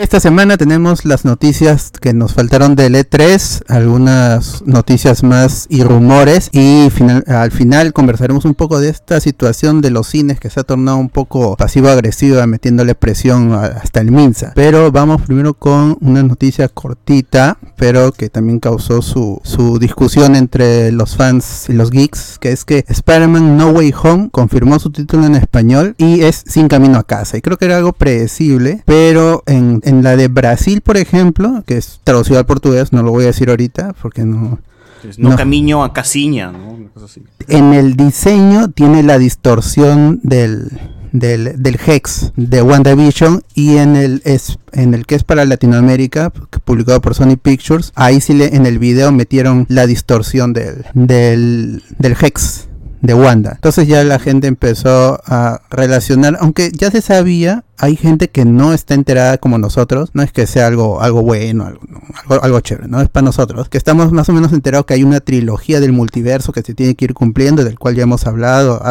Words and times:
Esta 0.00 0.18
semana 0.18 0.56
tenemos 0.56 1.04
las 1.04 1.26
noticias 1.26 1.90
que 1.90 2.14
nos 2.14 2.32
faltaron 2.32 2.74
del 2.74 2.94
E3, 2.94 3.64
algunas 3.68 4.62
noticias 4.64 5.22
más 5.22 5.66
y 5.68 5.82
rumores 5.82 6.48
y 6.52 6.88
al 7.26 7.50
final 7.50 7.92
conversaremos 7.92 8.46
un 8.46 8.54
poco 8.54 8.80
de 8.80 8.88
esta 8.88 9.20
situación 9.20 9.82
de 9.82 9.90
los 9.90 10.06
cines 10.06 10.40
que 10.40 10.48
se 10.48 10.58
ha 10.58 10.62
tornado 10.62 10.96
un 10.96 11.10
poco 11.10 11.54
pasivo-agresiva 11.54 12.46
metiéndole 12.46 12.94
presión 12.94 13.52
hasta 13.52 14.00
el 14.00 14.10
Minsa. 14.10 14.52
Pero 14.54 14.90
vamos 14.90 15.20
primero 15.20 15.52
con 15.52 15.98
una 16.00 16.22
noticia 16.22 16.68
cortita, 16.68 17.58
pero 17.76 18.10
que 18.10 18.30
también 18.30 18.58
causó 18.58 19.02
su, 19.02 19.42
su 19.44 19.78
discusión 19.78 20.34
entre 20.34 20.92
los 20.92 21.14
fans 21.14 21.66
y 21.68 21.74
los 21.74 21.90
geeks, 21.90 22.38
que 22.38 22.52
es 22.52 22.64
que 22.64 22.86
Spider-Man 22.88 23.58
No 23.58 23.68
Way 23.72 23.92
Home 24.02 24.28
confirmó 24.32 24.78
su 24.78 24.90
título 24.92 25.26
en 25.26 25.34
español 25.34 25.94
y 25.98 26.22
es 26.22 26.42
Sin 26.46 26.68
Camino 26.68 26.96
a 26.96 27.02
Casa. 27.02 27.36
Y 27.36 27.42
creo 27.42 27.58
que 27.58 27.66
era 27.66 27.76
algo 27.76 27.92
predecible, 27.92 28.82
pero 28.86 29.42
en 29.44 29.82
en 29.90 30.02
la 30.02 30.16
de 30.16 30.28
Brasil, 30.28 30.80
por 30.80 30.96
ejemplo, 30.96 31.62
que 31.66 31.76
es 31.76 32.00
traducido 32.04 32.38
al 32.38 32.46
portugués, 32.46 32.92
no 32.92 33.02
lo 33.02 33.10
voy 33.10 33.24
a 33.24 33.28
decir 33.28 33.50
ahorita 33.50 33.94
porque 34.00 34.24
no... 34.24 34.58
no, 35.18 35.36
camino 35.36 35.84
a 35.84 35.92
casiña, 35.92 36.52
¿no? 36.52 36.78
En 37.48 37.74
el 37.74 37.96
diseño 37.96 38.70
tiene 38.70 39.02
la 39.02 39.18
distorsión 39.18 40.20
del, 40.22 40.70
del, 41.12 41.60
del 41.62 41.78
Hex 41.84 42.32
de 42.36 42.62
WandaVision 42.62 43.42
y 43.54 43.76
en 43.76 43.96
el, 43.96 44.22
es, 44.24 44.58
en 44.72 44.94
el 44.94 45.06
que 45.06 45.16
es 45.16 45.24
para 45.24 45.44
Latinoamérica, 45.44 46.30
publicado 46.64 47.00
por 47.00 47.14
Sony 47.14 47.36
Pictures, 47.36 47.92
ahí 47.96 48.20
sí 48.20 48.34
le, 48.34 48.54
en 48.54 48.66
el 48.66 48.78
video 48.78 49.12
metieron 49.12 49.66
la 49.68 49.86
distorsión 49.86 50.52
del, 50.52 50.84
del, 50.94 51.82
del 51.98 52.16
Hex 52.20 52.68
de 53.02 53.14
Wanda. 53.14 53.52
Entonces 53.54 53.88
ya 53.88 54.04
la 54.04 54.18
gente 54.18 54.46
empezó 54.46 55.20
a 55.24 55.62
relacionar, 55.70 56.36
aunque 56.40 56.70
ya 56.70 56.90
se 56.90 57.00
sabía, 57.00 57.64
hay 57.80 57.96
gente 57.96 58.28
que 58.28 58.44
no 58.44 58.74
está 58.74 58.94
enterada 58.94 59.38
como 59.38 59.56
nosotros, 59.56 60.10
no 60.12 60.22
es 60.22 60.32
que 60.32 60.46
sea 60.46 60.66
algo, 60.66 61.00
algo 61.00 61.22
bueno, 61.22 61.64
algo, 61.64 62.42
algo, 62.42 62.60
chévere, 62.60 62.88
no 62.88 63.00
es 63.00 63.08
para 63.08 63.24
nosotros, 63.24 63.70
que 63.70 63.78
estamos 63.78 64.12
más 64.12 64.28
o 64.28 64.32
menos 64.34 64.52
enterados 64.52 64.84
que 64.84 64.94
hay 64.94 65.02
una 65.02 65.20
trilogía 65.20 65.80
del 65.80 65.92
multiverso 65.92 66.52
que 66.52 66.60
se 66.60 66.74
tiene 66.74 66.94
que 66.94 67.06
ir 67.06 67.14
cumpliendo, 67.14 67.64
del 67.64 67.78
cual 67.78 67.94
ya 67.94 68.02
hemos 68.02 68.26
hablado 68.26 68.82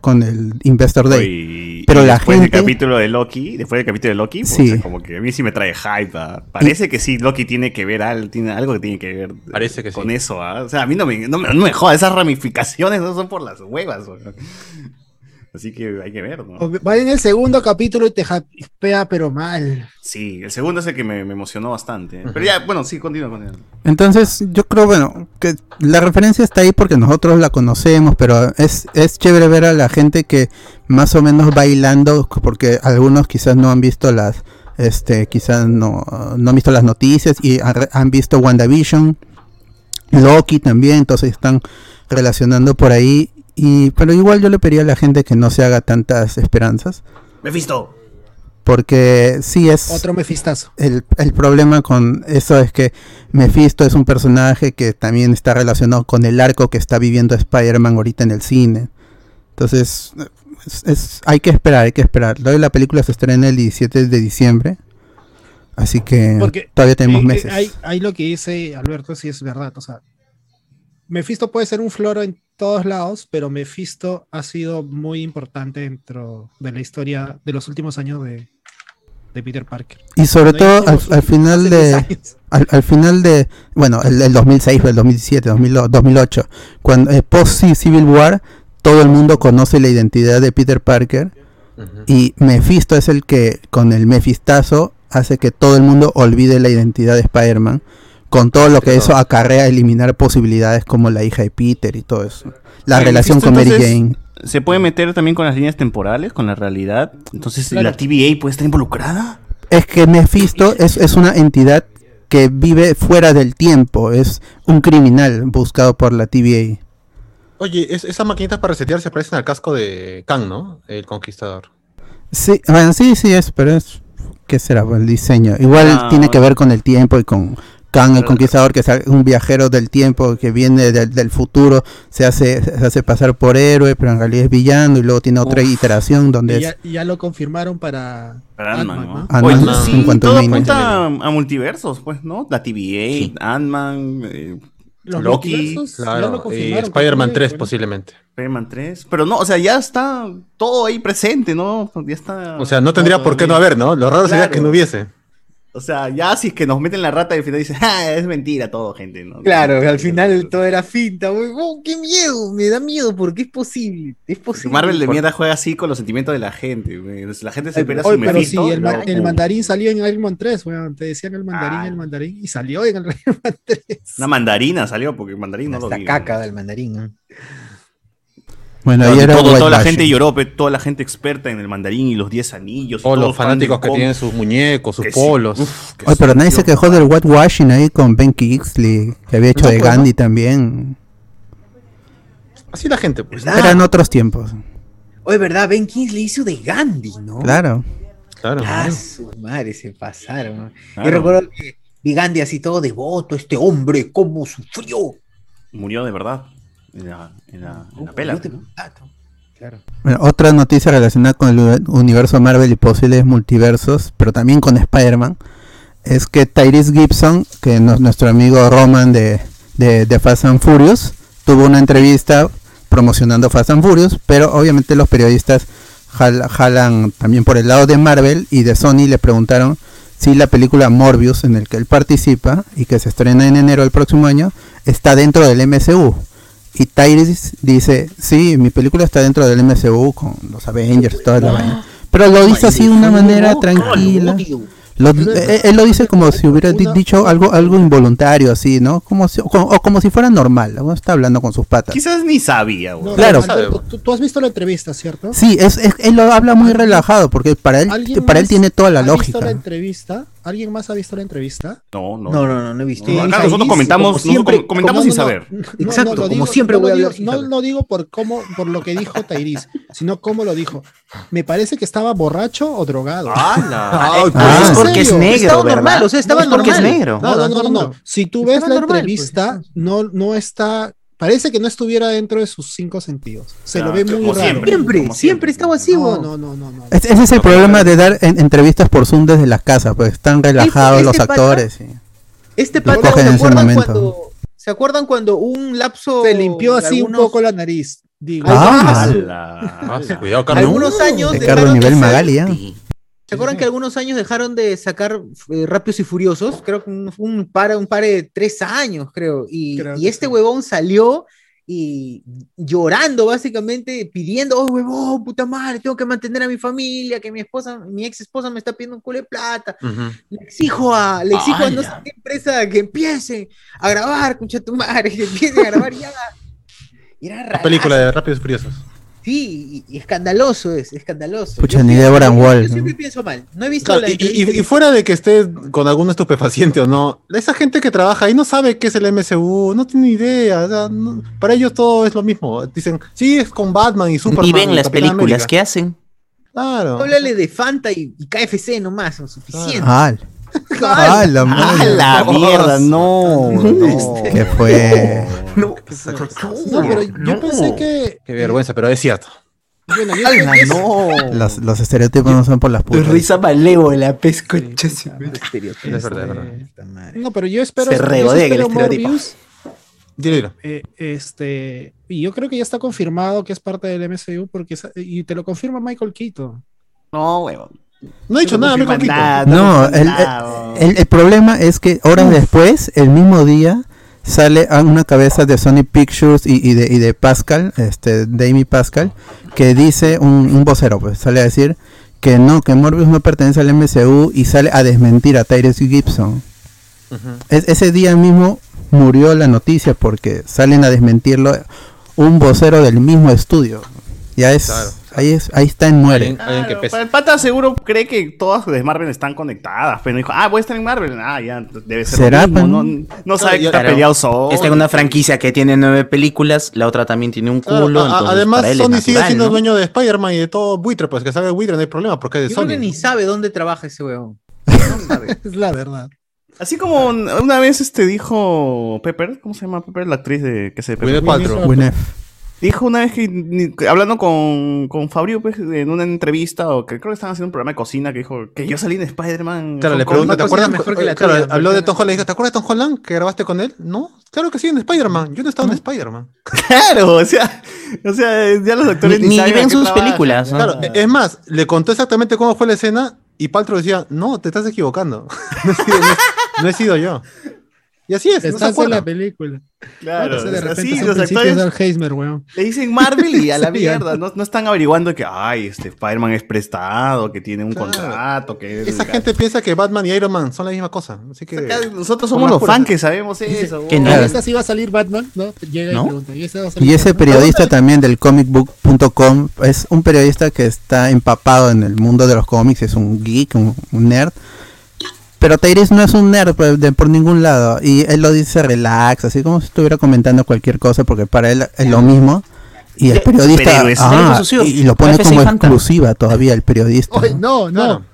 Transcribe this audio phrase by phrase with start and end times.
[0.00, 1.84] con el Investor Day.
[1.86, 4.78] Pero la después del capítulo de Loki, después del capítulo de Loki, pues, sí.
[4.80, 6.16] como que a mí sí me trae hype.
[6.18, 6.42] ¿ah?
[6.50, 9.82] Parece que sí, Loki tiene que ver algo, tiene algo que tiene que ver Parece
[9.82, 10.42] que con eso.
[10.42, 10.62] ¿ah?
[10.62, 13.60] O sea, a mí no me, no, me joda, esas ramificaciones no son por las
[13.60, 14.04] huevas.
[15.54, 16.58] Así que hay que ver, ¿no?
[16.80, 19.86] Va en el segundo capítulo y te japea, pero mal.
[20.00, 22.24] Sí, el segundo es el que me, emocionó bastante.
[22.32, 23.58] Pero ya, bueno, sí, continúa, continúa.
[23.84, 28.86] Entonces, yo creo, bueno, que la referencia está ahí porque nosotros la conocemos, pero es,
[28.94, 30.48] es chévere ver a la gente que
[30.88, 34.44] más o menos bailando, porque algunos quizás no han visto las,
[34.78, 36.02] este, quizás no,
[36.38, 39.18] no han visto las noticias y han visto WandaVision,
[40.12, 41.60] Loki también, entonces están
[42.08, 43.30] relacionando por ahí
[43.64, 47.04] y, pero igual yo le pediría a la gente que no se haga tantas esperanzas.
[47.44, 47.94] Mephisto.
[48.64, 49.88] Porque sí es...
[49.92, 50.72] Otro Mephistazo.
[50.76, 52.92] El, el problema con eso es que
[53.30, 57.94] Mephisto es un personaje que también está relacionado con el arco que está viviendo Spider-Man
[57.94, 58.88] ahorita en el cine.
[59.50, 60.12] Entonces,
[60.84, 62.40] es, hay que esperar, hay que esperar.
[62.40, 64.78] La película se estrena el 17 de diciembre.
[65.76, 67.70] Así que todavía tenemos meses.
[67.82, 69.72] Hay, lo que dice Alberto, sí es verdad.
[69.76, 70.00] O sea,
[71.12, 76.48] Mephisto puede ser un floro en todos lados, pero Mephisto ha sido muy importante dentro
[76.58, 78.48] de la historia de los últimos años de,
[79.34, 79.98] Peter Parker.
[80.16, 82.18] Y sobre todo al, final de
[82.48, 85.50] al, final de bueno, el, 2006 el 2007,
[85.90, 86.48] 2008,
[86.80, 88.42] cuando eh, post Civil War
[88.80, 91.30] todo el mundo conoce la identidad de Peter Parker
[92.06, 96.70] y Mephisto es el que con el Mephistazo hace que todo el mundo olvide la
[96.70, 97.82] identidad de Spider-Man
[98.32, 102.24] con todo lo que eso acarrea eliminar posibilidades como la hija de Peter y todo
[102.24, 102.50] eso.
[102.86, 104.16] La relación con Mary Jane.
[104.42, 107.12] ¿Se puede meter también con las líneas temporales, con la realidad?
[107.34, 109.38] Entonces, ¿la TVA puede estar involucrada?
[109.68, 111.84] Es que Mephisto es, es una entidad
[112.30, 116.78] que vive fuera del tiempo, es un criminal buscado por la TVA.
[117.58, 120.80] Oye, esas maquinitas para resetear se parecen al casco de Kang, ¿no?
[120.88, 121.64] El conquistador.
[122.30, 124.02] Sí, bueno, sí, sí es, pero es
[124.52, 124.82] ¿qué será?
[124.82, 125.54] El diseño.
[125.58, 127.56] Igual ah, tiene que ver con el tiempo y con
[127.92, 132.62] Kang el Conquistador, que es un viajero del tiempo que viene del, futuro, se hace,
[132.62, 136.32] se hace pasar por héroe, pero en realidad es villano, y luego tiene otra iteración
[136.32, 139.74] donde ya, ya, lo confirmaron para, para Ant-Man, ¿no?
[139.84, 142.48] sí, todo apunta a, multiversos, pues, ¿no?
[142.50, 144.58] La TVA, Ant-Man, eh,
[145.04, 148.14] Loki, claro, y Spider-Man 3 posiblemente.
[148.30, 151.92] Spider-Man 3, pero no, o sea, ya está todo ahí presente, ¿no?
[152.06, 152.56] Ya está.
[152.58, 153.94] O sea, no tendría por qué no haber, ¿no?
[153.96, 155.08] Lo raro sería que no hubiese.
[155.74, 158.12] O sea, ya si es que nos meten la rata y al final dicen, ah,
[158.12, 159.24] es mentira todo, gente.
[159.24, 159.40] ¿no?
[159.42, 161.32] Claro, al final todo era finta.
[161.32, 162.52] Oh, ¡Qué miedo!
[162.52, 164.14] Me da miedo porque es posible.
[164.26, 164.70] Es posible.
[164.70, 167.00] Marvel de mierda juega así con los sentimientos de la gente.
[167.40, 168.58] La gente se espera su Pero sí,
[169.06, 170.94] el, mandarín salió en Iron Man 3, weón.
[170.94, 171.88] Te decían el mandarín, ah.
[171.88, 172.38] el mandarín.
[172.42, 173.78] Y salió en el Iron Man 3.
[174.18, 177.10] Una mandarina salió porque el mandarín no lo La caca del mandarín, ¿no?
[178.84, 182.14] Bueno, ahí era toda la gente lloró, toda la gente experta en el mandarín y
[182.14, 183.02] los 10 anillos.
[183.02, 185.60] Todos los fanáticos que tienen sus muñecos, sus polos.
[186.18, 190.12] pero nadie se quejó del whitewashing ahí con Ben Kingsley, que había hecho de Gandhi
[190.14, 190.96] también.
[192.72, 193.46] Así la gente, pues.
[193.46, 194.52] Eran otros tiempos.
[195.24, 195.68] Oye, ¿verdad?
[195.68, 197.38] Ben Kingsley hizo de Gandhi, ¿no?
[197.40, 197.84] Claro.
[198.40, 198.62] Claro.
[198.66, 200.72] Ah, su madre, se pasaron.
[200.96, 205.14] Yo recuerdo que vi Gandhi así todo devoto, este hombre, cómo sufrió.
[205.70, 206.46] Murió de verdad
[206.94, 207.30] en la,
[207.98, 208.40] en pela.
[210.02, 215.36] Bueno, otra noticia relacionada con el universo Marvel y posibles multiversos, pero también con Spider-Man,
[216.04, 219.40] es que Tyrese Gibson, que es nuestro amigo Roman de,
[219.76, 222.48] de, Fast and Furious, tuvo una entrevista
[222.88, 225.66] promocionando Fast and Furious, pero obviamente los periodistas
[226.08, 229.78] jalan también por el lado de Marvel y de Sony le preguntaron
[230.18, 233.82] si la película Morbius en el que él participa y que se estrena en enero
[233.82, 234.52] del próximo año
[234.84, 236.14] está dentro del MCU.
[236.74, 241.52] Y Tyrese dice, sí, mi película está dentro del MCU con los Avengers, toda la
[241.52, 241.84] vaina.
[242.10, 244.36] Pero lo dice así de una manera tranquila.
[245.04, 249.00] Eh, él, lo dice como si hubiera dicho algo algo involuntario, así, ¿no?
[249.00, 250.74] Como o, como si fuera normal.
[250.74, 250.92] ¿no?
[250.92, 251.92] Está hablando con sus patas.
[251.92, 252.94] Quizás ni sabía.
[253.16, 253.42] claro.
[254.02, 255.32] tú, has visto la entrevista, ¿cierto?
[255.32, 259.02] Sí, es, él lo habla muy relajado porque para él, para él tiene toda la
[259.02, 259.40] lógica.
[259.40, 260.26] la entrevista?
[260.44, 261.84] ¿Alguien más ha visto la entrevista?
[261.92, 262.30] No, no.
[262.30, 263.10] No, no, no, he visto.
[263.20, 265.46] acá nosotros comentamos, siempre, comentamos sin saber.
[265.78, 267.12] Exacto, como siempre voy a hablar.
[267.20, 270.82] No lo digo por cómo, por lo que dijo Tairis, sino cómo lo dijo.
[271.30, 273.32] Me parece que estaba borracho o drogado.
[273.84, 276.58] Ah, pues es porque es negro, estaba normal, o sea, estaba normal.
[276.58, 277.20] porque es negro.
[277.22, 277.92] No, no, no, no.
[278.04, 282.74] Si tú ves la entrevista, no, no está Parece que no estuviera dentro de sus
[282.74, 283.54] cinco sentidos.
[283.62, 284.34] Se lo ve muy raro.
[284.66, 288.88] Siempre, siempre, estaba así, no, no, no, no, Ese es el problema de dar entrevistas
[288.88, 291.78] por Zoom desde la casa, pues están relajados este los actores.
[292.56, 297.40] Este pata, ¿se acuerdan cuando ¿Se acuerdan cuando un lapso se limpió así un poco
[297.40, 298.02] la nariz?
[298.18, 300.64] Digo, ah, ah, cuidado, Carlos.
[300.64, 302.74] Algunos años Ricardo nivel Magali,
[303.32, 306.60] ¿Se acuerdan que algunos años dejaron de sacar eh, Rápidos y Furiosos?
[306.60, 309.46] Creo que un, un, par, un par de tres años, creo.
[309.48, 311.24] Y, y este huevón salió
[311.66, 312.22] y
[312.58, 317.40] llorando, básicamente, pidiendo, oh, huevón, puta madre, tengo que mantener a mi familia, que mi
[317.40, 319.78] esposa, mi ex esposa me está pidiendo un culo de plata.
[320.28, 323.48] Le exijo a, le exijo a no sé qué empresa que empiece
[323.80, 326.12] a grabar, concha tu madre, que empiece a grabar ya.
[327.18, 328.74] Era La película de Rápidos y Furiosos.
[329.24, 331.60] Sí, y, escandaloso es, escandaloso.
[331.60, 332.62] Pucha, ni Deborah Wall.
[332.62, 333.44] Yo siempre pienso mal.
[333.54, 337.20] No he visto la y, y, fuera de que esté con algún estupefaciente o no,
[337.30, 340.68] esa gente que trabaja ahí no sabe qué es el MCU, no tiene idea.
[341.38, 342.66] para ellos todo es lo mismo.
[342.66, 344.46] Dicen, sí, es con Batman y Superman.
[344.46, 345.96] Y ven las películas que hacen.
[346.52, 346.98] Claro.
[347.00, 349.80] Háblale de Fanta y, KFC nomás, son suficiente.
[349.82, 350.14] Ah.
[350.82, 352.78] ¡Ah, la, la mierda!
[352.78, 354.22] No, no.
[354.22, 355.26] ¿Qué fue?
[355.56, 358.18] No, no pero yo pensé que.
[358.24, 359.28] Qué vergüenza, pero es cierto.
[359.86, 361.32] Bueno, yo no.
[361.32, 363.06] Los, los, estereotipos no son por las putas.
[363.08, 364.56] Risa malévola, pesco.
[364.56, 366.44] Es verdad,
[367.14, 367.90] No, pero yo espero.
[367.90, 369.10] Se regodea el estereotipo.
[370.14, 374.46] Dile, eh, este, y yo creo que ya está confirmado que es parte del MCU
[374.46, 376.62] porque y te lo confirma Michael Keaton.
[377.12, 377.81] No, huevón.
[378.28, 383.10] No he dicho nada, me nada, No, el, el, problema es que horas después, el
[383.10, 383.82] mismo día,
[384.22, 388.50] sale a una cabeza de Sony Pictures y, y, de, y de Pascal, este, de
[388.50, 389.12] Amy Pascal,
[389.54, 391.76] que dice un, un vocero, pues sale a decir
[392.20, 396.42] que no, que Morbius no pertenece al MCU y sale a desmentir a Tyrese Gibson.
[397.50, 398.60] ese día mismo
[398.92, 401.52] murió la noticia porque salen a desmentirlo
[402.14, 403.82] un vocero del mismo estudio.
[404.36, 404.72] Ya es,
[405.14, 406.36] ahí es, ahí está en muere.
[406.38, 410.60] el pata seguro cree que todas de Marvel están conectadas, pero dijo, ah, voy a
[410.60, 412.82] estar en Marvel, ah, ya, debe ser ¿Será, lo mismo.
[412.82, 414.50] No, no sabe que está peleado solo.
[414.52, 418.02] Esta es una franquicia que tiene nueve películas, la otra también tiene un culo.
[418.02, 421.74] además, Sony sigue siendo dueño de Spider-Man y de todo buitre, pues que sabe buitre,
[421.76, 422.66] no hay problema, porque es de Yo Sony.
[422.66, 424.38] Creo que ni sabe dónde trabaja ese weón.
[424.92, 425.38] No sabe.
[425.44, 426.10] es la verdad.
[426.58, 430.06] Así como una vez este dijo Pepper, ¿cómo se llama Pepper?
[430.06, 431.66] La actriz de que se Gwyneth Paltrow.
[432.62, 437.10] Dijo una vez que, hablando con, con Fabio, pues, en una entrevista, o que creo
[437.10, 439.80] que estaban haciendo un programa de cocina, que dijo que yo salí en Spider-Man.
[439.80, 440.70] Claro, le pregunto, ¿te acuerdas?
[440.70, 443.14] Mejor que la claro, habló de Tom Holland, dijo, ¿te acuerdas de Tom Holland que
[443.14, 443.74] grabaste con él?
[443.78, 445.34] No, claro que sí, en Spider-Man.
[445.34, 446.28] Yo no estaba en Spider-Man.
[446.68, 447.62] Claro, o sea,
[448.04, 450.50] o sea, ya los actores ni, ni ven sus películas.
[450.50, 454.50] Claro, es más, le contó exactamente cómo fue la escena y Paltrow decía, no, te
[454.50, 455.26] estás equivocando.
[455.64, 455.98] no, he sido,
[456.62, 457.22] no he sido yo.
[458.08, 458.44] Y así es.
[458.44, 459.60] Estás en la película.
[460.00, 460.42] Claro.
[460.42, 462.44] de repente así, los actores Heismer, weón.
[462.56, 464.16] Le dicen Marvel y a la mierda.
[464.16, 468.58] No, no, están averiguando que, ay, este Spider-Man es prestado, que tiene un contrato.
[468.58, 471.20] que Esa gente piensa que Batman y Iron Man son la misma cosa.
[471.30, 471.68] Así que.
[471.92, 473.86] nosotros somos los fans que sabemos eso.
[473.88, 474.10] Que no.
[474.10, 475.52] Esta sí va a salir Batman, ¿no?
[475.70, 476.34] Llega y pregunta.
[476.34, 481.96] ¿Y, y ese periodista también del comicbook.com es un periodista que está empapado en el
[481.96, 483.74] mundo de los cómics, es un geek, un
[484.08, 484.32] nerd
[485.42, 487.80] pero Tyrese no es un nerd por, de, por ningún lado.
[487.82, 491.66] Y él lo dice relax, así como si estuviera comentando cualquier cosa, porque para él
[491.76, 492.44] es lo mismo.
[492.94, 493.82] Y el periodista.
[493.98, 497.20] Ah, y, lo pone como exclusiva todavía el periodista.
[497.36, 498.04] no, no.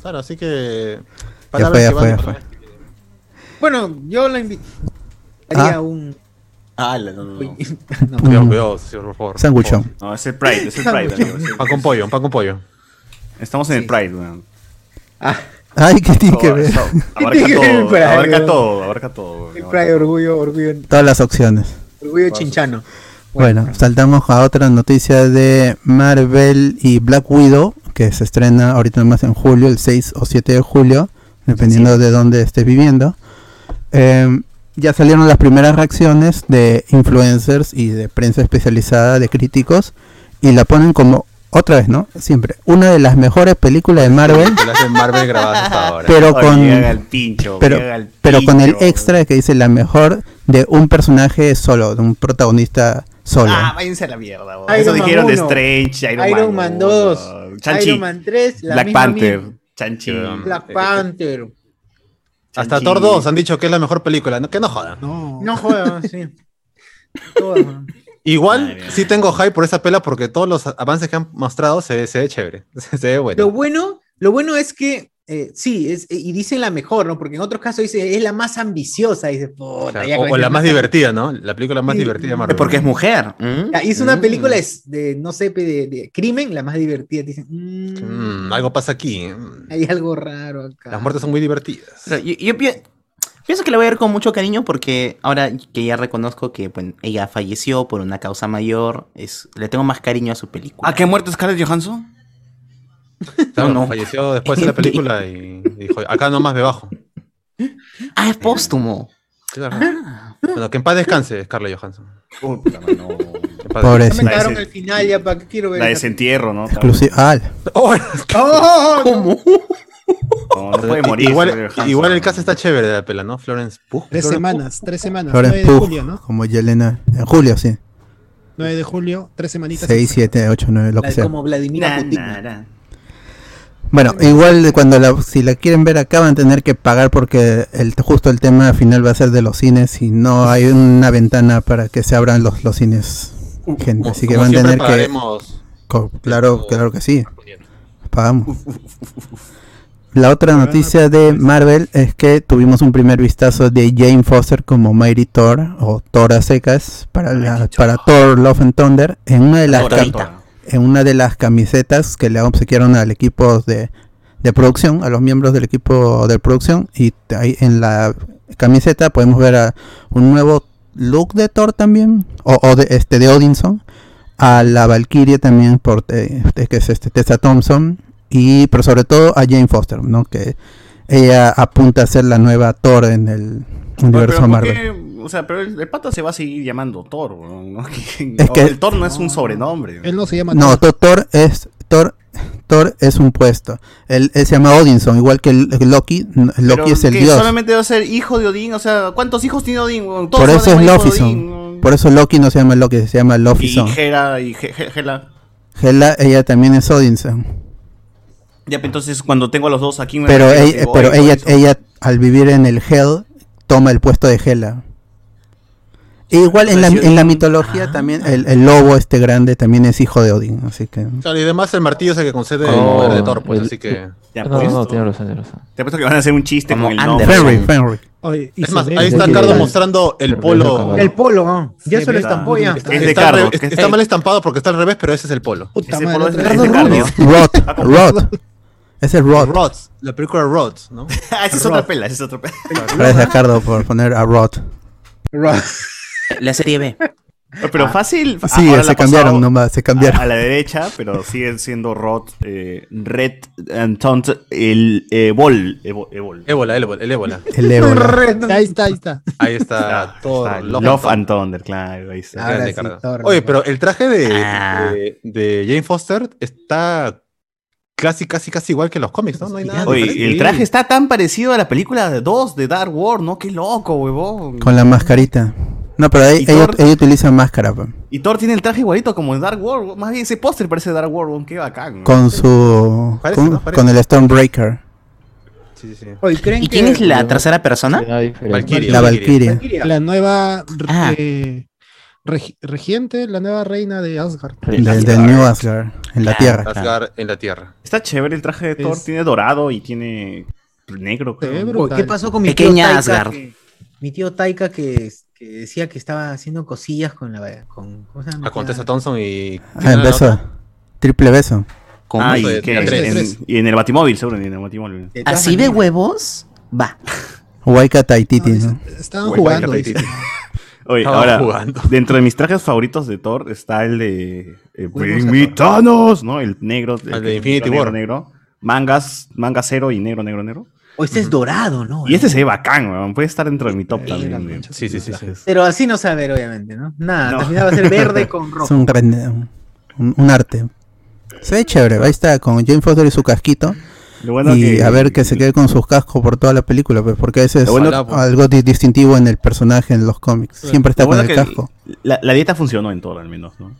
[0.00, 0.98] Claro, así que.
[1.58, 2.36] Ya fue, ya fue, ya fue.
[3.60, 4.62] Bueno, yo la invito.
[5.50, 5.80] Haría ah.
[5.82, 6.16] un.
[6.74, 7.56] Ah, no, no, no.
[8.22, 9.38] Cuidado, cuidado, por favor.
[9.38, 9.94] Sanguchón.
[10.00, 11.56] No, es el Pride, es el Pride, amigo.
[11.58, 12.58] pan con pollo, pan con pollo.
[13.38, 14.42] Estamos en el Pride, weón.
[15.20, 15.36] Ah.
[15.74, 16.72] Ay, ¿qué tiene que ver?
[17.14, 19.50] Abarca El todo, Pride, abarca todo, abarca todo.
[19.54, 21.68] El Pride, orgullo, orgullo, Todas las opciones.
[22.00, 22.82] orgullo chinchano.
[23.32, 29.22] Bueno, saltamos a otra noticia de Marvel y Black Widow, que se estrena ahorita más
[29.22, 31.08] en julio, el 6 o 7 de julio,
[31.46, 33.16] dependiendo de dónde estés viviendo.
[33.92, 34.40] Eh,
[34.76, 39.94] ya salieron las primeras reacciones de influencers y de prensa especializada, de críticos,
[40.42, 42.08] y la ponen como, otra vez, ¿no?
[42.18, 46.06] Siempre, una de las mejores películas de Marvel, las de Marvel grabadas hasta ahora.
[46.06, 46.60] pero Oye, con...
[46.64, 50.64] llega el pincho, pero, llega el pero con el extra que dice la mejor de
[50.68, 53.52] un personaje solo, de un protagonista solo.
[53.54, 54.54] Ah, váyanse a la mierda.
[54.54, 57.60] Iron Eso Man dijeron de Strange, Iron, Iron Man 2, weón.
[57.60, 59.42] Chanchi, Iron Man 3, la Black misma Panther.
[59.76, 60.12] Chanchi.
[60.44, 61.48] Black Panther.
[62.56, 62.80] Hasta.
[62.80, 64.40] Thor 2 han dicho que es la mejor película.
[64.40, 64.98] No, que no jodan.
[65.02, 65.40] No.
[65.42, 66.28] No jodas, sí.
[67.34, 67.86] Todas, man.
[68.24, 68.90] Igual Madre mía.
[68.90, 72.06] sí tengo hype por esa pela porque todos los avances que han mostrado se, ve-
[72.06, 72.64] se ve chévere.
[72.98, 73.42] Se ve bueno.
[73.44, 77.16] Lo bueno, lo bueno es que eh, sí, es, y dicen la mejor, ¿no?
[77.16, 80.28] Porque en otros casos dice es la más ambiciosa, dice, puta, O, sea, ya o-
[80.32, 81.32] o la más divertida, ¿no?
[81.32, 82.00] La película más Sí.
[82.00, 82.56] divertida de Marvel.
[82.56, 83.34] Porque es mujer.
[83.38, 83.70] ¿Mm?
[83.84, 84.20] Hizo una Mm.
[84.20, 87.22] película es de, no sé, de, de crimen, la más divertida.
[87.22, 89.28] Dicen, mm, Mm, algo pasa aquí.
[89.70, 90.90] Hay algo raro acá.
[90.90, 92.02] Las muertes son muy divertidas.
[92.04, 92.82] Pero yo, yo pi-
[93.46, 96.68] pienso que la voy a ver con mucho cariño porque ahora que ya reconozco que
[96.68, 100.88] bueno, ella falleció por una causa mayor, es, le tengo más cariño a su película.
[100.88, 102.06] ¿A qué ha muerto Scarlett Johansson?
[103.54, 103.86] Claro, no.
[103.86, 106.88] Falleció después de la película y dijo, acá nomás me bajo.
[108.16, 109.08] Ah, es póstumo.
[109.52, 109.76] Claro.
[109.80, 110.36] Ah.
[110.42, 112.06] Bueno, que en paz descanse Scarlett Johansson.
[112.40, 113.16] Puta, mano.
[113.74, 115.80] Ya me La cagaron al final ya, ¿para qué quiero ver?
[115.80, 116.66] La desentierro, ¿no?
[116.66, 117.14] Exclusiva.
[117.16, 117.38] Ah.
[117.74, 117.94] Oh,
[118.34, 119.00] ¡Oh!
[119.02, 119.40] ¿Cómo?
[120.56, 121.30] No, no puede morir.
[121.30, 123.38] igual, igual el caso está chévere de la pela, ¿no?
[123.38, 124.04] Florence Pugh.
[124.10, 125.32] Tres Florence semanas, tres semanas.
[125.32, 126.20] Florence 9 de Pugh, julio, ¿no?
[126.20, 127.00] como Yelena.
[127.14, 127.76] En julio, sí.
[128.58, 129.86] 9 de julio, tres semanitas.
[129.88, 131.24] 6, 7, 8, 9, lo La que sea.
[131.24, 132.20] como Vladimir Na, Putin.
[133.90, 137.10] Bueno, igual de cuando la, si la quieren ver acá van a tener que pagar
[137.10, 140.64] porque el, justo el tema final va a ser de los cines y no hay
[140.66, 143.32] una ventana para que se abran los, los cines.
[143.66, 145.10] Gente, Como- así que como van a tener que...
[146.22, 147.22] Claro, claro que sí,
[148.08, 148.56] pagamos.
[150.14, 154.92] La otra noticia de Marvel es que tuvimos un primer vistazo de Jane Foster como
[154.92, 159.60] Mighty Thor o Thor a secas para, la, para Thor Love and Thunder en una
[159.60, 160.32] de las Thor cam- ahorita.
[160.66, 163.90] en una de las camisetas que le obsequiaron al equipo de,
[164.42, 168.14] de producción, a los miembros del equipo de producción, y ahí en la
[168.58, 169.74] camiseta podemos ver a
[170.10, 170.64] un nuevo
[170.94, 173.82] look de Thor también, o, o de este de Odinson,
[174.36, 177.98] a la Valkyrie también por eh, este, que es este Tessa Thompson,
[178.32, 180.24] y pero sobre todo a Jane Foster, ¿no?
[180.24, 180.56] Que
[181.08, 183.64] ella apunta a ser la nueva Thor en el
[184.02, 184.72] universo pero ¿por Marvel.
[184.74, 185.12] qué?
[185.22, 187.86] O sea, pero el, el pata se va a seguir llamando Thor, ¿no?
[187.88, 190.00] Es que- el Thor no es un sobrenombre.
[190.02, 190.92] Él no se llama No, Thor.
[190.94, 192.14] Thor, Thor es Thor,
[192.66, 193.78] Thor es un puesto.
[194.08, 196.24] Él, él se llama Odinson, igual que el- el Loki.
[196.34, 197.36] Pero Loki es el dios.
[197.36, 200.04] solamente va a ser hijo de Odín, o sea, ¿cuántos hijos tiene Odín?
[200.06, 201.78] Todos Por eso es Lofison.
[201.82, 203.88] Por eso Loki no se llama Loki, se llama Y Lofison.
[203.96, 205.28] Hera y He- He- Hela.
[205.82, 207.44] Hela, ella también es Odinson.
[208.66, 211.36] Ya, pues, entonces cuando tengo a los dos aquí me Pero, ella, digo, pero ella,
[211.46, 213.24] ella, al vivir en el Hell,
[213.66, 214.82] toma el puesto de Hela.
[216.30, 220.00] E igual en la, en la mitología también, el, el lobo este grande también es
[220.00, 221.06] hijo de Odin, así que...
[221.20, 223.66] Claro, y además el martillo es el que concede el poder de Thor, pues, el-
[223.66, 224.08] así que...
[224.34, 225.60] No, pues, no, tiene razón, tiene razón.
[225.74, 227.66] Te apuesto que van a hacer un chiste Como con el Anderson.
[227.68, 227.98] nombre.
[228.22, 230.96] Oye, Es más, ahí está Cardo mostrando el polo.
[230.96, 231.74] El polo, ¿no?
[231.84, 232.70] Ya Se se lo estampó ya.
[232.76, 235.30] Es de Está, Cardo, re- está mal estampado porque está al revés, pero ese es
[235.32, 235.68] el polo.
[235.74, 237.12] Puta Ese madre, polo es de-
[237.76, 238.24] Rod,
[239.02, 239.08] Rod.
[239.08, 239.48] Es el Rod.
[239.48, 241.06] Rods, la película Rods, ¿no?
[241.30, 242.54] Ah, esa es otra pela, esa es otra pela.
[242.96, 244.50] Gracias Cardo por poner a Rod.
[246.40, 246.96] La serie B.
[247.70, 248.40] Pero fácil.
[248.48, 250.18] Sí, ahora la se cambiaron pasado nomás, se A, cambiaron.
[250.20, 253.32] a la derecha, pero siguen siendo Rod, eh, Red,
[253.74, 255.06] Anton, el.
[255.10, 255.78] Evol.
[255.84, 256.42] Ébola,
[256.78, 257.40] ébola, el ébola.
[257.54, 258.54] El ébola.
[258.54, 259.22] Ahí está, ahí está.
[259.38, 260.46] Ahí está Ah, todo.
[260.46, 262.66] está, Love, and Thunder, claro, ahí está.
[262.66, 262.72] Sí,
[263.24, 264.90] Oye, pero el traje de, Ah.
[264.90, 267.21] de, de Jane Foster está
[268.02, 269.48] casi, casi, casi igual que los cómics, ¿no?
[269.48, 269.84] No hay nada.
[269.86, 270.24] Oye, diferente.
[270.32, 273.38] el traje está tan parecido a la película de 2 de Dark World, ¿no?
[273.38, 274.58] Qué loco, huevón.
[274.58, 275.54] Con la mascarita.
[275.96, 277.72] No, pero ahí, ella, Thor- ella utiliza máscara.
[277.72, 277.86] pa.
[278.10, 279.96] Y Thor tiene el traje igualito como en Dark World.
[279.96, 281.98] Más bien ese póster parece Dark World, qué bacán.
[281.98, 282.04] ¿no?
[282.04, 283.18] Con su...
[283.22, 283.62] Parece, con, ¿no?
[283.72, 284.80] Con el Stormbreaker.
[285.74, 286.06] Sí, sí, sí.
[286.20, 288.02] Oye, ¿creen ¿Y que quién es la tercera persona?
[288.02, 288.20] La.
[288.48, 289.58] Valkyria?
[289.84, 291.12] La nueva Ah.
[291.16, 291.66] eh,
[292.24, 294.56] regi- regente, la nueva reina de Asgard.
[294.66, 295.88] Del, del New Asgard.
[296.14, 296.36] En la Ah.
[296.38, 296.70] Tierra.
[296.70, 297.74] Asgard en la Tierra.
[297.82, 300.46] Está chévere el traje de Thor, Es- tiene dorado y tiene
[300.98, 301.36] negro.
[301.38, 301.88] Creo.
[301.88, 302.98] ¿Qué pasó con mi Pequeña tío Taika?
[302.98, 303.30] Asgard.
[303.32, 303.52] que-
[304.00, 307.64] mi tío Taika que, que decía que estaba haciendo cosillas con la...
[307.66, 308.48] Con, ¿cómo se llama?
[308.48, 309.60] Ah, con Tessa Thompson y.
[309.76, 310.40] Ah, el beso.
[310.98, 311.64] Triple beso.
[312.14, 312.78] Ah, y, de- de.
[312.78, 313.38] En- Tres.
[313.46, 315.08] y en el Batimóvil, seguro, en el Batimóvil.
[315.14, 316.46] De ¿Así de huevos?
[316.78, 316.98] Va.
[317.64, 318.78] Waika Taititi, ¿no?
[318.98, 319.72] Estaban jugando.
[320.86, 321.80] Oye, Estaba ahora, jugando.
[321.90, 325.46] dentro de mis trajes favoritos de Thor está el de eh, Bring me.
[325.48, 326.40] Thanos, ¿no?
[326.40, 326.96] El negro.
[327.04, 327.92] El de que- Infinity negro, War.
[327.92, 328.32] Negro.
[328.60, 330.66] Mangas, manga cero y negro, negro, negro.
[330.96, 332.04] O este es dorado, ¿no?
[332.06, 333.14] Y este se ve bacán, weón.
[333.14, 334.60] Puede estar dentro de mi top Eh, también.
[334.60, 334.68] de-.
[334.72, 335.12] Sí, sí, sí.
[335.46, 336.92] Pero así no se va a ver, obviamente, ¿no?
[336.98, 337.40] Nada, No.
[337.40, 338.74] al final va a ser verde con Es rojo.
[338.74, 339.48] un, rende-
[339.98, 340.66] un, un arte.
[341.40, 343.74] Se ve chévere, ahí está con Jane Foster y su casquito.
[344.24, 346.62] Lo bueno y que- a ver que se quede con sus cascos por toda la
[346.62, 348.18] película, pues, porque ese es bueno- pues.
[348.20, 350.58] algo di- distintivo en el personaje en los cómics.
[350.58, 351.70] Siempre está con el que casco.
[352.02, 353.72] La, la dieta funcionó en Thor, al menos, ¿no?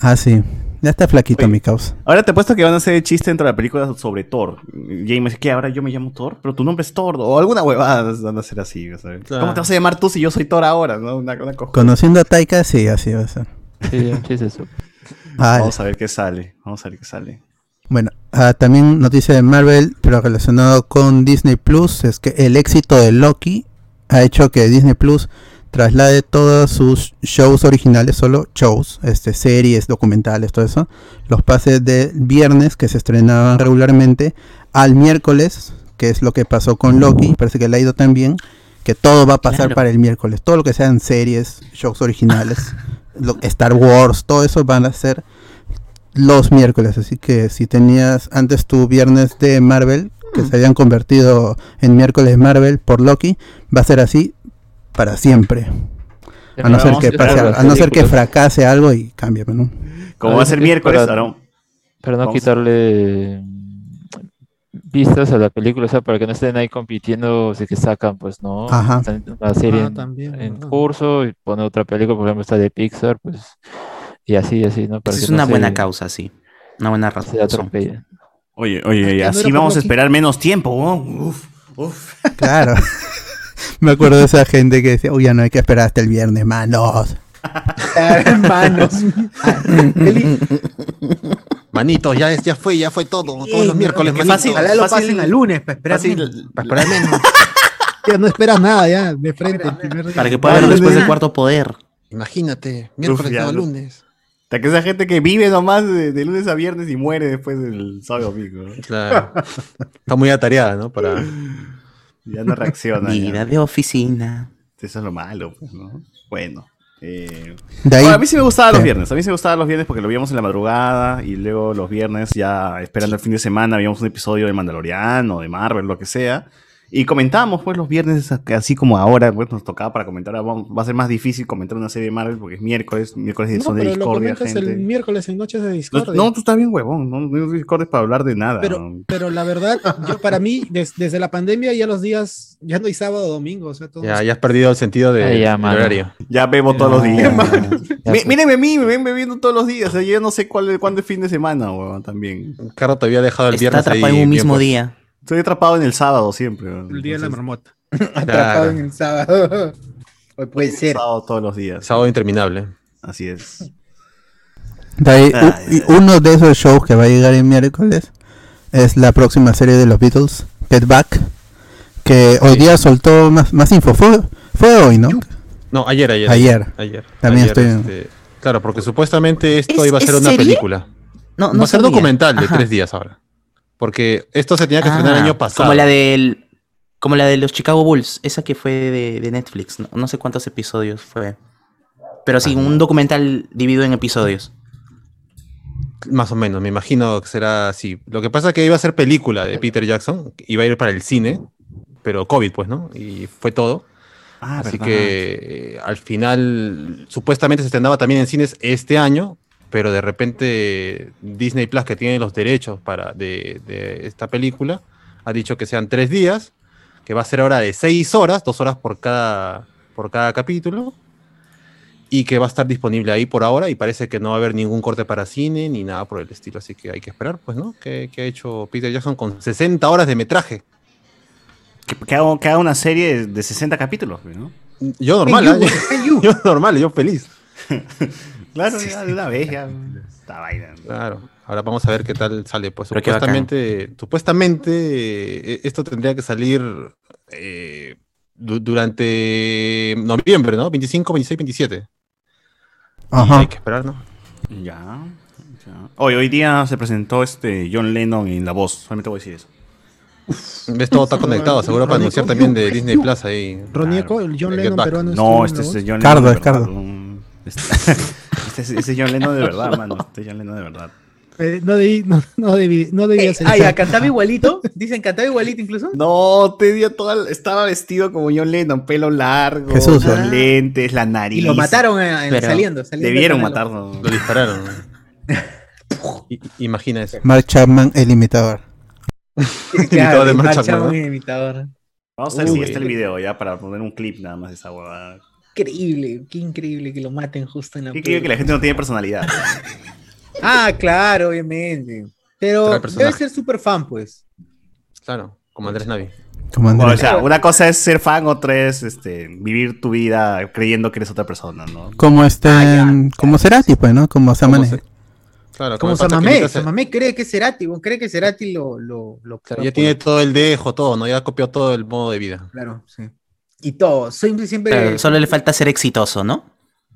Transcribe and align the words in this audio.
Ah, 0.00 0.14
sí. 0.16 0.42
Ya 0.80 0.90
está 0.90 1.08
flaquito 1.08 1.42
Oye. 1.44 1.50
mi 1.52 1.60
causa. 1.60 1.96
Ahora 2.04 2.22
te 2.22 2.30
apuesto 2.30 2.54
que 2.54 2.62
van 2.62 2.74
a 2.74 2.76
hacer 2.76 3.02
chiste 3.02 3.30
dentro 3.30 3.44
de 3.46 3.52
la 3.52 3.56
película 3.56 3.92
sobre 3.96 4.22
Thor. 4.22 4.58
James 4.72 5.24
dice 5.32 5.38
que 5.38 5.50
ahora 5.50 5.70
yo 5.70 5.82
me 5.82 5.90
llamo 5.90 6.12
Thor, 6.12 6.36
pero 6.40 6.54
tu 6.54 6.62
nombre 6.62 6.82
es 6.82 6.94
Thor. 6.94 7.16
O 7.18 7.38
alguna 7.38 7.62
huevada 7.64 8.12
van 8.22 8.38
a 8.38 8.42
ser 8.44 8.60
así. 8.60 8.88
¿sabes? 8.98 9.24
Claro. 9.24 9.40
¿Cómo 9.40 9.54
te 9.54 9.60
vas 9.60 9.70
a 9.70 9.74
llamar 9.74 9.98
tú 9.98 10.08
si 10.08 10.20
yo 10.20 10.30
soy 10.30 10.44
Thor 10.44 10.62
ahora? 10.62 10.98
¿no? 10.98 11.16
Una, 11.16 11.32
una 11.32 11.54
cosa. 11.54 11.72
Conociendo 11.72 12.20
a 12.20 12.24
Taika, 12.24 12.62
sí, 12.62 12.86
así 12.86 13.12
va 13.12 13.22
a 13.22 13.28
ser. 13.28 13.46
Sí, 13.90 14.12
sí 14.28 14.34
es 14.34 14.42
eso. 14.42 14.66
Ah, 15.38 15.58
Vamos 15.60 15.80
a 15.80 15.84
ver 15.84 15.96
qué 15.96 16.06
sale. 16.06 16.54
Vamos 16.64 16.84
a 16.84 16.90
ver 16.90 16.98
qué 16.98 17.04
sale. 17.04 17.40
Bueno, 17.88 18.10
ah, 18.32 18.52
también 18.54 18.98
noticia 18.98 19.34
de 19.34 19.42
Marvel, 19.42 19.96
pero 20.00 20.20
relacionado 20.20 20.86
con 20.86 21.24
Disney 21.24 21.56
Plus, 21.56 22.04
es 22.04 22.18
que 22.20 22.34
el 22.38 22.56
éxito 22.56 22.96
de 22.96 23.12
Loki 23.12 23.64
ha 24.08 24.22
hecho 24.22 24.50
que 24.50 24.68
Disney 24.68 24.94
Plus 24.94 25.28
traslade 25.70 26.22
todos 26.22 26.70
sus 26.70 27.14
shows 27.22 27.64
originales, 27.64 28.16
solo 28.16 28.46
shows, 28.54 29.00
este, 29.02 29.32
series, 29.34 29.86
documentales, 29.86 30.52
todo 30.52 30.64
eso, 30.64 30.88
los 31.28 31.42
pases 31.42 31.84
de 31.84 32.10
viernes 32.14 32.76
que 32.76 32.88
se 32.88 32.98
estrenaban 32.98 33.58
regularmente 33.58 34.34
al 34.72 34.94
miércoles, 34.94 35.72
que 35.96 36.08
es 36.10 36.22
lo 36.22 36.32
que 36.32 36.44
pasó 36.44 36.76
con 36.76 37.00
Loki, 37.00 37.34
parece 37.36 37.58
que 37.58 37.68
le 37.68 37.76
ha 37.76 37.80
ido 37.80 37.92
tan 37.94 38.14
bien, 38.14 38.36
que 38.82 38.94
todo 38.94 39.26
va 39.26 39.34
a 39.34 39.38
pasar 39.42 39.58
Claro. 39.66 39.74
para 39.74 39.90
el 39.90 39.98
miércoles, 39.98 40.40
todo 40.42 40.56
lo 40.56 40.64
que 40.64 40.72
sean 40.72 41.00
series, 41.00 41.60
shows 41.74 42.00
originales, 42.00 42.74
lo- 43.20 43.36
Star 43.42 43.74
Wars, 43.74 44.24
todo 44.24 44.44
eso 44.44 44.64
van 44.64 44.86
a 44.86 44.92
ser 44.92 45.22
los 46.18 46.50
miércoles, 46.52 46.98
así 46.98 47.16
que 47.16 47.48
si 47.48 47.66
tenías 47.66 48.28
antes 48.32 48.66
tu 48.66 48.88
viernes 48.88 49.38
de 49.38 49.60
Marvel, 49.60 50.10
que 50.34 50.42
se 50.44 50.56
habían 50.56 50.74
convertido 50.74 51.56
en 51.80 51.96
miércoles 51.96 52.36
Marvel 52.36 52.78
por 52.78 53.00
Loki, 53.00 53.38
va 53.74 53.80
a 53.80 53.84
ser 53.84 54.00
así 54.00 54.34
para 54.92 55.16
siempre. 55.16 55.66
A 56.62 56.68
no 56.68 56.80
ser 56.80 56.94
que 56.98 57.06
a 57.08 57.12
pase, 57.12 57.64
no 57.66 57.76
ser 57.76 57.90
que 57.90 58.04
fracase 58.04 58.66
algo 58.66 58.92
y 58.92 59.10
cambie, 59.14 59.44
¿no? 59.46 59.70
Como 60.18 60.34
Ah, 60.34 60.36
va 60.38 60.42
a 60.42 60.46
ser 60.46 60.60
miércoles, 60.60 61.00
para- 61.06 61.20
ahora. 61.20 61.36
Para 62.02 62.16
no 62.16 62.32
quitarle 62.32 63.40
mm, 63.42 63.98
vistas 64.72 65.32
a 65.32 65.38
la 65.38 65.50
película, 65.50 65.86
o 65.86 65.88
sea, 65.88 66.00
para 66.00 66.18
que 66.18 66.26
no 66.26 66.32
estén 66.32 66.56
ahí 66.56 66.68
compitiendo, 66.68 67.54
si 67.54 67.66
que 67.66 67.76
sacan, 67.76 68.18
pues 68.18 68.42
no, 68.42 68.68
Ajá. 68.68 69.02
una 69.40 69.54
serie 69.54 69.82
Ah, 69.82 69.86
en, 69.86 69.94
también, 69.94 70.40
en 70.40 70.56
curso 70.56 71.24
y 71.24 71.32
pone 71.44 71.62
otra 71.62 71.84
película, 71.84 72.16
por 72.16 72.26
ejemplo, 72.26 72.42
está 72.42 72.58
de 72.58 72.70
Pixar, 72.70 73.18
pues, 73.20 73.40
y 74.28 74.36
así, 74.36 74.62
así, 74.64 74.86
¿no? 74.86 75.00
Para 75.00 75.16
es 75.16 75.24
que 75.24 75.28
no 75.32 75.34
una 75.36 75.44
se- 75.46 75.50
buena 75.50 75.74
causa, 75.74 76.08
sí. 76.08 76.30
Una 76.78 76.90
buena 76.90 77.10
se 77.10 77.14
razón. 77.16 77.40
atropellen. 77.42 78.06
Oye, 78.54 78.82
oye, 78.84 79.22
no 79.22 79.28
así 79.28 79.50
vamos 79.50 79.74
a 79.76 79.78
esperar 79.80 80.10
menos 80.10 80.38
tiempo. 80.38 80.70
¿no? 80.80 80.94
Uf, 81.26 81.44
uf. 81.76 82.14
Claro. 82.36 82.74
Me 83.80 83.92
acuerdo 83.92 84.18
de 84.18 84.24
esa 84.26 84.44
gente 84.44 84.82
que 84.82 84.90
decía, 84.90 85.12
uy, 85.12 85.24
ya 85.24 85.34
no 85.34 85.42
hay 85.42 85.50
que 85.50 85.58
esperar 85.58 85.86
hasta 85.86 86.00
el 86.00 86.08
viernes, 86.08 86.44
manos. 86.44 87.16
Hermanos. 87.96 88.92
Eli, 89.96 90.38
Manitos, 91.72 92.16
ya, 92.16 92.32
es- 92.32 92.42
ya 92.42 92.54
fue, 92.56 92.76
ya 92.78 92.90
fue 92.90 93.04
todo. 93.04 93.44
Todos 93.46 93.66
los 93.66 93.76
miércoles, 93.76 94.12
qué 94.12 94.18
manitos. 94.18 94.36
fácil. 94.36 94.50
Ojalá 94.52 94.74
lo 94.74 94.82
Fácil- 94.82 95.06
pasen 95.06 95.20
al 95.20 95.30
lunes 95.30 95.60
para 95.60 95.76
esperar. 95.76 95.98
fácil- 95.98 96.16
menos. 96.16 96.30
Para 96.54 96.68
esperar 96.68 96.88
menos. 96.88 97.20
Ya 98.06 98.16
no 98.16 98.26
esperas 98.26 98.58
nada 98.58 98.88
ya, 98.88 99.14
de 99.14 99.34
frente 99.34 99.68
el 99.68 99.76
primer 99.76 100.06
día. 100.06 100.14
Para 100.14 100.30
que 100.30 100.38
pueda 100.38 100.54
ver 100.54 100.66
después 100.68 100.94
del 100.94 101.04
cuarto 101.06 101.30
poder. 101.34 101.74
Imagínate, 102.08 102.90
miércoles, 102.96 103.30
ya 103.30 103.40
no, 103.42 103.46
no. 103.52 103.58
lunes. 103.58 104.02
Que 104.48 104.56
esa 104.56 104.82
gente 104.82 105.06
que 105.06 105.20
vive 105.20 105.50
nomás 105.50 105.86
de, 105.86 106.12
de 106.12 106.24
lunes 106.24 106.46
a 106.48 106.54
viernes 106.54 106.88
y 106.88 106.96
muere 106.96 107.26
después 107.26 107.60
del 107.60 108.02
sábado 108.02 108.32
domingo. 108.32 108.62
¿no? 108.62 108.72
Claro. 108.86 109.32
Está 109.36 110.16
muy 110.16 110.30
atareada, 110.30 110.74
¿no? 110.74 110.90
Para... 110.90 111.22
Ya 112.24 112.44
no 112.44 112.54
reacciona. 112.54 113.10
Vida 113.12 113.44
de 113.44 113.58
oficina. 113.58 114.50
Eso 114.80 114.98
es 114.98 115.04
lo 115.04 115.12
malo, 115.12 115.54
pues, 115.58 115.72
¿no? 115.72 116.02
Bueno. 116.30 116.66
Eh... 117.00 117.56
De 117.84 117.96
ahí, 117.96 118.04
Ahora, 118.04 118.16
a 118.16 118.18
mí 118.18 118.26
sí 118.26 118.36
me 118.36 118.42
gustaban 118.42 118.74
los 118.74 118.82
viernes. 118.82 119.12
A 119.12 119.14
mí 119.14 119.22
sí 119.22 119.28
me 119.28 119.32
gustaban 119.32 119.58
los 119.58 119.68
viernes 119.68 119.86
porque 119.86 120.00
lo 120.00 120.08
veíamos 120.08 120.30
en 120.30 120.36
la 120.36 120.42
madrugada 120.42 121.22
y 121.22 121.36
luego 121.36 121.74
los 121.74 121.90
viernes 121.90 122.30
ya 122.30 122.80
esperando 122.80 123.16
el 123.16 123.20
fin 123.20 123.32
de 123.32 123.38
semana 123.38 123.76
veíamos 123.76 124.00
un 124.00 124.06
episodio 124.06 124.46
de 124.46 124.52
Mandalorian 124.54 125.30
o 125.30 125.40
de 125.40 125.48
Marvel, 125.48 125.86
lo 125.86 125.98
que 125.98 126.06
sea. 126.06 126.46
Y 126.90 127.04
comentábamos 127.04 127.62
pues 127.62 127.76
los 127.76 127.86
viernes 127.86 128.32
así 128.32 128.74
como 128.74 128.96
ahora, 128.96 129.30
pues 129.30 129.50
nos 129.52 129.62
tocaba 129.62 129.92
para 129.92 130.06
comentar. 130.06 130.34
Ahora 130.34 130.48
vamos- 130.54 130.68
va 130.76 130.80
a 130.82 130.84
ser 130.86 130.94
más 130.94 131.08
difícil 131.08 131.46
comentar 131.46 131.76
una 131.76 131.90
serie 131.90 132.06
de 132.06 132.10
Marvel 132.12 132.38
porque 132.38 132.54
es 132.56 132.62
miércoles, 132.62 133.14
miércoles 133.14 133.58
No, 133.58 133.64
son 133.64 133.76
de 133.76 133.80
pero 133.82 133.90
lo 133.90 133.96
discordia, 133.96 134.34
comentas 134.34 134.52
gente. 134.54 134.72
el 134.72 134.78
miércoles 134.78 135.28
en 135.28 135.36
noches 135.36 135.60
de 135.62 135.68
No, 135.68 135.74
Discord. 135.74 136.14
no, 136.14 136.32
tú 136.32 136.38
estás 136.40 136.56
bien 136.56 136.70
huevón, 136.72 137.10
no, 137.10 137.20
no 137.20 137.52
discordes 137.52 137.88
para 137.88 138.02
hablar 138.04 138.24
de 138.24 138.36
nada. 138.36 138.60
Pero, 138.62 139.00
pero 139.06 139.28
la 139.28 139.44
verdad, 139.44 139.78
yo 140.08 140.18
para 140.18 140.38
mí, 140.38 140.62
des- 140.70 140.94
desde 140.96 141.18
la 141.18 141.30
pandemia 141.30 141.74
ya 141.74 141.86
los 141.86 142.00
días, 142.00 142.56
ya 142.62 142.78
no 142.78 142.86
hay 142.86 142.94
sábado 142.94 143.26
o 143.26 143.32
domingo, 143.32 143.68
o 143.68 143.74
sea, 143.74 143.88
todo 143.88 144.02
Ya, 144.04 144.22
ya 144.22 144.32
has 144.32 144.38
perdido 144.38 144.70
el 144.70 144.76
sentido 144.76 145.12
de, 145.12 145.24
Ay, 145.24 145.40
ya, 145.40 145.56
horario. 145.56 146.12
Ya 146.30 146.46
bebo 146.46 146.74
todos 146.74 146.90
los 146.90 147.02
días. 147.02 147.32
Mírenme 148.26 148.54
a 148.54 148.56
mí, 148.56 148.78
me 148.78 148.86
ven 148.86 149.04
bebiendo 149.04 149.36
todos 149.38 149.54
los 149.54 149.66
días. 149.66 149.90
O 149.90 149.92
sea, 149.92 150.02
yo 150.02 150.20
no 150.20 150.30
sé 150.30 150.48
cuál, 150.48 150.78
cuándo 150.80 151.00
es 151.00 151.06
fin 151.06 151.20
de 151.20 151.28
semana, 151.28 151.70
huevón, 151.70 152.02
también. 152.02 152.54
Carro 152.74 152.96
te 152.96 153.04
había 153.06 153.20
dejado 153.20 153.50
el 153.50 153.56
Está 153.56 153.60
viernes 153.62 153.80
atrapado 153.80 154.06
ahí 154.06 154.16
en 154.16 154.22
un 154.24 154.30
bien 154.30 154.42
mismo 154.42 154.58
día. 154.58 154.94
Estoy 155.28 155.40
atrapado 155.40 155.76
en 155.76 155.82
el 155.82 155.92
sábado 155.92 156.32
siempre. 156.32 156.68
huevón. 156.72 156.96
el 156.96 157.02
día 157.02 157.16
de 157.16 157.18
la 157.18 157.28
marmota. 157.28 157.74
Atrapado 157.90 158.24
Claro. 158.24 158.70
en 158.70 158.78
el 158.78 158.92
sábado. 158.94 159.72
Hoy 160.36 160.46
puede 160.46 160.70
ser. 160.70 160.94
Sábado 160.96 161.22
todos 161.26 161.42
los 161.42 161.54
días. 161.54 161.84
Sábado 161.84 162.06
interminable. 162.08 162.66
Así 163.02 163.28
es. 163.28 163.70
de 164.96 165.10
ahí, 165.10 165.30
Ay, 165.34 165.52
u- 165.68 165.74
y 165.74 165.96
uno 165.98 166.20
de 166.20 166.32
esos 166.32 166.56
shows 166.56 166.82
que 166.86 166.94
va 166.94 167.04
a 167.04 167.08
llegar 167.08 167.34
el 167.34 167.44
miércoles 167.44 168.10
es 168.72 168.96
la 168.96 169.12
próxima 169.12 169.52
serie 169.52 169.74
de 169.74 169.84
los 169.84 169.98
Beatles, 169.98 170.46
Get 170.70 170.86
Back, 170.86 171.20
que 172.04 172.38
hoy 172.40 172.56
día 172.56 172.78
soltó 172.78 173.30
más, 173.30 173.52
más 173.52 173.70
info. 173.72 173.92
Fue, 173.92 174.22
fue 174.54 174.76
hoy, 174.82 174.96
¿no? 174.96 175.10
No, 175.70 175.86
ayer, 175.86 176.10
ayer. 176.10 176.30
Ayer. 176.30 176.72
Ayer. 176.78 177.04
También 177.20 177.50
Ayer, 177.50 177.58
estoy- 177.58 177.80
este, 177.92 178.10
Claro, 178.40 178.62
porque 178.62 178.80
supuestamente 178.80 179.58
esto 179.58 179.82
¿Es- 179.82 179.88
iba 179.88 179.98
a 179.98 180.00
ser 180.00 180.14
una 180.14 180.30
serie? 180.30 180.38
película. 180.46 180.86
No, 181.36 181.48
Va 181.48 181.52
no 181.52 181.64
a 181.64 181.66
ser 181.66 181.80
sabía. 181.80 181.90
documental 181.90 182.34
de 182.34 182.46
Ajá. 182.46 182.56
tres 182.56 182.70
días 182.70 182.94
ahora. 182.94 183.20
Porque 183.78 184.28
esto 184.32 184.56
se 184.56 184.66
tenía 184.66 184.82
que 184.82 184.88
estrenar 184.88 185.12
el 185.14 185.20
Ah, 185.20 185.24
año 185.24 185.38
pasado. 185.38 185.64
Como 185.64 185.74
la 185.74 185.86
del. 185.86 186.44
Como 186.98 187.14
la 187.16 187.26
de 187.26 187.36
los 187.36 187.52
Chicago 187.52 187.84
Bulls, 187.84 188.18
esa 188.24 188.42
que 188.42 188.54
fue 188.56 188.72
de, 188.72 189.20
de 189.20 189.30
Netflix. 189.30 189.78
No, 189.78 189.88
no 189.92 190.08
sé 190.08 190.18
cuántos 190.18 190.46
episodios 190.48 191.00
fue. 191.00 191.36
Pero 192.26 192.40
sí, 192.40 192.56
un 192.56 192.76
documental 192.76 193.48
dividido 193.52 193.84
en 193.84 193.92
episodios. 193.92 194.52
Más 196.10 196.30
o 196.32 196.36
menos, 196.36 196.60
me 196.60 196.68
imagino 196.68 197.20
que 197.20 197.28
será 197.28 197.68
así. 197.68 198.00
Lo 198.06 198.20
que 198.20 198.30
pasa 198.30 198.48
es 198.48 198.54
que 198.54 198.64
iba 198.64 198.74
a 198.76 198.78
ser 198.80 198.94
película 198.94 199.44
de 199.46 199.58
Peter 199.58 199.84
Jackson, 199.84 200.32
iba 200.46 200.62
a 200.62 200.66
ir 200.66 200.76
para 200.76 200.90
el 200.90 201.02
cine, 201.02 201.40
pero 202.02 202.26
COVID, 202.28 202.52
pues, 202.52 202.68
¿no? 202.68 202.90
Y 202.94 203.26
fue 203.26 203.50
todo. 203.52 203.84
Ah, 204.40 204.60
Así 204.60 204.72
verdad. 204.72 204.86
que 204.86 205.74
eh, 205.74 205.80
al 205.84 205.96
final, 205.96 207.06
supuestamente 207.08 207.62
se 207.62 207.66
estrenaba 207.68 207.96
también 207.98 208.20
en 208.20 208.26
cines 208.28 208.56
este 208.60 208.96
año, 208.98 209.38
pero 209.70 209.92
de 209.92 210.00
repente 210.00 211.12
Disney 211.20 211.66
Plus, 211.66 211.84
que 211.84 211.96
tiene 211.96 212.18
los 212.18 212.32
derechos 212.32 212.80
para, 212.80 213.12
de, 213.12 213.60
de 213.66 214.06
esta 214.06 214.28
película, 214.28 214.82
ha 215.24 215.32
dicho 215.32 215.56
que 215.56 215.66
sean 215.66 215.88
tres 215.88 216.10
días, 216.10 216.52
que 217.04 217.14
va 217.14 217.22
a 217.22 217.24
ser 217.24 217.40
ahora 217.40 217.58
de 217.60 217.72
seis 217.72 218.14
horas, 218.14 218.44
dos 218.44 218.60
horas 218.60 218.76
por 218.76 218.98
cada, 218.98 219.66
por 219.94 220.10
cada 220.10 220.32
capítulo, 220.32 220.94
y 222.10 222.24
que 222.24 222.38
va 222.38 222.46
a 222.46 222.48
estar 222.48 222.66
disponible 222.66 223.12
ahí 223.12 223.26
por 223.26 223.44
ahora, 223.44 223.68
y 223.68 223.74
parece 223.74 224.08
que 224.08 224.20
no 224.20 224.30
va 224.30 224.36
a 224.36 224.38
haber 224.38 224.54
ningún 224.54 224.80
corte 224.80 225.04
para 225.04 225.26
cine 225.26 225.68
ni 225.68 225.84
nada 225.84 226.06
por 226.06 226.20
el 226.20 226.30
estilo, 226.30 226.58
así 226.58 226.74
que 226.74 226.90
hay 226.90 227.00
que 227.00 227.10
esperar, 227.10 227.38
pues, 227.38 227.56
¿no? 227.56 227.74
¿Qué, 227.80 228.10
qué 228.12 228.22
ha 228.22 228.24
hecho 228.24 228.68
Peter 228.72 228.90
Jackson 228.90 229.14
con 229.14 229.42
60 229.42 229.86
horas 229.88 230.06
de 230.06 230.16
metraje? 230.16 230.62
Que, 231.86 231.94
que 231.96 232.14
haga, 232.14 232.38
que 232.38 232.48
haga 232.48 232.58
una 232.58 232.74
serie 232.74 233.26
de 233.26 233.42
60 233.42 233.76
capítulos, 233.76 234.20
¿no? 234.24 234.50
Yo 234.98 235.18
normal, 235.18 235.58
Hey, 235.90 235.98
you, 236.06 236.18
¿eh? 236.18 236.20
yo 236.22 236.32
normal, 236.44 236.78
yo 236.78 236.90
feliz. 236.90 237.26
Claro, 238.58 238.80
ya 238.80 239.04
de 239.04 239.12
una 239.12 239.28
vez 239.28 239.50
ya. 239.50 239.68
Esta 240.08 240.40
vaina. 240.40 240.74
Claro. 240.84 241.20
Ahora 241.46 241.62
vamos 241.62 241.84
a 241.86 241.90
ver 241.90 242.04
qué 242.04 242.12
tal 242.14 242.46
sale. 242.46 242.70
Pues 242.70 242.88
Pero 242.90 243.00
supuestamente, 243.00 243.94
supuestamente 243.98 244.70
eh, 245.54 245.60
esto 245.64 245.82
tendría 245.84 246.14
que 246.14 246.20
salir 246.22 246.60
eh, 247.30 247.96
du- 248.34 248.60
durante 248.60 249.94
noviembre, 249.96 250.56
¿no? 250.56 250.70
25, 250.70 251.12
26, 251.14 251.38
27. 251.38 251.76
Y 251.76 253.06
Ajá. 253.10 253.38
hay 253.40 253.46
que 253.46 253.56
esperar, 253.56 253.84
¿no? 253.84 254.02
Ya. 254.62 254.98
Hoy, 255.96 256.14
hoy 256.14 256.28
día 256.28 256.66
se 256.66 256.76
presentó 256.78 257.22
este 257.22 257.70
John 257.72 257.92
Lennon 257.94 258.28
en 258.28 258.44
La 258.44 258.52
Voz. 258.52 258.72
Solamente 258.72 259.08
voy 259.08 259.18
a 259.18 259.20
decir 259.20 259.34
eso. 259.34 259.48
Ves, 260.76 260.90
todo 260.90 261.04
está 261.04 261.16
conectado, 261.18 261.62
seguro 261.62 261.86
para 261.86 261.96
anunciar 261.96 262.26
también 262.26 262.52
de 262.52 262.70
Disney 262.70 262.96
Plus 262.98 263.24
ahí. 263.24 263.62
Ronieco, 263.72 264.20
el 264.20 264.36
John 264.38 264.54
Lennon 264.56 264.76
peruano. 264.76 265.14
No, 265.14 265.44
este 265.46 265.62
es 265.62 265.74
la 265.74 265.82
John 265.86 266.00
Cardo, 266.02 266.20
Lennon. 266.32 266.36
es 267.46 267.54
Cardo. 267.56 268.04
de 268.62 268.74
verdad. 268.74 268.78
Un- 268.78 268.78
Este, 268.78 268.78
este 268.78 268.78
es, 268.78 268.78
este 268.78 268.92
es 268.92 268.98
John 268.98 269.12
Lennon 269.12 269.34
de 269.36 269.42
verdad, 269.42 269.76
mano. 269.76 269.96
Este 270.00 270.20
es 270.22 270.26
John 270.26 270.38
Lennon 270.38 270.56
de 270.56 270.62
verdad. 270.62 270.90
Eh, 271.40 271.60
no, 271.62 271.76
debí, 271.76 272.02
no, 272.04 272.20
no, 272.36 272.56
debí, 272.56 272.88
no 272.90 273.06
debía 273.06 273.30
Eh, 273.30 273.34
ser 273.34 273.46
ah, 273.46 273.56
ya, 273.56 273.72
cantaba 273.72 274.04
igualito. 274.04 274.60
Dicen 274.74 275.00
cantaba 275.00 275.28
igualito 275.28 275.60
incluso. 275.62 275.90
No, 275.94 276.56
te 276.58 276.72
dio 276.72 276.90
todo. 276.90 277.12
el- 277.26 277.28
estaba 277.32 277.64
vestido 277.64 278.10
como 278.12 278.30
John 278.34 278.50
Lennon, 278.50 278.86
pelo 278.86 279.08
largo, 279.10 279.72
Jesús, 279.72 280.04
ah. 280.06 280.26
lentes, 280.26 280.92
la 280.92 281.06
nariz. 281.06 281.38
Y 281.38 281.42
lo 281.42 281.54
mataron 281.54 282.00
eh, 282.02 282.40
saliendo, 282.40 282.84
saliendo. 282.84 283.08
Debieron 283.14 283.40
matarlo. 283.40 284.00
Lo 284.02 284.10
dispararon. 284.10 284.64
I- 286.28 286.40
Imagina 286.58 287.02
eso. 287.02 287.18
Mark 287.22 287.44
Chapman, 287.46 287.92
el 287.94 288.10
imitador. 288.10 288.60
Imitador 289.36 289.88
Claro, 289.88 290.24
de 290.24 290.34
Mark 290.34 290.44
Mark 290.46 290.56
Chapman, 290.56 290.80
Chapman, 290.82 291.00
¿no? 291.00 291.06
imitador. 291.06 291.66
Vamos 292.16 292.36
a 292.36 292.42
ver 292.42 292.52
si 292.52 292.62
está 292.62 292.78
el 292.80 292.84
video 292.88 293.18
ya 293.20 293.38
para 293.38 293.58
poner 293.60 293.80
un 293.80 293.92
clip 293.92 294.18
nada 294.18 294.34
más 294.36 294.50
de 294.50 294.56
esa 294.56 294.72
huevada. 294.72 295.20
Increíble, 295.60 296.26
qué 296.30 296.38
increíble 296.38 296.92
que 296.92 297.00
lo 297.00 297.10
maten 297.10 297.46
justo 297.46 297.78
en 297.78 297.86
la 297.86 297.92
Qué 297.92 297.98
increíble 297.98 298.22
que 298.22 298.28
la 298.28 298.36
gente 298.36 298.52
no 298.52 298.60
tiene 298.60 298.74
personalidad. 298.74 299.26
Ah, 300.40 300.72
claro, 300.78 301.30
obviamente. 301.30 302.06
Pero 302.38 302.78
debe 302.78 303.10
ser 303.12 303.28
súper 303.28 303.58
fan, 303.58 303.88
pues. 303.88 304.24
Claro, 305.04 305.36
como 305.52 305.68
Andrés 305.68 305.88
Navi. 305.88 306.08
Como 306.54 306.68
Bueno, 306.68 306.84
o 306.84 306.90
Andrés. 306.92 307.00
sea, 307.00 307.16
una 307.16 307.40
cosa 307.40 307.68
es 307.68 307.76
ser 307.76 307.98
fan, 307.98 308.26
otra 308.28 308.68
es 308.68 308.84
este, 308.84 309.26
vivir 309.28 309.80
tu 309.80 309.90
vida 309.90 310.52
creyendo 310.52 310.92
que 310.92 311.00
eres 311.00 311.10
otra 311.10 311.26
persona, 311.26 311.66
¿no? 311.66 311.90
Como 311.96 312.24
este, 312.24 312.48
Ah, 312.48 312.62
ya, 312.62 313.08
como 313.16 313.36
Cerati, 313.36 313.74
pues, 313.74 313.92
¿no? 313.92 314.06
Como 314.08 314.32
Samane. 314.36 314.66
se- 314.68 314.82
Claro, 315.56 315.76
Como 315.80 315.96
Samamé, 315.96 316.48
Samamé 316.48 316.88
cree 316.88 317.16
que 317.16 317.22
es 317.22 317.30
Cerati, 317.32 317.66
bueno, 317.66 317.82
cree 317.82 317.98
que 317.98 318.08
Cerati 318.08 318.52
lo... 318.52 318.78
lo, 318.78 319.18
lo 319.24 319.40
Claro, 319.40 319.64
ya 319.64 319.72
tiene 319.72 319.96
todo 319.96 320.20
el 320.20 320.32
dejo, 320.32 320.72
todo, 320.72 320.96
¿no? 320.96 321.08
Ya 321.08 321.24
copió 321.24 321.48
todo 321.50 321.74
el 321.74 321.84
modo 321.84 322.12
de 322.12 322.20
vida. 322.20 322.48
Claro, 322.52 322.84
sí. 322.86 323.02
Y 323.60 323.72
todo, 323.72 324.10
siempre, 324.10 324.46
siempre... 324.46 324.98
Solo 324.98 325.18
le 325.18 325.26
falta 325.26 325.52
ser 325.52 325.68
exitoso, 325.68 326.22
¿no? 326.22 326.44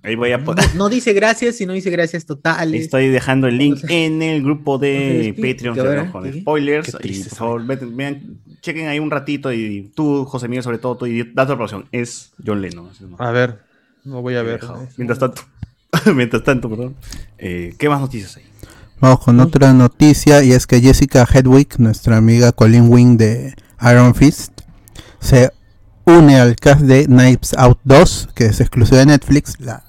Ahí 0.04 0.16
voy 0.16 0.32
a 0.32 0.38
no, 0.38 0.44
poner. 0.44 0.74
no 0.74 0.88
dice 0.88 1.12
gracias, 1.12 1.56
sino 1.56 1.72
dice 1.72 1.90
gracias 1.90 2.26
totales. 2.26 2.82
Estoy 2.82 3.08
dejando 3.08 3.46
el 3.46 3.56
link 3.56 3.84
en 3.88 4.20
el 4.20 4.42
grupo 4.42 4.78
de 4.78 5.32
Patreon 5.36 5.76
pero 5.76 6.10
con 6.10 6.24
¿qué? 6.24 6.40
spoilers. 6.40 6.96
Qué 7.00 7.08
Y 7.08 7.22
por 7.22 7.36
favor, 7.36 7.64
vean, 7.64 8.40
chequen 8.60 8.88
ahí 8.88 8.98
un 8.98 9.12
ratito. 9.12 9.52
Y 9.52 9.92
tú, 9.94 10.24
José 10.24 10.48
Miguel, 10.48 10.64
sobre 10.64 10.78
todo, 10.78 10.96
tú, 10.96 11.06
y 11.06 11.22
da 11.32 11.46
tu 11.46 11.52
aprobación. 11.52 11.86
Es 11.92 12.32
John 12.44 12.60
Lennon. 12.60 12.90
A 13.18 13.30
ver, 13.30 13.60
no 14.02 14.22
voy 14.22 14.34
a 14.34 14.42
ver. 14.42 14.60
Mientras 14.96 15.20
tanto, 15.20 15.42
mientras 16.14 16.42
tanto, 16.42 16.68
perdón. 16.68 16.96
Eh, 17.38 17.74
¿Qué 17.78 17.88
más 17.88 18.00
noticias 18.00 18.36
hay? 18.36 18.44
Vamos 18.98 19.20
con 19.20 19.38
otra 19.38 19.72
noticia 19.72 20.42
y 20.42 20.52
es 20.52 20.66
que 20.66 20.80
Jessica 20.80 21.26
Hedwig, 21.32 21.78
nuestra 21.78 22.16
amiga 22.16 22.50
Colleen 22.52 22.88
Wing 22.88 23.16
de 23.16 23.54
Iron 23.80 24.14
Fist, 24.14 24.60
se 25.20 25.50
une 26.04 26.40
al 26.40 26.56
cast 26.56 26.82
de 26.82 27.06
Knives 27.06 27.54
Out 27.56 27.78
2, 27.84 28.30
que 28.34 28.46
es 28.46 28.60
exclusiva 28.60 28.98
de 28.98 29.06
Netflix. 29.06 29.60
La, 29.60 29.84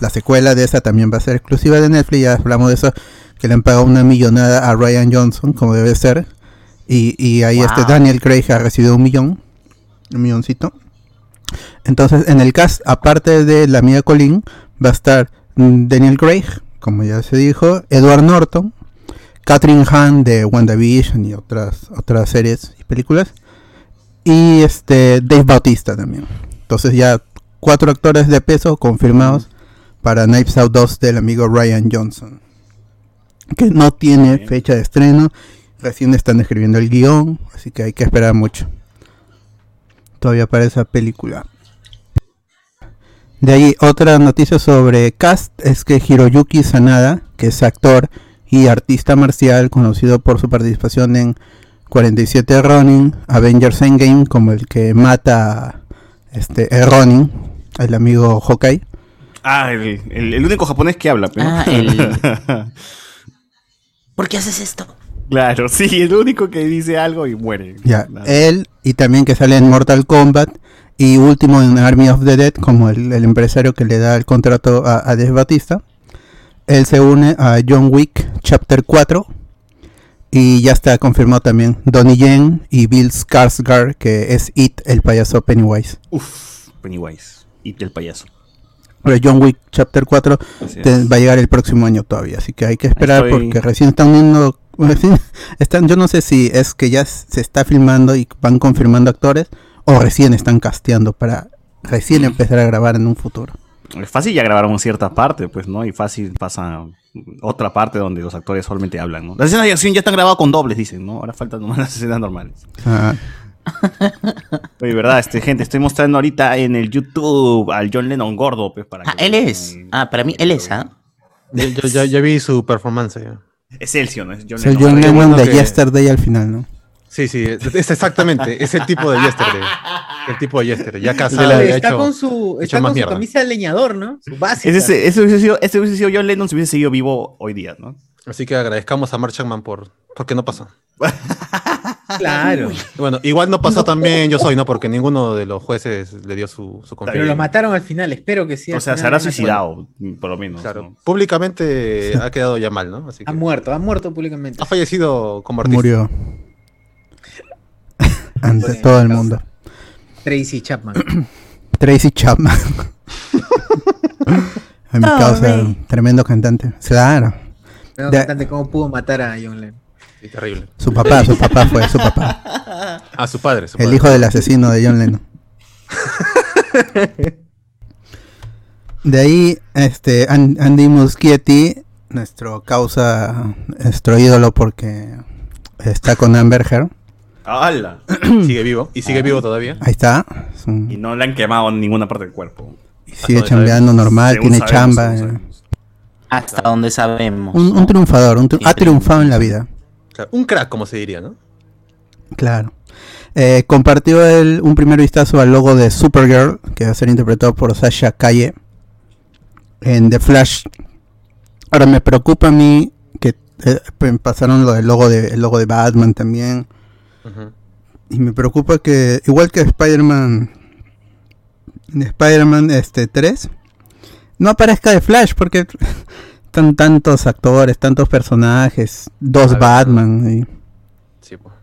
la 0.00 0.10
secuela 0.10 0.54
de 0.54 0.64
esa 0.64 0.80
también 0.80 1.10
va 1.12 1.18
a 1.18 1.20
ser 1.20 1.36
exclusiva 1.36 1.80
de 1.80 1.88
Netflix, 1.88 2.22
ya 2.22 2.34
hablamos 2.34 2.68
de 2.68 2.74
eso, 2.74 2.92
que 3.38 3.48
le 3.48 3.54
han 3.54 3.62
pagado 3.62 3.84
una 3.84 4.04
millonada 4.04 4.68
a 4.68 4.74
Ryan 4.74 5.12
Johnson, 5.12 5.52
como 5.52 5.74
debe 5.74 5.94
ser. 5.94 6.26
Y, 6.86 7.14
y 7.18 7.42
ahí 7.42 7.60
este. 7.60 7.84
Daniel 7.86 8.20
Craig 8.20 8.44
ha 8.50 8.58
recibido 8.58 8.96
un 8.96 9.02
millón, 9.02 9.40
un 10.14 10.22
milloncito. 10.22 10.72
Entonces, 11.84 12.28
en 12.28 12.40
el 12.40 12.52
cast, 12.52 12.80
aparte 12.86 13.44
de 13.44 13.68
la 13.68 13.78
amiga 13.78 14.02
Colleen, 14.02 14.42
va 14.84 14.90
a 14.90 14.92
estar 14.92 15.30
mm, 15.56 15.88
Daniel 15.88 16.18
Craig, 16.18 16.44
como 16.80 17.04
ya 17.04 17.22
se 17.22 17.36
dijo, 17.36 17.82
Edward 17.90 18.22
Norton, 18.22 18.72
Catherine 19.44 19.84
Hahn 19.84 20.24
de 20.24 20.44
WandaVision 20.44 21.24
y 21.24 21.34
otras 21.34 21.90
otras 21.96 22.30
series 22.30 22.74
y 22.78 22.84
películas, 22.84 23.34
y 24.24 24.62
este 24.62 25.20
Dave 25.20 25.44
Bautista 25.44 25.96
también. 25.96 26.26
Entonces 26.62 26.94
ya 26.94 27.22
cuatro 27.60 27.90
actores 27.90 28.28
de 28.28 28.40
peso 28.40 28.76
confirmados 28.76 29.48
para 30.02 30.24
Knives 30.24 30.56
Out 30.58 30.72
2 30.72 31.00
del 31.00 31.16
amigo 31.16 31.48
Ryan 31.48 31.88
Johnson, 31.90 32.40
que 33.56 33.70
no 33.70 33.92
tiene 33.92 34.46
fecha 34.46 34.74
de 34.74 34.82
estreno, 34.82 35.30
recién 35.80 36.14
están 36.14 36.40
escribiendo 36.40 36.78
el 36.78 36.88
guion, 36.88 37.38
así 37.54 37.70
que 37.70 37.84
hay 37.84 37.92
que 37.92 38.04
esperar 38.04 38.34
mucho. 38.34 38.68
Todavía 40.18 40.46
para 40.46 40.64
esa 40.64 40.84
película. 40.84 41.46
De 43.40 43.52
ahí 43.52 43.74
otra 43.80 44.18
noticia 44.20 44.60
sobre 44.60 45.10
cast 45.12 45.52
es 45.60 45.84
que 45.84 46.00
Hiroyuki 46.04 46.62
Sanada, 46.62 47.22
que 47.36 47.48
es 47.48 47.62
actor 47.64 48.08
y 48.48 48.68
artista 48.68 49.16
marcial 49.16 49.68
conocido 49.68 50.20
por 50.20 50.40
su 50.40 50.48
participación 50.48 51.16
en 51.16 51.36
47 51.92 52.62
Ronin, 52.62 53.14
Avengers 53.28 53.82
Endgame, 53.82 54.26
como 54.26 54.52
el 54.52 54.66
que 54.66 54.94
mata 54.94 55.58
a 55.68 55.74
este 56.32 56.74
el 56.74 56.86
Ronin, 56.90 57.30
el 57.78 57.92
amigo 57.92 58.40
Hawkeye. 58.40 58.80
Ah, 59.44 59.72
el, 59.72 60.00
el- 60.10 60.32
el 60.32 60.46
único 60.46 60.64
japonés 60.64 60.96
que 60.96 61.10
habla. 61.10 61.30
¿no? 61.36 61.42
Ah, 61.44 61.64
el- 61.66 62.18
¿Por 64.14 64.26
qué 64.28 64.38
haces 64.38 64.58
esto? 64.60 64.86
claro, 65.28 65.68
sí, 65.68 66.00
el 66.00 66.14
único 66.14 66.48
que 66.48 66.64
dice 66.64 66.96
algo 66.98 67.26
y 67.26 67.34
muere. 67.36 67.76
Ya, 67.84 68.06
Nada. 68.08 68.24
él 68.26 68.68
y 68.82 68.94
también 68.94 69.26
que 69.26 69.34
sale 69.34 69.58
en 69.58 69.68
Mortal 69.68 70.06
Kombat 70.06 70.48
y 70.96 71.18
último 71.18 71.62
en 71.62 71.76
Army 71.78 72.08
of 72.08 72.24
the 72.24 72.38
Dead 72.38 72.54
como 72.54 72.88
el, 72.88 73.12
el 73.12 73.24
empresario 73.24 73.74
que 73.74 73.84
le 73.84 73.98
da 73.98 74.16
el 74.16 74.24
contrato 74.24 74.86
a, 74.86 74.96
a 74.98 75.14
Batista. 75.30 75.82
Él 76.66 76.86
se 76.86 77.00
une 77.00 77.36
a 77.38 77.58
John 77.66 77.88
Wick 77.92 78.30
Chapter 78.42 78.82
4 78.82 79.26
y 80.32 80.62
ya 80.62 80.72
está 80.72 80.98
confirmado 80.98 81.40
también 81.42 81.76
Donnie 81.84 82.16
Yen 82.16 82.66
y 82.70 82.86
Bill 82.88 83.10
Skarsgård 83.12 83.94
que 83.96 84.34
es 84.34 84.50
It, 84.56 84.80
el 84.86 85.02
payaso 85.02 85.42
Pennywise. 85.42 85.98
Uf, 86.10 86.68
Pennywise. 86.80 87.46
Y 87.62 87.76
el 87.84 87.92
payaso. 87.92 88.24
Pero 89.04 89.16
John 89.22 89.40
Wick 89.42 89.58
Chapter 89.70 90.04
4 90.04 90.38
Así 90.64 90.78
es. 90.78 90.82
te- 90.82 91.04
va 91.04 91.16
a 91.16 91.18
llegar 91.20 91.38
el 91.38 91.48
próximo 91.48 91.86
año 91.86 92.02
todavía, 92.02 92.38
así 92.38 92.52
que 92.52 92.66
hay 92.66 92.76
que 92.76 92.86
esperar 92.88 93.24
Estoy- 93.26 93.44
porque 93.46 93.60
recién 93.60 93.90
están 93.90 94.08
uniendo, 94.08 94.58
recién 94.78 95.18
están, 95.58 95.86
yo 95.86 95.96
no 95.96 96.08
sé 96.08 96.22
si 96.22 96.50
es 96.52 96.74
que 96.74 96.88
ya 96.90 97.04
se 97.04 97.40
está 97.40 97.64
filmando 97.64 98.16
y 98.16 98.26
van 98.40 98.58
confirmando 98.58 99.10
actores 99.10 99.48
o 99.84 99.98
recién 99.98 100.34
están 100.34 100.60
casteando 100.60 101.12
para 101.12 101.48
recién 101.82 102.24
empezar 102.24 102.58
a 102.60 102.64
grabar 102.64 102.96
en 102.96 103.06
un 103.06 103.16
futuro. 103.16 103.52
Es 104.00 104.08
fácil 104.10 104.32
ya 104.34 104.42
grabaron 104.42 104.78
cierta 104.78 105.12
parte, 105.12 105.48
pues, 105.48 105.68
¿no? 105.68 105.84
Y 105.84 105.92
fácil 105.92 106.32
pasa 106.38 106.84
otra 107.42 107.72
parte 107.72 107.98
donde 107.98 108.22
los 108.22 108.34
actores 108.34 108.64
solamente 108.64 108.98
hablan, 108.98 109.26
¿no? 109.26 109.34
Las 109.36 109.48
escenas 109.48 109.66
de 109.66 109.72
acción 109.72 109.92
ya 109.92 110.00
están 110.00 110.14
grabadas 110.14 110.36
con 110.38 110.50
dobles, 110.50 110.78
dicen, 110.78 111.04
¿no? 111.04 111.14
Ahora 111.18 111.32
faltan 111.32 111.60
nomás 111.62 111.78
las 111.78 111.94
escenas 111.96 112.18
normales. 112.20 112.66
Ah, 112.86 113.14
Oye, 114.80 114.94
verdad, 114.94 115.18
este, 115.18 115.40
gente, 115.40 115.62
estoy 115.62 115.78
mostrando 115.80 116.18
ahorita 116.18 116.56
en 116.56 116.74
el 116.74 116.90
YouTube 116.90 117.70
al 117.70 117.90
John 117.92 118.08
Lennon 118.08 118.34
gordo, 118.36 118.72
pues, 118.74 118.86
para 118.86 119.04
Ah, 119.06 119.14
que 119.16 119.26
él 119.26 119.34
es. 119.34 119.76
Ah, 119.92 120.08
para 120.10 120.24
mí 120.24 120.34
él 120.38 120.50
es, 120.50 120.70
¿ah? 120.70 120.90
Yo, 121.52 121.66
yo- 121.68 121.88
ya, 121.88 122.04
ya 122.04 122.20
vi 122.20 122.40
su 122.40 122.64
performance. 122.64 123.20
ya. 123.22 123.38
Es 123.78 123.94
Elcio, 123.94 124.24
¿no? 124.24 124.32
Es 124.32 124.44
John 124.48 124.58
es 124.58 124.66
el 124.66 124.74
Lennon. 124.74 124.92
John 124.92 125.00
Lennon 125.00 125.36
de 125.36 125.44
que- 125.44 125.52
Yesterday 125.56 126.08
al 126.08 126.18
final, 126.18 126.50
¿no? 126.50 126.66
Sí, 127.12 127.28
sí, 127.28 127.44
es, 127.44 127.90
exactamente, 127.90 128.64
es 128.64 128.74
el 128.74 128.86
tipo 128.86 129.10
de 129.12 129.20
Yesterday. 129.20 129.60
El 130.28 130.38
tipo 130.38 130.60
de 130.60 130.66
Yesterday. 130.66 131.02
Ya 131.02 131.14
casado, 131.14 131.46
ya 131.46 131.76
está 131.76 131.88
hecho. 131.88 131.98
con 131.98 132.14
su, 132.14 132.56
hecho 132.62 132.76
está 132.76 132.80
más 132.80 132.92
con 132.94 133.02
su 133.02 133.08
camisa 133.08 133.40
de 133.40 133.44
leñador, 133.48 133.94
¿no? 133.94 134.18
Su 134.24 134.38
básica. 134.38 134.70
Ese, 134.74 134.78
ese, 134.78 135.08
ese 135.08 135.20
hubiese 135.20 135.40
sido, 135.40 135.58
ese 135.60 135.78
hubiese 135.78 135.98
sido 135.98 136.08
John 136.10 136.26
Lennon 136.26 136.48
si 136.48 136.54
hubiese 136.54 136.70
seguido 136.70 136.90
vivo 136.90 137.36
hoy 137.38 137.52
día, 137.52 137.76
¿no? 137.78 137.96
Así 138.24 138.46
que 138.46 138.56
agradezcamos 138.56 139.12
a 139.12 139.18
Mark 139.18 139.34
Chapman 139.34 139.60
por 139.62 139.90
porque 140.16 140.34
no 140.34 140.44
pasó. 140.44 140.68
Claro. 142.18 142.70
Bueno, 142.96 143.20
igual 143.22 143.48
no 143.48 143.62
pasó 143.62 143.84
también 143.84 144.30
yo 144.30 144.38
soy, 144.38 144.54
¿no? 144.54 144.66
Porque 144.66 144.88
ninguno 144.88 145.34
de 145.34 145.46
los 145.46 145.62
jueces 145.62 146.12
le 146.26 146.36
dio 146.36 146.46
su, 146.46 146.82
su 146.84 146.94
Pero 146.94 146.96
confianza. 146.96 147.26
lo 147.26 147.36
mataron 147.36 147.74
al 147.74 147.80
final, 147.80 148.12
espero 148.12 148.46
que 148.46 148.58
sí. 148.58 148.72
O 148.72 148.80
sea, 148.80 148.98
se 148.98 149.06
habrá 149.06 149.18
suicidado, 149.18 149.88
por 150.20 150.28
lo 150.28 150.36
menos. 150.36 150.60
Claro, 150.60 150.82
¿no? 150.82 150.96
públicamente 151.04 152.12
ha 152.20 152.30
quedado 152.30 152.58
ya 152.58 152.70
mal, 152.70 152.90
¿no? 152.90 153.08
Así 153.08 153.24
que 153.24 153.30
Ha 153.30 153.34
muerto, 153.34 153.72
ha 153.72 153.78
muerto 153.78 154.12
públicamente. 154.12 154.62
ha 154.62 154.66
fallecido 154.66 155.42
como 155.42 155.62
artista. 155.62 155.76
Murió. 155.78 156.10
Ante 158.42 158.74
todo 158.74 159.00
el 159.00 159.08
mundo. 159.08 159.40
Tracy 160.24 160.60
Chapman. 160.60 160.94
Tracy 161.78 162.10
Chapman. 162.10 162.56
A 164.92 164.98
mi 164.98 165.06
Oh, 165.08 165.18
causa, 165.18 165.74
tremendo 165.86 166.22
cantante. 166.22 166.72
Claro. 166.86 167.32
De- 167.96 168.10
cantante 168.10 168.46
cómo 168.46 168.68
pudo 168.70 168.88
matar 168.90 169.22
a 169.22 169.36
John 169.42 169.58
Lennon. 169.60 169.80
Sí, 170.20 170.28
terrible. 170.28 170.68
Su 170.76 170.92
papá, 170.92 171.24
su 171.24 171.36
papá 171.36 171.66
fue 171.66 171.88
su 171.88 171.96
papá. 171.98 173.00
A 173.16 173.26
su 173.30 173.38
padre. 173.38 173.68
su 173.68 173.78
El 173.78 173.84
padre. 173.84 173.96
hijo 173.96 174.10
del 174.10 174.24
asesino 174.24 174.70
de 174.70 174.86
John 174.86 174.98
Lennon. 174.98 175.22
De 179.04 179.18
ahí, 179.20 179.58
este, 179.74 180.26
An- 180.28 180.56
Andy 180.60 180.88
Muschietti, 180.88 181.82
nuestro 182.08 182.62
causa, 182.62 183.54
nuestro 183.82 184.16
ídolo 184.18 184.52
porque 184.54 185.16
está 185.84 186.14
con 186.14 186.36
Amber 186.36 186.64
Heard. 186.70 186.88
¡Hala! 187.44 187.98
Sigue 188.46 188.62
vivo. 188.62 188.90
Y 188.94 189.02
sigue 189.02 189.22
vivo 189.22 189.42
todavía. 189.42 189.76
Ahí 189.80 189.92
está. 189.92 190.24
Y 190.66 190.96
no 190.96 191.16
le 191.16 191.24
han 191.24 191.34
quemado 191.34 191.68
en 191.70 191.80
ninguna 191.80 192.06
parte 192.08 192.24
del 192.24 192.32
cuerpo. 192.32 192.74
y 193.06 193.12
sigue 193.12 193.42
chambeando 193.42 193.92
normal, 193.92 194.34
Según 194.34 194.50
tiene 194.52 194.66
sabemos, 194.68 194.96
chamba. 194.96 195.16
eh. 195.16 195.38
Hasta 196.30 196.62
donde 196.62 196.90
sabemos. 196.90 197.54
Un, 197.54 197.76
un 197.76 197.86
triunfador, 197.86 198.38
un 198.38 198.48
tri- 198.48 198.62
ha 198.64 198.72
triunfado 198.74 199.22
en 199.22 199.28
la 199.30 199.38
vida. 199.38 199.66
Claro, 200.12 200.30
un 200.32 200.44
crack, 200.44 200.68
como 200.68 200.86
se 200.86 200.96
diría, 200.98 201.20
¿no? 201.20 201.34
Claro. 202.36 202.72
Eh, 203.34 203.64
compartió 203.66 204.24
él 204.24 204.60
un 204.62 204.74
primer 204.74 205.00
vistazo 205.00 205.40
al 205.40 205.50
logo 205.52 205.74
de 205.74 205.90
Supergirl, 205.90 206.60
que 206.74 206.84
va 206.84 206.90
a 206.92 206.94
ser 206.94 207.08
interpretado 207.08 207.54
por 207.54 207.74
Sasha 207.74 208.12
Calle 208.12 208.54
en 209.80 210.10
The 210.10 210.20
Flash. 210.20 210.64
Ahora 211.70 211.86
me 211.86 212.00
preocupa 212.00 212.48
a 212.48 212.50
mí 212.50 212.92
que 213.20 213.34
eh, 213.64 213.78
pasaron 214.22 214.64
lo 214.64 214.72
del 214.72 214.86
logo 214.86 215.08
de, 215.08 215.28
el 215.28 215.40
logo 215.40 215.58
de 215.58 215.66
Batman 215.66 216.14
también. 216.14 216.66
Y 218.10 218.18
me 218.18 218.32
preocupa 218.32 218.78
que, 218.78 219.20
igual 219.26 219.50
que 219.50 219.60
Spider-Man, 219.60 220.50
en 221.94 222.02
Spider-Man 222.02 222.70
este, 222.70 223.06
3, 223.06 223.48
no 224.38 224.50
aparezca 224.50 224.90
de 224.90 225.00
Flash 225.00 225.32
porque 225.34 225.66
están 226.44 226.74
tantos 226.76 227.26
actores, 227.26 227.78
tantos 227.78 228.08
personajes, 228.08 229.10
dos 229.20 229.48
Claro. 229.56 229.60
Batman. 229.60 230.38
y- 230.40 230.46
Sí, 231.20 231.36
pues. 231.36 231.54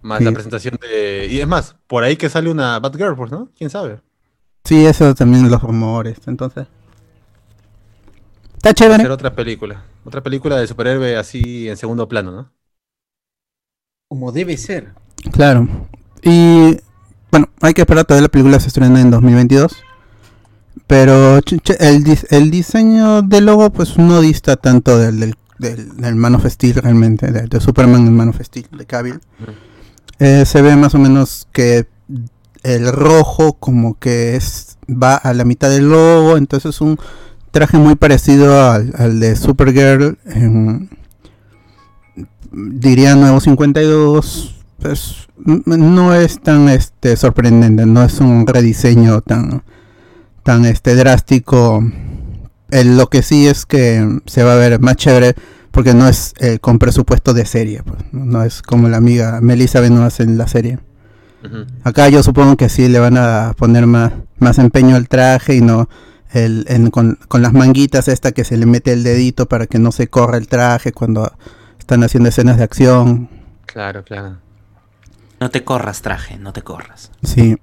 Más 0.00 0.18
Sí. 0.18 0.24
la 0.24 0.32
presentación 0.32 0.78
de. 0.80 1.26
Y 1.30 1.40
es 1.40 1.46
más, 1.48 1.74
por 1.88 2.04
ahí 2.04 2.16
que 2.16 2.28
sale 2.30 2.50
una 2.50 2.78
Batgirl, 2.78 3.16
pues, 3.16 3.30
¿no? 3.32 3.50
¿Quién 3.58 3.68
sabe? 3.68 4.00
Sí, 4.64 4.86
eso 4.86 5.14
también 5.14 5.50
los 5.50 5.60
rumores. 5.60 6.18
Entonces, 6.26 6.66
está 8.56 8.72
chévere. 8.72 9.08
otra 9.10 9.34
película. 9.34 9.82
Otra 10.04 10.22
película 10.22 10.56
de 10.56 10.66
superhéroe 10.66 11.16
así 11.16 11.68
en 11.68 11.76
segundo 11.76 12.08
plano, 12.08 12.30
¿no? 12.30 12.52
Como 14.08 14.30
debe 14.32 14.56
ser. 14.56 14.92
Claro. 15.32 15.68
Y 16.22 16.78
bueno, 17.30 17.48
hay 17.60 17.74
que 17.74 17.82
esperar 17.82 18.04
todavía 18.04 18.22
la 18.24 18.28
película 18.30 18.60
se 18.60 18.68
estrena 18.68 19.00
en 19.00 19.10
2022. 19.10 19.76
Pero 20.86 21.36
el, 21.36 21.42
dis- 22.04 22.26
el 22.30 22.50
diseño 22.50 23.20
del 23.22 23.46
logo 23.46 23.70
pues 23.70 23.98
no 23.98 24.20
dista 24.22 24.56
tanto 24.56 24.96
del, 24.96 25.20
del, 25.20 25.34
del, 25.58 25.96
del 25.96 26.14
Man 26.14 26.34
of 26.36 26.46
Steel 26.46 26.76
realmente, 26.76 27.30
de, 27.30 27.42
de 27.42 27.60
Superman 27.60 28.06
en 28.06 28.16
Man 28.16 28.30
of 28.30 28.40
Steel, 28.40 28.66
de 28.76 28.86
Cavill. 28.86 29.20
Ujú. 29.40 29.52
Eh, 30.20 30.44
se 30.46 30.62
ve 30.62 30.74
más 30.76 30.94
o 30.94 30.98
menos 30.98 31.46
que 31.52 31.86
el 32.62 32.90
rojo 32.90 33.52
como 33.54 33.98
que 33.98 34.34
es 34.36 34.78
va 34.90 35.14
a 35.16 35.34
la 35.34 35.44
mitad 35.44 35.68
del 35.68 35.90
logo, 35.90 36.36
entonces 36.38 36.74
es 36.74 36.80
un 36.80 36.98
traje 37.50 37.76
muy 37.76 37.94
parecido 37.94 38.70
al, 38.70 38.92
al 38.96 39.20
de 39.20 39.36
Supergirl, 39.36 40.16
en- 40.26 40.88
diría 42.52 43.14
nuevo 43.14 43.40
52, 43.40 44.54
pues 44.80 45.26
no 45.44 46.14
es 46.14 46.40
tan 46.40 46.68
este 46.68 47.16
sorprendente, 47.16 47.84
no 47.86 48.02
es 48.02 48.20
un 48.20 48.46
rediseño 48.46 49.20
tan 49.22 49.62
tan 50.42 50.64
este 50.64 50.94
drástico. 50.94 51.82
El- 52.70 52.96
lo 52.96 53.08
que 53.08 53.22
sí 53.22 53.46
es 53.46 53.66
que 53.66 54.20
se 54.26 54.42
va 54.42 54.52
a 54.54 54.56
ver 54.56 54.80
más 54.80 54.96
chévere 54.96 55.34
porque 55.70 55.94
no 55.94 56.08
es 56.08 56.32
eh, 56.40 56.58
con 56.58 56.78
presupuesto 56.78 57.34
de 57.34 57.44
serie, 57.44 57.82
pues, 57.82 57.98
no 58.12 58.42
es 58.42 58.62
como 58.62 58.88
la 58.88 58.96
amiga 58.96 59.40
Melissa 59.40 59.80
Benoist 59.80 60.20
en 60.20 60.38
la 60.38 60.48
serie. 60.48 60.78
Acá 61.84 62.08
yo 62.08 62.22
supongo 62.22 62.56
que 62.56 62.68
sí 62.68 62.88
le 62.88 62.98
van 62.98 63.16
a 63.16 63.54
poner 63.56 63.86
más, 63.86 64.12
más 64.38 64.58
empeño 64.58 64.96
al 64.96 65.08
traje 65.08 65.54
y 65.54 65.60
no 65.60 65.88
el, 66.32 66.64
en- 66.68 66.90
con, 66.90 67.18
con 67.28 67.42
las 67.42 67.52
manguitas 67.52 68.08
esta 68.08 68.32
que 68.32 68.44
se 68.44 68.56
le 68.56 68.66
mete 68.66 68.92
el 68.92 69.02
dedito 69.04 69.46
para 69.46 69.66
que 69.66 69.78
no 69.78 69.92
se 69.92 70.08
corra 70.08 70.36
el 70.36 70.48
traje 70.48 70.92
cuando 70.92 71.32
están 71.78 72.02
haciendo 72.02 72.28
escenas 72.28 72.56
de 72.58 72.64
acción. 72.64 73.28
Claro, 73.66 74.02
claro. 74.04 74.38
No 75.40 75.50
te 75.50 75.64
corras, 75.64 76.02
traje, 76.02 76.36
no 76.38 76.52
te 76.52 76.62
corras. 76.62 77.10
Sí. 77.22 77.56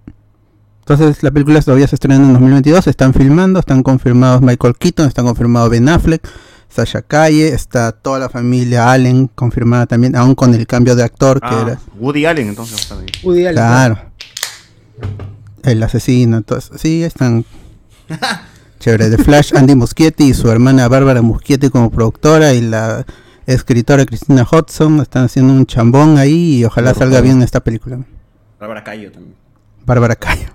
Entonces 0.80 1.24
la 1.24 1.32
película 1.32 1.62
todavía 1.62 1.88
se 1.88 1.96
estrena 1.96 2.16
en 2.18 2.34
2022, 2.34 2.88
están 2.88 3.14
filmando, 3.14 3.60
están 3.60 3.82
confirmados 3.84 4.42
Michael 4.42 4.76
Keaton, 4.78 5.08
están 5.08 5.26
confirmados 5.26 5.72
Ben 5.72 5.90
Affleck, 5.90 6.28
Sasha 6.70 7.02
Calle, 7.02 7.48
está 7.50 7.92
toda 7.92 8.20
la 8.20 8.30
familia 8.30 8.92
Allen 8.92 9.28
confirmada 9.34 9.88
también, 9.88 10.16
aún 10.16 10.36
con 10.36 10.54
el 10.54 10.68
cambio 10.68 10.96
de 10.96 11.04
actor 11.04 11.40
que 11.42 11.48
Ah, 11.50 11.62
era... 11.66 11.80
Woody 11.98 12.26
Allen, 12.26 12.50
entonces. 12.50 12.88
Woody 13.24 13.42
Allen. 13.48 13.54
Claro. 13.56 14.00
El 15.64 15.82
asesino, 15.82 16.38
entonces, 16.38 16.80
sí, 16.80 17.02
están 17.04 17.44
chévere. 18.80 19.10
The 19.10 19.18
Flash, 19.24 19.54
Andy 19.56 19.74
Muschietti 19.74 20.26
y 20.26 20.34
su 20.36 20.52
hermana 20.52 20.88
Bárbara 20.88 21.24
Muschietti 21.24 21.70
como 21.70 21.90
productora 21.90 22.54
y 22.54 22.62
la 22.62 23.04
escritora 23.46 24.06
Cristina 24.06 24.48
Hudson 24.50 25.00
están 25.02 25.26
haciendo 25.26 25.54
un 25.54 25.66
chambón 25.66 26.18
ahí 26.18 26.60
y 26.60 26.66
ojalá 26.66 26.94
salga 26.94 27.22
bien 27.22 27.42
esta 27.42 27.60
película. 27.60 28.00
Bárbara 28.60 28.84
Cayo 28.84 29.12
también. 29.12 29.36
Bárbara 29.86 30.16
Cayo. 30.16 30.50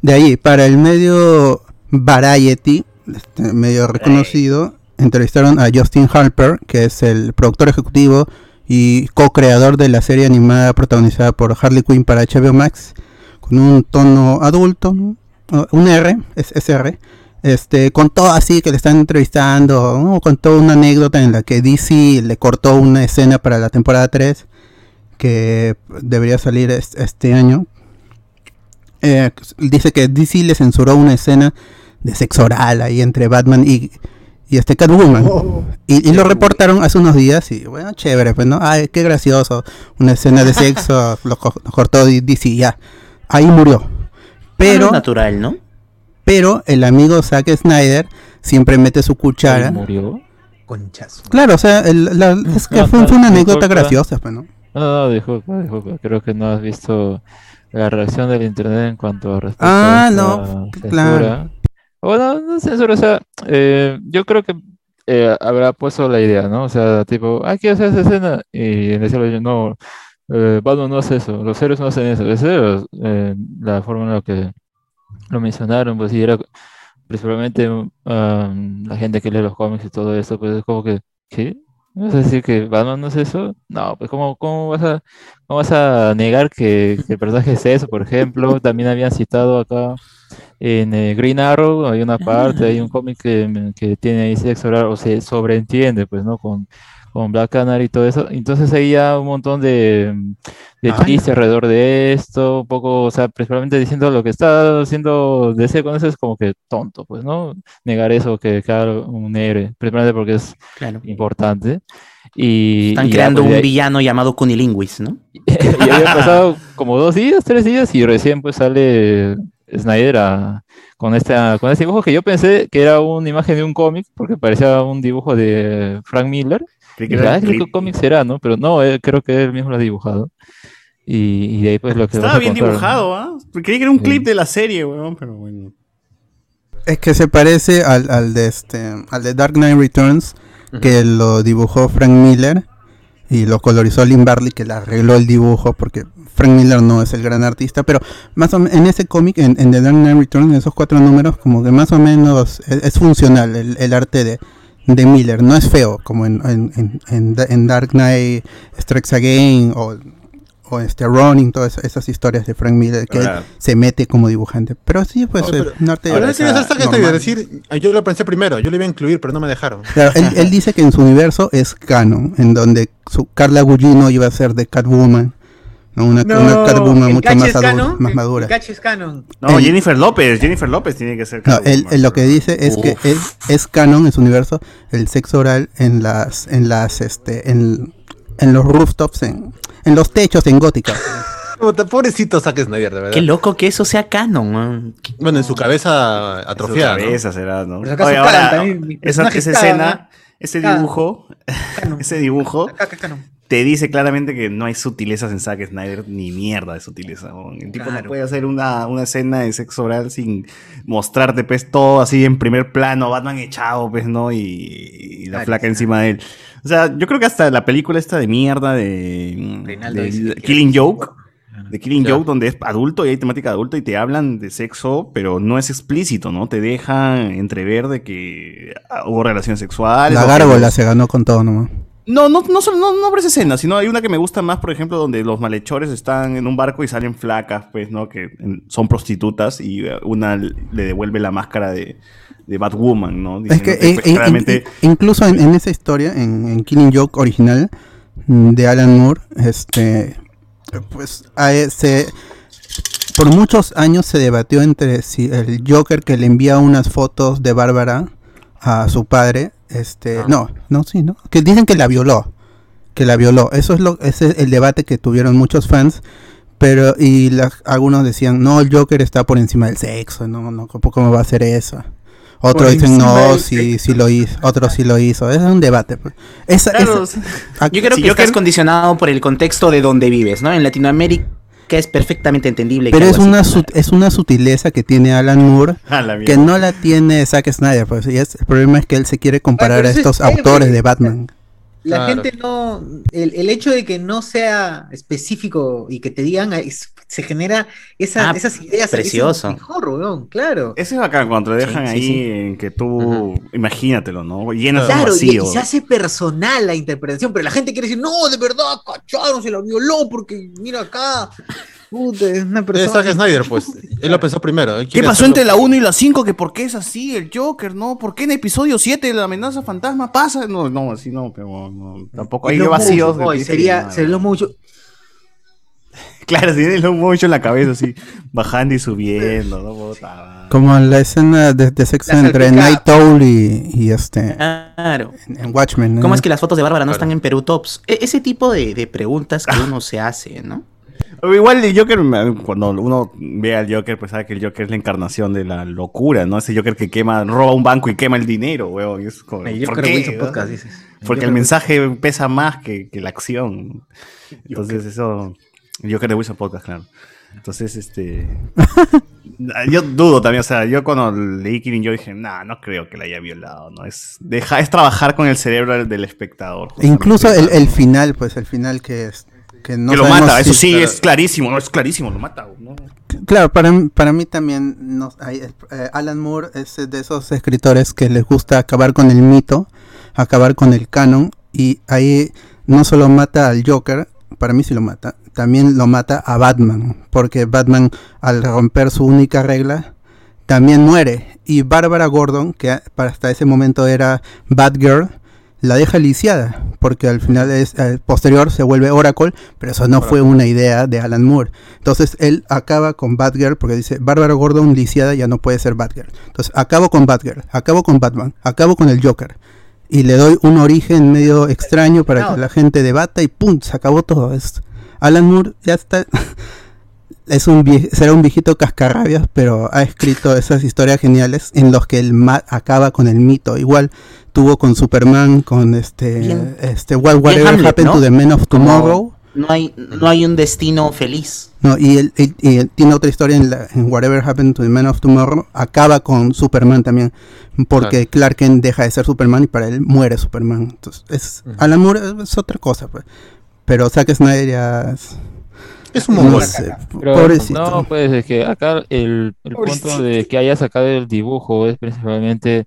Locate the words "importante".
111.04-111.80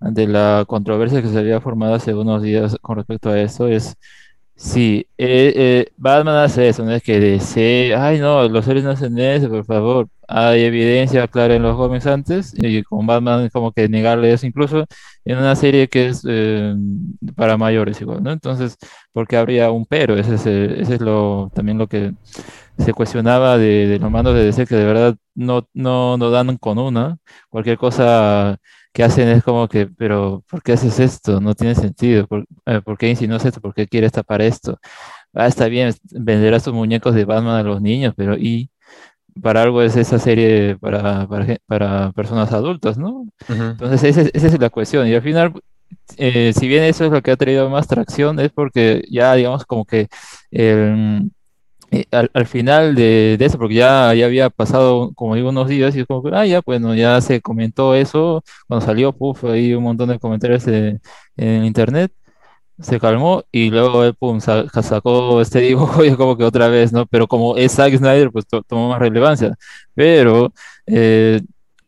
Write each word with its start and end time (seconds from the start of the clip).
ante 0.00 0.26
la 0.26 0.64
controversia 0.66 1.22
que 1.22 1.28
se 1.28 1.38
había 1.38 1.60
formado 1.60 1.94
hace 1.94 2.14
unos 2.14 2.42
días 2.42 2.76
con 2.80 2.96
respecto 2.96 3.30
a 3.30 3.40
eso, 3.40 3.66
es 3.68 3.96
Sí, 4.60 5.06
eh, 5.16 5.52
eh, 5.56 5.86
Batman 5.96 6.36
hace 6.36 6.68
eso, 6.68 6.84
no 6.84 6.92
es 6.92 7.02
que 7.02 7.18
dice, 7.18 7.94
ay 7.96 8.18
no, 8.18 8.46
los 8.46 8.66
seres 8.66 8.84
no 8.84 8.90
hacen 8.90 9.18
eso, 9.18 9.48
por 9.48 9.64
favor. 9.64 10.08
Hay 10.32 10.62
evidencia 10.64 11.26
clara 11.28 11.54
en 11.56 11.62
los 11.62 11.76
cómics 11.76 12.06
antes, 12.06 12.54
y 12.56 12.82
con 12.84 13.04
Batman 13.06 13.44
es 13.46 13.52
como 13.52 13.72
que 13.72 13.88
negarle 13.88 14.32
eso, 14.32 14.46
incluso 14.46 14.86
en 15.24 15.38
una 15.38 15.56
serie 15.56 15.88
que 15.88 16.08
es 16.08 16.24
eh, 16.28 16.72
para 17.34 17.56
mayores 17.56 18.00
igual, 18.00 18.22
¿no? 18.22 18.30
Entonces, 18.30 18.76
¿por 19.12 19.26
qué 19.26 19.36
habría 19.36 19.70
un 19.72 19.86
pero? 19.86 20.16
Ese 20.16 20.36
es, 20.36 20.46
ese 20.46 20.94
es 20.94 21.00
lo, 21.00 21.50
también 21.54 21.78
lo 21.78 21.88
que 21.88 22.14
se 22.78 22.92
cuestionaba 22.94 23.58
de, 23.58 23.86
de 23.88 23.98
los 23.98 24.10
mandos 24.10 24.34
de 24.34 24.44
DC, 24.44 24.66
que 24.66 24.76
de 24.76 24.84
verdad 24.84 25.16
no, 25.34 25.68
no, 25.74 26.16
no 26.16 26.30
dan 26.30 26.56
con 26.58 26.78
una, 26.78 27.18
cualquier 27.50 27.78
cosa 27.78 28.58
que 28.92 29.04
hacen 29.04 29.28
es 29.28 29.44
como 29.44 29.68
que, 29.68 29.86
pero 29.86 30.44
¿por 30.50 30.62
qué 30.62 30.72
haces 30.72 30.98
esto? 31.00 31.40
No 31.40 31.54
tiene 31.54 31.74
sentido. 31.76 32.26
¿Por, 32.26 32.44
eh, 32.66 32.80
¿por 32.82 32.98
qué 32.98 33.08
insinúas 33.08 33.44
esto? 33.44 33.60
¿Por 33.60 33.74
qué 33.74 33.86
quieres 33.86 34.12
tapar 34.12 34.42
esto? 34.42 34.78
Ah, 35.34 35.46
está 35.46 35.66
bien, 35.68 35.94
vender 36.12 36.54
a 36.54 36.56
estos 36.58 36.74
muñecos 36.74 37.14
de 37.14 37.24
Batman 37.24 37.56
a 37.56 37.62
los 37.62 37.80
niños, 37.82 38.14
pero 38.16 38.36
¿y? 38.36 38.70
Para 39.42 39.62
algo 39.62 39.82
es 39.82 39.96
esa 39.96 40.18
serie 40.18 40.76
para, 40.78 41.26
para, 41.28 41.56
para 41.66 42.12
personas 42.12 42.52
adultas, 42.52 42.98
¿no? 42.98 43.26
Entonces, 43.48 44.16
esa, 44.16 44.30
esa, 44.32 44.46
es 44.48 44.60
la 44.60 44.70
cuestión. 44.70 45.06
Y 45.08 45.14
al 45.14 45.22
final, 45.22 45.52
eh, 46.16 46.52
si 46.54 46.68
bien 46.68 46.84
eso 46.84 47.04
es 47.04 47.12
lo 47.12 47.22
que 47.22 47.30
ha 47.30 47.36
traído 47.36 47.68
más 47.70 47.86
tracción, 47.86 48.38
es 48.40 48.50
porque 48.50 49.02
ya, 49.10 49.34
digamos, 49.34 49.64
como 49.64 49.84
que 49.84 50.08
el 50.50 51.30
eh, 51.92 52.06
al, 52.12 52.30
al, 52.34 52.46
final 52.46 52.94
de, 52.94 53.36
de, 53.36 53.44
eso, 53.44 53.58
porque 53.58 53.74
ya, 53.74 54.14
ya 54.14 54.26
había 54.26 54.48
pasado, 54.48 55.12
como 55.14 55.34
digo, 55.34 55.48
unos 55.48 55.68
días 55.68 55.96
y 55.96 56.00
es 56.00 56.06
como 56.06 56.22
que, 56.22 56.30
ah, 56.32 56.46
ya, 56.46 56.60
bueno, 56.64 56.94
ya 56.94 57.20
se 57.20 57.40
comentó 57.40 57.96
eso, 57.96 58.44
cuando 58.68 58.86
salió, 58.86 59.12
puff, 59.12 59.44
ahí 59.44 59.74
un 59.74 59.82
montón 59.82 60.08
de 60.08 60.20
comentarios 60.20 60.64
de, 60.64 61.00
en 61.36 61.64
internet, 61.64 62.12
se 62.80 62.98
calmó 63.00 63.44
y 63.52 63.70
luego, 63.70 64.12
pum, 64.14 64.40
sacó 64.40 65.40
este 65.40 65.60
dibujo 65.60 66.04
y 66.04 66.14
como 66.14 66.36
que 66.36 66.44
otra 66.44 66.68
vez, 66.68 66.92
¿no? 66.92 67.06
Pero 67.06 67.26
como 67.26 67.56
es 67.56 67.72
Zack 67.72 67.96
Snyder, 67.96 68.30
pues 68.30 68.46
to, 68.46 68.62
tomó 68.62 68.88
más 68.90 68.98
relevancia. 68.98 69.56
Pero, 69.94 70.52
eh, 70.86 71.40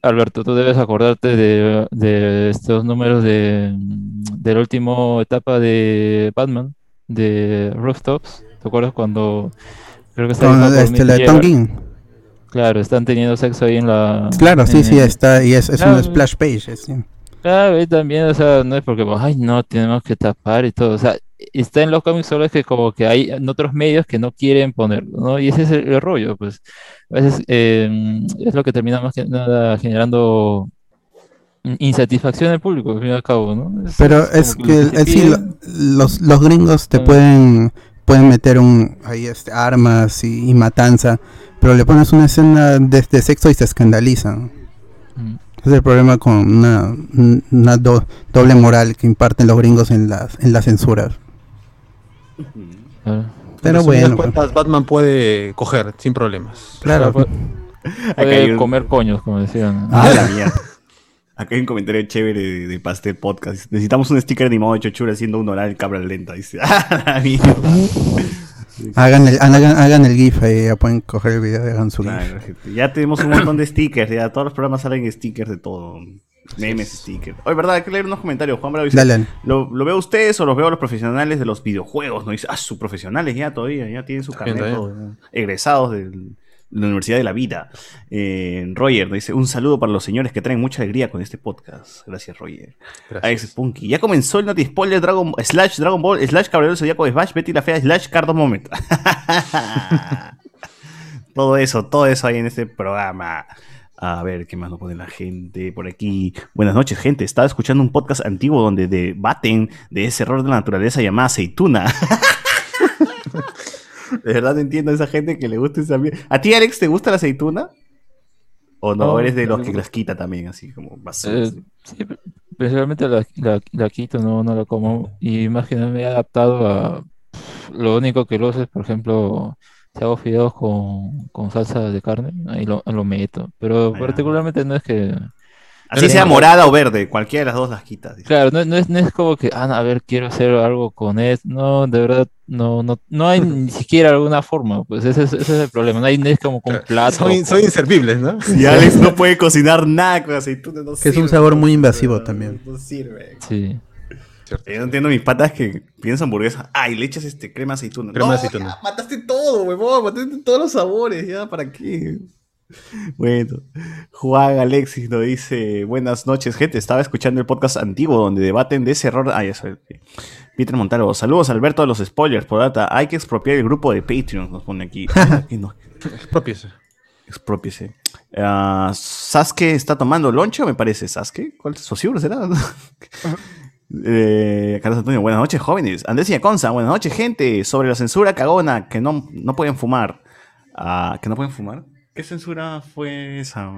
Alberto, 0.02 0.44
tú 0.44 0.54
debes 0.54 0.76
acordarte 0.78 1.36
de, 1.36 1.86
de 1.90 2.50
estos 2.50 2.84
números 2.84 3.22
de, 3.22 3.72
de 3.76 4.54
la 4.54 4.60
última 4.60 5.20
etapa 5.22 5.58
de 5.60 6.32
Batman, 6.34 6.74
de 7.08 7.72
Rooftops. 7.76 8.44
¿Te 8.60 8.68
acuerdas 8.68 8.92
cuando 8.92 9.50
Creo 10.14 10.26
que 10.26 10.32
está 10.32 10.46
Con, 10.46 10.74
este, 10.76 11.04
la 11.04 11.14
de 11.14 11.24
Tom 11.24 11.40
King. 11.40 11.66
Claro, 12.50 12.80
están 12.80 13.04
teniendo 13.04 13.36
sexo 13.36 13.64
ahí 13.64 13.78
en 13.78 13.86
la. 13.86 14.28
Claro, 14.38 14.66
sí, 14.66 14.84
sí, 14.84 14.98
está. 14.98 15.42
Y 15.42 15.54
es, 15.54 15.70
es 15.70 15.80
Claro. 15.80 15.96
un 15.96 16.04
splash 16.04 16.34
page. 16.36 16.76
sí. 16.76 16.92
Claro, 17.42 17.80
y 17.80 17.86
también, 17.86 18.24
o 18.26 18.34
sea, 18.34 18.62
no 18.64 18.76
es 18.76 18.82
porque, 18.84 19.04
ay, 19.18 19.34
no, 19.36 19.62
tenemos 19.64 20.02
que 20.02 20.14
tapar 20.16 20.64
y 20.64 20.72
todo. 20.72 20.94
O 20.94 20.98
sea, 20.98 21.16
está 21.52 21.82
en 21.82 21.90
los 21.90 22.02
cómics, 22.02 22.28
solo 22.28 22.44
es 22.44 22.52
que 22.52 22.62
como 22.62 22.92
que 22.92 23.06
hay 23.06 23.30
en 23.30 23.48
otros 23.48 23.72
medios 23.72 24.06
que 24.06 24.18
no 24.18 24.30
quieren 24.32 24.72
ponerlo, 24.72 25.18
¿no? 25.18 25.38
Y 25.40 25.48
ese 25.48 25.62
es 25.62 25.70
el, 25.72 25.92
el 25.92 26.00
rollo, 26.00 26.36
pues. 26.36 26.60
A 27.10 27.14
veces 27.14 27.42
eh, 27.48 28.20
es 28.38 28.54
lo 28.54 28.62
que 28.62 28.72
termina 28.72 29.00
más 29.00 29.12
que 29.14 29.24
nada 29.24 29.76
generando 29.78 30.68
insatisfacción 31.78 32.50
del 32.50 32.60
público, 32.60 32.92
al 32.92 33.00
fin 33.00 33.08
y 33.08 33.12
al 33.12 33.22
cabo, 33.22 33.54
¿no? 33.54 33.88
Es- 33.88 33.94
Pero 33.96 34.30
es 34.32 34.56
que 34.56 34.78
el- 34.80 35.06
sí, 35.06 35.32
los, 35.96 36.20
los 36.20 36.40
gringos 36.40 36.88
te 36.88 36.98
Ah. 36.98 37.04
pueden 37.04 37.72
pueden 38.04 38.28
meter 38.28 38.58
un 38.58 38.98
ahí 39.04 39.26
este 39.26 39.52
armas 39.52 40.24
y, 40.24 40.50
y 40.50 40.54
matanza, 40.54 41.20
pero 41.60 41.74
le 41.74 41.84
pones 41.86 42.12
una 42.12 42.24
escena 42.26 42.78
de, 42.80 43.04
de 43.08 43.22
sexo 43.22 43.48
y 43.48 43.54
se 43.54 43.62
escandalizan. 43.64 44.50
Mm. 45.14 45.34
Es 45.64 45.72
el 45.72 45.82
problema 45.82 46.18
con 46.18 46.32
una, 46.58 46.94
una 47.52 47.76
do- 47.76 48.04
doble 48.32 48.54
moral 48.56 48.96
que 48.96 49.06
imparten 49.06 49.46
los 49.46 49.56
gringos 49.58 49.90
en 49.92 50.08
las 50.08 50.36
en 50.40 50.52
las 50.52 50.64
censuras. 50.64 51.12
Claro. 53.04 53.24
Pero 53.62 53.78
En 53.80 53.86
bueno, 53.86 54.16
cuentas, 54.16 54.52
Batman 54.52 54.84
puede 54.84 55.52
coger 55.54 55.94
sin 55.98 56.14
problemas. 56.14 56.78
claro. 56.82 57.12
Puede, 57.12 58.52
un- 58.52 58.56
comer 58.58 58.86
coños, 58.86 59.22
como 59.22 59.38
decían. 59.40 59.88
Ah, 59.92 60.10
la 60.14 60.26
mierda. 60.28 60.52
Acá 61.34 61.54
hay 61.54 61.60
un 61.60 61.66
comentario 61.66 62.02
chévere 62.02 62.40
de, 62.40 62.66
de 62.68 62.80
Pastel 62.80 63.16
Podcast. 63.16 63.66
Necesitamos 63.70 64.10
un 64.10 64.20
sticker 64.20 64.46
animado 64.46 64.74
de 64.74 64.80
Chochura 64.80 65.12
haciendo 65.12 65.38
un 65.38 65.48
oral 65.48 65.76
cabra 65.76 65.98
lenta. 66.00 66.34
Dice, 66.34 66.58
ah, 66.62 67.02
la 67.06 67.20
mierda. 67.20 67.52
Hagan 68.94 69.28
el, 69.28 69.38
hagan, 69.40 69.76
hagan 69.76 70.06
el 70.06 70.16
GIF 70.16 70.42
ahí, 70.42 70.64
ya 70.66 70.76
pueden 70.76 71.00
coger 71.00 71.32
el 71.32 71.40
video 71.40 71.66
y 71.66 71.70
hagan 71.70 71.90
su 71.90 72.02
GIF. 72.02 72.12
Claro, 72.12 72.40
gente. 72.40 72.74
Ya 72.74 72.92
tenemos 72.92 73.20
un 73.20 73.30
montón 73.30 73.56
de 73.56 73.66
stickers. 73.66 74.10
Ya 74.10 74.30
todos 74.30 74.46
los 74.46 74.54
programas 74.54 74.82
salen 74.82 75.10
stickers 75.10 75.50
de 75.50 75.56
todo. 75.58 75.98
Memes, 76.58 76.88
stickers. 76.88 77.38
Oye, 77.44 77.54
verdad, 77.54 77.76
hay 77.76 77.82
que 77.82 77.90
leer 77.90 78.06
unos 78.06 78.20
comentarios. 78.20 78.58
Juan 78.58 78.72
Bravo 78.72 78.84
dice: 78.84 78.96
Dale, 78.96 79.12
dale. 79.12 79.26
¿lo, 79.44 79.70
¿Lo 79.70 79.84
veo 79.84 79.94
a 79.94 79.98
ustedes 79.98 80.40
o 80.40 80.46
los 80.46 80.56
veo 80.56 80.66
a 80.66 80.70
los 80.70 80.78
profesionales 80.78 81.38
de 81.38 81.44
los 81.44 81.62
videojuegos? 81.62 82.26
No 82.26 82.32
dice, 82.32 82.46
ah, 82.50 82.56
sus 82.56 82.78
profesionales 82.78 83.34
ya 83.36 83.54
todavía, 83.54 83.88
ya 83.88 84.04
tienen 84.04 84.24
su 84.24 84.32
carnet, 84.32 84.76
egresados 85.30 85.92
de 85.92 86.10
la 86.72 86.86
Universidad 86.86 87.18
de 87.18 87.24
la 87.24 87.32
Vida. 87.32 87.70
Eh, 88.10 88.66
Roger 88.74 89.10
dice: 89.10 89.32
Un 89.32 89.46
saludo 89.46 89.78
para 89.78 89.92
los 89.92 90.02
señores 90.02 90.32
que 90.32 90.42
traen 90.42 90.60
mucha 90.60 90.82
alegría 90.82 91.10
con 91.10 91.22
este 91.22 91.38
podcast. 91.38 92.06
Gracias, 92.06 92.38
Roger. 92.38 92.76
Gracias. 93.10 93.24
Alex 93.24 93.42
Spunky. 93.42 93.88
Ya 93.88 93.98
comenzó 93.98 94.38
el 94.38 94.46
Noti 94.46 94.64
Spoiler 94.64 95.00
Dragon 95.00 95.32
slash 95.38 95.78
Dragon 95.78 96.00
Ball 96.00 96.26
slash 96.26 96.48
Caballero 96.48 96.76
Zodíaco 96.76 97.06
slash 97.06 97.32
Betty 97.32 97.52
la 97.52 97.62
Fea 97.62 97.80
slash 97.80 98.08
Cardo 98.08 98.34
Moment. 98.34 98.68
todo 101.34 101.56
eso, 101.56 101.86
todo 101.86 102.06
eso 102.06 102.26
hay 102.26 102.38
en 102.38 102.46
este 102.46 102.66
programa. 102.66 103.46
A 103.96 104.20
ver, 104.24 104.48
¿qué 104.48 104.56
más 104.56 104.68
nos 104.68 104.80
pone 104.80 104.96
la 104.96 105.06
gente 105.06 105.70
por 105.70 105.86
aquí? 105.86 106.34
Buenas 106.54 106.74
noches, 106.74 106.98
gente. 106.98 107.24
Estaba 107.24 107.46
escuchando 107.46 107.84
un 107.84 107.92
podcast 107.92 108.26
antiguo 108.26 108.60
donde 108.60 108.88
debaten 108.88 109.70
de 109.90 110.06
ese 110.06 110.24
error 110.24 110.42
de 110.42 110.48
la 110.48 110.56
naturaleza 110.56 111.02
llamada 111.02 111.26
aceituna. 111.26 111.86
de 114.24 114.32
verdad 114.34 114.58
entiendo 114.58 114.90
a 114.90 114.94
esa 114.94 115.06
gente 115.06 115.38
que 115.38 115.48
le 115.48 115.58
gusta 115.58 115.80
esa 115.80 115.98
mierda. 115.98 116.18
¿A 116.28 116.40
ti, 116.40 116.54
Alex, 116.54 116.78
te 116.78 116.86
gusta 116.88 117.10
la 117.10 117.16
aceituna? 117.16 117.70
¿O 118.80 118.94
no? 118.94 119.18
No, 119.18 119.18
eres 119.18 119.34
de 119.34 119.46
los 119.46 119.60
no. 119.60 119.62
que 119.62 119.72
las 119.72 119.88
quita 119.90 120.14
también, 120.16 120.48
así 120.48 120.72
como 120.72 120.96
basura, 120.98 121.40
Eh, 121.40 121.42
así? 121.42 121.64
sí, 121.84 121.96
principalmente 122.56 123.08
la, 123.08 123.24
la, 123.36 123.60
la 123.72 123.90
quito, 123.90 124.18
no, 124.18 124.42
no 124.42 124.54
la 124.54 124.64
como. 124.64 125.16
Y 125.20 125.48
más 125.48 125.68
que 125.68 125.76
nada 125.76 125.88
me 125.90 126.02
he 126.02 126.06
adaptado 126.06 126.66
a. 126.68 127.04
Lo 127.72 127.96
único 127.98 128.26
que 128.26 128.38
lo 128.38 128.48
uso 128.50 128.62
es, 128.62 128.68
por 128.68 128.82
ejemplo, 128.84 129.58
si 129.94 130.04
hago 130.04 130.16
fideos 130.16 130.54
con, 130.54 131.28
con 131.32 131.50
salsa 131.50 131.90
de 131.90 132.02
carne, 132.02 132.32
ahí 132.50 132.66
lo, 132.66 132.82
lo 132.86 133.04
meto. 133.04 133.50
Pero 133.58 133.94
Ah, 133.94 133.98
particularmente 133.98 134.64
no 134.64 134.76
es 134.76 134.82
que. 134.82 135.14
Así 135.92 136.08
sea 136.08 136.24
morada 136.24 136.66
o 136.66 136.70
verde, 136.70 137.08
cualquiera 137.08 137.42
de 137.42 137.46
las 137.46 137.54
dos 137.54 137.70
las 137.70 137.82
quitas. 137.82 138.16
dice. 138.16 138.26
Claro, 138.26 138.50
no, 138.50 138.64
no 138.64 138.76
es, 138.76 138.88
no 138.88 138.98
es 138.98 139.12
como 139.12 139.36
que, 139.36 139.50
ah, 139.52 139.64
a 139.64 139.82
ver, 139.82 140.02
quiero 140.02 140.26
hacer 140.26 140.50
algo 140.54 140.90
con 140.90 141.18
esto. 141.18 141.46
No, 141.48 141.86
de 141.86 142.00
verdad, 142.00 142.28
no, 142.46 142.82
no, 142.82 142.98
no 143.08 143.28
hay 143.28 143.40
ni 143.40 143.70
siquiera 143.70 144.10
alguna 144.10 144.42
forma. 144.42 144.84
Pues 144.84 145.04
ese 145.04 145.24
es, 145.24 145.32
ese 145.32 145.42
es 145.54 145.60
el 145.64 145.68
problema. 145.68 146.00
No 146.00 146.06
hay, 146.06 146.18
no 146.18 146.28
es 146.28 146.38
como 146.38 146.60
con 146.60 146.80
plato. 146.86 147.16
Son, 147.18 147.30
in- 147.32 147.44
son 147.46 147.60
inservibles, 147.60 148.18
¿no? 148.18 148.38
Y 148.56 148.64
Alex 148.66 148.96
no 148.96 149.14
puede 149.14 149.36
cocinar 149.36 149.86
nada 149.86 150.24
con 150.24 150.34
aceituna. 150.34 150.82
No 150.82 150.94
Que 150.96 151.10
es 151.10 151.16
un 151.16 151.28
sabor 151.28 151.56
muy 151.56 151.72
invasivo 151.72 152.16
no, 152.18 152.24
también. 152.24 152.60
No 152.64 152.78
sirve. 152.78 153.36
Sí. 153.48 153.78
Yo 154.50 154.78
no 154.78 154.84
entiendo 154.84 155.08
mis 155.08 155.22
patas 155.22 155.52
que 155.52 155.82
piensan 156.00 156.26
hamburguesa. 156.26 156.68
Ay, 156.74 156.94
le 156.94 157.06
echas 157.06 157.24
este 157.24 157.52
crema 157.54 157.74
aceituna. 157.74 158.12
Crema 158.12 158.26
No, 158.28 158.32
aceituna. 158.32 158.66
ya, 158.66 158.78
mataste 158.82 159.18
todo, 159.18 159.62
huevón. 159.62 160.04
Mataste 160.04 160.38
todos 160.44 160.58
los 160.58 160.72
sabores. 160.72 161.26
¿Ya 161.26 161.48
para 161.48 161.72
qué? 161.72 162.18
Bueno, 163.16 163.58
Juan 164.12 164.58
Alexis 164.58 165.08
nos 165.10 165.22
dice: 165.22 165.84
Buenas 165.84 166.26
noches, 166.26 166.56
gente. 166.56 166.78
Estaba 166.78 167.00
escuchando 167.00 167.40
el 167.40 167.46
podcast 167.46 167.76
antiguo 167.76 168.16
donde 168.16 168.42
debaten 168.42 168.84
de 168.84 168.92
ese 168.92 169.08
error. 169.08 169.30
Ay, 169.34 169.48
eso. 169.48 169.68
sí. 169.88 169.94
Peter 170.56 170.76
Montalvo. 170.76 171.14
Saludos, 171.14 171.50
Alberto, 171.50 171.82
a 171.82 171.86
los 171.86 171.98
spoilers. 171.98 172.46
Por 172.46 172.60
data, 172.60 172.88
hay 172.90 173.06
que 173.06 173.16
expropiar 173.16 173.56
el 173.56 173.64
grupo 173.64 173.92
de 173.92 174.02
Patreon. 174.02 174.50
Nos 174.50 174.62
pone 174.62 174.84
aquí. 174.84 175.06
No. 175.50 175.74
Propios. 176.30 176.66
Expropiese. 177.26 177.94
Ah, 178.36 178.90
Sasuke 178.94 179.72
está 179.72 179.96
tomando 179.96 180.30
lonche, 180.32 180.64
me 180.64 180.74
parece. 180.74 181.08
¿Sasuke? 181.08 181.56
¿Cuál 181.56 181.76
Sosur 181.76 182.20
será? 182.20 182.48
eh, 184.04 184.80
Carlos 184.82 184.98
Antonio, 184.98 185.20
buenas 185.20 185.40
noches, 185.40 185.60
jóvenes. 185.60 186.04
Andrés 186.06 186.28
y 186.30 186.34
Aconza, 186.34 186.70
buenas 186.70 186.90
noches, 186.90 187.12
gente. 187.12 187.64
Sobre 187.64 187.88
la 187.88 187.94
censura 187.94 188.34
cagona, 188.34 188.88
que 188.88 189.00
no, 189.00 189.28
no 189.30 189.54
pueden 189.54 189.76
fumar. 189.76 190.22
Ah, 190.74 191.18
¿Que 191.22 191.28
no 191.28 191.36
pueden 191.36 191.52
fumar? 191.52 191.84
¿Qué 192.14 192.22
censura 192.22 192.80
fue 192.82 193.40
esa? 193.40 193.70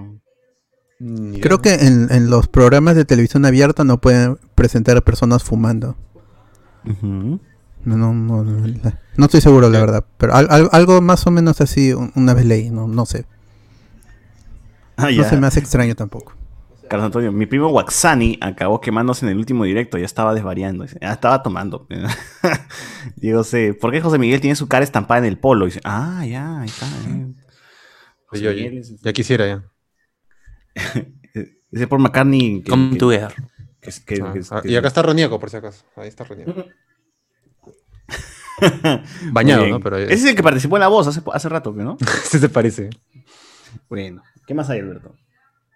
Creo 1.41 1.61
que 1.61 1.75
en, 1.75 2.09
en 2.11 2.31
los 2.31 2.49
programas 2.49 2.97
de 2.97 3.05
televisión 3.05 3.45
abierta 3.45 3.85
no 3.85 4.01
pueden 4.01 4.39
presentar 4.55 4.97
a 4.97 5.01
personas 5.03 5.43
fumando. 5.45 5.97
Ujú. 6.85 7.41
No, 7.85 7.97
no, 7.99 8.13
no, 8.15 8.43
no 8.45 9.25
estoy 9.27 9.41
seguro, 9.41 9.69
la 9.69 9.79
verdad. 9.81 10.05
Pero 10.17 10.35
al- 10.35 10.49
al- 10.51 10.69
algo 10.73 11.01
más 11.03 11.27
o 11.27 11.31
menos 11.31 11.61
así, 11.61 11.93
un- 11.93 12.13
una 12.15 12.33
vez 12.35 12.47
leí, 12.47 12.71
no, 12.71 12.89
no 12.89 13.05
sé. 13.07 13.27
Ah, 14.97 15.05
No 15.05 15.11
ya. 15.11 15.29
se 15.29 15.37
me 15.37 15.47
hace 15.47 15.61
extraño 15.61 15.95
tampoco. 15.95 16.35
Carlos 16.89 17.07
Antonio, 17.07 17.33
mi 17.33 17.47
primo 17.47 17.69
Waxani 17.69 18.39
acabó 18.41 18.81
quemándose 18.81 19.25
en 19.27 19.33
el 19.33 19.39
último 19.39 19.65
directo, 19.65 19.99
ya 19.99 20.05
estaba 20.05 20.35
desvariando. 20.35 20.85
Dice, 20.85 20.99
ah, 21.03 21.13
estaba 21.13 21.43
tomando. 21.43 21.87
Digo, 23.17 23.43
sé, 23.45 23.75
¿por 23.75 23.91
qué 23.91 24.01
José 24.01 24.19
Miguel 24.19 24.41
tiene 24.41 24.57
su 24.57 24.69
cara 24.69 24.85
estampada 24.85 25.19
en 25.19 25.25
el 25.27 25.39
polo? 25.39 25.67
Dice, 25.67 25.81
ah, 25.85 26.25
ya, 26.27 26.61
ahí 26.61 26.69
está. 26.69 26.87
eh. 27.09 27.27
José 28.35 28.45
Yo, 28.45 28.51
Miguel 28.53 28.79
es- 28.79 29.01
ya 29.01 29.13
quisiera 29.13 29.47
ya. 29.47 29.65
Ese 31.73 31.87
Paul 31.89 32.03
McCartney 32.03 32.63
que, 32.63 32.71
Come 32.71 32.91
que- 32.93 32.99
together. 32.99 33.35
Que, 33.81 33.91
que- 34.07 34.23
Ah, 34.23 34.33
que- 34.33 34.41
ah, 34.51 34.63
y 34.65 34.77
acá 34.77 34.89
está 34.89 35.03
Ronieco, 35.03 35.39
por 35.41 35.51
si 35.51 35.57
acaso. 35.57 35.85
Ahí 35.97 36.09
está 36.09 36.25
Ronieco. 36.25 36.55
Bañado. 39.33 39.67
¿no? 39.67 39.81
Pero 39.81 39.99
Ese 39.99 40.15
es 40.15 40.25
el 40.27 40.37
que 40.37 40.43
participó 40.43 40.77
en 40.77 40.81
la 40.81 40.89
voz 40.89 41.07
hace, 41.07 41.21
hace 41.33 41.49
rato, 41.49 41.73
¿no? 41.73 41.97
¿Qué 42.31 42.39
te 42.39 42.49
parece? 42.49 42.91
Bueno. 43.89 44.23
¿Qué 44.47 44.55
más 44.55 44.71
hay, 44.71 44.81
Alberto? 44.81 45.15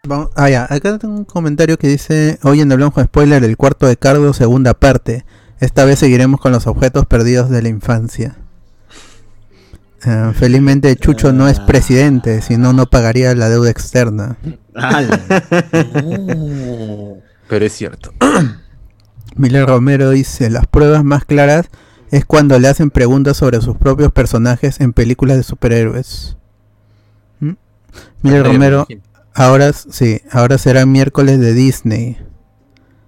Vamos- 0.06 0.30
ah, 0.36 0.48
ya, 0.48 0.64
acá 0.64 0.96
tengo 0.98 1.14
un 1.14 1.24
comentario 1.24 1.76
que 1.76 1.88
dice, 1.88 2.38
hoy 2.44 2.60
en 2.60 2.70
el 2.70 2.78
Blanco 2.78 3.02
Spoiler, 3.02 3.42
el 3.42 3.56
cuarto 3.56 3.86
de 3.86 3.96
Cardo, 3.96 4.32
segunda 4.32 4.74
parte. 4.74 5.24
Esta 5.60 5.84
vez 5.84 5.98
seguiremos 5.98 6.40
con 6.40 6.52
los 6.52 6.66
objetos 6.68 7.04
perdidos 7.06 7.50
de 7.50 7.62
la 7.62 7.68
infancia. 7.68 8.37
Ah, 10.04 10.32
felizmente 10.34 10.94
Chucho 10.96 11.32
no 11.32 11.48
es 11.48 11.60
presidente, 11.60 12.40
si 12.40 12.56
no, 12.56 12.72
no 12.72 12.86
pagaría 12.86 13.34
la 13.34 13.48
deuda 13.48 13.70
externa. 13.70 14.36
Pero 17.48 17.64
es 17.64 17.72
cierto. 17.72 18.12
Miller 19.36 19.66
Romero 19.66 20.10
dice, 20.10 20.50
las 20.50 20.66
pruebas 20.66 21.04
más 21.04 21.24
claras 21.24 21.68
es 22.10 22.24
cuando 22.24 22.58
le 22.58 22.68
hacen 22.68 22.90
preguntas 22.90 23.36
sobre 23.36 23.60
sus 23.60 23.76
propios 23.76 24.12
personajes 24.12 24.80
en 24.80 24.92
películas 24.92 25.36
de 25.36 25.42
superhéroes. 25.42 26.36
¿Mm? 27.40 27.52
Miller 28.22 28.46
Romero, 28.46 28.86
ahora 29.34 29.72
sí, 29.72 30.20
ahora 30.30 30.58
será 30.58 30.86
miércoles 30.86 31.40
de 31.40 31.54
Disney. 31.54 32.18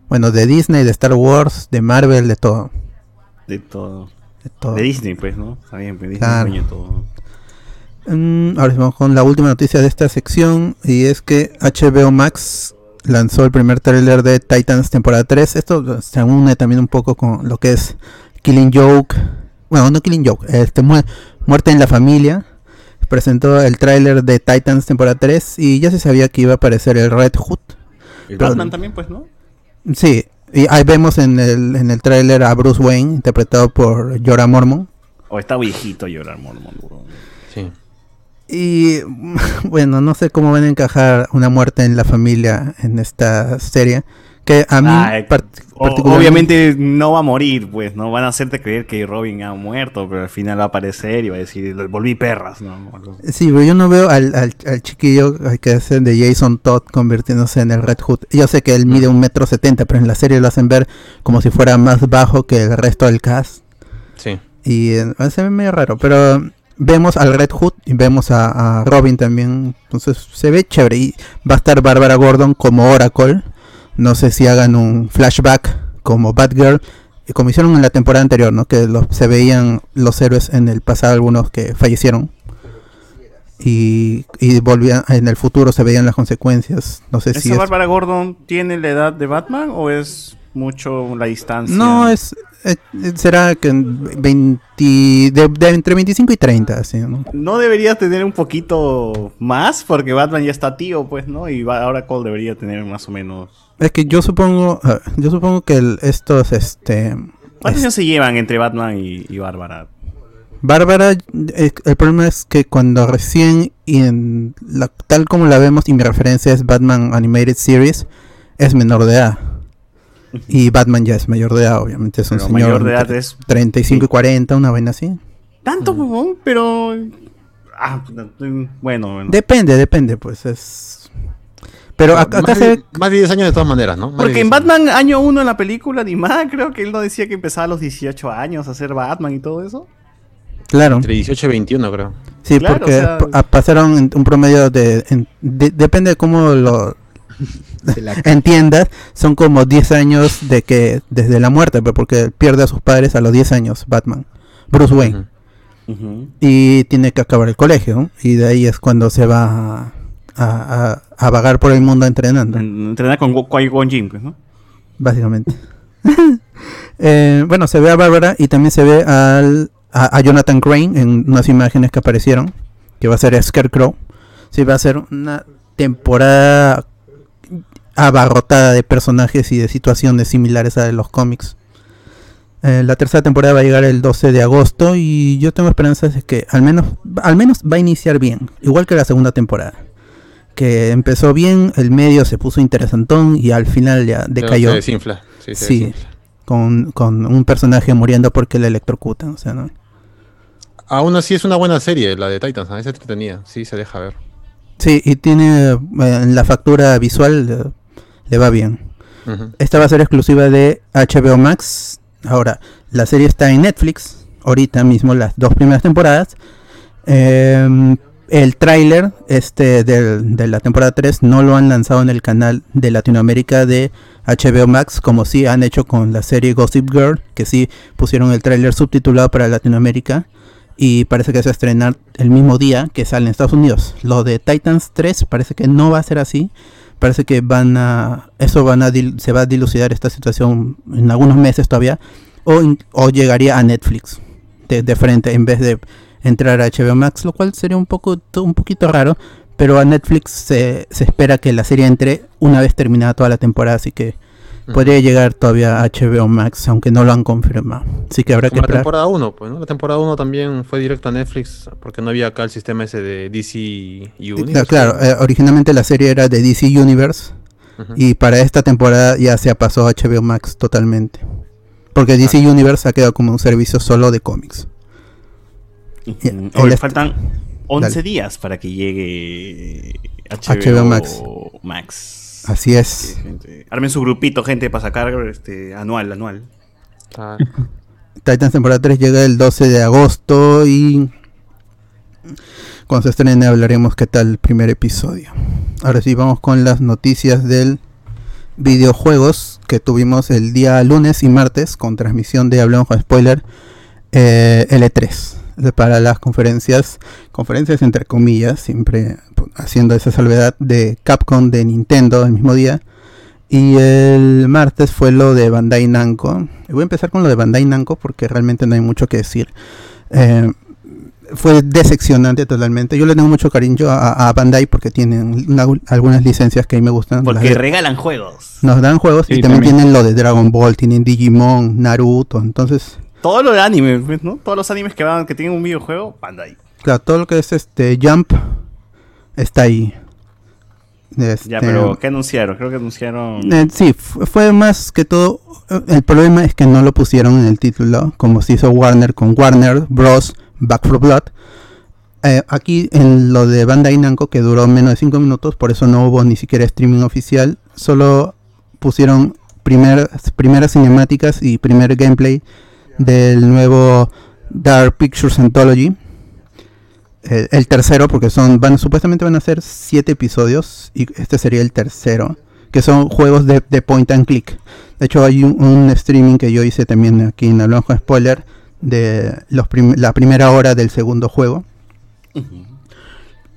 Bueno, 0.08 0.32
de 0.32 0.46
Disney, 0.46 0.84
de 0.84 0.90
Star 0.90 1.14
Wars, 1.14 1.68
de 1.70 1.82
Marvel, 1.82 2.26
de 2.26 2.36
todo. 2.36 2.70
De 3.46 3.58
todo. 3.58 4.08
De 4.44 4.50
todo. 4.58 4.74
De 4.74 4.82
Disney, 4.82 5.14
pues, 5.14 5.36
¿no? 5.36 5.58
Está 5.62 5.76
bien, 5.78 5.98
pues 5.98 6.10
Disney 6.10 6.28
Claro. 6.28 6.64
todo. 6.68 7.04
Mm, 8.06 8.58
ahora 8.58 8.74
vamos 8.74 8.94
con 8.94 9.14
la 9.14 9.22
última 9.22 9.48
noticia 9.48 9.80
de 9.80 9.86
esta 9.86 10.08
sección 10.08 10.76
y 10.84 11.04
es 11.04 11.20
que 11.22 11.52
HBO 11.60 12.10
Max 12.10 12.74
lanzó 13.04 13.44
el 13.44 13.50
primer 13.50 13.80
tráiler 13.80 14.22
de 14.22 14.40
Titans 14.40 14.90
temporada 14.90 15.24
3. 15.24 15.56
Esto 15.56 16.00
se 16.02 16.22
une 16.22 16.56
también 16.56 16.80
un 16.80 16.88
poco 16.88 17.14
con 17.14 17.48
lo 17.48 17.58
que 17.58 17.72
es 17.72 17.96
Killing 18.42 18.70
Joke. 18.72 19.14
Bueno, 19.68 19.90
no 19.90 20.00
Killing 20.00 20.24
Joke, 20.26 20.46
este 20.48 20.82
Mu- 20.82 21.02
Muerte 21.46 21.70
en 21.70 21.78
la 21.78 21.86
familia. 21.86 22.46
Presentó 23.08 23.60
el 23.60 23.76
tráiler 23.78 24.22
de 24.24 24.38
Titans 24.38 24.86
temporada 24.86 25.16
3 25.16 25.58
y 25.58 25.80
ya 25.80 25.90
se 25.90 25.98
sabía 25.98 26.28
que 26.28 26.42
iba 26.42 26.52
a 26.52 26.56
aparecer 26.56 26.96
el 26.96 27.10
Red 27.10 27.32
Hood. 27.36 27.58
El 28.28 28.38
Pero- 28.38 28.50
Batman 28.50 28.70
también, 28.70 28.92
pues, 28.92 29.10
¿no? 29.10 29.26
Sí, 29.94 30.24
y 30.52 30.66
ahí 30.68 30.84
vemos 30.84 31.18
en 31.18 31.38
el, 31.38 31.76
en 31.76 31.90
el 31.90 32.02
tráiler 32.02 32.42
a 32.42 32.54
Bruce 32.54 32.82
Wayne 32.82 33.14
interpretado 33.14 33.68
por 33.70 34.24
Jorah 34.24 34.46
Mormon. 34.46 34.88
O 35.28 35.38
está 35.38 35.56
viejito 35.56 36.08
llorar, 36.08 36.38
Mormon. 36.38 36.74
bro. 36.82 37.04
Sí. 37.54 37.70
Y 38.48 39.00
bueno, 39.64 40.00
no 40.00 40.14
sé 40.14 40.30
cómo 40.30 40.52
van 40.52 40.64
a 40.64 40.68
encajar 40.68 41.28
una 41.32 41.48
muerte 41.48 41.84
en 41.84 41.96
la 41.96 42.04
familia 42.04 42.74
en 42.78 42.98
esta 42.98 43.58
serie. 43.60 44.02
Que 44.44 44.66
a 44.68 44.80
mí 44.80 44.88
part- 45.28 45.44
O- 45.74 45.84
particularmente- 45.84 46.16
obviamente 46.18 46.74
no 46.76 47.12
va 47.12 47.20
a 47.20 47.22
morir, 47.22 47.70
pues, 47.70 47.94
no 47.94 48.10
van 48.10 48.24
a 48.24 48.28
hacerte 48.28 48.60
creer 48.60 48.86
que 48.86 49.06
Robin 49.06 49.42
ha 49.44 49.54
muerto, 49.54 50.08
pero 50.08 50.22
al 50.22 50.28
final 50.28 50.58
va 50.58 50.64
a 50.64 50.66
aparecer 50.66 51.24
y 51.24 51.28
va 51.28 51.36
a 51.36 51.38
decir, 51.38 51.74
volví 51.88 52.14
perras, 52.14 52.60
¿no? 52.60 52.90
Sí, 53.32 53.46
pero 53.46 53.62
yo 53.62 53.74
no 53.74 53.88
veo 53.88 54.08
al, 54.10 54.34
al, 54.34 54.54
al 54.66 54.82
chiquillo 54.82 55.36
que 55.60 55.72
hacen 55.72 56.04
de 56.04 56.18
Jason 56.18 56.58
Todd 56.58 56.82
convirtiéndose 56.90 57.60
en 57.60 57.70
el 57.70 57.82
Red 57.82 57.98
Hood. 58.00 58.20
Yo 58.30 58.46
sé 58.48 58.62
que 58.62 58.74
él 58.74 58.86
mide 58.86 59.08
un 59.08 59.20
metro 59.20 59.46
setenta, 59.46 59.84
pero 59.84 60.00
en 60.00 60.08
la 60.08 60.14
serie 60.14 60.40
lo 60.40 60.48
hacen 60.48 60.68
ver 60.68 60.88
como 61.22 61.40
si 61.40 61.50
fuera 61.50 61.78
más 61.78 62.00
bajo 62.08 62.44
que 62.46 62.62
el 62.64 62.76
resto 62.76 63.06
del 63.06 63.20
cast. 63.20 63.62
Sí. 64.16 64.38
Y 64.64 64.90
eh, 64.94 65.14
se 65.30 65.42
ve 65.44 65.50
medio 65.50 65.72
raro, 65.72 65.96
pero 65.96 66.42
vemos 66.76 67.16
al 67.16 67.32
Red 67.34 67.50
Hood 67.52 67.72
y 67.86 67.94
vemos 67.94 68.30
a, 68.30 68.80
a 68.80 68.84
Robin 68.84 69.16
también. 69.16 69.74
Entonces 69.84 70.28
se 70.32 70.50
ve 70.50 70.64
chévere. 70.64 70.96
Y 70.96 71.14
va 71.48 71.54
a 71.54 71.58
estar 71.58 71.80
Bárbara 71.80 72.16
Gordon 72.16 72.52
como 72.54 72.90
Oracle. 72.90 73.42
No 73.96 74.14
sé 74.14 74.30
si 74.30 74.46
hagan 74.46 74.76
un 74.76 75.08
flashback 75.10 75.76
como 76.02 76.32
Batgirl. 76.32 76.80
y 77.28 77.32
Como 77.32 77.50
hicieron 77.50 77.74
en 77.76 77.82
la 77.82 77.90
temporada 77.90 78.22
anterior, 78.22 78.52
¿no? 78.52 78.64
Que 78.64 78.86
los- 78.86 79.06
se 79.10 79.26
veían 79.26 79.82
los 79.94 80.20
héroes 80.20 80.50
en 80.52 80.68
el 80.68 80.80
pasado, 80.80 81.12
algunos 81.14 81.50
que 81.50 81.74
fallecieron. 81.74 82.30
Y, 83.62 84.24
y 84.38 84.58
volvían, 84.60 85.04
en 85.08 85.28
el 85.28 85.36
futuro 85.36 85.70
se 85.70 85.82
veían 85.84 86.06
las 86.06 86.14
consecuencias. 86.14 87.02
No 87.12 87.20
sé 87.20 87.34
si 87.34 87.40
¿Esa 87.40 87.52
es 87.52 87.58
Bárbara 87.58 87.84
Gordon 87.84 88.36
tiene 88.46 88.78
la 88.78 88.88
edad 88.88 89.12
de 89.12 89.26
Batman 89.26 89.68
o 89.70 89.90
es 89.90 90.36
mucho 90.54 91.14
la 91.16 91.26
distancia? 91.26 91.76
No, 91.76 92.08
es 92.08 92.34
eh, 92.64 92.76
eh, 93.02 93.12
será 93.14 93.54
que 93.54 93.68
en 93.68 94.04
20 94.20 94.60
de, 94.78 95.48
de 95.48 95.68
entre 95.70 95.94
25 95.94 96.32
y 96.32 96.36
30, 96.36 96.74
así, 96.74 96.98
¿no? 96.98 97.24
¿No 97.32 97.58
debería 97.58 97.94
tener 97.94 98.24
un 98.24 98.32
poquito 98.32 99.32
más? 99.38 99.82
Porque 99.84 100.12
Batman 100.12 100.44
ya 100.44 100.50
está 100.50 100.76
tío, 100.76 101.04
pues, 101.08 101.26
¿no? 101.26 101.48
Y 101.48 101.62
ahora 101.62 102.06
Cole 102.06 102.24
debería 102.24 102.54
tener 102.56 102.84
más 102.84 103.08
o 103.08 103.12
menos... 103.12 103.48
Es 103.78 103.92
que 103.92 104.04
yo 104.04 104.20
supongo, 104.20 104.78
ah, 104.82 105.00
yo 105.16 105.30
supongo 105.30 105.62
que 105.62 105.76
el- 105.76 105.98
estos, 106.02 106.52
este, 106.52 107.16
¿Cuántos 107.62 107.82
años 107.82 107.94
se 107.94 108.04
llevan 108.04 108.36
entre 108.36 108.58
Batman 108.58 108.98
y, 108.98 109.24
y 109.28 109.38
Bárbara? 109.38 109.88
Bárbara, 110.62 111.12
eh, 111.12 111.70
el 111.86 111.96
problema 111.96 112.26
es 112.26 112.44
que 112.44 112.66
cuando 112.66 113.06
recién, 113.06 113.72
y 113.86 114.02
en 114.02 114.54
la, 114.60 114.88
tal 115.06 115.24
como 115.24 115.46
la 115.46 115.56
vemos, 115.58 115.88
y 115.88 115.94
mi 115.94 116.02
referencia 116.02 116.52
es 116.52 116.66
Batman 116.66 117.14
Animated 117.14 117.54
Series, 117.54 118.06
es 118.58 118.74
menor 118.74 119.04
de 119.04 119.14
edad. 119.14 119.38
Y 120.48 120.70
Batman 120.70 121.04
ya 121.04 121.16
es 121.16 121.28
mayor 121.28 121.54
de 121.54 121.62
edad, 121.64 121.82
obviamente, 121.82 122.22
es 122.22 122.30
un 122.30 122.38
Pero 122.38 122.46
señor 122.48 122.62
mayor 122.62 122.84
de 122.84 122.92
edad 122.92 123.10
es- 123.10 123.36
35 123.46 124.04
y 124.04 124.08
40, 124.08 124.56
una 124.56 124.70
vaina 124.70 124.90
así. 124.92 125.12
Tanto, 125.62 125.92
huevón, 125.92 126.36
pero... 126.44 126.94
Ah, 127.78 128.02
bueno, 128.80 129.12
bueno. 129.14 129.30
Depende, 129.30 129.76
depende, 129.76 130.16
pues 130.16 130.46
es... 130.46 131.10
Pero 131.96 132.16
acá, 132.16 132.38
acá 132.38 132.48
más, 132.52 132.58
se 132.58 132.64
de, 132.68 132.76
ve 132.76 132.84
más 132.98 133.10
de 133.10 133.18
10 133.18 133.30
años 133.32 133.44
de 133.46 133.52
todas 133.52 133.68
maneras, 133.68 133.98
¿no? 133.98 134.10
Más 134.10 134.16
Porque 134.22 134.40
en 134.40 134.48
10 134.48 134.52
años. 134.62 134.68
Batman 134.68 134.88
año 134.96 135.20
1 135.20 135.40
en 135.40 135.46
la 135.46 135.56
película 135.56 136.00
animada, 136.00 136.48
creo 136.48 136.72
que 136.72 136.82
él 136.82 136.92
no 136.92 137.00
decía 137.00 137.28
que 137.28 137.34
empezaba 137.34 137.66
a 137.66 137.68
los 137.68 137.80
18 137.80 138.30
años 138.30 138.68
a 138.68 138.74
ser 138.74 138.94
Batman 138.94 139.34
y 139.34 139.38
todo 139.38 139.62
eso. 139.62 139.86
Claro. 140.68 140.96
Entre 140.96 141.12
18 141.14 141.46
y 141.46 141.48
21, 141.50 141.92
creo. 141.92 142.12
Sí, 142.42 142.58
Claro, 142.58 142.78
porque 142.78 142.96
o 142.96 143.28
sea- 143.30 143.42
pasaron 143.42 143.98
en 143.98 144.10
un 144.14 144.24
promedio 144.24 144.70
de, 144.70 145.04
en- 145.10 145.28
de- 145.42 145.70
Depende 145.70 146.10
de 146.10 146.16
cómo 146.16 146.54
lo 146.54 146.96
entiendas. 148.24 148.88
Son 149.14 149.34
como 149.34 149.64
10 149.64 149.92
años 149.92 150.48
de 150.48 150.62
que 150.62 151.00
desde 151.10 151.40
la 151.40 151.50
muerte, 151.50 151.80
pero 151.82 151.94
porque 151.94 152.30
pierde 152.36 152.62
a 152.62 152.66
sus 152.66 152.80
padres 152.80 153.14
a 153.16 153.20
los 153.20 153.32
10 153.32 153.52
años, 153.52 153.84
Batman. 153.88 154.26
Bruce 154.68 154.94
Wayne. 154.94 155.26
Y 156.40 156.84
tiene 156.84 157.12
que 157.12 157.20
acabar 157.20 157.48
el 157.48 157.56
colegio. 157.56 157.96
¿no? 157.96 158.10
Y 158.22 158.34
de 158.36 158.46
ahí 158.46 158.66
es 158.66 158.78
cuando 158.78 159.10
se 159.10 159.26
va 159.26 159.44
a, 159.44 159.92
a- 160.36 160.92
a- 160.92 161.02
a 161.18 161.30
vagar 161.30 161.58
por 161.58 161.72
el 161.72 161.80
mundo 161.80 162.06
entrenando. 162.06 162.58
Entrenar 162.58 163.18
con 163.18 163.32
Go- 163.32 163.48
Qui-Gon 163.48 163.90
Jinn, 163.90 164.08
pues, 164.08 164.22
¿no? 164.22 164.34
Básicamente. 164.98 165.52
Eh, 166.98 167.44
bueno, 167.48 167.66
se 167.66 167.80
ve 167.80 167.90
a 167.90 167.96
Bárbara 167.96 168.34
y 168.38 168.48
también 168.48 168.70
se 168.70 168.84
ve 168.84 169.02
al, 169.04 169.70
a, 169.90 170.14
a 170.18 170.20
Jonathan 170.20 170.60
Crane 170.60 171.00
en 171.00 171.24
unas 171.30 171.48
imágenes 171.48 171.90
que 171.90 171.98
aparecieron, 171.98 172.52
que 173.00 173.08
va 173.08 173.14
a 173.14 173.18
ser 173.18 173.42
Scarecrow. 173.42 173.94
Sí, 174.50 174.64
va 174.64 174.74
a 174.74 174.78
ser 174.78 174.98
una 175.10 175.46
temporada 175.76 176.86
abarrotada 177.96 178.72
de 178.72 178.82
personajes 178.82 179.50
y 179.52 179.58
de 179.58 179.68
situaciones 179.68 180.28
similares 180.28 180.78
a 180.78 180.84
de 180.84 180.92
los 180.92 181.08
cómics. 181.08 181.56
Eh, 182.62 182.82
la 182.84 182.96
tercera 182.96 183.22
temporada 183.22 183.54
va 183.54 183.60
a 183.60 183.62
llegar 183.62 183.84
el 183.84 184.02
12 184.02 184.32
de 184.32 184.42
agosto 184.42 184.94
y 184.94 185.38
yo 185.38 185.52
tengo 185.52 185.68
esperanzas 185.70 186.14
de 186.14 186.22
que 186.22 186.46
al 186.50 186.60
menos, 186.62 186.84
al 187.22 187.34
menos 187.36 187.60
va 187.62 187.76
a 187.76 187.78
iniciar 187.78 188.18
bien, 188.18 188.50
igual 188.60 188.86
que 188.86 188.94
la 188.94 189.04
segunda 189.04 189.32
temporada. 189.32 189.72
Que 190.54 190.90
empezó 190.90 191.32
bien, 191.32 191.72
el 191.76 191.90
medio 191.90 192.24
se 192.26 192.36
puso 192.36 192.60
interesantón 192.60 193.36
y 193.36 193.50
al 193.52 193.64
final 193.66 194.04
ya 194.06 194.26
decayó. 194.28 194.70
Se 194.70 194.76
desinfla. 194.76 195.22
Sí, 195.38 195.54
se 195.54 195.64
Sí, 195.64 195.78
desinfla. 195.84 196.10
con, 196.44 196.92
con 196.92 197.24
un 197.24 197.44
personaje 197.46 197.94
muriendo 197.94 198.30
porque 198.30 198.58
le 198.58 198.66
electrocutan, 198.66 199.30
o 199.30 199.38
sea, 199.38 199.54
¿no? 199.54 199.70
Aún 200.86 201.14
así 201.16 201.34
es 201.34 201.44
una 201.44 201.56
buena 201.56 201.78
serie, 201.80 202.16
la 202.16 202.28
de 202.28 202.40
Titans. 202.40 202.68
A 202.70 202.74
veces 202.74 202.92
entretenida. 202.92 203.40
Sí, 203.46 203.64
se 203.64 203.76
deja 203.76 204.00
ver. 204.00 204.14
Sí, 204.78 205.00
y 205.04 205.16
tiene 205.16 205.70
eh, 205.72 205.78
la 206.26 206.44
factura 206.44 206.98
visual 206.98 207.48
eh, 207.48 207.70
le 208.30 208.38
va 208.38 208.48
bien. 208.50 208.78
Esta 209.58 209.78
va 209.78 209.84
a 209.84 209.88
ser 209.88 210.00
exclusiva 210.00 210.48
de 210.48 210.80
HBO 210.94 211.36
Max. 211.36 212.00
Ahora, 212.24 212.58
la 212.90 213.06
serie 213.06 213.26
está 213.26 213.50
en 213.50 213.62
Netflix, 213.62 214.26
ahorita 214.44 214.82
mismo 214.84 215.14
las 215.14 215.34
dos 215.36 215.54
primeras 215.54 215.82
temporadas. 215.82 216.36
Em, 217.06 217.96
el 218.28 218.56
tráiler 218.56 219.12
este 219.28 219.84
del- 219.84 220.36
de 220.36 220.46
la 220.46 220.60
temporada 220.60 220.92
3 220.92 221.22
no 221.22 221.42
lo 221.42 221.56
han 221.56 221.68
lanzado 221.68 222.02
en 222.02 222.10
el 222.10 222.22
canal 222.22 222.62
de 222.72 222.90
Latinoamérica 222.90 223.66
de 223.66 223.90
HBO 224.26 224.66
Max, 224.66 225.00
como 225.00 225.24
sí 225.24 225.46
han 225.46 225.62
hecho 225.62 225.84
con 225.84 226.12
la 226.12 226.22
serie 226.22 226.52
Gossip 226.54 226.90
Girl, 226.90 227.20
que 227.34 227.44
sí 227.46 227.68
pusieron 227.96 228.32
el 228.32 228.42
tráiler 228.42 228.72
subtitulado 228.74 229.30
para 229.30 229.48
Latinoamérica. 229.48 230.26
Y 230.76 231.04
parece 231.06 231.32
que 231.32 231.42
se 231.42 231.48
va 231.48 231.50
a 231.50 231.52
estrenar 231.52 231.96
el 232.14 232.30
mismo 232.30 232.56
día 232.56 232.88
que 232.92 233.04
sale 233.04 233.26
en 233.26 233.30
Estados 233.32 233.52
Unidos. 233.52 233.94
Lo 234.02 234.24
de 234.24 234.38
Titans 234.38 234.92
3 234.94 235.26
parece 235.28 235.54
que 235.54 235.68
no 235.68 235.90
va 235.90 235.98
a 235.98 236.02
ser 236.02 236.18
así. 236.18 236.50
Parece 237.00 237.24
que 237.24 237.40
van 237.40 237.76
a. 237.76 238.30
Eso 238.38 238.62
van 238.62 238.82
a 238.82 238.90
dil- 238.92 239.18
se 239.18 239.32
va 239.32 239.40
a 239.40 239.46
dilucidar 239.46 239.92
esta 239.92 240.08
situación 240.10 240.76
en 240.94 241.10
algunos 241.10 241.36
meses 241.36 241.66
todavía. 241.66 241.98
O, 242.44 242.62
o 242.92 243.08
llegaría 243.10 243.58
a 243.58 243.62
Netflix 243.64 244.20
de, 244.68 244.82
de 244.84 244.94
frente 244.96 245.32
en 245.34 245.44
vez 245.44 245.58
de 245.58 245.78
entrar 246.22 246.60
a 246.60 246.66
HBO 246.68 246.94
Max, 246.94 247.24
lo 247.24 247.32
cual 247.32 247.52
sería 247.54 247.76
un 247.76 247.86
poco 247.86 248.20
un 248.36 248.54
poquito 248.54 248.86
raro. 248.92 249.16
Pero 249.56 249.78
a 249.78 249.84
Netflix 249.84 250.30
se, 250.30 250.86
se 250.90 251.04
espera 251.04 251.36
que 251.38 251.52
la 251.52 251.64
serie 251.64 251.84
entre 251.86 252.22
una 252.38 252.60
vez 252.60 252.74
terminada 252.74 253.12
toda 253.14 253.28
la 253.28 253.36
temporada, 253.36 253.76
así 253.76 253.92
que 253.92 254.14
podría 254.72 255.00
llegar 255.00 255.34
todavía 255.34 255.82
a 255.82 255.86
HBO 255.88 256.28
Max, 256.28 256.68
aunque 256.68 256.90
no 256.90 257.02
lo 257.04 257.12
han 257.12 257.24
confirmado. 257.24 257.84
Así 258.10 258.22
que 258.24 258.34
habrá 258.34 258.48
que 258.48 258.56
Como 258.56 258.60
la 258.62 258.66
esperar. 258.66 258.82
temporada 258.82 259.06
1, 259.06 259.34
pues, 259.36 259.50
¿no? 259.50 259.58
La 259.60 259.66
temporada 259.66 259.98
1 260.00 260.16
también 260.16 260.64
fue 260.64 260.78
directo 260.80 261.08
a 261.08 261.12
Netflix 261.12 261.68
porque 261.80 262.02
no 262.02 262.10
había 262.10 262.28
acá 262.28 262.44
el 262.44 262.50
sistema 262.50 262.84
ese 262.84 263.00
de 263.02 263.30
DC 263.30 263.58
Cla- 264.18 264.34
Universe. 264.42 264.66
Claro, 264.66 265.00
eh, 265.02 265.16
originalmente 265.20 265.72
la 265.72 265.82
serie 265.84 266.10
era 266.10 266.28
de 266.28 266.40
DC 266.42 266.66
Universe 266.78 267.32
y 267.96 268.14
para 268.14 268.38
esta 268.40 268.62
temporada 268.62 269.16
ya 269.18 269.36
se 269.38 269.54
pasó 269.54 269.86
a 269.88 269.92
HBO 269.92 270.20
Max 270.22 270.56
totalmente. 270.56 271.20
Porque 271.92 272.16
DC 272.16 272.38
Universe 272.46 272.88
ha 272.88 272.92
quedado 272.92 273.12
como 273.14 273.32
un 273.32 273.38
servicio 273.38 273.80
solo 273.80 274.10
de 274.10 274.20
cómics. 274.20 274.68
El 276.06 276.50
Oye, 276.54 276.74
est- 276.74 276.80
faltan 276.80 277.14
11 277.66 277.88
Dale. 277.90 278.02
días 278.02 278.38
para 278.38 278.58
que 278.58 278.70
llegue 278.70 279.94
HBO, 280.28 280.54
HBO 280.80 280.84
Max. 280.84 281.22
Max. 281.62 282.16
Así 282.46 282.74
es. 282.74 282.86
Sí, 282.88 283.14
gente. 283.22 283.66
Armen 283.70 283.90
su 283.90 284.00
grupito, 284.00 284.42
gente, 284.44 284.70
para 284.70 284.82
sacar 284.82 285.12
este 285.28 285.74
anual, 285.74 286.10
anual. 286.12 286.42
Ah, 287.16 287.36
Titans 288.24 288.52
temporada 288.52 288.80
3 288.80 288.98
llega 288.98 289.24
el 289.24 289.38
12 289.38 289.68
de 289.68 289.82
agosto 289.82 290.66
y 290.66 291.10
cuando 292.86 293.04
se 293.04 293.10
estrene 293.10 293.46
hablaremos 293.46 293.94
qué 293.94 294.06
tal 294.06 294.28
el 294.30 294.38
primer 294.38 294.68
episodio. 294.70 295.30
Ahora 295.82 296.00
sí, 296.02 296.14
vamos 296.14 296.40
con 296.40 296.64
las 296.64 296.80
noticias 296.80 297.44
del 297.44 297.78
videojuegos 298.56 299.60
que 299.66 299.80
tuvimos 299.80 300.30
el 300.30 300.52
día 300.52 300.82
lunes 300.84 301.22
y 301.22 301.28
martes 301.28 301.76
con 301.76 301.96
transmisión 301.96 302.50
de 302.50 302.60
Hablamos 302.60 302.88
con 302.88 303.00
Spoiler 303.00 303.42
eh, 304.12 304.66
L3 304.68 305.00
de- 305.08 305.39
para 305.74 306.00
las 306.00 306.18
conferencias, 306.18 306.98
conferencias 307.32 307.82
entre 307.82 308.04
comillas, 308.04 308.60
siempre 308.60 309.16
haciendo 309.56 309.94
esa 309.94 310.10
salvedad 310.10 310.54
de 310.58 310.98
Capcom 311.02 311.50
de 311.50 311.64
Nintendo 311.64 312.24
el 312.24 312.32
mismo 312.32 312.54
día. 312.54 312.80
Y 313.48 313.76
el 313.76 314.46
martes 314.48 314.92
fue 314.92 315.10
lo 315.10 315.34
de 315.34 315.50
Bandai 315.50 315.88
Namco. 315.88 316.46
Y 316.68 316.72
voy 316.72 316.82
a 316.82 316.84
empezar 316.84 317.10
con 317.10 317.22
lo 317.24 317.28
de 317.28 317.34
Bandai 317.34 317.64
Namco 317.64 317.96
porque 317.96 318.28
realmente 318.28 318.66
no 318.66 318.74
hay 318.76 318.80
mucho 318.80 319.08
que 319.08 319.16
decir. 319.16 319.48
Eh, 320.10 320.52
fue 321.34 321.62
decepcionante 321.62 322.44
totalmente. 322.46 322.96
Yo 322.98 323.06
le 323.06 323.14
tengo 323.14 323.28
mucho 323.28 323.50
cariño 323.50 323.88
a, 323.88 324.28
a 324.28 324.32
Bandai 324.32 324.66
porque 324.66 324.90
tienen 324.90 325.46
una- 325.48 325.66
algunas 325.88 326.24
licencias 326.24 326.66
que 326.66 326.76
a 326.76 326.78
mí 326.80 326.84
me 326.84 326.90
gustan. 326.90 327.24
Porque 327.24 327.54
regalan 327.54 327.96
juegos. 327.96 328.58
nos 328.62 328.80
dan 328.82 328.98
juegos 328.98 329.26
y 329.28 329.40
también. 329.40 329.62
tienen 329.62 329.92
lo 329.92 330.02
de 330.04 330.14
Dragon 330.14 330.50
Ball, 330.50 330.76
tienen 330.76 331.02
Digimon, 331.04 331.80
Naruto. 331.82 332.38
Entonces, 332.38 332.98
Todo 333.22 333.42
lo 333.42 333.52
de 333.52 333.60
anime, 333.60 333.98
pues, 333.98 334.22
¿no? 334.22 334.38
Todos 334.42 334.56
los 334.56 334.70
animes 334.70 334.94
que 334.94 335.04
van, 335.04 335.26
que 335.26 335.34
tienen 335.34 335.54
un 335.56 335.62
videojuego, 335.62 336.16
Bandai. 336.20 336.56
claro, 336.82 337.00
todo 337.00 337.18
lo 337.18 337.26
que 337.26 337.38
es 337.38 337.52
este 337.52 337.98
Jump 338.00 338.32
está 339.36 339.62
ahí. 339.62 339.94
Ya, 341.16 341.32
Este, 341.32 341.58
pero 341.60 341.98
¿qué 341.98 342.06
anunciaron? 342.06 342.56
Creo 342.56 342.70
que 342.70 342.76
anunciaron. 342.76 343.52
Eh, 343.52 343.66
sí, 343.72 343.92
fu- 343.92 344.24
fue 344.26 344.52
más 344.52 344.92
que 344.92 345.04
todo. 345.04 345.40
eh, 345.68 345.80
El 345.88 346.02
problema 346.02 346.44
es 346.44 346.54
que 346.54 346.66
no 346.66 346.82
lo 346.82 346.92
pusieron 346.92 347.38
en 347.40 347.46
el 347.46 347.58
título, 347.58 348.14
como 348.16 348.42
se 348.42 348.52
hizo 348.54 348.70
Warner 348.70 349.12
con 349.14 349.34
Warner 349.36 349.84
Bros. 349.88 350.34
Back 350.60 350.86
for 350.86 350.98
Blood. 350.98 351.22
Eh, 352.22 352.42
aquí 352.48 352.88
en 352.92 353.32
lo 353.32 353.46
de 353.46 353.64
Bandai 353.64 353.96
Namco, 353.98 354.28
que 354.28 354.40
duró 354.40 354.66
menos 354.66 354.90
de 354.90 354.96
5 354.96 355.18
minutos, 355.18 355.56
por 355.56 355.70
eso 355.70 355.86
no 355.86 356.06
hubo 356.06 356.22
ni 356.22 356.36
siquiera 356.36 356.64
streaming 356.66 357.02
oficial, 357.02 357.58
solo 357.74 358.34
pusieron 358.78 359.36
primer- 359.62 360.08
primeras 360.36 360.72
cinemáticas 360.72 361.42
y 361.42 361.56
primer 361.58 361.96
gameplay 361.96 362.42
del 363.04 363.48
nuevo 363.48 364.10
Dark 364.50 364.96
Pictures 364.96 365.38
Anthology. 365.38 365.96
El, 367.22 367.48
el 367.50 367.68
tercero, 367.68 368.08
porque 368.08 368.30
son 368.30 368.60
van 368.60 368.78
supuestamente 368.78 369.24
van 369.24 369.36
a 369.36 369.40
ser 369.40 369.60
7 369.62 370.12
episodios 370.12 370.90
y 370.94 371.06
este 371.20 371.36
sería 371.38 371.60
el 371.60 371.72
tercero 371.72 372.36
que 372.70 372.82
son 372.82 373.08
juegos 373.08 373.46
de, 373.46 373.62
de 373.68 373.82
point 373.82 374.10
and 374.12 374.26
click. 374.26 374.58
De 374.98 375.06
hecho, 375.06 375.24
hay 375.24 375.42
un, 375.44 375.62
un 375.62 375.90
streaming 375.90 376.38
que 376.38 376.52
yo 376.52 376.62
hice 376.62 376.86
también 376.86 377.20
aquí 377.26 377.46
en 377.48 377.60
Hablamos 377.60 377.84
con 377.84 377.98
Spoiler 377.98 378.44
de 378.80 379.34
los 379.48 379.66
prim- 379.68 379.94
la 379.96 380.12
primera 380.12 380.50
hora 380.50 380.74
del 380.74 380.88
segundo 380.90 381.28
juego. 381.28 381.64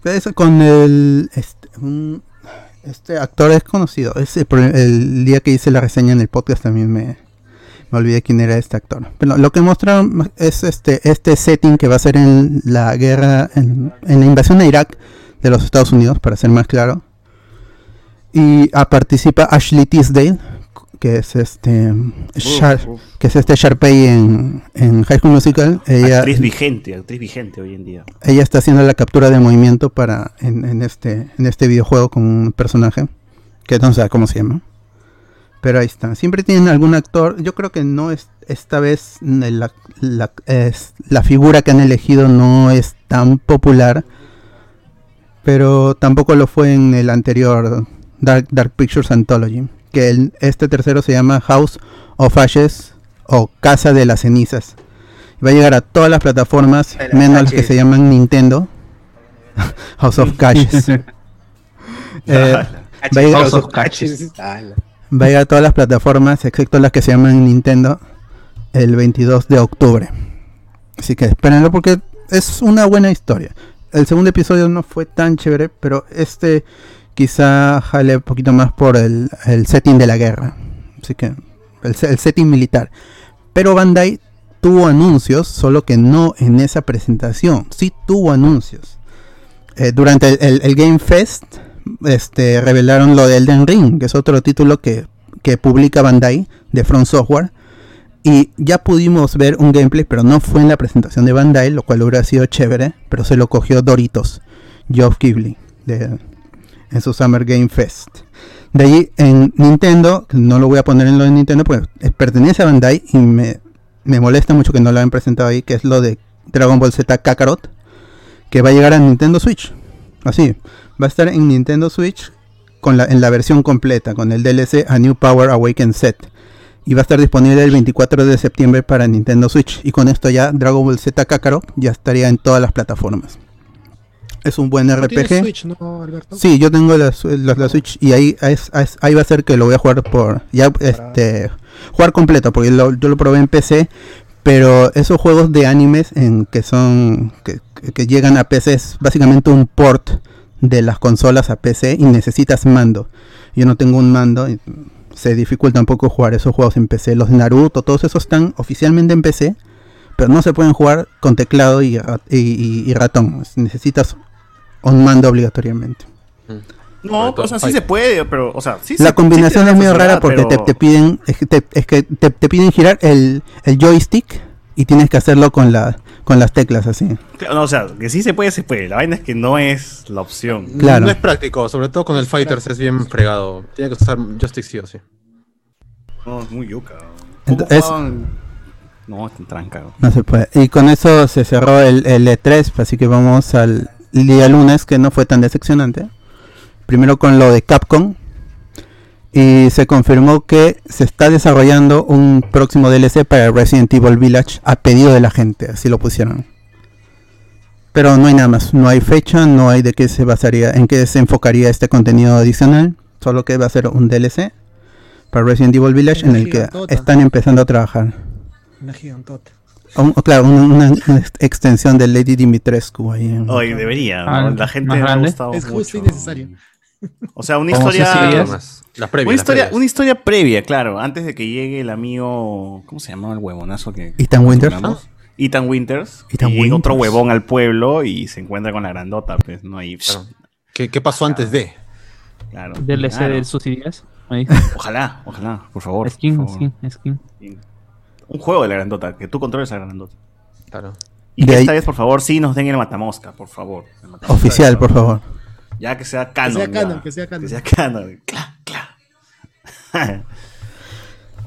Es 0.03 0.27
con 0.33 0.61
el. 0.61 1.29
Este, 1.33 1.69
un- 1.79 2.23
este 2.83 3.17
actor 3.17 3.51
es 3.51 3.63
conocido. 3.63 4.13
Es 4.15 4.35
el, 4.35 4.45
el 4.75 5.25
día 5.25 5.39
que 5.39 5.51
hice 5.51 5.71
la 5.71 5.79
reseña 5.79 6.11
en 6.13 6.19
el 6.19 6.27
podcast 6.27 6.63
también 6.63 6.91
me, 6.91 7.17
me 7.93 7.99
olvidé 7.99 8.23
quién 8.23 8.41
era 8.41 8.57
este 8.57 8.75
actor. 8.75 9.07
Pero 9.19 9.37
lo 9.37 9.51
que 9.51 9.61
mostraron 9.61 10.31
es 10.35 10.63
este, 10.63 10.99
este 11.09 11.35
setting 11.35 11.77
que 11.77 11.87
va 11.87 11.95
a 11.95 11.99
ser 11.99 12.17
en 12.17 12.59
la 12.65 12.97
guerra, 12.97 13.49
en, 13.55 13.93
en 14.01 14.19
la 14.19 14.25
invasión 14.25 14.59
a 14.59 14.65
Irak 14.65 14.97
de 15.41 15.49
los 15.51 15.63
Estados 15.63 15.91
Unidos, 15.91 16.19
para 16.19 16.35
ser 16.35 16.49
más 16.49 16.65
claro. 16.67 17.03
Y 18.33 18.69
ah, 18.73 18.89
participa 18.89 19.43
Ashley 19.43 19.85
Tisdale, 19.85 20.39
que 20.99 21.17
es 21.17 21.35
este 21.35 21.93
Shar- 22.33 22.97
que 23.19 23.27
es 23.27 23.35
este 23.35 23.55
Sharpay 23.55 24.07
en, 24.07 24.63
en 24.73 25.03
High 25.03 25.19
School 25.19 25.33
Musical. 25.33 25.81
Ella, 25.85 26.17
actriz 26.19 26.39
vigente, 26.39 26.95
actriz 26.95 27.19
vigente 27.19 27.61
hoy 27.61 27.75
en 27.75 27.85
día. 27.85 28.05
ella 28.23 28.41
está 28.41 28.57
haciendo 28.57 28.81
la 28.81 28.95
captura 28.95 29.29
de 29.29 29.39
movimiento 29.39 29.91
para 29.91 30.31
en, 30.39 30.65
en 30.65 30.81
este 30.81 31.27
en 31.37 31.45
este 31.45 31.67
videojuego 31.67 32.09
con 32.09 32.23
un 32.23 32.51
personaje 32.53 33.05
que 33.67 33.77
no 33.77 33.93
sé 33.93 34.09
cómo 34.09 34.25
se 34.25 34.39
llama. 34.39 34.61
Pero 35.64 35.80
ahí 35.80 35.86
está. 35.88 36.14
Siempre 36.14 36.43
tienen 36.43 36.68
algún 36.68 36.93
actor. 36.93 37.41
Yo 37.41 37.55
creo 37.55 37.72
que 37.72 37.84
no 37.86 38.11
es 38.11 38.28
esta 38.47 38.80
vez 38.80 39.16
la, 39.22 39.72
la- 40.01 40.32
es- 40.45 40.93
la 41.09 41.24
figura 41.24 41.61
que 41.64 41.72
han 41.72 41.80
elegido 41.80 42.28
no 42.28 42.70
es 42.70 42.95
tan 43.07 43.39
popular. 43.39 44.03
Pero 45.43 45.95
tampoco 45.95 46.36
lo 46.36 46.47
fue 46.47 46.74
en 46.74 46.93
el 46.93 47.09
anterior 47.09 47.86
Dark, 48.20 48.47
Dark 48.51 48.72
Pictures 48.76 49.09
Anthology. 49.11 49.68
Que 49.91 50.09
el- 50.09 50.34
este 50.41 50.68
tercero 50.68 51.01
se 51.01 51.14
llama 51.14 51.39
House 51.41 51.80
of 52.18 52.38
Ashes 52.38 52.93
o 53.26 53.49
Casa 53.61 53.93
de 53.93 54.05
las 54.05 54.20
Cenizas. 54.22 54.76
Va 55.45 55.49
a 55.51 55.53
llegar 55.53 55.74
a 55.74 55.82
todas 55.82 56.09
las 56.09 56.20
plataformas, 56.20 56.95
menos 57.14 57.41
las 57.43 57.51
que 57.51 57.64
se 57.64 57.76
llaman 57.76 58.09
Nintendo. 58.09 58.68
House 59.97 60.20
of 60.20 60.34
Caches. 60.38 60.88
Eh, 62.28 62.53
House 63.34 63.53
of 63.53 63.68
Catches. 63.74 64.32
Va 65.14 65.26
a 65.26 65.28
llegar 65.30 65.41
a 65.43 65.45
todas 65.45 65.61
las 65.64 65.74
plataformas, 65.74 66.43
excepto 66.45 66.80
las 66.80 66.91
que 66.91 67.01
se 67.01 67.11
llaman 67.11 67.45
Nintendo, 67.45 67.99
el 68.74 68.95
22 68.95 69.47
de 69.47 69.59
octubre. 69.59 70.09
Así 70.97 71.16
que 71.16 71.26
espérenlo 71.26 71.72
porque 71.72 71.99
es 72.30 72.61
una 72.61 72.86
buena 72.86 73.11
historia. 73.11 73.53
El 73.91 74.07
segundo 74.07 74.30
episodio 74.32 74.70
no 74.70 74.82
fue 74.82 75.05
tan 75.05 75.36
chévere, 75.38 75.70
pero 75.70 76.05
este 76.09 76.64
quizá 77.14 77.80
jale 77.82 78.16
un 78.16 78.22
poquito 78.24 78.53
más 78.53 78.72
por 78.74 78.97
el, 78.97 79.30
el 79.45 79.68
setting 79.68 79.97
de 79.99 80.07
la 80.07 80.18
guerra. 80.18 80.55
Así 81.01 81.14
que 81.14 81.36
el, 81.84 81.95
se- 81.95 82.09
el 82.09 82.18
setting 82.18 82.49
militar. 82.49 82.89
Pero 83.53 83.76
Bandai 83.76 84.20
tuvo 84.61 84.88
anuncios, 84.88 85.47
solo 85.47 85.84
que 85.86 85.97
no 85.97 86.34
en 86.39 86.59
esa 86.59 86.82
presentación. 86.82 87.68
Sí 87.76 87.93
tuvo 88.07 88.32
anuncios. 88.32 88.97
Eh, 89.76 89.91
durante 89.91 90.43
el- 90.47 90.61
el 90.64 90.74
Game 90.76 90.97
Fest 90.97 91.43
este, 92.05 92.61
revelaron 92.61 93.15
lo 93.15 93.27
de 93.27 93.38
Elden 93.38 93.67
Ring, 93.67 93.99
que 93.99 94.05
es 94.05 94.15
otro 94.15 94.41
título 94.41 94.79
que, 94.79 95.05
que 95.41 95.57
publica 95.57 96.01
Bandai 96.01 96.47
de 96.71 96.84
Front 96.84 97.07
Software. 97.07 97.51
Y 98.23 98.51
ya 98.57 98.77
pudimos 98.77 99.36
ver 99.36 99.57
un 99.59 99.73
gameplay, 99.73 100.05
pero 100.05 100.23
no 100.23 100.39
fue 100.39 100.61
en 100.61 100.69
la 100.69 100.77
presentación 100.77 101.25
de 101.25 101.34
Bandai, 101.34 101.71
lo 101.71 101.84
cual 101.84 102.01
hubiera 102.03 102.23
sido 102.23 102.45
chévere, 102.45 102.93
pero 103.09 103.25
se 103.25 103.36
lo 103.36 103.47
cogió 103.47 103.81
Doritos, 103.81 104.41
Geoff 104.89 105.17
Keighley, 105.17 105.57
en 105.88 107.01
su 107.01 107.13
Summer 107.13 107.43
Game 107.43 107.67
Fest. 107.67 108.07
De 108.71 108.86
ahí 108.86 109.11
en 109.17 109.53
Nintendo, 109.57 110.25
no 110.31 110.57
lo 110.57 110.67
voy 110.67 110.79
a 110.79 110.84
poner 110.84 111.07
en 111.07 111.17
lo 111.17 111.25
de 111.25 111.31
Nintendo, 111.31 111.65
porque 111.65 111.86
eh, 111.99 112.11
pertenece 112.11 112.63
a 112.63 112.65
Bandai 112.65 113.03
y 113.11 113.17
me, 113.17 113.59
me 114.05 114.19
molesta 114.19 114.53
mucho 114.53 114.71
que 114.71 114.79
no 114.79 114.91
lo 114.91 114.99
hayan 114.99 115.11
presentado 115.11 115.49
ahí, 115.49 115.61
que 115.61 115.73
es 115.73 115.84
lo 115.84 115.99
de 115.99 116.17
Dragon 116.51 116.79
Ball 116.79 116.93
Z 116.93 117.17
Kakarot, 117.17 117.69
que 118.49 118.61
va 118.61 118.69
a 118.69 118.73
llegar 118.73 118.93
a 118.93 118.99
Nintendo 118.99 119.39
Switch. 119.39 119.73
Así, 120.23 120.55
va 121.01 121.05
a 121.05 121.09
estar 121.09 121.27
en 121.27 121.47
Nintendo 121.47 121.89
Switch 121.89 122.31
con 122.81 122.97
la, 122.97 123.05
en 123.05 123.21
la 123.21 123.29
versión 123.29 123.63
completa, 123.63 124.13
con 124.13 124.31
el 124.31 124.43
DLC 124.43 124.85
A 124.87 124.99
New 124.99 125.15
Power 125.15 125.49
Awaken 125.49 125.93
Set. 125.93 126.17
Y 126.85 126.95
va 126.95 126.99
a 127.01 127.03
estar 127.03 127.17
disponible 127.19 127.63
el 127.63 127.71
24 127.71 128.25
de 128.25 128.37
septiembre 128.37 128.83
para 128.83 129.07
Nintendo 129.07 129.47
Switch. 129.47 129.79
Y 129.83 129.91
con 129.93 130.09
esto 130.09 130.29
ya 130.29 130.51
Dragon 130.51 130.83
Ball 130.83 130.99
Z 130.99 131.23
Kakarot 131.25 131.63
ya 131.77 131.91
estaría 131.91 132.27
en 132.27 132.37
todas 132.37 132.61
las 132.61 132.73
plataformas. 132.73 133.39
Es 134.43 134.57
un 134.57 134.69
buen 134.69 134.87
¿No 134.87 135.07
tienes 135.07 135.27
RPG. 135.27 135.39
Switch, 135.39 135.65
¿no, 135.65 136.03
Alberto? 136.03 136.35
Sí, 136.35 136.59
yo 136.59 136.69
tengo 136.69 136.97
la, 136.97 137.13
la- 137.23 137.53
la 137.55 137.69
Switch 137.69 137.97
y 138.01 138.11
ahí 138.11 138.35
es- 138.41 138.69
es- 138.73 138.97
ahí 138.99 139.13
va 139.13 139.21
a 139.21 139.25
ser 139.25 139.45
que 139.45 139.55
lo 139.55 139.63
voy 139.65 139.75
a 139.75 139.77
jugar 139.77 140.03
por 140.03 140.41
ya 140.51 140.69
este 140.81 141.49
jugar 141.93 142.11
completo 142.11 142.51
porque 142.51 142.69
lo- 142.69 142.93
yo 142.93 143.07
lo 143.07 143.15
probé 143.15 143.37
en 143.39 143.47
PC, 143.47 143.87
pero 144.43 144.93
esos 144.93 145.21
juegos 145.21 145.53
de 145.53 145.65
animes 145.65 146.09
en 146.15 146.45
que 146.45 146.61
son 146.63 147.31
que 147.93 148.07
llegan 148.07 148.37
a 148.37 148.43
PC 148.43 148.73
es 148.73 148.97
básicamente 148.99 149.49
un 149.49 149.65
port 149.67 150.09
de 150.64 150.82
las 150.82 150.97
consolas 150.97 151.49
a 151.49 151.57
PC 151.57 151.97
y 151.99 152.05
necesitas 152.05 152.66
mando. 152.66 153.09
Yo 153.55 153.66
no 153.66 153.76
tengo 153.76 153.97
un 153.97 154.11
mando 154.14 154.47
y 154.49 154.59
se 155.14 155.36
dificulta 155.36 155.80
un 155.80 155.86
poco 155.86 156.09
jugar 156.09 156.34
esos 156.34 156.55
juegos 156.55 156.78
en 156.78 156.88
PC. 156.88 157.16
Los 157.16 157.30
de 157.30 157.36
Naruto, 157.38 157.82
todos 157.82 158.03
esos 158.05 158.24
están 158.24 158.53
oficialmente 158.57 159.14
en 159.14 159.22
PC, 159.22 159.55
pero 160.16 160.30
no 160.34 160.41
se 160.41 160.53
pueden 160.53 160.72
jugar 160.74 161.07
con 161.20 161.36
teclado 161.36 161.82
y, 161.82 161.97
ra- 161.97 162.22
y- 162.30 162.38
y- 162.38 162.84
y 162.89 162.93
ratón. 162.93 163.43
Necesitas 163.57 164.16
un 164.84 165.03
mando 165.03 165.28
obligatoriamente. 165.30 166.05
No, 167.03 167.32
o 167.32 167.47
sea, 167.47 167.59
sí 167.59 167.72
se 167.74 167.82
puede, 167.82 168.24
pero, 168.24 168.53
o 168.55 168.61
sea, 168.61 168.78
sí 168.82 168.95
La 168.99 169.09
se- 169.09 169.14
combinación 169.16 169.66
sí 169.66 169.72
es 169.74 169.78
la 169.84 169.93
rara 169.93 170.20
porque 170.22 170.45
te, 170.45 170.57
te 170.59 170.74
piden 170.74 171.20
es 171.28 171.38
que 171.38 171.45
te, 171.45 171.61
es 171.74 171.86
que 171.86 172.03
te- 172.03 172.30
te 172.30 172.47
piden 172.49 172.72
girar 172.72 172.97
el, 173.01 173.43
el 173.66 173.78
joystick 173.78 174.41
y 174.76 174.86
tienes 174.86 175.09
que 175.09 175.17
hacerlo 175.17 175.51
con 175.51 175.71
la 175.71 175.97
con 176.24 176.39
las 176.39 176.53
teclas 176.53 176.88
así. 176.88 177.09
no, 177.53 177.61
o 177.63 177.67
sea, 177.67 177.88
que 177.99 178.09
sí 178.09 178.24
se 178.24 178.34
puede, 178.34 178.49
se 178.51 178.63
puede. 178.63 178.88
La 178.88 178.95
vaina 178.97 179.15
es 179.15 179.21
que 179.21 179.36
no 179.36 179.57
es 179.57 180.09
la 180.09 180.21
opción. 180.21 180.65
Claro. 180.80 181.05
No 181.05 181.11
es 181.11 181.17
práctico, 181.17 181.67
sobre 181.69 181.89
todo 181.89 182.05
con 182.05 182.15
el 182.17 182.26
Fighters 182.26 182.65
es 182.67 182.78
bien 182.78 183.05
fregado. 183.07 183.65
Tiene 183.76 183.89
que 183.95 184.01
usar 184.01 184.17
joystick 184.39 184.63
sí 184.63 184.80
o 184.80 184.88
sí. 184.88 184.99
No, 186.26 186.41
es 186.41 186.49
muy 186.51 186.67
yuca. 186.67 186.95
Ent- 187.45 187.57
¿Cómo 187.57 187.67
es-? 187.69 188.30
No, 189.07 189.28
está 189.28 189.43
tranca. 189.43 189.84
No 189.99 190.11
se 190.11 190.24
puede. 190.24 190.47
Y 190.53 190.69
con 190.69 190.88
eso 190.88 191.28
se 191.28 191.43
cerró 191.43 191.82
el, 191.82 192.05
el 192.07 192.26
E3, 192.26 192.71
así 192.78 192.95
que 192.97 193.07
vamos 193.07 193.53
al 193.53 193.89
día 194.13 194.47
lunes 194.47 194.86
que 194.86 194.97
no 194.97 195.11
fue 195.11 195.26
tan 195.26 195.41
decepcionante. 195.41 196.07
Primero 196.86 197.17
con 197.17 197.38
lo 197.38 197.51
de 197.51 197.61
Capcom. 197.63 198.15
Y 199.34 199.69
se 199.71 199.88
confirmó 199.88 200.45
que 200.45 200.77
se 200.86 201.03
está 201.03 201.29
desarrollando 201.29 202.03
un 202.03 202.45
próximo 202.51 202.89
DLC 202.91 203.25
para 203.25 203.49
Resident 203.51 203.91
Evil 203.93 204.17
Village 204.17 204.59
a 204.63 204.75
pedido 204.75 205.11
de 205.11 205.19
la 205.21 205.31
gente, 205.31 205.71
así 205.71 205.89
lo 205.89 205.97
pusieron. 205.97 206.45
Pero 207.93 208.15
no 208.17 208.27
hay 208.27 208.34
nada 208.36 208.47
más, 208.47 208.73
no 208.73 208.88
hay 208.88 209.01
fecha, 209.01 209.45
no 209.45 209.69
hay 209.69 209.81
de 209.81 209.93
qué 209.93 210.07
se 210.07 210.23
basaría, 210.23 210.71
en 210.71 210.88
qué 210.88 211.05
se 211.07 211.19
enfocaría 211.19 211.69
este 211.69 211.88
contenido 211.89 212.36
adicional, 212.36 212.95
solo 213.21 213.43
que 213.45 213.57
va 213.57 213.65
a 213.65 213.69
ser 213.69 213.88
un 213.88 214.07
DLC 214.07 214.51
para 215.31 215.45
Resident 215.45 215.75
Evil 215.75 215.93
Village 215.93 216.25
en 216.27 216.36
el 216.36 216.49
que 216.49 216.67
están 216.89 217.19
empezando 217.19 217.61
a 217.61 217.65
trabajar. 217.65 218.13
Una 218.81 218.93
gigantota. 218.93 219.51
Un- 219.95 220.13
claro, 220.13 220.43
una, 220.45 220.63
una- 220.63 220.91
una 221.07 221.17
ex- 221.19 221.31
extensión 221.39 221.97
de 221.99 222.07
Lady 222.07 222.36
Dimitrescu 222.36 223.11
ahí. 223.11 223.27
en- 223.27 223.49
Hoy 223.49 223.73
debería, 223.73 224.23
¿no? 224.25 224.31
Ah, 224.31 224.49
La 224.55 224.67
gente 224.67 224.95
le 224.95 225.01
ha 225.03 225.15
gustado 225.15 225.53
Es 225.53 225.65
justo 225.65 225.97
mucho. 225.97 225.97
innecesario. 225.99 226.47
O 227.33 227.43
sea, 227.43 227.57
una 227.57 227.73
¿Cómo 227.73 227.91
se 227.91 227.97
historia. 227.99 228.29
previas. 228.31 228.83
Una 229.25 229.33
historia, 229.33 229.69
una 229.71 229.85
historia 229.85 230.23
previa, 230.23 230.61
claro, 230.63 230.99
antes 230.99 231.25
de 231.25 231.33
que 231.35 231.47
llegue 231.47 231.79
el 231.81 231.89
amigo. 231.89 232.83
¿Cómo 232.85 232.99
se 232.99 233.11
llamaba 233.11 233.33
el 233.33 233.39
huevonazo 233.39 233.91
que. 233.93 234.13
Ethan 234.17 234.45
Winters. 234.45 234.73
hablamos? 234.75 235.09
Ethan 235.37 235.67
Winters. 235.67 236.25
Ethan 236.29 236.51
y 236.51 236.71
otro 236.71 236.93
huevón 236.93 237.31
al 237.31 237.43
pueblo 237.43 238.03
y 238.03 238.27
se 238.27 238.39
encuentra 238.41 238.71
con 238.71 238.83
la 238.83 238.89
grandota, 238.89 239.37
pues, 239.37 239.63
¿no? 239.63 239.81
Y, 239.81 239.97
Claro. 239.97 240.25
¿Qué, 240.73 240.89
qué 240.89 241.01
pasó 241.01 241.25
antes 241.25 241.51
de? 241.51 241.73
claro. 242.51 242.73
DLC 242.79 243.17
claro. 243.17 243.33
del 243.33 243.45
Suicidias. 243.45 244.03
Ahí. 244.29 244.45
Ojalá, 244.75 245.21
ojalá, 245.25 245.63
por 245.73 245.81
favor. 245.81 246.09
Skin, 246.09 246.37
por 246.37 246.47
favor. 246.49 246.71
skin, 246.89 247.19
skin. 247.39 247.59
Un 248.27 248.39
juego 248.39 248.61
de 248.63 248.69
la 248.69 248.75
grandota, 248.75 249.17
que 249.17 249.27
tú 249.27 249.39
controles 249.39 249.71
a 249.71 249.79
la 249.79 249.85
grandota. 249.85 250.15
Claro. 250.69 250.93
Y 251.35 251.41
De 251.45 251.47
que 251.47 251.55
ahí- 251.57 251.61
esta 251.63 251.73
vez, 251.73 251.83
por 251.83 251.93
favor, 251.95 252.21
sí 252.21 252.39
nos 252.39 252.55
den 252.55 252.67
el 252.67 252.77
matamosca, 252.77 253.31
por 253.33 253.47
favor. 253.47 253.85
El 254.03 254.09
matamosca 254.09 254.33
Oficial, 254.33 254.73
de- 254.73 254.77
por 254.79 254.93
favor. 254.93 255.21
Ya 255.84 255.97
que 255.97 256.05
sea 256.05 256.31
canon. 256.31 256.53
sea 256.53 256.65
ya. 256.65 256.71
canon, 256.71 257.01
que 257.01 257.11
sea 257.11 257.27
canon. 257.27 257.41
Que 257.43 257.49
sea 257.49 257.61
canon. 257.61 258.21
Cla, 258.25 258.55
cla. 258.63 258.95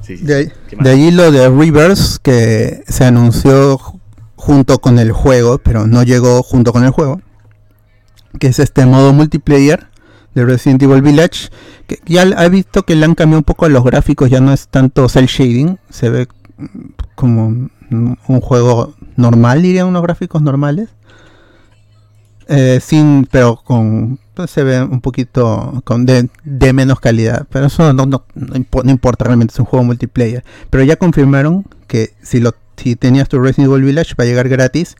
sí, 0.03 0.17
sí, 0.17 0.25
De, 0.25 0.53
ahí- 0.85 1.09
lo 1.09 1.31
de 1.31 1.49
Reverse, 1.49 2.19
que 2.21 2.83
se 2.87 3.03
anunció 3.03 3.79
ju- 3.79 3.99
junto 4.35 4.77
con 4.79 4.99
el 4.99 5.11
juego, 5.11 5.57
pero 5.57 5.87
no 5.87 6.03
llegó 6.03 6.43
junto 6.43 6.71
con 6.71 6.83
el 6.83 6.91
juego. 6.91 7.19
Que 8.39 8.45
es 8.45 8.59
este 8.59 8.85
modo 8.85 9.11
multiplayer 9.11 9.87
de 10.35 10.45
Resident 10.45 10.83
Evil 10.83 11.01
Village. 11.01 11.49
Que 11.87 11.99
ya 12.05 12.21
he 12.21 12.49
visto 12.49 12.83
que 12.83 12.95
le 12.95 13.05
han 13.05 13.15
cambiado 13.15 13.39
un 13.39 13.43
poco 13.43 13.65
a 13.65 13.69
los 13.69 13.83
gráficos, 13.83 14.29
ya 14.29 14.39
no 14.39 14.53
es 14.53 14.67
tanto 14.67 15.09
cel 15.09 15.25
shading, 15.25 15.79
se 15.89 16.11
ve 16.11 16.27
mm, 16.57 16.67
como 17.15 17.47
un 17.47 17.71
un 17.89 18.41
juego 18.41 18.93
normal, 19.15 19.63
diría 19.63 19.85
unos 19.87 20.03
gráficos 20.03 20.43
normales. 20.43 20.89
Eh, 22.49 22.79
sin, 22.81 23.27
pero 23.29 23.57
con 23.61 24.19
pues, 24.33 24.51
se 24.51 24.63
ve 24.63 24.81
un 24.81 25.01
poquito 25.01 25.81
con 25.83 26.05
de, 26.05 26.29
menos 26.71 26.99
calidad, 27.01 27.45
pero 27.51 27.65
eso 27.65 27.91
no, 27.91 28.05
no, 28.05 28.23
no 28.35 28.55
impo- 28.55 28.83
no 28.83 28.91
importa 28.91 29.25
realmente, 29.25 29.53
es 29.53 29.59
un 29.59 29.65
juego 29.65 29.83
multiplayer. 29.83 30.43
Pero 30.69 30.83
ya 30.83 30.95
confirmaron 30.95 31.65
que 31.87 32.13
si 32.21 32.39
lo 32.39 32.53
si 32.77 32.95
tenías 32.95 33.27
tu 33.27 33.39
Resident 33.39 33.71
Evil 33.71 33.83
Village 33.83 34.13
va 34.17 34.23
a 34.23 34.27
llegar 34.27 34.47
gratis 34.47 34.95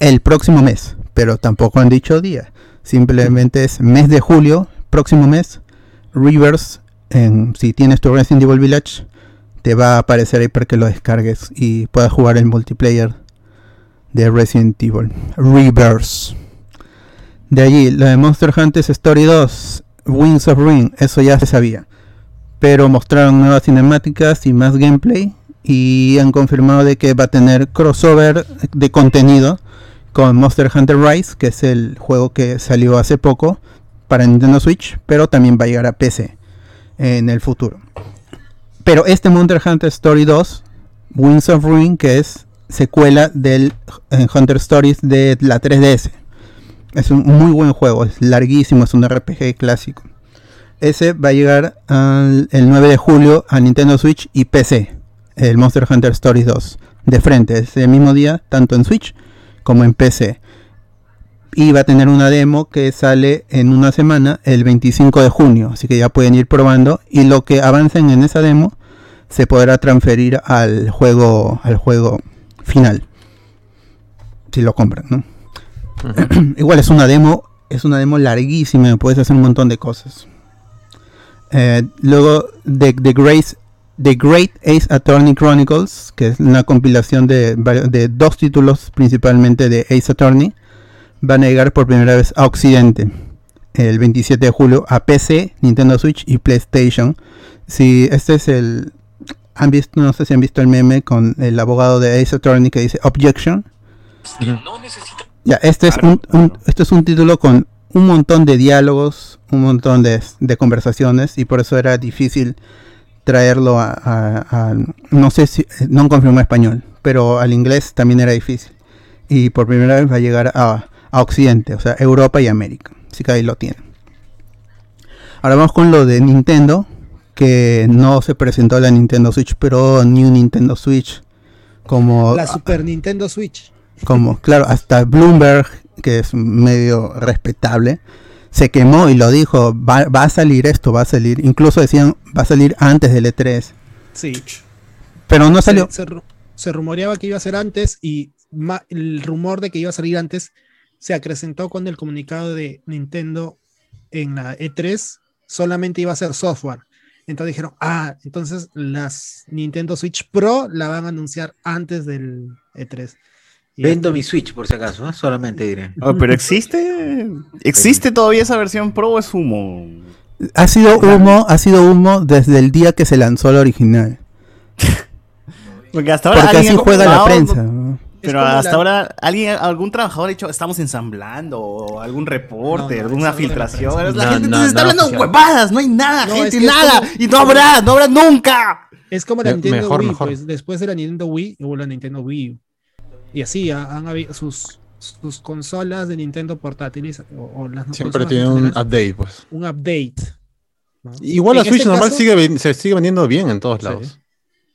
el 0.00 0.20
próximo 0.20 0.62
mes, 0.62 0.96
pero 1.14 1.36
tampoco 1.36 1.78
han 1.78 1.88
dicho 1.88 2.20
día. 2.20 2.50
Simplemente 2.82 3.62
es 3.64 3.80
mes 3.80 4.08
de 4.08 4.18
julio, 4.20 4.66
próximo 4.90 5.28
mes, 5.28 5.60
Reverse, 6.14 6.80
si 7.58 7.72
tienes 7.74 8.00
tu 8.00 8.12
Resident 8.14 8.42
Evil 8.42 8.58
Village, 8.58 9.06
te 9.60 9.74
va 9.74 9.96
a 9.96 9.98
aparecer 9.98 10.40
ahí 10.40 10.48
para 10.48 10.66
que 10.66 10.76
lo 10.76 10.86
descargues 10.86 11.50
y 11.54 11.86
puedas 11.88 12.10
jugar 12.10 12.38
el 12.38 12.46
multiplayer 12.46 13.14
de 14.12 14.30
Resident 14.30 14.82
Evil. 14.82 15.12
Reverse. 15.36 16.34
De 17.52 17.60
allí, 17.60 17.90
lo 17.90 18.06
de 18.06 18.16
Monster 18.16 18.50
Hunter 18.56 18.82
Story 18.88 19.24
2, 19.24 19.84
Wings 20.06 20.48
of 20.48 20.58
Ring, 20.58 20.90
eso 20.96 21.20
ya 21.20 21.38
se 21.38 21.44
sabía. 21.44 21.86
Pero 22.58 22.88
mostraron 22.88 23.40
nuevas 23.40 23.64
cinemáticas 23.64 24.46
y 24.46 24.54
más 24.54 24.78
gameplay. 24.78 25.34
Y 25.62 26.16
han 26.18 26.32
confirmado 26.32 26.82
de 26.82 26.96
que 26.96 27.12
va 27.12 27.24
a 27.24 27.28
tener 27.28 27.68
crossover 27.68 28.46
de 28.72 28.90
contenido 28.90 29.60
con 30.14 30.34
Monster 30.34 30.70
Hunter 30.74 30.96
Rise, 30.96 31.34
que 31.36 31.48
es 31.48 31.62
el 31.62 31.98
juego 31.98 32.32
que 32.32 32.58
salió 32.58 32.96
hace 32.96 33.18
poco 33.18 33.58
para 34.08 34.26
Nintendo 34.26 34.58
Switch, 34.58 34.98
pero 35.04 35.28
también 35.28 35.58
va 35.60 35.66
a 35.66 35.68
llegar 35.68 35.84
a 35.84 35.92
PC 35.92 36.38
en 36.96 37.28
el 37.28 37.42
futuro. 37.42 37.82
Pero 38.82 39.04
este 39.04 39.28
Monster 39.28 39.60
Hunter 39.62 39.88
Story 39.88 40.24
2, 40.24 40.64
Wings 41.16 41.50
of 41.50 41.64
Ruin, 41.64 41.98
que 41.98 42.16
es 42.16 42.46
secuela 42.70 43.30
del 43.34 43.74
Hunter 44.34 44.56
Stories 44.56 45.00
de 45.02 45.36
la 45.42 45.60
3DS. 45.60 46.12
Es 46.94 47.10
un 47.10 47.22
muy 47.22 47.52
buen 47.52 47.72
juego, 47.72 48.04
es 48.04 48.20
larguísimo, 48.20 48.84
es 48.84 48.92
un 48.92 49.08
RPG 49.08 49.56
clásico. 49.56 50.02
Ese 50.80 51.12
va 51.12 51.30
a 51.30 51.32
llegar 51.32 51.80
el 51.88 52.68
9 52.68 52.88
de 52.88 52.96
julio 52.96 53.46
a 53.48 53.60
Nintendo 53.60 53.96
Switch 53.98 54.28
y 54.32 54.46
PC. 54.46 54.96
El 55.36 55.56
Monster 55.56 55.86
Hunter 55.88 56.12
Stories 56.12 56.46
2. 56.46 56.78
De 57.06 57.20
frente, 57.20 57.58
ese 57.58 57.86
mismo 57.88 58.12
día, 58.12 58.42
tanto 58.48 58.74
en 58.74 58.84
Switch 58.84 59.14
como 59.62 59.84
en 59.84 59.94
PC. 59.94 60.40
Y 61.54 61.72
va 61.72 61.80
a 61.80 61.84
tener 61.84 62.08
una 62.08 62.30
demo 62.30 62.68
que 62.68 62.92
sale 62.92 63.44
en 63.48 63.70
una 63.70 63.92
semana, 63.92 64.40
el 64.44 64.64
25 64.64 65.22
de 65.22 65.28
junio. 65.28 65.70
Así 65.72 65.88
que 65.88 65.98
ya 65.98 66.08
pueden 66.08 66.34
ir 66.34 66.46
probando. 66.46 67.00
Y 67.08 67.24
lo 67.24 67.44
que 67.44 67.62
avancen 67.62 68.10
en 68.10 68.22
esa 68.22 68.42
demo 68.42 68.72
se 69.28 69.46
podrá 69.46 69.78
transferir 69.78 70.40
al 70.44 70.90
juego, 70.90 71.60
al 71.62 71.76
juego 71.76 72.20
final. 72.64 73.04
Si 74.52 74.60
lo 74.60 74.74
compran, 74.74 75.06
¿no? 75.08 75.24
Igual 76.56 76.78
es 76.78 76.88
una 76.88 77.06
demo, 77.06 77.44
es 77.68 77.84
una 77.84 77.98
demo 77.98 78.18
larguísima, 78.18 78.96
puedes 78.96 79.18
hacer 79.18 79.36
un 79.36 79.42
montón 79.42 79.68
de 79.68 79.78
cosas. 79.78 80.26
Eh, 81.50 81.82
luego 82.00 82.46
The 82.64 82.92
Great, 82.92 83.56
The 84.02 84.14
Great 84.14 84.50
Ace 84.64 84.86
Attorney 84.88 85.34
Chronicles, 85.34 86.12
que 86.16 86.28
es 86.28 86.40
una 86.40 86.64
compilación 86.64 87.26
de, 87.26 87.56
de 87.56 88.08
dos 88.08 88.36
títulos 88.36 88.90
principalmente 88.94 89.68
de 89.68 89.86
Ace 89.90 90.12
Attorney, 90.12 90.52
van 91.20 91.44
a 91.44 91.46
llegar 91.46 91.72
por 91.72 91.86
primera 91.86 92.16
vez 92.16 92.32
a 92.36 92.46
Occidente 92.46 93.10
el 93.74 93.98
27 93.98 94.44
de 94.44 94.52
julio 94.52 94.84
a 94.88 95.00
PC, 95.00 95.54
Nintendo 95.60 95.98
Switch 95.98 96.24
y 96.26 96.38
PlayStation. 96.38 97.16
Si 97.66 98.08
este 98.10 98.34
es 98.34 98.48
el 98.48 98.92
han 99.54 99.70
visto, 99.70 100.00
no 100.00 100.12
sé 100.12 100.24
si 100.24 100.34
han 100.34 100.40
visto 100.40 100.60
el 100.60 100.66
meme 100.66 101.02
con 101.02 101.36
el 101.38 101.58
abogado 101.60 102.00
de 102.00 102.20
Ace 102.20 102.36
Attorney 102.36 102.70
que 102.70 102.80
dice 102.80 102.98
Objection. 103.02 103.64
Ya, 105.44 105.56
este 105.56 105.88
es 105.88 105.96
un, 106.02 106.20
un- 106.32 106.52
este 106.66 106.82
es 106.84 106.92
un 106.92 107.04
título 107.04 107.38
con 107.38 107.66
un 107.94 108.06
montón 108.06 108.44
de 108.44 108.56
diálogos, 108.56 109.40
un 109.50 109.62
montón 109.62 110.02
de, 110.02 110.22
de 110.40 110.56
conversaciones 110.56 111.36
y 111.38 111.44
por 111.44 111.60
eso 111.60 111.76
era 111.78 111.98
difícil 111.98 112.56
traerlo 113.24 113.78
a, 113.80 113.90
a- 113.92 114.46
a- 114.50 114.74
no 115.10 115.30
sé 115.30 115.46
si 115.46 115.66
no 115.88 116.08
confirmó 116.08 116.40
español, 116.40 116.82
pero 117.02 117.38
al 117.40 117.52
inglés 117.52 117.92
también 117.94 118.20
era 118.20 118.32
difícil. 118.32 118.72
Y 119.28 119.50
por 119.50 119.66
primera 119.66 119.96
vez 119.96 120.10
va 120.10 120.16
a 120.16 120.20
llegar 120.20 120.52
a, 120.54 120.86
a 121.10 121.22
Occidente, 121.22 121.74
o 121.74 121.80
sea, 121.80 121.96
Europa 121.98 122.40
y 122.40 122.46
América. 122.48 122.92
Así 123.10 123.24
que 123.24 123.32
ahí 123.32 123.42
lo 123.42 123.56
tienen. 123.56 123.82
Ahora 125.42 125.56
vamos 125.56 125.72
con 125.72 125.90
lo 125.90 126.06
de 126.06 126.20
Nintendo, 126.20 126.86
que 127.34 127.86
no 127.90 128.22
se 128.22 128.34
presentó 128.34 128.78
la 128.78 128.90
Nintendo 128.90 129.32
Switch 129.32 129.54
Pro 129.54 130.04
ni 130.04 130.24
un 130.24 130.34
Nintendo 130.34 130.76
Switch 130.76 131.22
como 131.84 132.36
La 132.36 132.46
Super 132.46 132.84
Nintendo 132.84 133.28
Switch. 133.28 133.72
Como 134.04 134.38
claro 134.40 134.66
hasta 134.66 135.04
Bloomberg 135.04 135.66
que 136.02 136.18
es 136.20 136.34
medio 136.34 137.12
respetable 137.14 138.00
se 138.50 138.70
quemó 138.70 139.08
y 139.08 139.14
lo 139.14 139.30
dijo 139.30 139.74
va, 139.74 140.04
va 140.08 140.24
a 140.24 140.28
salir 140.28 140.66
esto 140.66 140.92
va 140.92 141.02
a 141.02 141.06
salir 141.06 141.44
incluso 141.44 141.80
decían 141.80 142.16
va 142.36 142.42
a 142.42 142.46
salir 142.46 142.74
antes 142.78 143.12
del 143.12 143.26
E3 143.26 143.64
Sí. 144.14 144.32
pero 145.28 145.48
no 145.50 145.62
salió 145.62 145.88
Se, 145.90 146.04
ru- 146.06 146.22
se 146.54 146.72
rumoreaba 146.72 147.16
que 147.16 147.28
iba 147.28 147.36
a 147.36 147.40
ser 147.40 147.56
antes 147.56 147.98
y 148.02 148.32
ma- 148.50 148.84
el 148.88 149.22
rumor 149.22 149.60
de 149.60 149.70
que 149.70 149.78
iba 149.78 149.90
a 149.90 149.92
salir 149.94 150.18
antes 150.18 150.52
se 150.98 151.14
acrecentó 151.14 151.68
con 151.68 151.88
el 151.88 151.96
comunicado 151.96 152.54
de 152.54 152.80
Nintendo 152.86 153.58
en 154.12 154.36
la 154.36 154.56
E3. 154.56 155.18
Solamente 155.48 156.00
iba 156.00 156.12
a 156.12 156.16
ser 156.16 156.32
software. 156.32 156.80
Entonces 157.26 157.54
dijeron, 157.56 157.74
ah, 157.80 158.14
entonces 158.22 158.68
las 158.74 159.42
Nintendo 159.48 159.96
Switch 159.96 160.28
Pro 160.30 160.68
la 160.70 160.86
van 160.86 161.06
a 161.06 161.08
anunciar 161.08 161.54
antes 161.64 162.06
del 162.06 162.50
E3. 162.76 163.16
Vendo 163.76 164.12
mi 164.12 164.22
Switch, 164.22 164.52
por 164.54 164.66
si 164.66 164.74
acaso, 164.74 165.08
¿eh? 165.08 165.12
solamente 165.12 165.64
diré. 165.64 165.92
Oh, 166.00 166.14
pero 166.14 166.32
existe. 166.34 167.26
¿Existe 167.62 168.12
todavía 168.12 168.42
esa 168.42 168.56
versión 168.56 168.92
Pro 168.92 169.10
o 169.12 169.18
es 169.18 169.32
humo? 169.32 169.86
Ha 170.54 170.66
sido 170.68 170.98
humo, 170.98 171.46
ha 171.48 171.56
sido 171.58 171.82
humo 171.90 172.20
desde 172.20 172.58
el 172.58 172.70
día 172.70 172.92
que 172.92 173.04
se 173.06 173.16
lanzó 173.16 173.50
el 173.50 173.56
original. 173.56 174.18
Porque 175.92 176.12
hasta 176.12 176.28
ahora 176.30 176.42
Porque 176.42 176.56
así 176.58 176.76
juega 176.76 177.04
la 177.06 177.24
prensa. 177.24 177.62
¿no? 177.62 177.98
Pero 178.20 178.40
hasta 178.40 178.70
la- 178.70 178.76
ahora 178.76 179.14
alguien, 179.20 179.56
algún 179.60 179.90
trabajador 179.90 180.26
ha 180.28 180.30
dicho 180.30 180.48
estamos 180.48 180.78
ensamblando 180.78 181.60
o 181.60 182.00
algún 182.00 182.24
reporte, 182.26 182.96
No, 182.96 183.02
no, 183.02 183.08
alguna 183.08 183.32
filtración. 183.32 183.94
la 184.16 184.24
No, 184.24 184.30
gente 184.32 184.48
no, 184.48 184.56
entonces 184.56 184.68
está 184.68 184.80
hablando 184.82 185.06
huevadas, 185.18 185.72
no 185.72 185.80
hay 185.80 185.88
nada, 185.88 186.26
No, 186.26 186.34
gente, 186.34 186.48
es 186.48 186.54
que 186.54 186.60
es 186.60 186.66
nada. 186.66 186.98
como- 187.00 187.10
Y 187.18 187.26
no 187.26 187.38
habrá, 187.38 187.80
no 187.80 187.92
habrá 187.92 188.06
nunca. 188.08 188.88
Es 189.10 189.24
como 189.24 189.42
la 189.42 189.52
Nintendo 189.52 189.76
mejor, 189.76 190.00
Wii, 190.00 190.08
mejor. 190.08 190.28
pues 190.28 190.46
después 190.46 190.78
de 190.80 190.86
la 190.86 190.94
Nintendo 190.94 191.26
Wii 191.26 191.56
hubo 191.60 191.76
la 191.76 191.86
Nintendo 191.86 192.20
Wii. 192.20 192.58
Y 193.32 193.42
así 193.42 193.70
ha- 193.70 193.96
han 193.96 194.06
habido 194.08 194.34
sus, 194.34 194.78
sus 194.98 195.40
consolas 195.40 196.08
de 196.08 196.16
Nintendo 196.16 196.56
portátiles 196.58 197.22
o, 197.36 197.50
o 197.62 197.68
las 197.68 197.86
Siempre 197.96 198.26
tiene 198.26 198.44
en 198.44 198.50
un 198.52 198.66
update, 198.68 199.14
pues. 199.14 199.46
un 199.50 199.64
update. 199.64 200.14
¿no? 201.02 201.12
Igual 201.20 201.56
la 201.56 201.62
Switch 201.64 201.76
este 201.78 201.88
normal 201.88 202.08
caso- 202.10 202.18
sigue, 202.18 202.58
se 202.58 202.74
sigue 202.74 202.94
vendiendo 202.94 203.26
bien 203.26 203.48
en 203.50 203.58
todos 203.60 203.78
Sí. 203.80 203.84
lados. 203.86 204.18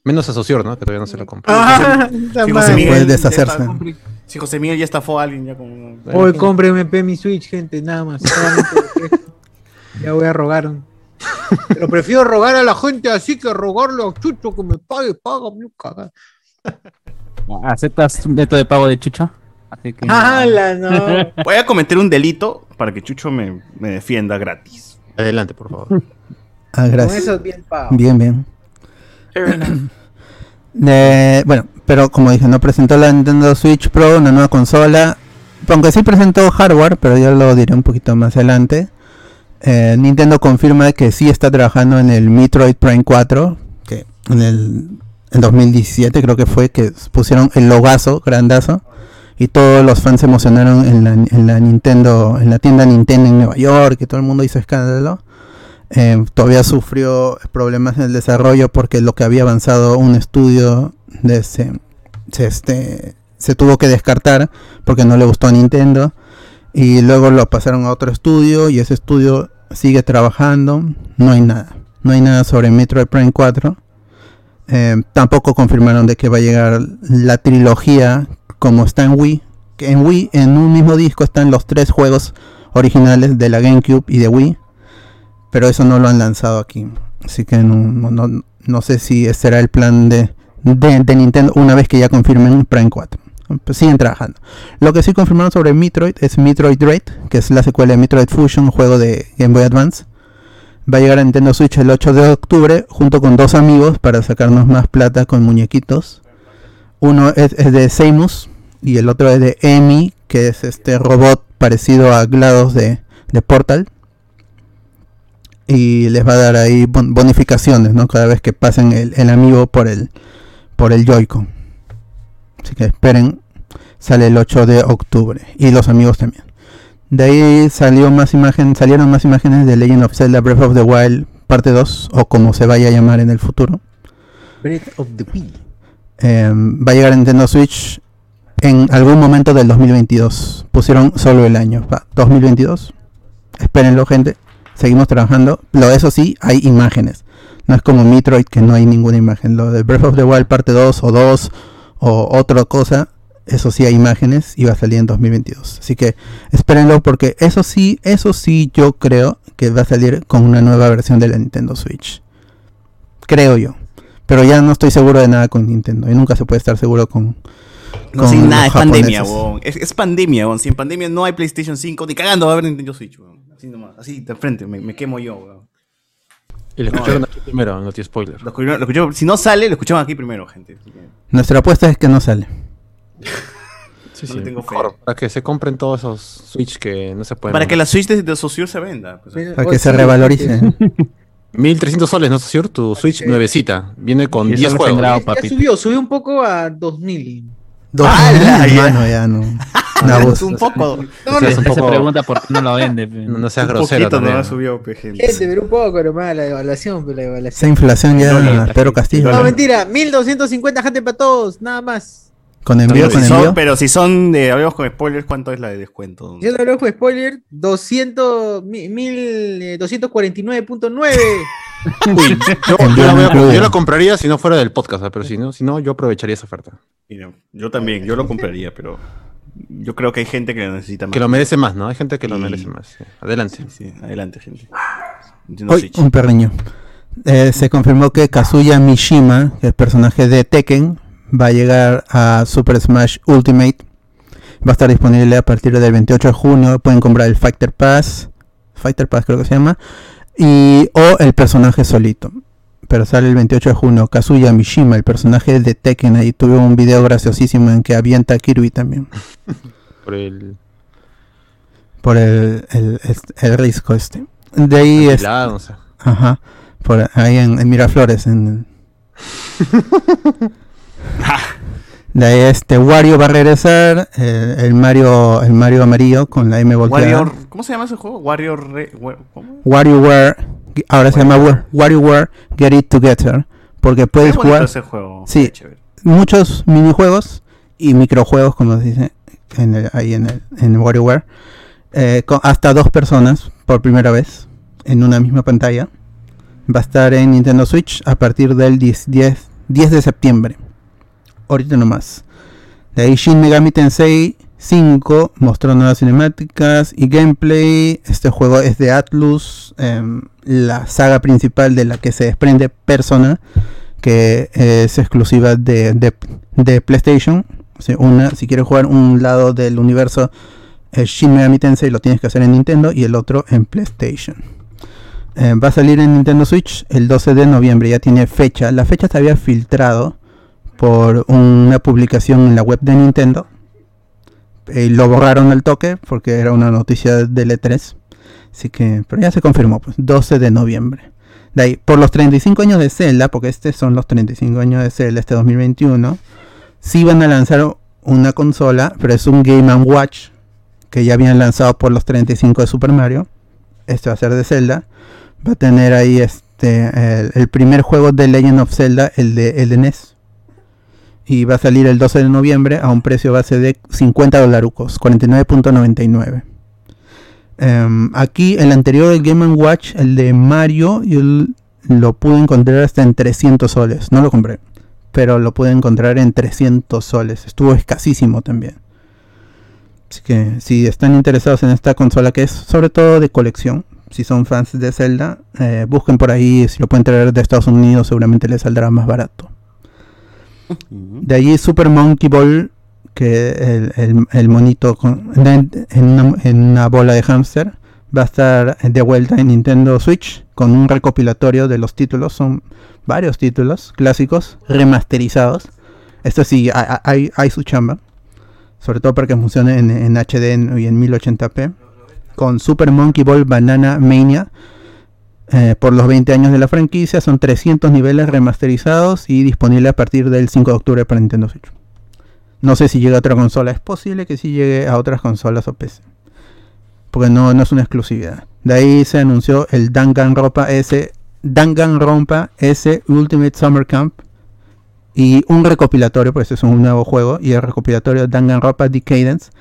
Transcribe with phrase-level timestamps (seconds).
[0.03, 0.77] Menos a Socior, ¿no?
[0.77, 1.53] Que todavía no se la compra.
[1.53, 2.73] Ah, José.
[2.75, 3.67] Miguel Puede ya deshacerse.
[4.25, 6.01] Si José Miguel ya estafó a alguien ya con.
[6.13, 8.21] Hoy cómpreme pe, mi Switch, gente, nada más.
[10.01, 10.71] ya voy a rogar.
[11.69, 15.49] Pero prefiero rogar a la gente así que rogarle a Chucho que me pague, paga,
[15.51, 16.11] mi cagada.
[17.63, 19.29] ¿Aceptas un método de pago de Chucho?
[19.69, 20.07] Así que.
[20.09, 20.89] ¡Hala, no!
[21.43, 24.99] Voy a cometer un delito para que Chucho me, me defienda gratis.
[25.17, 25.87] Adelante, por favor.
[26.73, 27.23] Ah, Con gracias.
[27.23, 27.95] eso es bien pago.
[27.95, 28.45] Bien, bien.
[30.85, 35.17] Eh, bueno, pero como dije, no presentó la Nintendo Switch Pro, una nueva consola.
[35.67, 38.87] Aunque sí presentó hardware, pero ya lo diré un poquito más adelante.
[39.61, 43.57] Eh, Nintendo confirma que sí está trabajando en el Metroid Prime 4,
[43.87, 44.89] que en el
[45.31, 48.81] en 2017 creo que fue que pusieron el logazo grandazo
[49.37, 53.29] y todos los fans se emocionaron en la, en la Nintendo, en la tienda Nintendo
[53.29, 55.19] en Nueva York, que todo el mundo hizo escándalo.
[55.91, 61.37] Eh, todavía sufrió problemas en el desarrollo porque lo que había avanzado un estudio de
[61.37, 61.71] ese,
[62.31, 64.49] se, este, se tuvo que descartar
[64.83, 66.13] porque no le gustó a Nintendo
[66.73, 70.83] y luego lo pasaron a otro estudio y ese estudio sigue trabajando
[71.17, 73.77] no hay nada no hay nada sobre Metroid Prime 4
[74.69, 78.27] Eh, tampoco confirmaron de que va a llegar la trilogía
[78.59, 79.41] como está en Wii
[79.77, 82.33] que en Wii en un mismo disco están los tres juegos
[82.73, 84.57] originales de la GameCube y de Wii
[85.51, 86.87] pero eso no lo han lanzado aquí.
[87.23, 87.75] Así que no,
[88.11, 92.09] no, no- sé si será el plan de, de, de Nintendo una vez que ya
[92.09, 93.19] confirmen Prime 4.
[93.63, 94.37] Pues siguen trabajando.
[94.81, 98.27] Lo que sí confirmaron sobre Metroid es Metroid Dread, que es la secuela de Metroid
[98.27, 100.03] Fusion, un juego de Game Boy Advance.
[100.91, 104.21] Va a llegar a Nintendo Switch el 8 de octubre junto con dos amigos para
[104.21, 106.21] sacarnos más plata con muñequitos.
[106.99, 108.49] Uno es, de Samus
[108.81, 112.99] y el otro es de Emi, que es este robot parecido a GLaDOS de,
[113.45, 113.87] Portal
[115.67, 118.07] y les va a dar ahí bon- bonificaciones, ¿no?
[118.07, 120.09] Cada vez que pasen el, el amigo por el
[120.75, 121.49] por el Joy-Con.
[122.63, 123.41] Así que esperen,
[123.99, 126.43] sale el 8 de octubre y los amigos también.
[127.09, 130.81] De ahí salió más imagen, salieron más imágenes de Legend of Zelda Breath of the
[130.81, 133.79] Wild parte 2 o como se vaya a llamar en el futuro.
[134.61, 135.55] Breath of the Wild.
[136.19, 138.01] Eh, va a llegar a Nintendo Switch
[138.61, 140.65] en algún momento del 2022.
[140.71, 142.93] Pusieron solo el año, va, 2022.
[143.59, 144.35] Espérenlo, gente.
[144.75, 145.61] Seguimos trabajando.
[145.71, 147.23] Lo eso sí, hay imágenes.
[147.65, 149.57] No es como Metroid que no hay ninguna imagen.
[149.57, 151.51] Lo de Breath of the Wild parte 2 o 2
[151.99, 153.09] o otra cosa,
[153.47, 155.79] eso sí hay imágenes y va a salir en 2022.
[155.79, 156.15] Así que
[156.51, 160.89] espérenlo porque eso sí, eso sí yo creo que va a salir con una nueva
[160.89, 162.21] versión de la Nintendo Switch.
[163.21, 163.75] Creo yo.
[164.25, 166.09] Pero ya no estoy seguro de nada con Nintendo.
[166.11, 167.35] Y nunca se puede estar seguro con.
[168.13, 169.59] No, con sin nada, los es pandemia, weón.
[169.63, 170.59] Es, es pandemia, weón.
[170.59, 173.37] Si en pandemia no hay PlayStation 5, ni cagando va a haber Nintendo Switch, weón.
[173.55, 175.67] Así nomás, así de frente, me, me quemo yo, weón.
[176.75, 178.41] Y lo escucharon aquí primero, no tiene spoiler.
[178.43, 180.77] Lo escucharon- lo escucharon- si no sale, lo escuchamos aquí primero, gente.
[181.31, 182.47] Nuestra apuesta es que no sale.
[184.13, 184.39] Sí, no sí.
[184.39, 184.71] le tengo fe.
[184.75, 187.53] mejor, para que se compren todos esos Switch que no se pueden.
[187.53, 189.21] Para que la Switch de, de Sociur se venda.
[189.21, 189.53] pues.
[189.55, 190.73] Para que se revalorice.
[191.53, 192.67] 1300 soles, ¿no, Sociur?
[192.69, 193.93] Tu Switch nuevecita.
[193.97, 195.01] Viene con Y eso 10 lo juegos.
[195.01, 195.53] Ya papito.
[195.55, 197.43] subió, subió un poco a 2000.
[197.91, 198.59] Dos ¡Hala!
[198.65, 198.81] mil, Ya.
[198.81, 199.41] mano, ya no.
[200.13, 200.47] Abuso.
[200.47, 200.97] un poco.
[201.25, 203.07] No, no, se pregunta por qué no lo vende.
[203.07, 205.27] No, no seas un grosero poquito no subió, gente.
[205.27, 207.29] gente, pero un poco nomás la evaluación, pero la Esa
[207.67, 207.69] evaluación.
[207.71, 208.73] inflación ya.
[208.73, 209.31] Pedro Castillo.
[209.31, 212.26] No, mentira, 1250 gente para todos, nada más.
[212.67, 215.59] Con envío, Pero con si, son, pero si son de, hablemos con spoilers, ¿cuánto es
[215.61, 216.37] la de descuento?
[216.41, 221.15] Yo no lo dejo spoiler, 200, mi- mil, eh, 249.9.
[222.07, 222.37] Uy,
[222.67, 225.09] yo, yo yo la compraría si no fuera del podcast, ¿ah?
[225.11, 226.73] pero si no, si no, yo aprovecharía esa oferta.
[227.07, 228.99] Mira, yo también, yo lo compraría, pero
[229.69, 231.13] yo creo que hay gente que lo necesita más.
[231.13, 231.87] Que lo merece más, ¿no?
[231.87, 232.97] Hay gente que lo merece más.
[232.97, 233.05] sí.
[233.21, 233.59] Adelante.
[233.59, 234.67] Sí, sí, adelante, gente.
[235.97, 236.51] Un perriño.
[237.23, 240.99] Eh, se confirmó que Kazuya Mishima, el personaje de Tekken,
[241.31, 243.77] va a llegar a Super Smash Ultimate.
[244.65, 246.79] Va a estar disponible a partir del 28 de junio.
[246.79, 248.29] Pueden comprar el Fighter Pass.
[248.75, 249.77] Fighter Pass creo que se llama.
[250.37, 252.31] Y, o el personaje solito.
[252.87, 254.07] pero sale el 28 de junio.
[254.07, 258.37] Kazuya Mishima, el personaje de Tekken, ahí tuvo un video graciosísimo en que avienta a
[258.37, 259.07] Kirby también.
[260.05, 260.55] Por el.
[262.01, 264.25] Por el, el, el, el risco este.
[264.55, 265.23] De ahí es.
[265.25, 266.39] Ajá.
[266.83, 268.27] Por ahí en, en Miraflores.
[268.27, 268.65] En,
[272.13, 274.09] de ahí este Wario va a regresar.
[274.17, 277.19] eh, el Mario el Mario amarillo con la M volteada.
[277.21, 278.17] Warrior, ¿Cómo se llama ese juego?
[278.19, 278.71] Warrior.
[278.71, 278.91] Re-.
[279.65, 280.35] WarioWare.
[280.89, 283.45] Ahora se llama Wa- WarioWare Get It Together.
[283.81, 284.63] Porque puedes jugar.
[284.63, 285.51] ese juego, Sí.
[286.03, 287.43] Muchos minijuegos
[287.77, 289.11] y microjuegos, como se dice
[289.57, 291.23] en el- ahí en, el, en WarioWare.
[291.93, 294.47] eh, con hasta dos personas por primera vez
[294.83, 295.87] en una misma pantalla.
[296.73, 300.57] Va a estar en Nintendo Switch a partir del 10, 10, 10 de septiembre.
[301.47, 302.23] Ahorita nomás.
[302.95, 308.01] De ahí Shin Megami Tensei 5 mostró nuevas cinemáticas y gameplay.
[308.05, 313.39] Este juego es de Atlus, em, la saga principal de la que se desprende Persona,
[314.01, 317.45] que es exclusiva de, de- PlayStation.
[317.99, 320.31] O una, si quieres jugar un lado del universo
[320.91, 324.37] eh, Shin Megami Tensei lo tienes que hacer en Nintendo y el otro en PlayStation.
[325.35, 328.71] Eh, va a salir en Nintendo Switch el 12 de noviembre, ya tiene fecha.
[328.71, 330.16] La fecha se había filtrado
[330.77, 333.47] por una publicación en la web de Nintendo.
[334.67, 337.95] Eh, lo borraron al toque porque era una noticia del E3.
[338.51, 341.11] Así que, pero ya se confirmó, pues 12 de noviembre.
[341.53, 344.91] De ahí, por los 35 años de Zelda, porque estos son los 35 años de
[344.91, 346.17] Zelda este 2021,
[346.79, 350.29] sí van a lanzar una consola, pero es un Game Watch
[350.89, 353.27] que ya habían lanzado por los 35 de Super Mario.
[353.87, 354.85] Este va a ser de Zelda.
[355.47, 359.69] Va a tener ahí este el, primer juego de Legend of Zelda, el de, el
[359.69, 360.16] de NES.
[361.27, 364.99] Y va a salir el 12 de noviembre a un precio base de 50 dolarucos,
[364.99, 366.43] 49.99.
[367.57, 371.21] Em, aquí el anterior, el Game Watch, el de Mario, yo
[371.89, 374.11] lo pude encontrar hasta en 300 soles.
[374.11, 374.59] No lo compré,
[375.11, 377.45] pero lo pude encontrar en 300 soles.
[377.45, 378.75] Estuvo escasísimo también.
[380.09, 384.23] Así que si están interesados en esta consola que es sobre todo de colección, si
[384.23, 388.07] son fans de Zelda, eh, busquen por ahí, si lo pueden traer de Estados Unidos
[388.07, 389.49] seguramente les saldrá más barato.
[390.89, 392.71] De allí Super Monkey Ball,
[393.13, 393.49] que
[393.97, 394.97] el, el- monito
[395.35, 397.73] en, una, bola de hámster,
[398.15, 402.33] va a estar de vuelta en Nintendo Switch con un recopilatorio de los títulos.
[402.33, 402.63] Son
[403.05, 405.69] varios títulos clásicos remasterizados.
[406.23, 407.97] Esto sí, hay, hay- hay su chamba.
[408.79, 411.73] Sobre todo para que funcione en, en HD y en 1080p.
[412.35, 414.49] Con Super Monkey Ball Banana Mania.
[415.49, 417.21] Eh, por los 20 años de la franquicia.
[417.21, 421.71] Son 300 niveles remasterizados y disponible a partir del 5 de octubre para Nintendo Switch.
[422.61, 423.71] No sé si llega a otra consola.
[423.71, 426.01] Es posible que sí llegue a otras consolas o PC.
[427.11, 428.45] Porque no, no es una exclusividad.
[428.63, 431.11] De ahí se anunció el Danganronpa S.
[431.43, 434.13] Danganronpa S Ultimate Summer Camp.
[435.13, 437.39] Y un recopilatorio, pues es un nuevo juego.
[437.41, 439.51] Y el recopilatorio Danganronpa Decadence.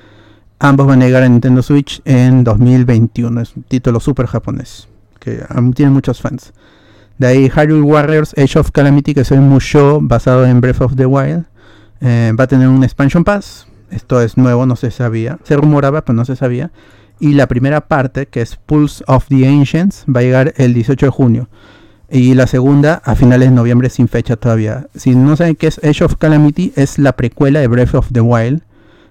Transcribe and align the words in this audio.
Ambos 0.59 0.87
van 0.87 1.01
a 1.03 1.05
llegar 1.05 1.23
a 1.23 1.29
Nintendo 1.29 1.61
Switch 1.61 2.01
en 2.03 2.43
2021. 2.43 3.41
Es 3.41 3.55
un 3.55 3.63
título 3.63 3.99
súper 3.99 4.25
japonés. 4.25 4.87
Que 5.27 5.43
tiene 5.75 5.91
muchos 5.91 6.21
fans. 6.21 6.53
De 7.17 7.27
ahí 7.27 7.49
Hyrule 7.49 7.81
Warriors 7.81 8.33
Age 8.37 8.59
of 8.59 8.71
Calamity, 8.71 9.13
que 9.13 9.21
es 9.21 9.31
el 9.31 9.41
musho 9.41 9.99
basado 10.01 10.45
en 10.45 10.61
Breath 10.61 10.79
of 10.79 10.95
the 10.95 11.05
Wild. 11.05 11.43
Eh, 11.99 12.31
va 12.39 12.45
a 12.45 12.47
tener 12.47 12.69
un 12.69 12.81
expansion 12.85 13.25
pass. 13.25 13.67
Esto 13.91 14.21
es 14.21 14.37
nuevo, 14.37 14.65
no 14.65 14.77
se 14.77 14.89
sabía. 14.89 15.37
Se 15.43 15.57
rumoraba, 15.57 16.05
pero 16.05 16.15
no 16.15 16.23
se 16.23 16.37
sabía. 16.37 16.71
Y 17.19 17.33
la 17.33 17.47
primera 17.47 17.81
parte, 17.89 18.27
que 18.27 18.39
es 18.39 18.55
Pulse 18.55 19.03
of 19.07 19.27
the 19.27 19.45
Ancients, 19.45 20.05
va 20.07 20.21
a 20.21 20.23
llegar 20.23 20.53
el 20.55 20.73
18 20.73 21.07
de 21.07 21.09
junio. 21.09 21.49
Y 22.09 22.33
la 22.33 22.47
segunda 22.47 23.01
a 23.03 23.15
finales 23.15 23.49
de 23.49 23.55
noviembre 23.55 23.89
sin 23.89 24.07
fecha 24.07 24.37
todavía. 24.37 24.87
Si 24.95 25.13
no 25.13 25.35
saben 25.35 25.55
qué 25.55 25.67
es 25.67 25.81
Age 25.83 26.05
of 26.05 26.15
Calamity, 26.15 26.71
es 26.77 26.99
la 26.99 27.17
precuela 27.17 27.59
de 27.59 27.67
Breath 27.67 27.95
of 27.95 28.13
the 28.13 28.21
Wild. 28.21 28.61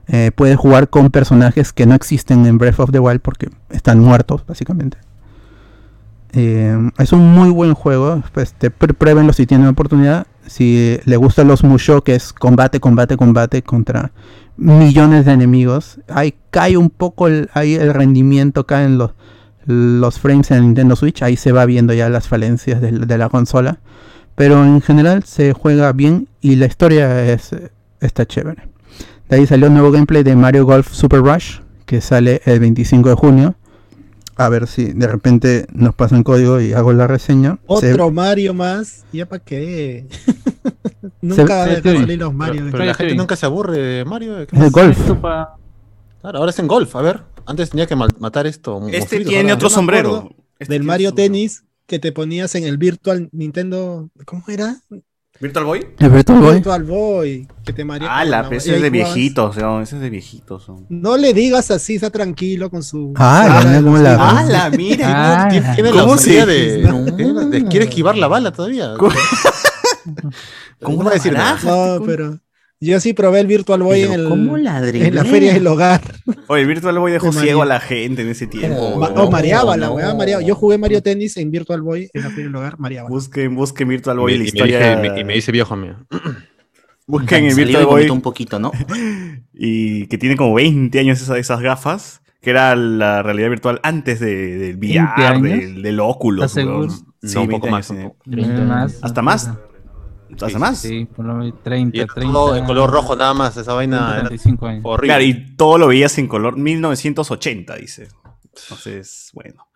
Eh, 0.09 0.31
puedes 0.35 0.57
jugar 0.57 0.89
con 0.89 1.11
personajes 1.11 1.75
que 1.75 1.85
no 1.85 1.95
existen 1.95 2.47
en 2.47 2.57
Breath 2.57 2.81
of 2.81 2.91
the 2.91 3.01
Wild 3.01 3.21
porque 3.21 3.51
están 3.69 3.99
muertos, 3.99 4.47
básicamente. 4.47 4.97
Eh, 6.33 6.91
es 6.99 7.13
un 7.13 7.33
muy 7.33 7.51
buen 7.51 7.75
juego. 7.75 8.23
Te 8.59 8.73
pr- 8.73 8.95
pruébenlo 8.95 9.33
si 9.33 9.47
tienen 9.47 9.69
oportunidad. 9.69 10.27
Si 10.47 10.99
le 11.05 11.17
gustan 11.17 11.49
los 11.49 11.65
Musho, 11.65 12.03
que 12.05 12.15
es 12.15 12.33
combate, 12.33 12.79
combate, 12.81 13.17
combate 13.17 13.63
contra 13.63 14.13
millones 14.57 15.25
de 15.25 15.33
enemigos. 15.33 15.99
Ahí 16.09 16.35
cae 16.51 16.77
un 16.77 16.91
poco 16.91 17.27
el, 17.27 17.51
ahí 17.55 17.75
el 17.75 17.93
rendimiento, 17.93 18.65
caen 18.67 18.97
los, 18.99 19.13
los 19.67 20.19
frames 20.21 20.51
en 20.51 20.63
Nintendo 20.63 20.95
Switch. 20.97 21.23
Ahí 21.23 21.37
se 21.37 21.53
va 21.53 21.65
viendo 21.67 21.93
ya 21.95 22.09
las 22.09 22.29
falencias 22.29 22.81
de, 22.81 23.19
la 23.19 23.29
consola. 23.29 23.79
Pero 24.35 24.65
en 24.65 24.81
general 24.83 25.25
se 25.25 25.53
juega 25.55 25.93
bien 25.93 26.29
y 26.43 26.57
la 26.57 26.67
historia 26.67 27.33
es, 27.33 27.57
está 28.01 28.27
chévere. 28.27 28.69
De 29.29 29.37
ahí 29.37 29.47
salió 29.47 29.67
un 29.69 29.73
nuevo 29.75 29.91
gameplay 29.91 30.23
de 30.23 30.37
Mario 30.37 30.67
Golf 30.67 30.93
Super 30.93 31.21
Rush, 31.21 31.61
que 31.87 32.01
sale 32.01 32.43
el 32.45 32.61
25 32.61 33.09
de 33.09 33.15
junio. 33.15 33.55
A 34.39 34.49
ver 34.51 34.67
si 34.67 34.93
de 34.93 35.07
repente 35.07 35.67
nos 35.73 35.95
pasan 35.95 36.23
código 36.23 36.61
y 36.61 36.73
hago 36.75 36.93
la 36.93 37.07
reseña. 37.07 37.57
Se- 37.81 37.93
Otro 37.93 38.11
Mario 38.11 38.53
más. 38.55 39.05
¿Ya 39.13 39.27
para 39.27 39.43
qué? 39.43 40.07
Nunca 41.23 41.65
Se- 41.65 41.77
dejan 41.81 42.01
salir 42.03 42.19
los 42.19 42.35
Mario. 42.35 42.61
Pero, 42.65 42.73
pero 42.73 42.85
la 42.85 42.95
gente 42.95 43.15
nunca 43.15 43.37
se 43.37 43.47
aburre 43.47 43.79
de 43.79 44.05
Mario. 44.05 44.47
¿qué 44.47 44.57
Es 44.57 44.63
el 44.63 44.71
golf. 44.71 44.99
Claro, 46.21 46.39
ahora 46.39 46.51
es 46.51 46.59
en 46.59 46.67
golf. 46.69 46.95
A 46.97 47.03
ver, 47.03 47.23
antes 47.47 47.71
tenía 47.71 47.87
que 47.87 47.97
matar 47.97 48.47
esto. 48.47 48.87
Este 48.89 49.25
tiene 49.25 49.43
ahora- 49.43 49.55
otro 49.55 49.71
sombrero. 49.71 50.31
Del 50.59 50.83
Mario 50.83 51.13
Tennis 51.15 51.65
que 51.87 51.99
te 51.99 52.13
ponías 52.13 52.55
en 52.57 52.65
el 52.65 52.77
Virtual 52.79 53.29
Nintendo. 53.33 54.11
¿Cómo 54.25 54.43
era? 54.49 54.77
¿Virtual 55.41 55.65
Boy? 55.65 55.87
¿El 55.99 56.11
Virtual 56.11 56.39
Boy? 56.41 56.55
Virtual 56.55 56.83
Boy. 56.85 57.49
Que 57.65 57.73
te 57.73 57.85
mareaba 57.85 58.19
Ah, 58.19 58.25
la, 58.25 58.43
la- 58.43 58.49
ese 58.57 58.77
es 58.77 58.83
de 58.83 58.91
viejitos, 58.91 59.57
¿no? 59.57 59.81
ese 59.83 59.97
es 59.97 60.03
de 60.03 60.11
viejitos. 60.11 60.69
¿no? 60.69 60.87
No 60.89 61.17
le 61.17 61.33
digas 61.35 61.71
así, 61.71 61.97
está 61.97 62.11
tranquilo 62.11 62.71
con 62.71 62.83
su. 62.83 63.13
Ah, 63.17 63.61
cómo 63.83 63.93
los 63.97 64.01
la-. 64.01 64.17
¡Ah, 64.19 64.45
la 64.45 64.71
mira! 64.71 65.45
Ah, 65.45 65.49
Tiene, 65.49 65.93
la 65.93 66.03
¿Cómo 66.03 66.17
se- 66.17 66.47
de, 66.47 66.79
No. 66.83 67.03
de- 67.05 67.65
Quiere 67.67 67.87
esquivar 67.87 68.17
la 68.17 68.29
bala 68.29 68.53
todavía. 68.53 68.95
¿Cómo 70.83 71.03
va 71.05 71.11
a 71.11 71.15
decir 71.15 71.33
nada? 71.33 71.59
No, 71.65 72.05
pero. 72.05 72.39
Yo 72.79 73.01
sí 73.01 73.15
probé 73.15 73.41
el 73.41 73.47
Virtual 73.47 73.83
Boy 73.83 74.03
en, 74.03 74.13
el, 74.13 74.27
en 74.27 75.15
la 75.15 75.25
feria 75.25 75.55
del 75.55 75.67
hogar. 75.67 76.03
Oye, 76.49 76.61
el 76.63 76.69
Virtual 76.69 76.99
Boy 76.99 77.11
dejó 77.11 77.31
De 77.31 77.41
ciego 77.41 77.63
a 77.63 77.67
la 77.67 77.81
gente 77.81 78.21
en 78.23 78.29
ese 78.29 78.47
tiempo. 78.47 78.79
Oh, 78.79 79.31
mareaba 79.31 79.77
la 79.79 79.91
weá, 79.91 80.13
mareaba. 80.15 80.43
Yo 80.43 80.55
jugué 80.55 80.77
Mario 80.77 81.03
Tennis 81.03 81.39
en 81.39 81.51
Virtual 81.51 81.81
Boy 81.81 82.11
en 82.13 82.23
la 82.23 82.29
feria 82.29 82.45
del 82.45 82.57
hogar, 82.57 82.79
mareaba. 82.79 83.09
Busquen, 83.09 83.55
busquen 83.55 83.89
Virtual 83.89 84.19
Y 84.19 84.21
Boy 84.21 84.33
me, 84.33 84.39
la 84.39 84.43
y 84.43 84.43
me 84.43 84.49
historia. 84.49 84.79
dice- 84.97 85.11
me- 85.15 85.21
y 85.21 85.25
me 85.25 85.35
dice 85.35 85.53
viejo 85.53 85.73
a 85.73 85.77
mí. 85.79 85.89
Busquen 87.07 87.45
el 87.47 87.53
y 87.53 87.55
Virtual 87.55 87.87
Boy 87.87 88.11
un 88.11 88.21
poquito, 88.21 88.59
¿no? 88.59 88.73
y 89.55 90.07
que 90.09 90.19
tiene 90.19 90.37
como 90.37 90.55
20 90.55 90.99
años 90.99 91.21
esas, 91.23 91.39
esas 91.39 91.61
gafas, 91.61 92.21
que 92.43 92.51
era 92.51 92.75
la 92.77 93.23
realidad 93.23 93.49
virtual 93.49 93.81
antes 93.85 94.21
de, 94.21 94.59
del 94.59 94.77
VR, 94.77 95.41
del, 95.41 95.83
del 95.83 96.01
Oculus. 96.01 96.45
¿Estás 96.47 96.53
seguro? 96.53 96.79
weón. 96.81 96.91
No, 97.23 97.29
Sí, 97.31 97.39
un 97.39 97.47
20 97.49 97.55
poco 97.57 97.69
más, 97.71 97.91
años, 97.91 98.05
un 98.05 98.11
sí. 98.35 98.41
poco. 98.43 98.53
Eh, 98.61 98.65
más. 98.65 98.99
¿Hasta 99.03 99.23
más? 99.23 99.51
¿Hasta 100.33 100.49
Sí, 100.51 100.57
más? 100.57 100.79
Sí, 100.79 101.05
por 101.15 101.25
lo 101.25 101.35
menos 101.35 101.63
30, 101.63 101.97
Y 101.97 102.01
era 102.01 102.13
30. 102.15 102.33
todo 102.33 102.57
en 102.57 102.65
color 102.65 102.91
rojo 102.91 103.15
nada 103.17 103.33
más, 103.35 103.57
esa 103.57 103.73
vaina 103.75 104.11
era 104.13 104.29
35 104.29 104.67
años. 104.67 104.81
horrible. 104.85 105.09
Claro, 105.09 105.25
y 105.25 105.57
todo 105.57 105.79
lo 105.79 105.87
veías 105.89 106.17
en 106.19 106.27
color 106.29 106.57
1980, 106.57 107.77
dice. 107.77 108.09
Entonces, 108.45 109.31
bueno. 109.35 109.67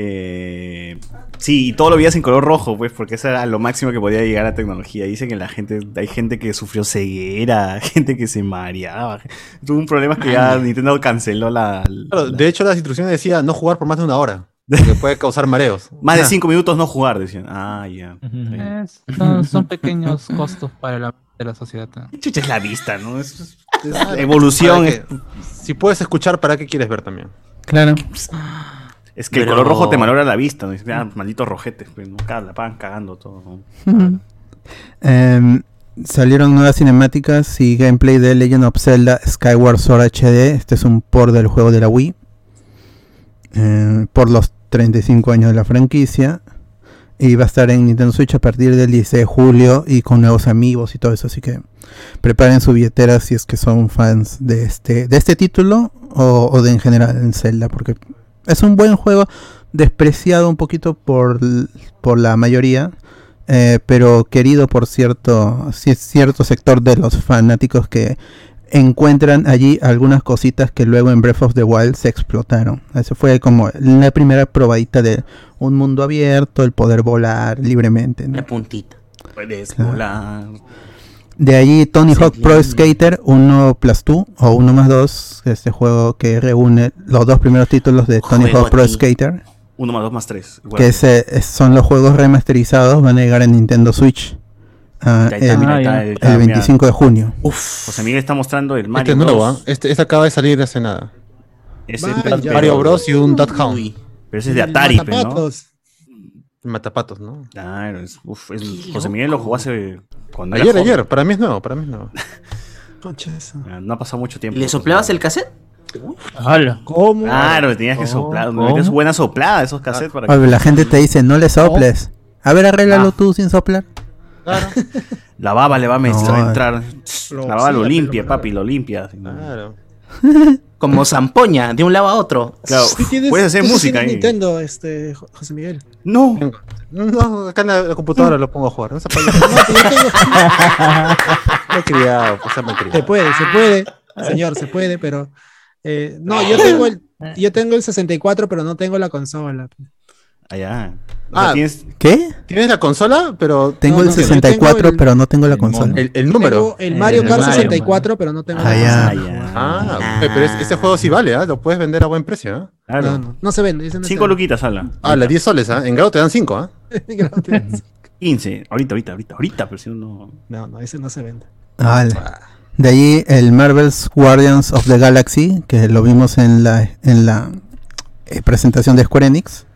Eh, 0.00 0.96
sí, 1.38 1.68
y 1.70 1.72
todo 1.72 1.90
lo 1.90 1.96
veías 1.96 2.14
en 2.14 2.22
color 2.22 2.44
rojo, 2.44 2.76
pues, 2.78 2.92
porque 2.92 3.16
eso 3.16 3.28
era 3.28 3.44
lo 3.46 3.58
máximo 3.58 3.90
que 3.90 3.98
podía 3.98 4.20
llegar 4.22 4.46
a 4.46 4.54
tecnología. 4.54 5.04
Dicen 5.06 5.28
que 5.28 5.34
la 5.34 5.48
gente, 5.48 5.80
hay 5.96 6.06
gente 6.06 6.38
que 6.38 6.52
sufrió 6.54 6.84
ceguera, 6.84 7.80
gente 7.82 8.16
que 8.16 8.28
se 8.28 8.42
mareaba. 8.44 9.20
Tuvo 9.66 9.78
un 9.78 9.86
problema 9.86 10.16
que 10.16 10.30
ya 10.32 10.56
Nintendo 10.58 11.00
canceló 11.00 11.50
la. 11.50 11.82
Claro, 12.10 12.26
la- 12.30 12.36
de 12.36 12.46
hecho, 12.46 12.62
las 12.62 12.76
instrucciones 12.76 13.10
decía 13.10 13.42
no 13.42 13.52
jugar 13.54 13.78
por 13.78 13.88
más 13.88 13.98
de 13.98 14.04
una 14.04 14.16
hora, 14.18 14.48
porque 14.68 14.94
puede 14.94 15.16
causar 15.18 15.46
mareos. 15.46 15.90
más 16.02 16.16
de 16.16 16.22
Ah, 16.22 16.26
5 16.26 16.46
minutos 16.48 16.76
no 16.76 16.86
jugar, 16.86 17.18
decían. 17.18 17.46
Ah, 17.48 17.86
ya. 17.88 18.16
Es- 18.84 19.02
son, 19.16 19.44
son 19.44 19.66
pequeños 19.66 20.26
costos 20.36 20.70
para 20.80 20.98
la, 20.98 21.14
de 21.38 21.44
la 21.44 21.54
sociedad. 21.54 21.88
¿no? 21.96 22.08
¿Qué 22.10 22.20
Chucha, 22.20 22.40
es 22.40 22.48
la 22.48 22.58
vista, 22.58 22.98
¿no? 22.98 23.18
Es, 23.18 23.32
es- 23.40 23.40
es 23.84 23.90
Claro, 23.92 24.14
evolución. 24.16 24.86
Si 25.52 25.74
puedes 25.74 26.00
escuchar, 26.00 26.40
¿para 26.40 26.56
qué 26.56 26.66
quieres 26.66 26.88
ver 26.88 27.02
también? 27.02 27.28
Claro. 27.64 27.94
es 29.14 29.28
que 29.30 29.40
el 29.42 29.46
color 29.48 29.66
rojo 29.66 29.88
te 29.88 29.96
malogra 29.98 30.24
la 30.24 30.36
vista, 30.36 30.66
¿no? 30.66 30.74
Ah, 30.92 31.08
malditos 31.14 31.46
rojetes, 31.46 31.88
pues, 31.94 32.08
¿no? 32.08 32.16
La 32.28 32.54
pagan 32.54 32.76
cagando 32.76 33.16
todo. 33.16 33.42
¿no? 33.86 34.20
Em, 35.00 35.62
salieron 36.04 36.54
nuevas 36.54 36.76
cinemáticas 36.76 37.58
y 37.60 37.76
gameplay 37.76 38.18
de 38.18 38.34
Legend 38.34 38.64
of 38.64 38.74
Zelda 38.78 39.18
Skyward 39.26 39.78
Sword 39.78 40.02
HD. 40.12 40.54
Este 40.54 40.74
es 40.74 40.84
un 40.84 41.00
port 41.00 41.32
del 41.32 41.46
juego 41.46 41.70
de 41.70 41.80
la 41.80 41.88
Wii. 41.88 42.14
eh, 43.54 44.06
por 44.12 44.30
los 44.30 44.52
35 44.68 45.32
años 45.32 45.50
de 45.50 45.56
la 45.56 45.64
franquicia. 45.64 46.40
Y 47.20 47.34
va 47.34 47.44
a 47.44 47.46
estar 47.48 47.68
en 47.70 47.86
Nintendo 47.86 48.12
Switch 48.12 48.34
a 48.36 48.38
partir 48.38 48.76
del 48.76 48.92
16 48.92 49.22
de 49.22 49.24
julio 49.24 49.84
y 49.88 50.02
con 50.02 50.20
nuevos 50.20 50.46
amigos 50.46 50.94
y 50.94 50.98
todo 50.98 51.12
eso. 51.12 51.26
Así 51.26 51.40
que 51.40 51.60
preparen 52.20 52.60
su 52.60 52.72
billetera 52.72 53.18
si 53.18 53.34
es 53.34 53.44
que 53.44 53.56
son 53.56 53.88
fans 53.88 54.36
de 54.38 54.62
este, 54.64 55.08
de 55.08 55.16
este 55.16 55.34
título 55.34 55.90
o, 56.14 56.62
de 56.62 56.70
en 56.70 56.78
general 56.78 57.16
en 57.16 57.32
Zelda. 57.32 57.68
Porque 57.68 57.96
es 58.46 58.62
un 58.62 58.76
buen 58.76 58.94
juego 58.94 59.24
despreciado 59.72 60.48
un 60.48 60.56
poquito 60.56 60.94
por, 60.94 61.40
por 62.00 62.20
la 62.20 62.36
mayoría. 62.36 62.92
eh, 63.48 63.80
pero 63.84 64.24
querido 64.24 64.68
por 64.68 64.86
cierto, 64.86 65.66
ci- 65.70 65.96
cierto 65.96 66.44
sector 66.44 66.82
de 66.82 66.96
los 66.96 67.16
fanáticos 67.16 67.88
que 67.88 68.16
encuentran 68.70 69.46
allí 69.46 69.78
algunas 69.82 70.22
cositas 70.22 70.70
que 70.70 70.84
luego 70.86 71.10
en 71.10 71.20
Breath 71.20 71.42
of 71.42 71.54
the 71.54 71.62
Wild 71.64 71.94
se 71.96 72.08
explotaron. 72.08 72.82
Eso 72.94 73.14
fue 73.14 73.40
como 73.40 73.70
la 73.80 74.10
primera 74.10 74.46
probadita 74.46 75.02
de 75.02 75.24
un 75.58 75.74
mundo 75.74 76.02
abierto, 76.02 76.62
el 76.64 76.72
poder 76.72 77.02
volar 77.02 77.58
libremente. 77.58 78.26
¿no? 78.28 78.36
La 78.36 78.46
puntita. 78.46 78.96
Puedes 79.34 79.74
Claro. 79.74 79.90
volar. 79.92 80.44
De 81.36 81.54
allí 81.56 81.86
Tony 81.86 82.14
Sí, 82.16 82.22
Hawk 82.22 82.34
Pro. 82.42 82.60
Skater 82.62 83.20
1 83.24 83.76
plus 83.78 84.04
2 84.04 84.24
o 84.38 84.50
1 84.52 84.72
más 84.72 84.88
2, 84.88 85.42
este 85.44 85.70
juego 85.70 86.16
que 86.16 86.40
reúne 86.40 86.90
los 87.06 87.26
dos 87.26 87.38
primeros 87.38 87.68
títulos 87.68 88.08
de 88.08 88.20
Tony 88.20 88.50
Hawk 88.50 88.70
Pro. 88.70 88.86
Skater, 88.88 89.42
Uno 89.76 89.92
más 89.92 90.02
dos 90.02 90.12
más 90.12 90.26
tres. 90.26 90.60
Igual. 90.64 90.78
que 90.82 90.88
ese- 90.88 91.24
es- 91.28 91.44
son 91.46 91.76
los 91.76 91.86
juegos 91.86 92.16
remasterizados, 92.16 93.00
van 93.00 93.18
a 93.18 93.20
llegar 93.20 93.42
a 93.42 93.46
Nintendo 93.46 93.92
Switch 93.92 94.36
ah, 95.02 95.28
el, 95.32 95.58
mira, 95.58 95.76
Ah, 95.76 96.04
está, 96.04 96.32
el. 96.32 96.38
25 96.38 96.86
de 96.86 96.92
junio. 96.92 97.34
Uf. 97.42 97.86
José 97.86 98.02
Miguel 98.02 98.18
está 98.18 98.34
mostrando 98.34 98.76
el 98.76 98.88
Mario 98.88 99.02
este 99.02 99.12
es 99.12 99.16
nuevo. 99.16 99.38
Bros. 99.52 99.62
este, 99.66 99.90
este 99.90 100.02
acaba 100.02 100.24
de 100.24 100.30
salir 100.30 100.60
hace 100.62 100.80
nada. 100.80 101.12
Vaya. 102.02 102.16
pero- 102.22 102.52
Mario 102.52 102.78
Bros 102.78 103.08
y 103.08 103.14
un 103.14 103.34
Duck 103.36 103.58
Hound. 103.58 103.74
Uy. 103.76 103.94
Pero 104.30 104.40
ese 104.40 104.50
es 104.50 104.56
de 104.56 104.62
El 104.62 104.70
Atari, 104.70 104.96
pues, 104.98 105.08
¿no? 105.08 105.16
matapatos. 105.16 105.66
Matapatos, 106.64 107.20
¿no? 107.20 107.44
Claro, 107.50 108.00
es, 108.00 108.18
uf, 108.24 108.50
es- 108.50 108.62
José 108.92 109.08
Miguel 109.08 109.30
lo 109.30 109.38
jugó 109.38 109.54
hace. 109.56 110.00
Cuando 110.34 110.56
Ayer, 110.56 110.76
ayer, 110.76 111.06
para 111.06 111.24
mí 111.24 111.32
es 111.34 111.38
nuevo, 111.38 111.62
para 111.62 111.74
mí 111.74 111.82
es 111.82 111.88
nuevo. 111.88 112.10
No 113.80 113.94
ha 113.94 113.98
pasado 113.98 114.18
mucho 114.18 114.40
tiempo. 114.40 114.58
¿Le 114.58 114.68
soplabas 114.68 115.08
el 115.08 115.20
cassette? 115.20 115.48
¡Hala! 116.36 116.80
¿Cómo? 116.84 117.24
Claro, 117.24 117.76
tenías 117.76 117.96
que 117.96 118.06
soplar. 118.08 118.52
Metías 118.52 118.90
buena 118.90 119.12
soplada 119.12 119.62
esos 119.62 119.80
cassettes 119.80 120.12
para 120.12 120.26
que. 120.26 120.32
Oye, 120.32 120.48
la 120.48 120.58
gente 120.58 120.84
te 120.84 120.96
dice, 120.98 121.22
no 121.22 121.38
le 121.38 121.48
soples. 121.48 122.10
A 122.42 122.52
ver, 122.52 122.66
arréglalo 122.66 123.12
tú 123.12 123.32
sin 123.32 123.50
soplar. 123.50 123.84
Claro, 124.48 124.66
La 125.38 125.52
baba 125.52 125.78
le 125.78 125.86
va 125.86 125.96
a, 125.96 125.98
No, 125.98 126.18
se 126.18 126.30
a 126.32 126.38
eh. 126.38 126.40
entrar. 126.48 126.82
Lo- 127.30 127.46
La 127.48 127.54
baba 127.54 127.68
sí, 127.68 127.74
lo 127.74 127.84
limpia, 127.84 128.22
pelo, 128.22 128.28
papi, 128.34 128.50
lo 128.50 128.64
limpia. 128.64 129.08
claro. 129.08 129.74
Como 130.78 131.04
zampoña, 131.04 131.74
de 131.74 131.82
un 131.84 131.92
lado 131.92 132.08
a 132.08 132.14
otro. 132.14 132.54
Claro, 132.64 132.84
tienes- 133.10 133.30
puedes 133.30 133.48
hacer 133.48 133.62
música 133.64 133.98
tienes 133.98 134.08
ahí. 134.08 134.12
Nintendo, 134.14 134.60
este, 134.60 135.14
Jo- 135.14 135.26
José 135.32 135.52
Miguel. 135.54 135.82
No, 136.04 136.38
No, 136.90 137.48
acá 137.48 137.60
en 137.62 137.66
la, 137.66 137.82
la 137.82 137.94
computadora 137.94 138.38
lo 138.38 138.50
pongo 138.50 138.68
a 138.68 138.70
jugar. 138.70 138.92
No 138.92 139.00
se 139.00 139.08
he 141.78 141.82
criado, 141.82 142.38
pues 142.42 142.54
se 142.54 142.62
me 142.62 142.72
he 142.72 142.76
se 142.76 142.82
criado. 142.84 143.06
puede, 143.06 143.34
se 143.34 143.44
puede, 143.52 143.84
señor, 144.28 144.54
se 144.56 144.66
puede, 144.66 144.98
pero 144.98 145.30
eh, 145.84 146.18
no, 146.20 146.42
yo 146.48 146.56
tengo 146.56 146.86
el, 146.86 147.02
yo 147.36 147.52
tengo 147.52 147.74
el 147.74 147.82
64, 147.82 148.48
pero 148.48 148.64
no 148.64 148.76
tengo 148.76 148.98
la 148.98 149.08
consola. 149.08 149.68
Allá. 150.48 150.92
O 151.30 151.34
sea, 151.38 151.50
Ah, 151.50 151.52
tienes. 151.52 151.84
¿Qué? 151.98 152.30
Tienes 152.46 152.68
la 152.68 152.80
consola, 152.80 153.34
pero 153.38 153.72
Tengo 153.78 153.96
No, 153.98 154.02
el 154.04 154.08
no, 154.08 154.14
yo 154.14 154.22
64, 154.22 154.76
tengo 154.76 154.88
el- 154.88 154.96
pero 154.96 155.14
no 155.14 155.26
tengo 155.26 155.46
la 155.46 155.56
consola. 155.58 155.92
el, 155.96 156.10
el 156.14 156.32
número. 156.32 156.56
Tengo 156.56 156.76
el 156.78 156.96
Mario 156.96 157.22
Kart 157.22 157.40
Mario, 157.40 157.54
64, 157.54 158.16
pero 158.16 158.32
no 158.32 158.42
tengo 158.44 158.60
Ah, 158.60 158.64
la 158.64 158.76
ya. 159.14 159.52
Ah. 159.54 159.98
Ah, 160.00 160.20
eh, 160.24 160.28
pero 160.32 160.46
es- 160.46 160.52
ese 160.62 160.76
juego 160.76 160.96
sí 160.96 161.10
vale, 161.10 161.34
¿ah? 161.34 161.44
Lo 161.44 161.60
puedes 161.60 161.78
vender 161.78 162.02
a 162.02 162.06
buen 162.06 162.24
precio, 162.24 162.56
¿ah? 162.56 162.70
Claro. 162.86 163.10
No, 163.12 163.18
no, 163.18 163.36
no 163.42 163.52
se 163.52 163.60
vende. 163.60 163.90
no 163.90 164.04
Cinco 164.04 164.26
luquitas, 164.26 164.62
ala. 164.64 164.90
Ah, 165.02 165.16
las 165.16 165.28
10 165.28 165.42
soles, 165.42 165.68
¿ah? 165.68 165.86
En 165.86 165.94
Grau 165.94 166.10
te 166.10 166.18
dan 166.18 166.30
5, 166.30 166.56
¿ah? 166.56 166.70
Gracias. 167.08 167.82
15. 168.18 168.64
Ahorita, 168.70 168.94
ahorita, 168.94 169.12
ahorita, 169.12 169.34
ahorita, 169.34 169.66
pero 169.68 169.78
si 169.78 169.90
no. 169.90 170.30
No, 170.48 170.66
no, 170.66 170.80
ese 170.80 170.98
no 170.98 171.10
se 171.10 171.22
vende. 171.22 171.44
Vale. 171.76 172.14
De 172.78 172.88
allí 172.88 173.24
el 173.26 173.52
Marvel's 173.52 174.08
Guardians 174.14 174.72
of 174.72 174.86
the 174.86 174.98
Galaxy, 174.98 175.62
que 175.66 175.88
lo 175.88 176.02
vimos 176.02 176.38
en 176.38 176.64
la, 176.64 176.88
en 177.02 177.26
la 177.26 177.50
eh, 178.26 178.40
presentación 178.42 178.96
de 178.96 179.04
Square 179.04 179.26
Enix, 179.26 179.66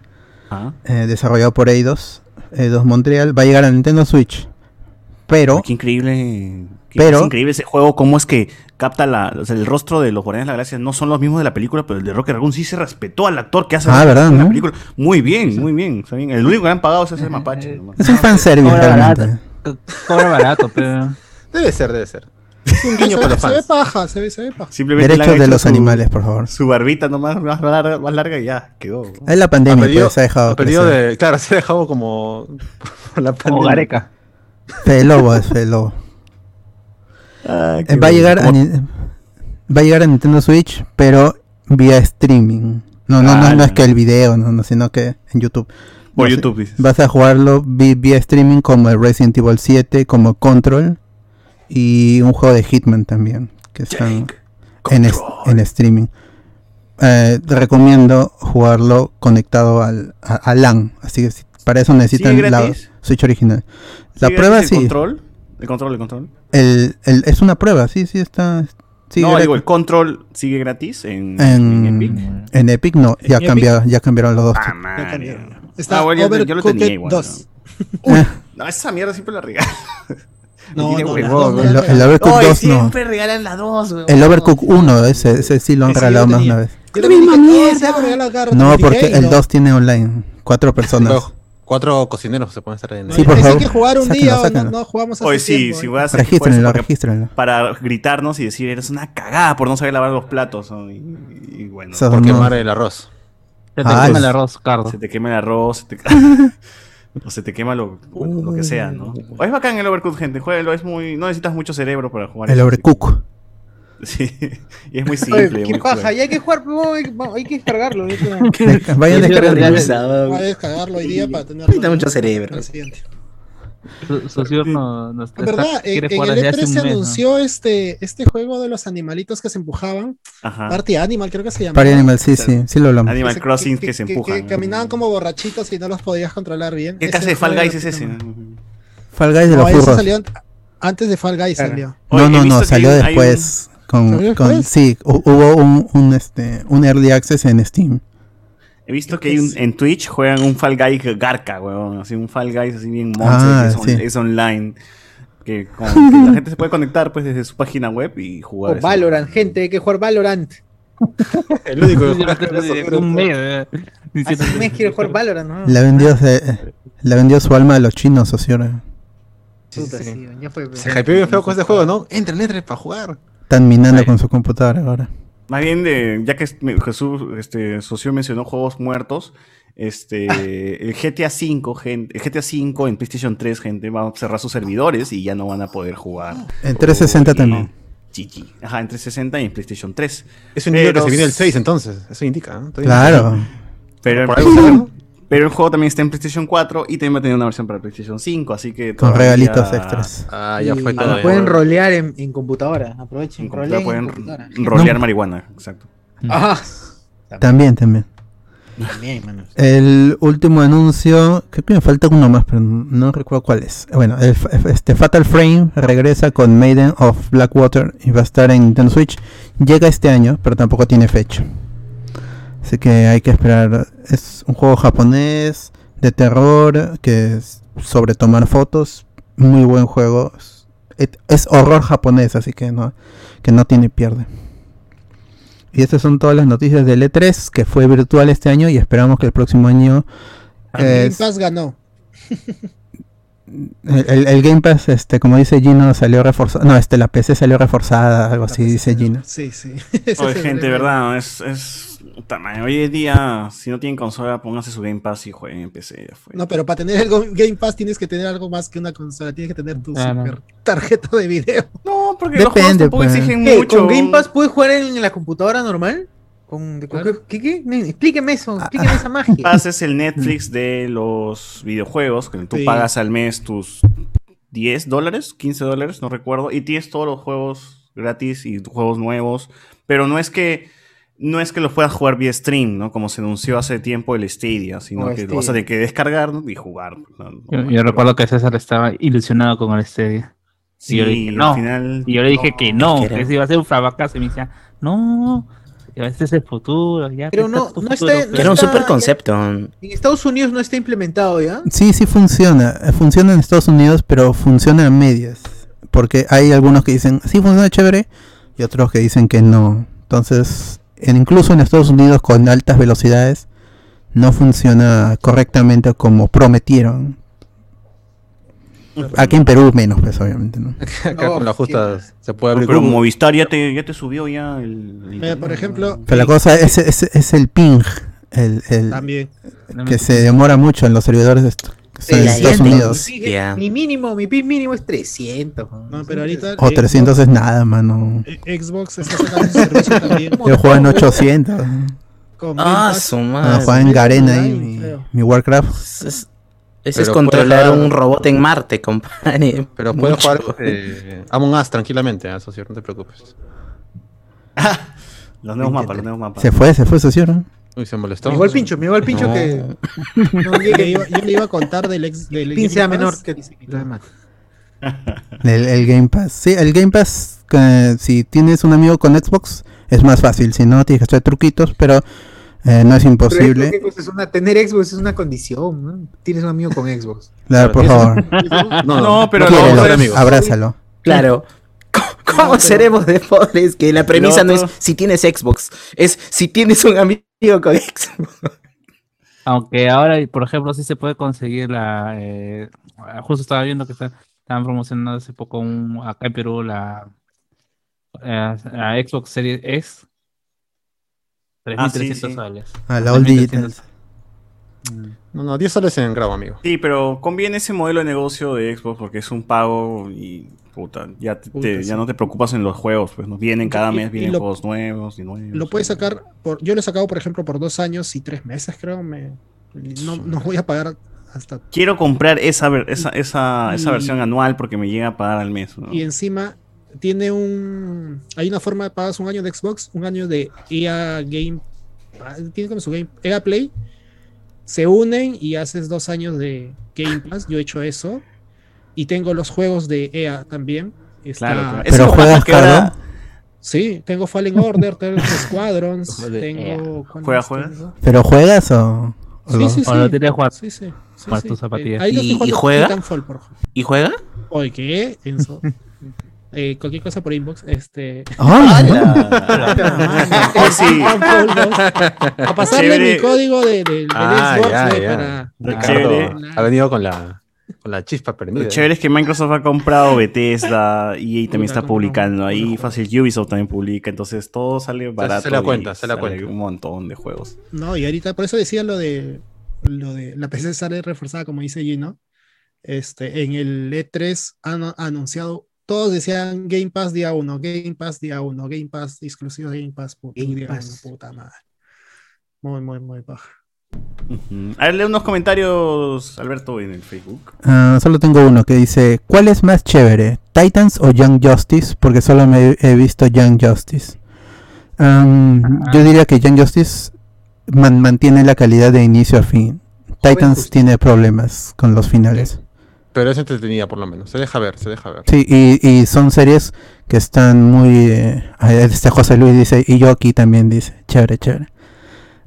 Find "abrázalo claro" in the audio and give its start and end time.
380.14-381.44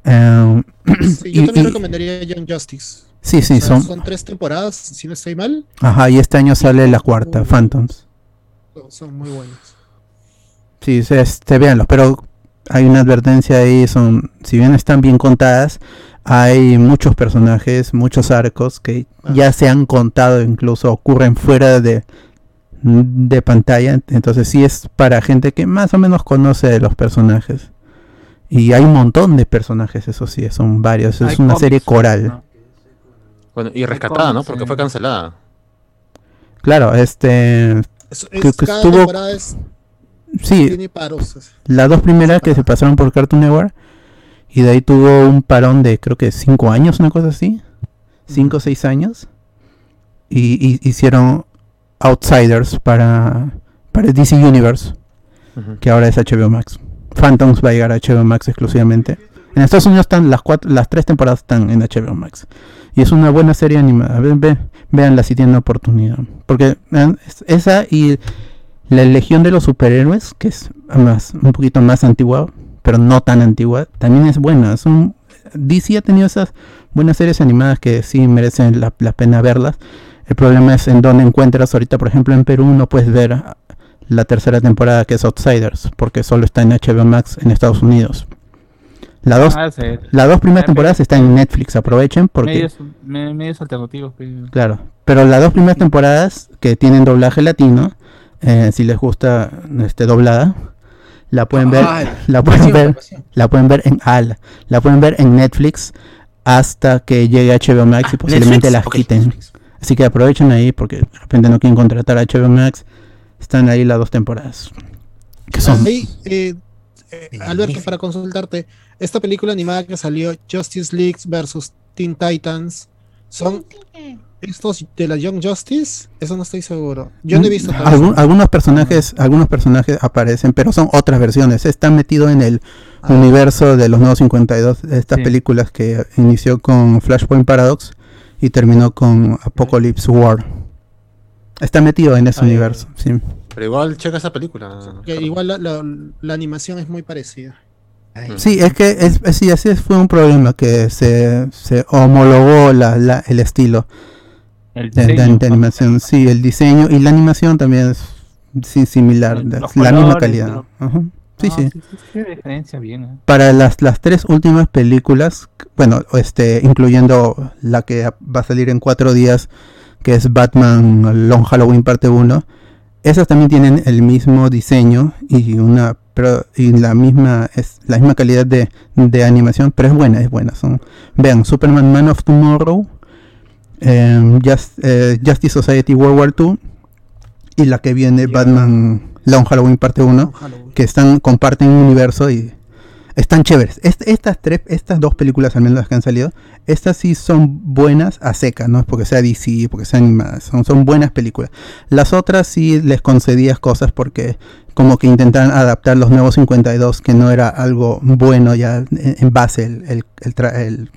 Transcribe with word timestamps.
Sí, 0.05 1.31
yo 1.33 1.41
y- 1.41 1.45
también 1.47 1.65
y- 1.65 1.67
recomendaría 1.69 2.23
Young 2.23 2.45
Justice. 2.49 3.03
sí, 3.21 3.41
sí, 3.41 3.53
O 3.53 3.57
sea, 3.57 3.67
son... 3.67 3.83
son 3.83 4.03
tres 4.03 4.23
temporadas, 4.23 4.75
si 4.75 5.07
no 5.07 5.13
estoy 5.13 5.35
mal, 5.35 5.65
Ajá, 5.81 6.09
y 6.09 6.19
este 6.19 6.37
año 6.37 6.53
sale 6.55 6.87
la 6.87 6.99
cuarta, 6.99 7.43
Phantoms. 7.43 8.05
son- 8.73 8.91
son 8.91 9.17
muy 9.17 9.29
buenos. 9.29 9.57
Sí, 10.81 11.01
se, 11.03 11.19
este, 11.19 11.57
véanlos, 11.57 11.87
pero 11.87 12.23
hay 12.69 12.85
una 12.85 12.99
advertencia 13.01 13.57
ahí, 13.57 13.87
son, 13.87 14.31
si 14.43 14.57
bien 14.59 14.75
están 14.75 15.01
bien 15.01 15.17
contadas, 15.17 15.79
hay 16.23 16.77
muchos 16.77 17.15
personajes, 17.15 17.93
muchos 17.93 18.29
arcos 18.31 18.79
que 18.79 19.07
Ah. 19.23 19.31
ya 19.33 19.51
se 19.53 19.67
han 19.67 19.85
contado, 19.87 20.41
incluso 20.43 20.91
ocurren 20.91 21.35
fuera 21.35 21.79
de, 21.81 22.03
de 22.83 23.41
pantalla, 23.41 23.99
entonces 24.07 24.47
sí 24.47 24.63
es 24.63 24.87
para 24.95 25.21
gente 25.21 25.51
que 25.53 25.65
más 25.65 25.93
o 25.95 25.97
menos 25.97 26.23
conoce 26.23 26.67
de 26.67 26.79
los 26.79 26.93
personajes. 26.95 27.71
Y 28.57 28.71
hay 28.73 28.83
un 28.83 28.93
montón 28.93 29.35
de 29.37 29.45
personajes, 29.45 30.07
eso 30.07 30.27
sí, 30.27 30.47
son 30.49 30.81
varios, 30.81 31.15
es 31.15 31.21
Hay 31.21 31.35
una 31.39 31.53
cómics, 31.55 31.59
serie 31.59 31.81
coral. 31.81 32.27
¿no? 32.27 32.43
Bueno, 33.53 33.71
y 33.73 33.85
rescatada, 33.85 34.31
¿no? 34.33 34.43
Porque 34.43 34.65
fue 34.65 34.77
cancelada. 34.77 35.33
Claro, 36.61 36.93
este, 36.93 37.71
Es, 38.09 38.27
es- 38.31 38.41
que 38.41 38.51
cada 38.65 38.79
estuvo- 38.79 38.97
temporada 38.97 39.31
es- 39.31 39.55
sí, 40.41 40.67
tiene 40.67 40.89
paros. 40.89 41.37
Las 41.65 41.89
dos 41.89 42.01
primeras 42.01 42.41
que 42.41 42.55
se 42.55 42.63
pasaron 42.63 42.95
por 42.95 43.11
Cartoon 43.11 43.41
Network 43.41 43.73
y 44.49 44.61
de 44.61 44.69
ahí 44.71 44.81
tuvo 44.81 45.27
un 45.27 45.41
parón 45.43 45.83
de 45.83 45.99
creo 45.99 46.17
que 46.17 46.31
cinco 46.31 46.71
años, 46.71 46.99
una 46.99 47.09
cosa 47.09 47.27
así. 47.27 47.61
Cinco 48.27 48.57
o 48.57 48.59
seis 48.59 48.85
años. 48.85 49.27
Y, 50.29 50.79
y 50.83 50.89
hicieron 50.89 51.45
Outsiders 51.99 52.79
para, 52.79 53.51
para 53.91 54.11
DC 54.11 54.35
Universe, 54.35 54.93
que 55.79 55.89
ahora 55.91 56.07
es 56.07 56.17
HBO 56.17 56.49
Max. 56.49 56.79
Phantoms 57.15 57.61
va 57.63 57.69
a 57.69 57.73
llegar 57.73 57.91
a 57.91 57.95
HBO 57.97 58.23
Max 58.23 58.47
exclusivamente. 58.47 59.17
En 59.55 59.63
Estados 59.63 59.85
Unidos 59.85 60.03
están 60.05 60.29
las 60.29 60.41
cuatro, 60.41 60.69
las 60.69 60.89
tres 60.89 61.05
temporadas 61.05 61.39
están 61.39 61.69
en 61.69 61.79
HBO 61.79 62.13
Max. 62.13 62.45
Y 62.93 63.01
es 63.01 63.11
una 63.11 63.29
buena 63.29 63.53
serie 63.53 63.77
animada. 63.77 64.19
Ve, 64.19 64.57
ve- 64.91 65.23
si 65.23 65.35
tienen 65.35 65.55
oportunidad. 65.55 66.17
Porque 66.45 66.77
es- 67.25 67.43
esa 67.47 67.83
y 67.89 68.19
la 68.89 69.03
Legión 69.05 69.43
de 69.43 69.51
los 69.51 69.63
Superhéroes, 69.63 70.33
que 70.37 70.49
es 70.49 70.69
más, 70.95 71.33
un 71.33 71.51
poquito 71.53 71.81
más 71.81 72.03
antigua, 72.03 72.47
pero 72.81 72.97
no 72.97 73.21
tan 73.21 73.41
antigua, 73.41 73.87
también 73.97 74.27
es 74.27 74.37
buena. 74.37 74.77
Son, 74.77 75.15
DC 75.53 75.97
ha 75.97 76.01
tenido 76.01 76.27
esas 76.27 76.53
buenas 76.93 77.17
series 77.17 77.41
animadas 77.41 77.79
que 77.79 78.03
sí 78.03 78.27
merecen 78.27 78.79
la, 78.79 78.93
la 78.99 79.11
pena 79.13 79.41
verlas. 79.41 79.77
El 80.27 80.35
problema 80.35 80.73
es 80.75 80.87
en 80.87 81.01
dónde 81.01 81.23
encuentras 81.23 81.73
ahorita, 81.73 81.97
por 81.97 82.07
ejemplo, 82.07 82.33
en 82.33 82.43
Perú 82.45 82.65
no 82.65 82.87
puedes 82.87 83.11
ver 83.11 83.43
la 84.07 84.25
tercera 84.25 84.61
temporada 84.61 85.05
que 85.05 85.15
es 85.15 85.25
Outsiders, 85.25 85.89
porque 85.95 86.23
solo 86.23 86.45
está 86.45 86.61
en 86.61 86.69
HBO 86.69 87.05
Max 87.05 87.37
en 87.41 87.51
Estados 87.51 87.81
Unidos. 87.81 88.27
La 89.23 89.39
dos, 89.39 89.55
Ah, 89.57 89.71
sí. 89.71 89.81
las 90.11 90.27
dos 90.27 90.39
primeras 90.39 90.63
Ah, 90.63 90.67
temporadas 90.67 90.99
están 90.99 91.21
en 91.21 91.33
Netflix, 91.35 91.75
aprovechen 91.75 92.27
porque... 92.27 92.53
Medios, 92.53 92.77
me- 93.03 93.33
medios 93.33 93.59
alternativos. 93.61 94.13
pues. 94.15 94.29
Claro, 94.51 94.79
pero 95.03 95.25
las 95.25 95.41
dos 95.41 95.51
primeras 95.51 95.77
temporadas 95.77 96.49
que 96.59 96.75
tienen 96.75 97.05
doblaje 97.05 97.41
latino, 97.41 97.91
eh, 98.41 98.69
si 98.71 98.83
les 98.83 98.97
gusta 98.97 99.49
este 99.83 100.05
doblada, 100.05 100.53
la 101.31 101.47
pueden 101.47 101.71
ver, 101.71 101.83
la 102.27 102.43
pueden 102.43 102.59
pasión, 102.61 102.73
ver, 102.73 102.93
pasión. 102.95 103.23
la 103.33 103.47
pueden 103.47 103.67
ver 103.67 103.81
en 103.85 103.99
AL, 104.03 104.37
la 104.67 104.81
pueden 104.81 105.01
ver 105.01 105.15
en 105.17 105.35
Netflix 105.35 105.93
hasta 106.43 106.99
que 106.99 107.27
llegue 107.27 107.57
HBO 107.57 107.87
Max 107.87 108.09
y 108.13 108.15
Ah, 108.15 108.19
posiblemente 108.19 108.69
Netflix, 108.69 108.71
las 108.71 108.85
quiten. 108.93 109.19
Netflix. 109.23 109.53
Así 109.81 109.95
que 109.95 110.05
aprovechen 110.05 110.51
ahí 110.51 110.71
porque 110.71 110.97
de 110.97 111.07
repente 111.19 111.49
no 111.49 111.59
quieren 111.59 111.75
contratar 111.75 112.19
a 112.19 112.21
HBO 112.23 112.47
Max, 112.49 112.85
están 113.45 113.69
ahí 113.69 113.85
las 113.85 113.99
dos 113.99 114.09
temporadas. 114.09 114.71
Que 115.51 115.61
son 115.61 115.85
Ahí, 115.85 116.07
eh, 116.25 116.55
eh, 117.11 117.29
Alberto, 117.41 117.79
para 117.85 117.97
consultarte, 117.99 118.65
esta 118.99 119.19
película 119.19 119.53
animada 119.53 119.85
que 119.85 119.95
salió, 119.97 120.33
Justice 120.51 120.95
League 120.95 121.19
versus 121.27 121.71
Teen 121.93 122.15
Titans, 122.15 122.89
¿son 123.29 123.63
estos 124.41 124.83
de 124.97 125.07
la 125.07 125.15
Young 125.15 125.39
Justice? 125.43 126.07
Eso 126.19 126.35
no 126.35 126.43
estoy 126.43 126.63
seguro. 126.63 127.11
Yo 127.23 127.39
no 127.39 127.45
he 127.45 127.49
visto. 127.49 127.71
Algún- 127.83 128.17
algunos 128.17 128.49
personajes, 128.49 129.13
algunos 129.19 129.47
personajes 129.47 129.99
aparecen, 130.01 130.51
pero 130.53 130.71
son 130.73 130.89
otras 130.91 131.19
versiones. 131.19 131.65
Está 131.65 131.91
metido 131.91 132.27
en 132.29 132.41
el 132.41 132.61
Ah. 133.03 133.13
universo 133.13 133.77
de 133.77 133.87
los 133.87 133.99
nuevos 133.99 134.17
52, 134.17 134.81
de 134.81 134.97
estas 134.97 135.17
Sí. 135.19 135.23
películas 135.23 135.69
que 135.71 136.03
inició 136.17 136.57
con 136.59 137.01
Flashpoint 137.01 137.45
Paradox 137.45 137.91
y 138.41 138.49
terminó 138.49 138.91
con 138.91 139.37
Apocalypse 139.43 140.09
War. 140.11 140.64
Está 141.59 141.81
metido 141.81 142.17
en 142.17 142.27
ese 142.27 142.41
universo, 142.43 142.87
sí. 142.95 143.11
Pero 143.53 143.65
igual 143.65 143.95
checa 143.97 144.17
esa 144.17 144.33
película. 144.33 144.79
Que 145.05 145.15
igual 145.21 145.47
la, 145.47 145.57
la- 145.57 145.83
la 146.21 146.33
animación 146.33 146.79
es 146.79 146.89
muy 146.89 147.01
parecida. 147.01 147.55
Sí, 148.37 148.59
es 148.59 148.73
que 148.73 148.91
es, 148.91 149.19
es- 149.23 149.35
sí, 149.37 149.51
así 149.51 149.73
fue 149.75 149.97
un 149.97 150.07
problema 150.07 150.53
que 150.53 150.89
se, 150.89 151.47
se 151.51 151.85
homologó 151.89 152.71
la, 152.73 152.97
la- 152.97 153.23
el 153.27 153.39
estilo 153.39 153.87
El 154.73 154.89
de, 154.91 155.05
de- 155.05 155.11
diseño. 155.13 155.37
de 155.37 155.47
animación. 155.47 155.99
Sí, 155.99 156.27
el 156.27 156.41
diseño 156.41 156.87
y 156.89 156.99
la 156.99 157.09
animación 157.09 157.57
también 157.57 157.91
es 157.91 157.99
sí, 158.63 158.85
similar, 158.85 159.43
de- 159.43 159.59
la 159.61 159.91
misma 159.91 160.15
calidad. 160.17 160.63
Ajá. 160.79 161.01
Sí, 161.37 161.49
No, 161.49 161.55
sí. 161.57 161.69
sí, 161.73 161.81
sí, 161.91 161.97
sí, 162.13 162.19
diferencia 162.23 162.79
bien. 162.79 163.03
¿eh? 163.03 163.17
Para 163.25 163.51
las, 163.51 163.81
las 163.81 163.99
tres 163.99 164.23
últimas 164.29 164.69
películas, 164.69 165.49
bueno, 165.75 166.01
este, 166.13 166.61
incluyendo 166.63 167.51
la 167.61 167.81
que 167.81 168.05
va 168.05 168.39
a 168.39 168.43
salir 168.43 168.69
en 168.69 168.79
cuatro 168.79 169.13
días, 169.13 169.49
que 170.05 170.13
es 170.13 170.31
Batman 170.31 171.27
Long 171.29 171.43
Halloween 171.45 171.81
parte 171.81 172.07
1, 172.09 172.43
esas 173.01 173.27
también 173.27 173.49
tienen 173.49 173.81
el 173.87 174.03
mismo 174.03 174.51
diseño 174.51 175.13
y 175.27 175.57
una 175.57 175.97
pero, 176.13 176.45
y 176.55 176.71
la 176.73 176.93
misma 176.93 177.49
es 177.55 177.79
la 177.87 177.97
misma 177.97 178.13
calidad 178.13 178.45
de, 178.45 178.69
de 178.95 179.23
animación, 179.25 179.71
pero 179.75 179.89
es 179.89 179.95
buena, 179.95 180.21
es 180.21 180.29
buena. 180.29 180.53
Son, 180.53 180.79
vean, 181.15 181.43
Superman 181.43 181.91
Man 181.91 182.07
of 182.07 182.23
Tomorrow, 182.23 182.85
em, 183.81 184.39
Just- 184.41 184.79
eh, 184.83 185.19
Justice 185.25 185.53
Society 185.53 185.93
World 185.95 186.19
War 186.19 186.33
2 186.35 186.57
y 187.57 187.65
la 187.65 187.79
que 187.79 187.93
viene 187.95 188.27
Batman 188.27 189.01
Long 189.25 189.45
Halloween 189.45 189.77
parte 189.77 190.03
1 190.03 190.31
que 190.75 190.83
están 190.83 191.19
comparten 191.19 191.67
un 191.69 191.85
universo 191.85 192.29
y 192.29 192.53
están 193.15 193.43
chéveres. 193.43 193.79
Est- 193.83 194.07
estas 194.07 194.39
tres, 194.41 194.61
estas 194.67 194.99
dos 194.99 195.15
películas, 195.15 195.55
al 195.55 195.61
menos 195.63 195.77
las 195.77 195.87
que 195.87 195.95
han 195.95 196.01
salido, 196.01 196.31
estas 196.67 196.97
sí 196.97 197.15
son 197.15 197.73
buenas 197.73 198.19
a 198.21 198.33
seca, 198.33 198.67
no 198.67 198.79
es 198.79 198.85
porque 198.85 199.05
sea 199.05 199.21
DC, 199.21 199.67
porque 199.69 199.85
sea 199.85 199.99
animadas, 199.99 200.43
son, 200.43 200.65
son 200.65 200.85
buenas 200.85 201.11
películas. 201.11 201.51
Las 201.89 202.13
otras 202.13 202.47
sí 202.47 202.81
les 202.81 203.01
concedías 203.01 203.59
cosas 203.59 203.91
porque 203.91 204.37
como 204.73 204.97
que 204.97 205.07
intentaban 205.07 205.51
adaptar 205.51 205.95
los 205.95 206.09
nuevos 206.09 206.35
52, 206.35 207.01
que 207.01 207.13
no 207.13 207.31
era 207.31 207.47
algo 207.47 207.99
bueno 208.01 208.53
ya 208.55 208.83
en, 208.91 209.31
base 209.31 209.63
el, 209.63 210.03
el- 210.21 210.89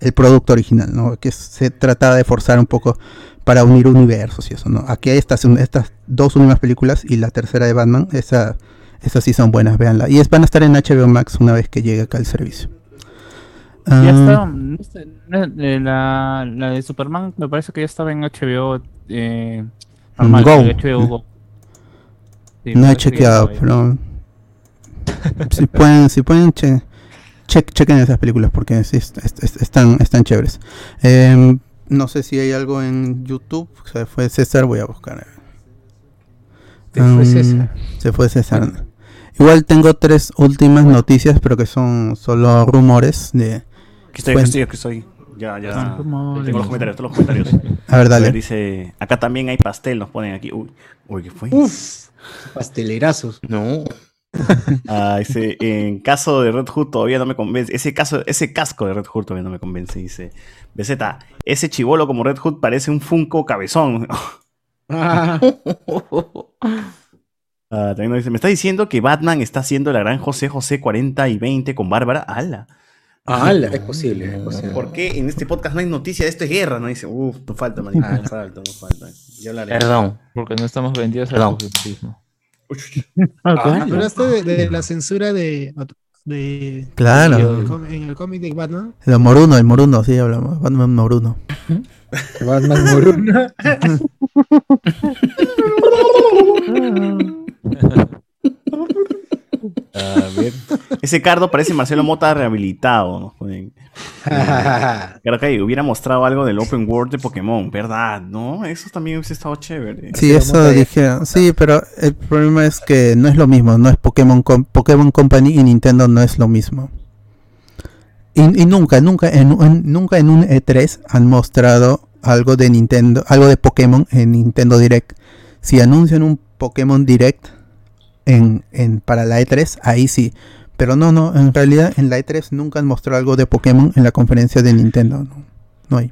el 0.00 0.12
producto 0.12 0.52
original, 0.52 0.90
¿no? 0.92 1.16
Que 1.16 1.32
se 1.32 1.70
trataba 1.70 2.16
de 2.16 2.24
forzar 2.24 2.58
un 2.58 2.66
poco 2.66 2.98
para 3.44 3.64
unir 3.64 3.86
universos 3.88 4.50
y 4.50 4.54
eso, 4.54 4.68
¿no? 4.68 4.84
Aquí 4.88 5.10
estas, 5.10 5.44
estas 5.44 5.92
dos 6.06 6.36
últimas 6.36 6.58
películas 6.58 7.04
y 7.08 7.16
la 7.16 7.30
tercera 7.30 7.66
de 7.66 7.72
Batman, 7.72 8.08
esa, 8.12 8.56
esas 9.02 9.24
sí 9.24 9.32
son 9.32 9.50
buenas, 9.50 9.78
véanla. 9.78 10.08
Y 10.08 10.18
es, 10.18 10.28
van 10.30 10.42
a 10.42 10.44
estar 10.44 10.62
en 10.62 10.72
HBO 10.72 11.06
Max 11.08 11.36
una 11.40 11.52
vez 11.52 11.68
que 11.68 11.82
llegue 11.82 12.02
acá 12.02 12.18
el 12.18 12.26
servicio. 12.26 12.68
Ya 13.86 13.94
Ah, 13.96 14.08
está, 14.08 14.46
no 14.46 14.78
sé, 14.82 15.06
no, 15.28 15.44
eh, 15.62 15.78
la, 15.78 16.46
la 16.50 16.70
de 16.70 16.80
Superman 16.80 17.34
me 17.36 17.46
parece 17.48 17.70
que 17.72 17.82
ya 17.82 17.84
estaba 17.84 18.12
en 18.12 18.20
HBO 18.22 18.80
eh, 19.10 19.62
normal, 20.18 20.42
Go. 20.44 20.50
HBO 20.62 21.06
Go. 21.06 21.24
Sí, 22.64 22.74
no 22.74 22.86
he 22.86 22.88
ya 22.90 22.96
chequeado, 22.96 23.50
pero 23.60 23.98
si 25.50 25.66
pueden, 25.66 26.08
si 26.08 26.22
pueden 26.22 26.50
che- 26.52 26.82
che- 27.46 27.62
chequen 27.66 27.98
esas 27.98 28.16
películas 28.18 28.50
porque 28.50 28.82
sí, 28.84 28.96
están, 28.96 29.98
están 30.00 30.24
chéveres. 30.24 30.60
Em, 31.02 31.58
no 31.88 32.08
sé 32.08 32.22
si 32.22 32.38
hay 32.38 32.52
algo 32.52 32.82
en 32.82 33.24
YouTube. 33.26 33.68
Se 33.92 34.06
fue 34.06 34.30
César, 34.30 34.64
voy 34.64 34.78
a 34.78 34.86
buscar. 34.86 35.26
Se 36.94 37.00
fue 37.00 37.24
Mm, 37.24 37.24
César. 37.26 37.74
Se 37.98 38.12
fue 38.12 38.28
César. 38.28 38.84
Igual 39.38 39.64
tengo 39.64 39.94
tres 39.94 40.32
últimas 40.36 40.84
noticias, 40.84 41.40
pero 41.40 41.56
que 41.56 41.66
son 41.66 42.14
solo 42.16 42.64
rumores 42.66 43.30
de. 43.32 43.56
Aquí 44.08 44.18
estoy, 44.18 44.32
aquí 44.32 44.34
Fuente. 44.34 44.44
estoy, 44.44 44.62
aquí 44.62 44.74
estoy. 44.76 45.04
Ya, 45.36 45.58
ya. 45.58 45.70
Ah. 45.74 45.96
Tengo 45.98 46.58
los 46.58 46.66
comentarios, 46.66 46.96
todos 46.96 47.10
los 47.10 47.18
comentarios. 47.18 47.48
A 47.88 47.96
ver, 47.98 48.08
dale. 48.08 48.30
dice, 48.30 48.94
acá 49.00 49.18
también 49.18 49.48
hay 49.48 49.56
pastel, 49.56 49.98
nos 49.98 50.10
ponen 50.10 50.34
aquí. 50.34 50.52
Uy, 50.52 50.70
uy 51.08 51.22
¿qué 51.24 51.30
fue? 51.32 51.48
Uf, 51.52 52.08
pastelerazos. 52.54 53.40
No. 53.48 53.84
Ah, 54.88 55.18
dice, 55.20 55.56
en 55.60 56.00
caso 56.00 56.42
de 56.42 56.50
Red 56.50 56.66
Hood 56.66 56.90
todavía 56.90 57.20
no 57.20 57.26
me 57.26 57.36
convence. 57.36 57.72
Ese 57.74 57.94
caso, 57.94 58.24
ese 58.26 58.52
casco 58.52 58.84
de 58.86 58.94
Red 58.94 59.06
Hood 59.06 59.26
todavía 59.26 59.44
no 59.44 59.50
me 59.50 59.60
convence, 59.60 60.00
dice. 60.00 60.32
BZ, 60.74 60.90
ese 61.44 61.70
chivolo 61.70 62.08
como 62.08 62.24
Red 62.24 62.38
Hood 62.38 62.58
parece 62.60 62.90
un 62.90 63.00
Funko 63.00 63.44
cabezón. 63.46 64.08
Ah, 64.94 65.40
Ah, 67.70 67.88
también 67.88 68.10
nos 68.10 68.18
dice, 68.18 68.30
me 68.30 68.36
está 68.36 68.46
diciendo 68.48 68.88
que 68.88 69.00
Batman 69.00 69.40
está 69.40 69.60
haciendo 69.60 69.92
la 69.92 69.98
gran 69.98 70.18
José 70.18 70.48
José 70.48 70.80
40 70.80 71.28
y 71.28 71.38
20 71.38 71.74
con 71.74 71.88
Bárbara. 71.90 72.20
¡Hala! 72.20 72.68
ala, 73.26 73.68
es 73.68 73.80
posible, 73.80 74.26
es 74.36 74.42
posible. 74.42 74.70
¿Por 74.74 74.92
qué 74.92 75.18
en 75.18 75.28
este 75.28 75.44
podcast 75.46 75.74
no 75.74 75.80
hay 75.80 75.86
noticia 75.86 76.24
de 76.24 76.28
esto 76.28 76.44
es 76.44 76.50
guerra? 76.50 76.78
No 76.78 76.86
dice, 76.86 77.06
uff, 77.06 77.38
no 77.48 77.54
falta, 77.54 77.82
no 77.82 77.90
falta, 77.90 78.60
no 78.64 78.72
falta. 78.78 79.06
Ya 79.40 79.50
hablaré. 79.50 79.70
Perdón. 79.78 80.18
Porque 80.34 80.54
no 80.54 80.66
estamos 80.66 80.92
vendidos 80.92 81.32
al. 81.32 81.40
Ah, 83.44 83.82
Hablaste 83.82 84.22
de, 84.24 84.42
de 84.42 84.70
la 84.70 84.82
censura 84.82 85.32
de. 85.32 85.74
de 86.24 86.88
Claro. 86.94 87.38
en 87.54 87.60
el 87.60 87.64
com- 87.66 87.86
en 87.86 88.02
el 88.10 88.14
cómic 88.14 88.40
de 88.42 88.52
Batman. 88.52 88.94
El 89.04 89.18
Moruno, 89.18 89.56
el 89.56 89.64
Moruno, 89.64 90.04
sí, 90.04 90.16
hablamos. 90.16 90.60
Batman 90.60 90.94
Moruno. 90.94 91.36
Batman 92.44 92.84
Moruna. 92.92 93.54
A 99.94 100.28
ver. 100.36 100.52
Ese 101.00 101.22
cardo 101.22 101.50
parece 101.50 101.72
Marcelo 101.72 102.02
Mota 102.04 102.34
rehabilitado. 102.34 103.34
Claro 105.22 105.38
que 105.40 105.62
hubiera 105.62 105.82
mostrado 105.82 106.24
algo 106.24 106.44
del 106.44 106.58
open 106.58 106.86
world 106.88 107.12
de 107.12 107.18
Pokémon, 107.18 107.70
¿verdad? 107.70 108.20
¿No? 108.20 108.64
Eso 108.64 108.90
también 108.92 109.18
hubiese 109.18 109.32
estado 109.34 109.54
chévere. 109.56 110.10
Sí, 110.14 110.32
eso 110.32 110.70
dijeron. 110.70 111.24
Sí, 111.26 111.52
pero 111.56 111.82
el 111.98 112.14
problema 112.14 112.66
es 112.66 112.80
que 112.80 113.14
no 113.16 113.28
es 113.28 113.36
lo 113.36 113.46
mismo. 113.46 113.78
No 113.78 113.88
es 113.88 113.96
Pokémon, 113.96 114.42
Com- 114.42 114.64
Pokémon 114.64 115.10
Company 115.10 115.54
y 115.58 115.62
Nintendo 115.62 116.08
no 116.08 116.20
es 116.22 116.38
lo 116.38 116.48
mismo. 116.48 116.90
Y, 118.34 118.62
y 118.62 118.66
nunca, 118.66 119.00
nunca 119.00 119.28
en, 119.30 119.52
un- 119.52 119.82
nunca 119.92 120.18
en 120.18 120.28
un 120.30 120.42
E3 120.44 121.00
han 121.08 121.26
mostrado 121.28 122.08
algo 122.22 122.56
de 122.56 122.68
Nintendo, 122.70 123.24
algo 123.28 123.46
de 123.46 123.56
Pokémon 123.56 124.06
en 124.10 124.32
Nintendo 124.32 124.78
Direct. 124.78 125.12
Si 125.60 125.80
anuncian 125.80 126.22
un 126.22 126.38
Pokémon 126.58 127.04
Direct 127.06 127.46
en, 128.26 128.64
en, 128.72 129.00
para 129.00 129.24
la 129.24 129.40
E3, 129.40 129.78
ahí 129.82 130.08
sí. 130.08 130.32
Pero 130.76 130.96
no, 130.96 131.12
no, 131.12 131.34
en 131.36 131.54
realidad 131.54 131.92
en 131.96 132.10
la 132.10 132.18
E3 132.18 132.48
nunca 132.50 132.80
han 132.80 132.86
mostrado 132.86 133.18
algo 133.18 133.36
de 133.36 133.46
Pokémon 133.46 133.92
en 133.94 134.02
la 134.02 134.10
conferencia 134.10 134.60
de 134.62 134.72
Nintendo. 134.72 135.26
No, 135.88 135.96
hay. 135.98 136.10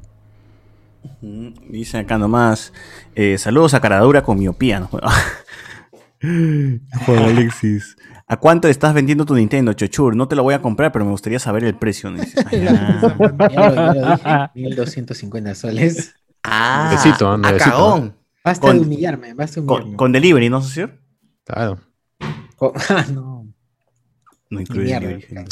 Dice 1.69 1.97
acá 1.97 2.17
nomás. 2.17 2.71
eh, 3.15 3.37
saludos 3.37 3.73
a 3.73 3.81
Caradura 3.81 4.23
con 4.23 4.39
miopía. 4.39 4.79
¿no? 4.79 4.89
Alexis. 7.07 7.97
¿A 8.27 8.37
cuánto 8.37 8.67
estás 8.67 8.93
vendiendo 8.93 9.25
tu 9.25 9.35
Nintendo, 9.35 9.73
Chochur? 9.73 10.15
No 10.15 10.27
te 10.27 10.35
lo 10.35 10.43
voy 10.43 10.53
a 10.53 10.61
comprar, 10.61 10.91
pero 10.91 11.03
me 11.05 11.11
gustaría 11.11 11.39
saber 11.39 11.63
el 11.65 11.75
precio. 11.75 12.09
¿no? 12.09 12.19
Dice, 12.21 12.43
"Ay, 12.51 12.65
ah". 12.69 12.99
Ya 12.99 13.15
lo, 13.15 13.73
ya 13.75 13.91
lo 13.93 14.15
dije, 14.15 14.49
1250 14.55 15.55
soles. 15.55 16.15
Ah, 16.43 16.89
Necesito, 16.91 17.31
a 17.31 17.37
necesito. 17.37 17.65
cagón. 17.71 18.15
Basta 18.43 18.67
Con- 18.67 18.79
de 18.79 18.85
humillarme, 18.85 19.33
basta 19.33 19.61
de 19.61 19.67
humillarme. 19.67 19.95
con 19.95 20.11
delivery, 20.11 20.49
¿no, 20.49 20.61
socio? 20.61 20.91
Claro. 21.45 21.79
Con- 22.57 22.71
ah, 22.89 23.05
no. 23.13 23.47
No 24.49 24.59
incluye 24.61 24.85
Mierda, 24.85 25.07
delivery. 25.07 25.27
claro. 25.27 25.47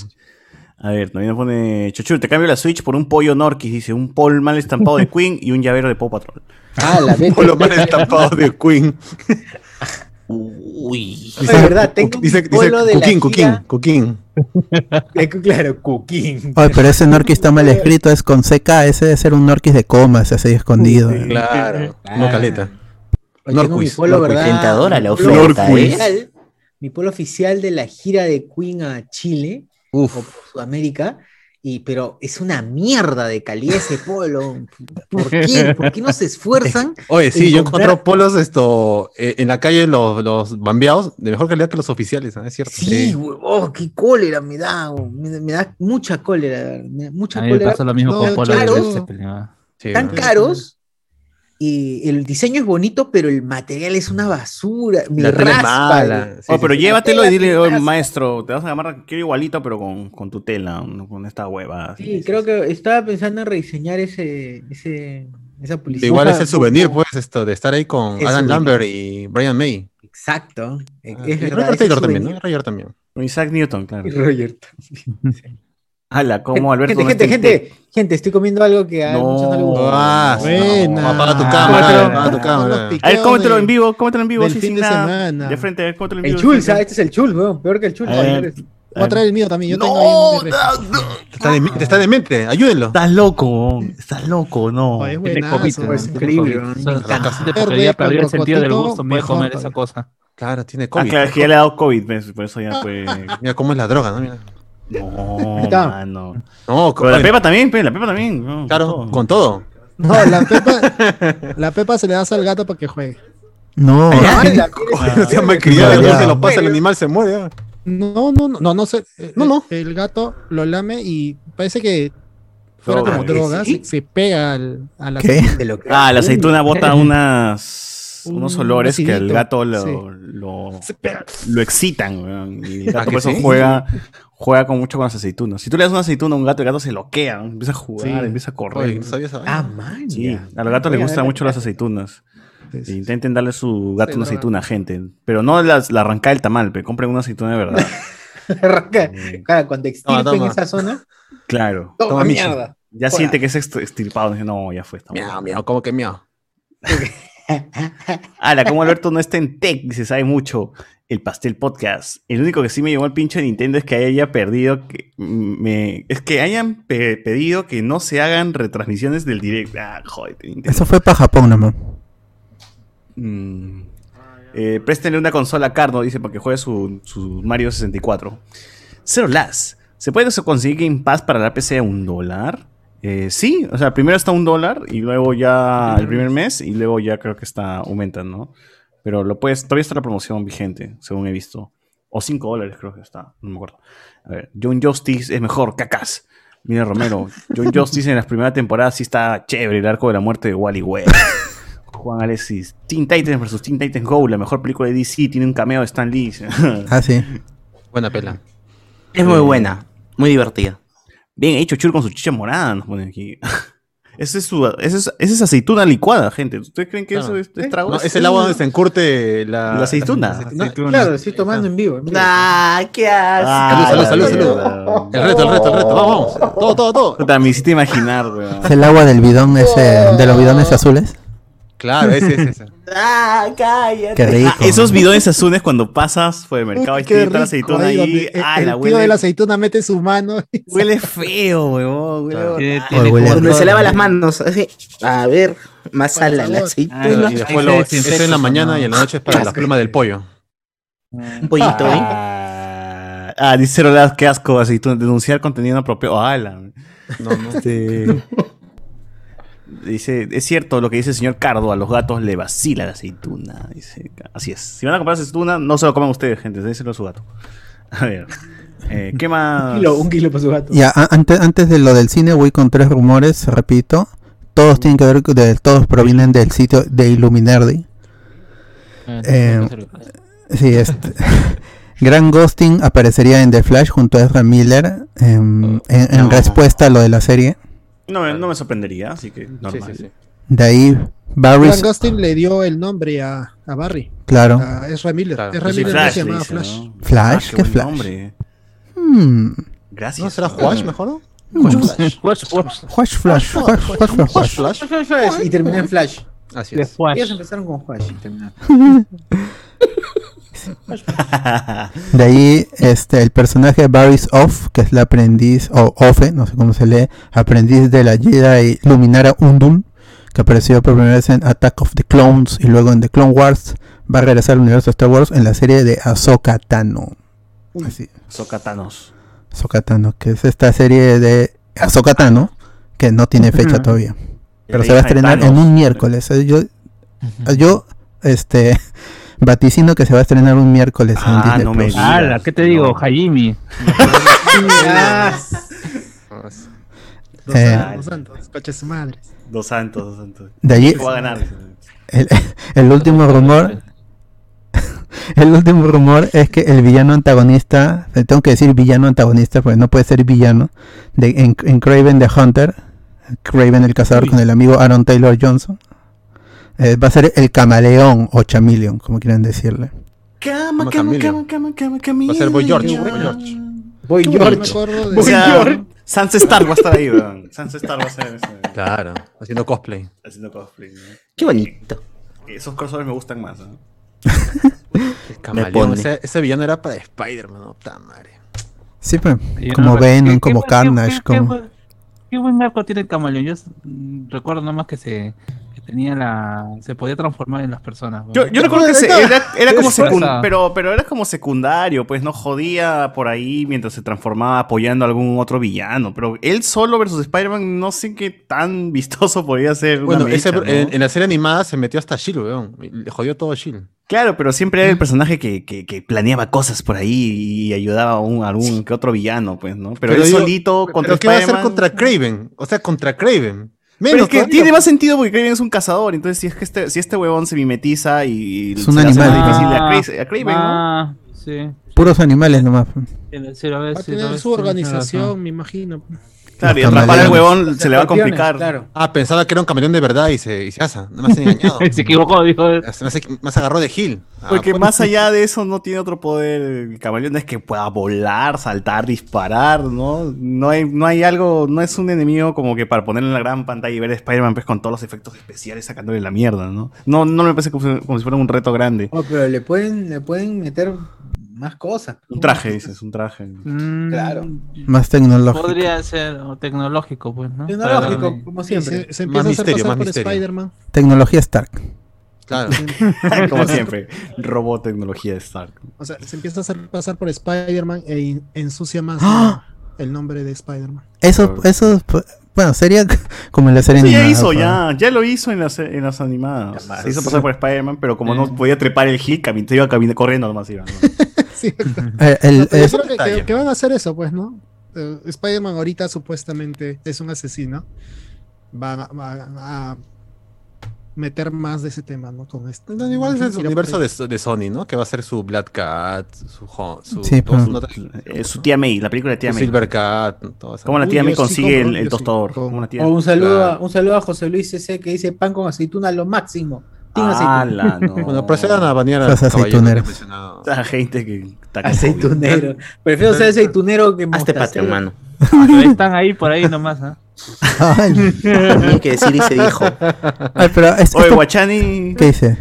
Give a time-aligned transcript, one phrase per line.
[0.84, 3.94] A ver, también nos pone Chochur, te cambio la Switch por un pollo Norquis, dice,
[3.94, 6.42] un Paul mal estampado de Queen y un llavero de Paw Patrol.
[6.78, 7.34] Ah, la vete.
[7.34, 8.98] Por lo menos estampado de Queen.
[10.32, 11.34] Uy.
[11.40, 14.18] De verdad, tengo un dice, dice polo de la Cuquín, Cuquín, gira- Cuquín.
[15.16, 16.54] Eh, Claro, Cooking.
[16.56, 19.74] Oye, pero ese Norquis está mal escrito, es con CK, ese debe ser un Norquis
[19.74, 21.12] de comas, así escondido.
[21.12, 21.28] eh.
[21.28, 22.70] Claro, no caleta.
[23.46, 23.98] Oye, mi Norquis.
[23.98, 24.46] ¿verdad?
[24.46, 25.74] Tentadora la Mi polo oferta, ¿eh?
[25.74, 26.32] oficial-
[26.80, 30.14] Mi polo oficial de la gira de Queen a Chile o Uf.
[30.16, 31.18] por Sudamérica.
[31.64, 34.66] Y, pero es una mierda de calidad ese polo.
[35.10, 35.76] ¿Por qué?
[35.78, 36.96] ¿Por qué no se esfuerzan?
[37.08, 40.58] Oye, sí, en yo he comprar- encontrado polos esto, eh, en la calle, los, los
[40.60, 42.48] bambeados, de mejor calidad que los oficiales, ¿ah?
[42.48, 42.74] es cierto.
[42.76, 44.92] Sí, huevón, qué cólera me da.
[45.12, 46.82] Me, me da mucha cólera.
[46.90, 47.72] me da mucha A mí me cólera.
[47.72, 49.56] pasa lo mismo No, con Polo de Zeppelin, ah.
[49.78, 50.14] Sí, Tan ¿no?
[50.14, 50.78] caros.
[51.64, 55.04] Y el diseño es bonito, pero el material es una basura.
[55.16, 56.36] La tela es mala.
[56.42, 56.80] Sí, oh, pero sí.
[56.80, 57.86] llévatelo y dile, te "Oye, raspa".
[57.86, 61.96] maestro, te vas a llamar, quiero igualito, pero con, con tu tela, con esta hueva.
[61.98, 65.28] Sí, creo que estaba pensando en rediseñar ese, ese,
[65.62, 66.08] esa publicidad.
[66.08, 68.48] Igual es el souvenir, pues, esto, de estar ahí con Es Adam.
[68.48, 69.88] Lambert y Brian May.
[70.02, 70.80] Exacto.
[71.04, 72.40] Es Ah, Y verdad, Roger Taylor es también, ¿no?
[72.40, 72.88] Roger también.
[73.18, 74.08] Isaac Newton, claro.
[74.08, 74.58] Y Roger
[76.14, 79.52] Hala, como Alberto Gente, no gente, gente, gente, estoy comiendo algo que a muchos no
[79.54, 79.90] les gusta.
[79.94, 81.10] Ah, Buena.
[81.12, 82.90] Apaga tu Ah, cámara, apaga tu ah, cámara.
[83.02, 85.08] A ver, cómetelo de- en vivo, cómetelo en vivo, del así fin sin de nada.
[85.08, 85.48] semana.
[85.48, 86.42] De frente, a ver, cómetelo en El vivo.
[86.42, 86.66] chul, de frente.
[86.72, 86.82] ¿sabes?
[86.82, 87.62] Este es el chul, weón.
[87.62, 88.08] Peor que el chul.
[88.94, 89.72] Voy a traer el mío también.
[89.72, 91.08] Yo tengo No, ahí mi refri.
[91.30, 92.88] Te está, de, te está demente, ayúdenlo.
[92.88, 95.06] Estás loco, estás loco, no.
[95.08, 95.58] Es Tiene buenazo.
[95.82, 96.56] COVID, Es increíble, COVID.
[96.58, 96.72] weón.
[96.72, 97.32] O sea, Me encanta.
[97.46, 99.56] porque Verde ya perdió el sentido del gusto, me comer comer.
[99.56, 100.10] esa cosa.
[100.36, 101.10] Claro, tiene Ah, COVID.
[101.10, 102.32] claro, es que ya le ha dado COVID, ¿ves?
[102.34, 103.06] por eso ya fue.
[103.42, 104.20] Mira cómo es la droga, ¿no?
[104.20, 104.38] Mira.
[104.90, 106.34] No, mano.
[106.68, 108.46] No, Pero la con- pepa también, pe, la pepa también.
[108.46, 109.12] no, Claro, todo.
[109.12, 109.64] con todo.
[109.98, 110.82] No, la pepa,
[111.58, 113.18] la pepa se le das al gato para que juegue.
[113.76, 114.70] No, No no ya.
[116.20, 117.32] se lo pasa, el animal se muere.
[117.32, 117.50] ya.
[117.86, 119.04] No, no, no, no, no sé.
[119.18, 119.64] eh, No, no.
[119.70, 122.12] El gato lo lame y parece que
[122.80, 123.18] fuera Droga.
[123.18, 123.78] como droga, ¿Sí?
[123.84, 125.42] se, se pega al, a la que-
[125.90, 127.62] Ah, la aceituna bota unas,
[128.26, 130.90] Un unos olores que al acidito, gato lo, sí.
[131.48, 132.62] lo, excitan.
[132.66, 133.40] Y el ¿Ah, gato por eso sí?
[133.42, 133.86] juega,
[134.32, 135.62] juega con mucho con las aceitunas.
[135.62, 137.46] Si tú le das una aceituna a un gato, el gato se loquea, ¿no?
[137.46, 138.26] empieza a jugar, Sí.
[138.26, 138.84] empieza a correr.
[138.86, 140.10] Oye, no sabía esa Ah, man.
[140.10, 140.48] Sí, ya.
[140.56, 142.24] a los gatos les Voy a gustan mucho las aceitunas.
[142.72, 142.98] Sí, sí.
[142.98, 145.02] Intenten darle su gato Sí, una aceituna, gente.
[145.26, 147.86] Pero no las, la arranca del tamal, pero compren una aceituna de verdad.
[148.62, 149.12] Arranca.
[149.46, 150.52] Claro, cuando extirpen Toma, toma.
[150.52, 151.04] esa zona.
[151.48, 151.96] claro.
[152.00, 152.76] Toma, mierda.
[152.92, 154.32] Ya siente que es ext- extirpado.
[154.34, 155.00] Dice, no, ya fue.
[155.14, 156.20] Miau, miau, como que miau.
[158.40, 160.74] Ala, como Alberto no está en tech, dice, sabe mucho.
[161.10, 162.24] El Pastel Podcast.
[162.30, 165.12] El único que sí me llevó el pinche de Nintendo es que haya perdido que
[165.18, 169.76] me es que hayan pe- pedido que no se hagan retransmisiones del direct.
[169.76, 170.70] Ah, joder, Nintendo.
[170.70, 171.74] eso fue para Japón nomás.
[173.18, 173.82] Mm.
[174.54, 178.40] Eh, préstenle una consola a Cardo, dice, para que juegue su, su Mario 64.
[179.04, 179.80] Zero Last.
[179.98, 182.68] ¿Se puede conseguir Game Pass para la PC a un dólar?
[183.04, 186.74] Eh, sí, o sea, primero está un dólar y luego ya el primer mes y
[186.74, 188.54] luego ya creo que está aumentan, ¿no?
[189.04, 191.72] Pero lo puedes, todavía está la promoción vigente, según he visto.
[192.10, 193.80] O 5 dólares creo que está, no me acuerdo.
[194.26, 196.28] A ver, John Justice es mejor, cacas.
[196.64, 200.20] Mira Romero, John Justice en las primeras temporadas sí está chévere, el arco de la
[200.20, 201.10] muerte de Wally West.
[201.86, 205.54] Juan Alexis, Teen Titans vs Teen Titans Go, la mejor película de DC, tiene un
[205.54, 206.34] cameo de Stan Lee.
[206.90, 207.24] Ah, sí.
[207.92, 208.40] Buena pela.
[209.14, 209.86] Es muy buena,
[210.18, 210.81] muy divertida.
[211.36, 213.40] Bien hecho, Chur con su chicha morada, nos ponen aquí.
[214.18, 216.60] Esa es, su, esa es, esa es aceituna licuada, gente.
[216.60, 217.28] ¿Ustedes creen que Claro.
[217.38, 217.92] eso es, es trago?
[217.92, 220.38] No, es el agua donde se encurte la, La aceituna.
[220.52, 222.02] No, Claro, estoy tomando en vivo.
[222.16, 223.48] ¡Ah, qué asco!
[223.50, 225.10] Ah, Salud, salud, salud, mierda.
[225.14, 225.96] El reto, el reto, el reto.
[225.96, 226.56] Vamos, vamos.
[226.60, 227.40] Todo, todo, todo.
[227.40, 228.64] Me hiciste imaginar, weón.
[228.66, 231.16] Es el agua del bidón ese, de los bidones azules.
[231.82, 232.66] Claro, ese, ese, ese.
[232.96, 234.14] ¡Ah, cállate!
[234.14, 234.52] Qué rico.
[234.60, 238.00] Ah, esos bidones azules cuando pasas por el mercado y Uy, toda la aceituna ahí
[238.00, 238.30] ahí.
[238.32, 241.72] el- ah, el la tío huele, de la aceituna mete su mano y huele feo,
[241.72, 242.26] weón.
[242.28, 244.68] Huele ah, Cuando se lava las manos, así.
[245.02, 245.56] A ver,
[245.92, 246.44] más sal la.
[246.44, 247.32] Ah, aceituna.
[247.32, 248.44] Y después lo, eso en la ¿no?
[248.44, 250.22] mañana y en la noche es para la pluma del pollo.
[251.12, 252.00] Un pollito, ¿eh?
[252.00, 254.96] Ah, ah, dice Rolas, qué asco, aceituna.
[254.96, 256.22] Denunciar contenido apropiado.
[256.22, 256.62] Ah, la-
[257.20, 257.50] No, no.
[257.56, 258.22] Este,
[259.86, 262.92] Dice, es cierto lo que dice el señor Cardo, a los gatos le vacila la
[262.92, 263.70] aceituna.
[263.74, 264.60] Dice, así es.
[264.60, 267.24] Si van a comprar aceituna, no se lo coman ustedes, gente, déselo a su gato.
[267.92, 268.28] A ver,
[268.90, 269.76] eh, ¿qué Un más?
[269.78, 270.74] kilo, un kilo para su gato.
[270.74, 274.08] Ya, antes, antes de lo del cine voy con tres rumores, repito.
[274.54, 277.86] Todos tienen que ver, con- de, todos provienen del sitio de Illuminati.
[279.08, 279.68] Eh,
[280.52, 281.14] Sí, este.
[282.02, 286.30] Gran Ghosting aparecería en The Flash junto a Ezra Miller em, en, en No.
[286.30, 287.58] respuesta a lo de la serie.
[288.12, 289.84] No, me- no me sorprendería, así que normal.
[289.88, 290.10] Sí, sí, sí.
[290.50, 290.98] De ahí,
[291.36, 294.60] Barry, Grant Gustin le dio el nombre a, a Barry, claro.
[294.62, 295.36] a Ezra Miller.
[295.38, 295.54] Claro.
[295.54, 296.80] Ezra Miller no Flash, se llamaba dice, Flash.
[296.80, 296.94] ¿no?
[297.02, 297.86] Flash, qué ¿qué buen Flash?
[297.86, 298.34] nombre.
[298.96, 299.52] Hmm.
[299.92, 300.24] Gracias.
[300.26, 301.08] ¿No será Juash mejor?
[301.08, 301.22] no?
[301.70, 302.20] Flash, Flash.
[302.20, 304.80] Flash, Flash, Flash, Flash, Flash, Flash.
[304.88, 306.20] Flash, Flash, Y terminé en Flash.
[306.54, 306.96] Así es.
[306.96, 307.18] Flash.
[307.18, 308.54] Ellos empezaron con Flash y terminaron.
[312.14, 316.56] De ahí, este, el personaje Barry's Off, que es la aprendiz, o Ofe, no sé
[316.56, 319.84] cómo se lee, aprendiz de la Jedi Luminara Undul,
[320.34, 323.32] que apareció por primera vez en Attack of the Clones y luego en The Clone
[323.32, 323.76] Wars,
[324.14, 327.18] va a regresar al universo de Star Wars en la serie de Ahsoka Tano.
[327.86, 328.10] Así.
[329.52, 332.52] Ahsoka Tano, que es esta serie de Ahsoka Tano,
[332.98, 334.16] que no tiene fecha todavía.
[334.68, 335.66] Pero se va a estrenar en Thanos.
[335.66, 336.30] un miércoles.
[336.46, 336.62] Yo,
[337.58, 337.86] yo
[338.24, 338.80] este,
[339.42, 341.92] vaticino que se va a estrenar un miércoles en Ah, Disney no me.
[341.96, 342.40] ¡Hala!
[342.40, 342.94] ¿Qué te digo, No.
[342.94, 343.56] Jaime?
[344.88, 345.34] Ah,
[347.46, 349.18] Dos Eh, santos, dos santos, coches su madre.
[349.50, 350.52] Dos santos, dos santos.
[350.62, 351.40] De allí, ¿Qué va a ganar?
[352.10, 352.28] el,
[352.76, 353.82] el último rumor,
[355.36, 359.78] el último rumor es que el villano antagonista, eh, tengo que decir villano antagonista porque
[359.78, 360.70] no puede ser villano,
[361.16, 362.76] de, en, en Craven the Hunter,
[363.44, 365.80] Craven el cazador con el amigo Aaron Taylor Johnson,
[366.78, 369.92] Eh, va a ser el camaleón o chameleon, como quieran decirle.
[370.40, 372.98] Cama, Cama, cama, cama, cama, cama, Va a ser Boy George.
[372.98, 373.58] Boy George.
[374.08, 374.60] Boy George.
[375.18, 377.50] O sea, Sans Star va a estar ahí, weón.
[377.52, 380.10] Sans Star va a ser ese- Claro, haciendo cosplay.
[380.26, 380.90] haciendo cosplay.
[380.92, 381.00] ¿no?
[381.38, 382.02] Qué bonito.
[382.48, 383.60] Esos crossovers me gustan más.
[383.60, 383.78] ¿no?
[385.30, 385.94] El camaleón.
[385.94, 388.32] Ese, ese villano era para Spider-Man, no, puta madre.
[389.00, 389.36] Sí, pues,
[389.74, 391.40] como no, Venom, ¿qué- qué como Carnage, qué- como...
[391.40, 391.70] Qué, buen-
[392.32, 393.46] qué buen arco tiene el camaleón.
[393.46, 393.56] Yo
[394.30, 395.34] recuerdo nomás que se
[395.92, 398.24] tenía la se podía transformar en las personas.
[398.34, 400.16] Yo, yo recuerdo que se- era, era como Fuerza.
[400.16, 405.06] secun- pero, pero era como secundario, pues no jodía por ahí mientras se transformaba apoyando
[405.06, 406.14] a algún otro villano.
[406.14, 410.02] Pero él solo versus Spider-Man, no sé qué tan vistoso podía ser.
[410.04, 410.64] Bueno, mecha, ese, ¿no?
[410.64, 412.76] en, en la serie animada se metió hasta Shield, weón.
[412.80, 413.88] Le jodió todo a Shield.
[414.08, 418.12] Claro, pero siempre era el personaje que, que, que planeaba cosas por ahí y ayudaba
[418.14, 419.94] a un, a algún que otro villano, pues, ¿no?
[419.94, 422.52] Pero, él digo, solito contra ¿Pero qué va a hacer Spider-Man- contra Craven?
[422.58, 423.72] O sea, contra Craven.
[424.02, 424.52] Pero Menos es que todavía.
[424.52, 426.16] tiene más sentido porque Kraven es un cazador.
[426.16, 429.10] Entonces, si es que este, si este huevón se mimetiza y Es un se le
[429.10, 429.48] hace más animal.
[429.48, 430.54] difícil a, Ah, a Kraven, ¿no?
[430.56, 431.70] Ah, sí.
[431.96, 432.88] Puros animales nomás.
[433.32, 436.02] Sí, sí, lo ves, Va a sí, lo tener ves, su organización, me imagino.
[436.62, 438.56] Claro, y atrapar al huevón se le va a complicar.
[438.56, 438.86] Claro.
[438.94, 441.08] Ah, pensaba que era un camaleón de verdad y se, y se asa.
[441.12, 441.80] No me has engañado.
[441.92, 442.64] se equivocó, dijo.
[442.92, 443.04] Se
[443.42, 444.22] más agarró de Gil.
[444.42, 447.60] Ah, Porque pues, más allá de eso no tiene otro poder el camaleón, es que
[447.60, 450.34] pueda volar, saltar, disparar, ¿no?
[450.36, 453.40] No hay, no hay algo, no es un enemigo como que para ponerlo en la
[453.40, 456.68] gran pantalla y ver a Spider-Man pues, con todos los efectos especiales sacándole la mierda,
[456.68, 456.92] ¿no?
[457.06, 459.10] No, no me parece como, si- como si fuera un reto grande.
[459.12, 460.94] Oh, pero le pueden, le pueden meter
[461.62, 462.18] más cosas.
[462.30, 463.46] Un traje, dices, un traje.
[463.46, 464.48] Mm, Claro.
[464.88, 465.62] Más tecnológico.
[465.66, 467.68] Podría ser o tecnológico, pues, ¿no?
[467.68, 469.06] Tecnológico, Para- como Sí, siempre.
[469.06, 470.30] se, se Más empieza a misterio, hacer más pasar por misterio.
[470.32, 470.72] Spider-Man.
[470.92, 471.70] Tecnología Stark.
[472.48, 472.70] Claro.
[473.50, 474.08] como siempre,
[474.38, 475.74] robot tecnología Stark.
[475.98, 479.64] O sea, se empieza a hacer pasar por Spider-Man e ensucia más ¡Ah!
[479.98, 481.06] el nombre de Spider-Man.
[481.22, 482.02] Eso, eso,
[482.54, 483.06] bueno, sería
[483.52, 486.04] como en la serie Sí, ya animada, hizo, ya, ya lo hizo en las, en
[486.04, 486.90] las animadas.
[487.04, 489.88] Se hizo pasar por Spider-Man, pero como no podía trepar el hit, cami- te iba
[489.88, 490.84] camin- corriendo nomás iba.
[491.96, 492.04] ¿no?
[492.04, 492.26] Sí.
[492.42, 493.46] El- Pero yo es- creo que, que- detalle.
[493.46, 494.60] que van a hacer eso, pues, ¿no?
[494.96, 497.86] Eh, Spider-Man ahorita supuestamente es un asesino.
[498.74, 499.98] Van a, van a
[501.16, 502.48] meter más de ese tema, ¿no?
[502.48, 502.94] Con esto.
[502.94, 504.88] No, igual es el universo de, de Sony, ¿no?
[504.88, 506.66] Que va a ser su Black Cat, su,
[507.04, 507.94] su, Sí, todo pues.
[507.94, 509.64] su- Eh, su tía May, la película de tía May.
[509.64, 510.86] Silver Cat, todo eso.
[510.86, 512.54] ¿Cómo la Uy, tía May sí consigue el, el yo sí tostador?
[512.54, 512.64] compro.
[512.70, 513.06] ¿Cómo la tía?
[513.06, 513.74] O un saludo, Claro.
[513.74, 516.84] a, un saludo a José Luis CC que dice pan con aceituna lo máximo.
[517.16, 518.14] ¡Hala, no!
[518.26, 520.06] Bueno, procedan a banear a Los caballero aceituneros.
[520.06, 520.62] mencionado.
[520.66, 522.76] Esa gente que está Aceitunero.
[523.04, 525.14] Prefiero ser aceitunero que Hazte patria, hermano.
[525.84, 527.18] Están ahí por ahí nomás, ¿ah?
[527.80, 529.86] Hay que decir y se dijo.
[530.54, 532.16] ay, pero es- Oye, esto- Guachani.
[532.16, 532.58] ¿qué dice?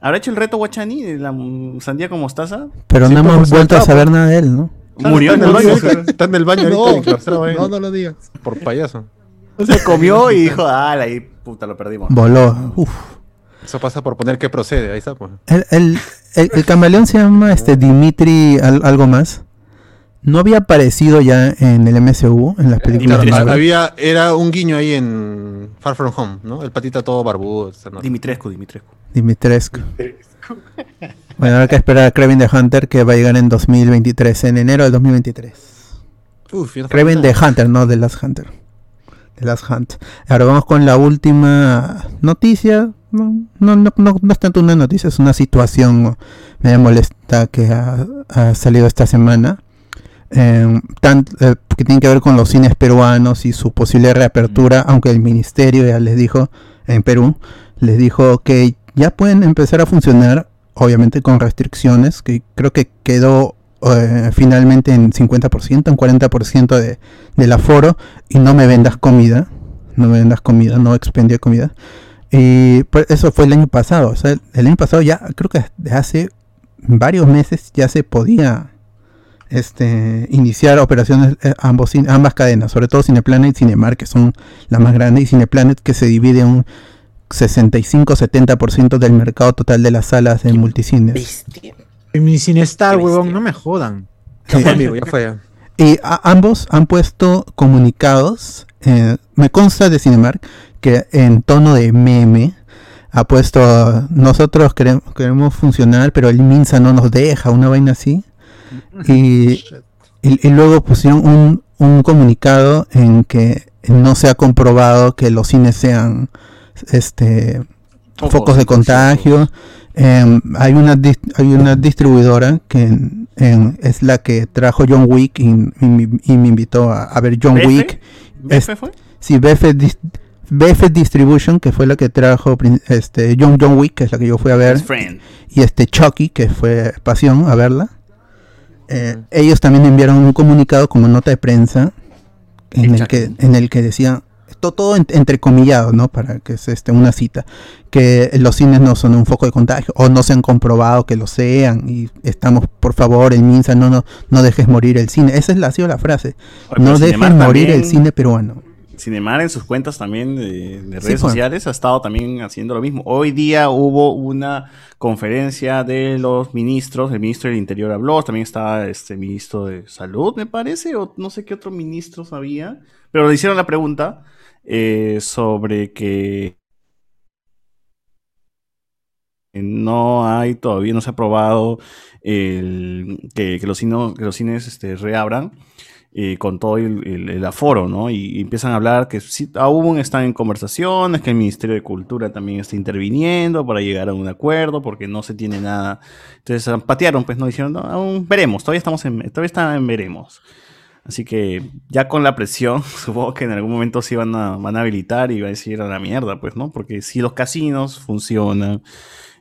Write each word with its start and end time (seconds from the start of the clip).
¿Habrá 0.00 0.16
hecho 0.18 0.30
el 0.30 0.36
reto 0.36 0.56
Guachani 0.56 1.02
de 1.02 1.18
la 1.18 1.32
sandía 1.80 2.08
con 2.08 2.20
mostaza? 2.20 2.66
Pero 2.88 3.06
Sí, 3.08 3.14
no 3.14 3.20
hemos 3.20 3.50
vuelto 3.50 3.76
a 3.76 3.82
saber 3.82 4.10
nada 4.10 4.26
de 4.26 4.38
él, 4.38 4.56
¿no? 4.56 4.70
Murió 4.98 5.34
en 5.34 5.42
el 5.44 5.52
baño. 5.52 5.74
Está 6.06 6.24
en 6.24 6.34
el 6.34 6.44
baño 6.44 6.68
No, 6.68 6.86
ahorita 6.86 7.30
no, 7.30 7.68
no 7.68 7.80
lo 7.80 7.90
digas. 7.90 8.14
por 8.42 8.58
payaso. 8.58 9.04
Se 9.64 9.82
comió 9.84 10.30
y 10.32 10.40
dijo, 10.42 10.66
ah, 10.66 10.92
ahí 10.92 11.20
puta, 11.20 11.66
lo 11.66 11.76
perdimos. 11.76 12.08
Voló. 12.10 12.72
Uf. 12.76 12.88
Eso 13.64 13.78
pasa 13.78 14.02
por 14.02 14.16
poner 14.16 14.38
que 14.38 14.48
procede, 14.50 14.90
ahí 14.92 14.98
está, 14.98 15.14
pues. 15.14 15.30
El, 15.46 15.64
el, 15.70 15.98
el- 16.34 16.50
el 16.52 16.64
camaleón 16.64 17.06
se 17.06 17.18
llama 17.18 17.52
este 17.52 17.76
Dimitri 17.76 18.58
al- 18.62 18.82
algo 18.84 19.06
más. 19.06 19.42
No 20.24 20.38
había 20.38 20.58
aparecido 20.58 21.20
ya 21.20 21.48
en 21.58 21.88
el 21.88 22.00
MCU, 22.00 22.54
en 22.58 22.70
las 22.70 22.80
películas 22.80 23.18
de 23.20 23.26
Dimitri. 23.26 23.50
Había, 23.50 23.92
era 23.96 24.34
un 24.36 24.50
guiño 24.52 24.76
ahí 24.76 24.92
en 24.94 25.70
Far 25.80 25.96
From 25.96 26.12
Home, 26.14 26.38
¿no? 26.44 26.62
El 26.62 26.70
patita 26.70 27.02
todo 27.02 27.24
barbudo. 27.24 27.72
nota. 27.86 28.00
Dimitrescu, 28.00 28.50
Dimitrescu. 28.50 28.88
Dimitrescu. 29.14 29.80
Bueno, 31.38 31.54
ahora 31.54 31.62
hay 31.62 31.68
que 31.68 31.76
esperar 31.76 32.04
a 32.06 32.10
Kraven 32.10 32.38
the 32.38 32.48
Hunter 32.52 32.88
que 32.88 33.02
va 33.04 33.14
a 33.14 33.16
llegar 33.16 33.36
en 33.36 33.48
2023, 33.48 34.44
en 34.44 34.58
enero 34.58 34.84
del 34.84 34.92
2023. 34.92 35.52
Uf, 36.52 36.76
no 36.76 36.88
Kraven 36.88 37.22
the. 37.22 37.34
Hunter, 37.34 37.68
no 37.68 37.86
The 37.88 37.96
Last 37.96 38.22
Hunter. 38.22 38.46
The 39.42 39.46
Last 39.48 39.64
Hunt. 39.68 39.94
Ahora 40.28 40.44
vamos 40.46 40.64
con 40.64 40.86
la 40.86 40.96
última 40.96 42.04
noticia. 42.22 42.90
No, 43.10 43.34
no, 43.58 43.76
no, 43.76 43.90
no, 43.96 44.16
es 44.30 44.38
tanto 44.38 44.60
una 44.60 44.74
noticia, 44.74 45.08
es 45.08 45.18
una 45.18 45.34
situación 45.34 46.16
media 46.60 46.78
molesta 46.78 47.46
que 47.48 47.66
ha, 47.70 48.06
ha 48.28 48.54
salido 48.54 48.86
esta 48.86 49.06
semana. 49.06 49.58
Eh, 50.30 50.80
tan- 51.02 51.26
eh, 51.40 51.56
que 51.76 51.84
tiene 51.84 52.00
que 52.00 52.08
ver 52.08 52.20
con 52.22 52.36
los 52.36 52.48
cines 52.48 52.74
peruanos 52.74 53.44
y 53.44 53.52
su 53.52 53.72
posible 53.72 54.14
reapertura, 54.14 54.80
aunque 54.80 55.10
el 55.10 55.20
ministerio 55.20 55.86
ya 55.86 56.00
les 56.00 56.16
dijo 56.16 56.48
en 56.86 57.02
Perú, 57.02 57.36
les 57.80 57.98
dijo 57.98 58.38
que 58.38 58.76
ya 58.94 59.10
pueden 59.10 59.42
empezar 59.42 59.82
a 59.82 59.86
funcionar, 59.86 60.48
obviamente 60.72 61.20
con 61.20 61.38
restricciones, 61.38 62.22
que 62.22 62.42
creo 62.54 62.72
que 62.72 62.88
quedó 63.02 63.56
eh, 63.82 64.30
finalmente 64.32 64.92
en 64.94 65.12
50%, 65.12 65.88
en 65.88 65.96
40% 65.96 66.78
de, 66.78 66.98
del 67.36 67.52
aforo, 67.52 67.96
y 68.28 68.38
no 68.38 68.54
me 68.54 68.66
vendas 68.66 68.96
comida, 68.96 69.48
no 69.96 70.08
me 70.08 70.18
vendas 70.18 70.40
comida, 70.40 70.78
no 70.78 70.94
expendía 70.94 71.38
comida. 71.38 71.72
Y 72.30 72.84
pues, 72.84 73.06
eso 73.08 73.32
fue 73.32 73.44
el 73.44 73.52
año 73.52 73.66
pasado, 73.66 74.10
o 74.10 74.16
sea, 74.16 74.36
el 74.54 74.66
año 74.66 74.76
pasado 74.76 75.02
ya, 75.02 75.20
creo 75.34 75.50
que 75.50 75.64
de 75.76 75.92
hace 75.92 76.28
varios 76.78 77.26
meses 77.26 77.70
ya 77.74 77.88
se 77.88 78.04
podía 78.04 78.70
este, 79.50 80.28
iniciar 80.30 80.78
operaciones 80.78 81.36
eh, 81.42 81.52
ambos, 81.58 81.92
ambas 82.08 82.34
cadenas, 82.34 82.72
sobre 82.72 82.88
todo 82.88 83.02
Cineplanet 83.02 83.56
y 83.56 83.58
Cinemark, 83.58 83.98
que 83.98 84.06
son 84.06 84.32
las 84.68 84.80
más 84.80 84.94
grandes, 84.94 85.24
y 85.24 85.26
Cineplanet 85.26 85.80
que 85.80 85.92
se 85.92 86.06
divide 86.06 86.44
un 86.44 86.64
65-70% 87.28 88.98
del 88.98 89.12
mercado 89.12 89.52
total 89.52 89.82
de 89.82 89.90
las 89.90 90.06
salas 90.06 90.42
de 90.42 90.52
multicines. 90.52 91.14
Bestia. 91.14 91.74
En 92.12 92.24
mi 92.24 92.38
Cinestar, 92.38 92.96
Qué 92.98 93.02
huevón, 93.04 93.32
no 93.32 93.40
me 93.40 93.52
jodan. 93.52 94.08
Ya 94.48 94.60
fue, 94.60 94.70
amigo, 94.70 94.96
ya 94.96 95.06
fue. 95.06 95.36
Y 95.78 95.98
a- 96.02 96.30
ambos 96.30 96.66
han 96.70 96.86
puesto 96.86 97.46
comunicados, 97.54 98.66
eh, 98.82 99.16
me 99.34 99.50
consta 99.50 99.88
de 99.88 99.98
Cinemark, 99.98 100.40
que 100.80 101.06
en 101.12 101.42
tono 101.42 101.74
de 101.74 101.92
meme 101.92 102.54
ha 103.10 103.24
puesto, 103.24 104.06
nosotros 104.10 104.74
queremos, 104.74 105.02
queremos 105.14 105.54
funcionar, 105.54 106.12
pero 106.12 106.28
el 106.28 106.38
Minsa 106.40 106.80
no 106.80 106.92
nos 106.92 107.10
deja, 107.10 107.50
una 107.50 107.68
vaina 107.68 107.92
así. 107.92 108.24
Y, 109.06 109.64
y- 110.22 110.46
y 110.46 110.50
luego 110.50 110.82
pusieron 110.82 111.26
un, 111.26 111.62
un 111.78 112.02
comunicado 112.02 112.86
en 112.92 113.24
que 113.24 113.70
no 113.88 114.14
se 114.14 114.28
ha 114.28 114.34
comprobado 114.34 115.14
que 115.16 115.30
los 115.30 115.48
cines 115.48 115.76
sean 115.76 116.28
este 116.90 117.62
focos 118.30 118.56
de 118.56 118.64
contagio. 118.66 119.48
Em, 119.94 120.40
hay, 120.58 120.72
una 120.72 120.92
hay 121.36 121.46
una 121.52 121.76
distribuidora 121.76 122.60
que 122.68 122.82
en- 122.84 123.28
en- 123.36 123.78
es 123.82 124.02
la 124.02 124.18
que 124.18 124.46
trajo 124.46 124.84
John 124.88 125.04
Wick 125.08 125.38
y, 125.38 125.44
y 125.44 125.86
me- 125.86 126.08
y 126.24 126.36
me 126.38 126.48
invitó 126.48 126.90
a, 126.90 127.04
a 127.04 127.20
ver 127.20 127.38
John. 127.42 127.58
Wick. 127.66 128.00
¿BF 128.42 128.76
fue? 128.76 128.90
Sí, 129.20 129.38
BF, 129.38 129.74
dis- 129.74 129.98
BF 130.50 130.90
Distribution, 130.90 131.60
que 131.60 131.72
fue 131.72 131.86
la 131.86 131.96
que 131.96 132.08
trajo 132.08 132.56
este, 132.88 133.36
John 133.38 133.56
John 133.60 133.78
Wick, 133.78 133.94
que 133.94 134.04
es 134.04 134.12
la 134.12 134.18
que 134.18 134.26
yo 134.26 134.38
fui 134.38 134.50
a 134.50 134.56
ver, 134.56 134.78
y 135.48 135.60
este 135.62 135.86
Chucky, 135.86 136.28
que 136.30 136.48
fue 136.48 136.94
Pasión, 137.02 137.44
a 137.48 137.54
verla. 137.54 137.90
Eh, 138.88 139.16
ellos 139.30 139.60
también 139.60 139.84
enviaron 139.86 140.16
un 140.16 140.32
comunicado 140.32 140.88
como 140.88 141.06
nota 141.08 141.30
de 141.30 141.36
prensa 141.36 141.92
en 142.72 142.94
el 142.94 143.06
que, 143.08 143.30
en 143.38 143.54
el 143.54 143.70
que 143.70 143.80
decía 143.82 144.22
todo, 144.62 144.72
todo 144.72 144.96
en- 144.96 145.06
entrecomillado, 145.10 145.92
¿no? 145.92 146.08
Para 146.08 146.38
que 146.38 146.54
es 146.54 146.68
este, 146.68 146.92
una 146.92 147.12
cita, 147.12 147.44
que 147.90 148.30
los 148.38 148.56
cines 148.56 148.80
no 148.80 148.94
son 148.96 149.14
un 149.14 149.26
foco 149.26 149.44
de 149.44 149.52
contagio 149.52 149.92
o 149.96 150.08
no 150.08 150.22
se 150.22 150.32
han 150.32 150.40
comprobado 150.40 151.04
que 151.04 151.16
lo 151.16 151.26
sean 151.26 151.88
y 151.88 152.08
estamos, 152.22 152.66
por 152.80 152.94
favor, 152.94 153.34
el 153.34 153.42
Minsa, 153.42 153.74
no, 153.74 153.90
no, 153.90 154.04
no 154.30 154.42
dejes 154.42 154.68
morir 154.68 154.96
el 154.96 155.08
cine. 155.10 155.36
Esa 155.36 155.52
es 155.52 155.58
la, 155.58 155.66
ha 155.66 155.72
sido 155.72 155.88
la 155.88 155.98
frase. 155.98 156.36
Oye, 156.70 156.82
no 156.84 156.98
dejes 156.98 157.34
morir 157.34 157.70
el 157.70 157.84
cine 157.84 158.12
peruano. 158.12 158.62
Cinemar 158.96 159.40
en 159.40 159.48
sus 159.48 159.64
cuentas 159.64 159.98
también 159.98 160.36
de, 160.36 160.80
redes 161.00 161.02
pues. 161.02 161.20
sociales 161.20 161.66
ha 161.66 161.70
estado 161.70 162.00
también 162.00 162.40
haciendo 162.42 162.74
lo 162.74 162.80
mismo. 162.80 163.02
Hoy 163.04 163.32
día 163.32 163.68
hubo 163.68 164.14
una 164.14 164.70
conferencia 164.98 165.82
de 165.82 166.18
los 166.20 166.54
ministros, 166.54 167.10
el 167.10 167.18
ministro 167.18 167.50
del 167.50 167.58
Interior 167.58 167.90
habló, 167.90 168.22
también 168.22 168.44
estaba 168.44 168.86
este 168.86 169.16
ministro 169.16 169.64
de 169.64 169.88
Salud, 169.88 170.34
me 170.36 170.46
parece, 170.46 170.94
o 170.94 171.14
no 171.16 171.30
sé 171.30 171.44
qué 171.44 171.54
otro 171.54 171.72
ministro 171.72 172.24
había, 172.30 172.80
pero 173.10 173.26
le 173.26 173.34
hicieron 173.34 173.56
la 173.56 173.66
pregunta 173.66 174.22
eh, 174.64 175.18
sobre 175.20 175.92
que 175.92 176.56
no 179.52 180.26
hay 180.26 180.54
todavía, 180.54 180.94
no 180.94 181.00
se 181.00 181.10
ha 181.10 181.12
aprobado 181.12 181.78
que, 182.22 183.60
los, 183.64 183.78
cines 183.78 184.66
este, 184.66 184.96
reabran 184.96 185.52
eh, 186.14 186.36
con 186.36 186.58
todo 186.58 186.76
el, 186.76 187.44
aforo. 187.44 188.10
Y, 188.10 188.40
empiezan 188.40 188.72
a 188.72 188.76
hablar 188.76 189.08
que 189.08 189.20
aún 189.54 189.98
están 189.98 190.24
en 190.24 190.32
conversaciones, 190.34 191.22
que 191.22 191.30
el 191.30 191.36
Ministerio 191.36 191.74
de 191.74 191.82
Cultura 191.82 192.32
también 192.32 192.60
está 192.60 192.76
interviniendo 192.76 193.64
para 193.66 193.80
llegar 193.80 194.10
a 194.10 194.14
un 194.14 194.28
acuerdo, 194.28 194.82
porque 194.82 195.08
no 195.08 195.22
se 195.22 195.34
tiene 195.34 195.60
nada. 195.60 196.00
Entonces 196.38 196.82
patearon, 196.84 197.24
pues 197.24 197.38
no 197.38 197.46
dijeron, 197.46 197.72
no, 197.72 197.80
aún 197.80 198.26
veremos, 198.28 198.62
todavía 198.62 198.78
estamos 198.78 199.04
en, 199.06 199.20
todavía 199.30 199.46
está 199.46 199.74
en 199.74 199.86
veremos. 199.86 200.42
Así 201.04 201.24
que 201.24 201.62
ya 201.88 202.08
con 202.08 202.22
la 202.22 202.36
presión, 202.36 202.82
supongo 203.04 203.34
que 203.34 203.44
en 203.44 203.52
algún 203.52 203.72
momento 203.72 204.02
sí 204.02 204.16
van 204.16 204.34
a, 204.34 204.56
van 204.56 204.76
a 204.76 204.80
habilitar 204.80 205.32
y 205.32 205.40
va 205.40 205.48
a 205.48 205.50
decir 205.50 205.80
a 205.80 205.88
la 205.88 205.98
mierda, 205.98 206.40
pues, 206.40 206.56
¿no? 206.56 206.70
Porque 206.70 207.02
si 207.02 207.20
los 207.20 207.32
casinos 207.32 207.98
funcionan, 207.98 208.82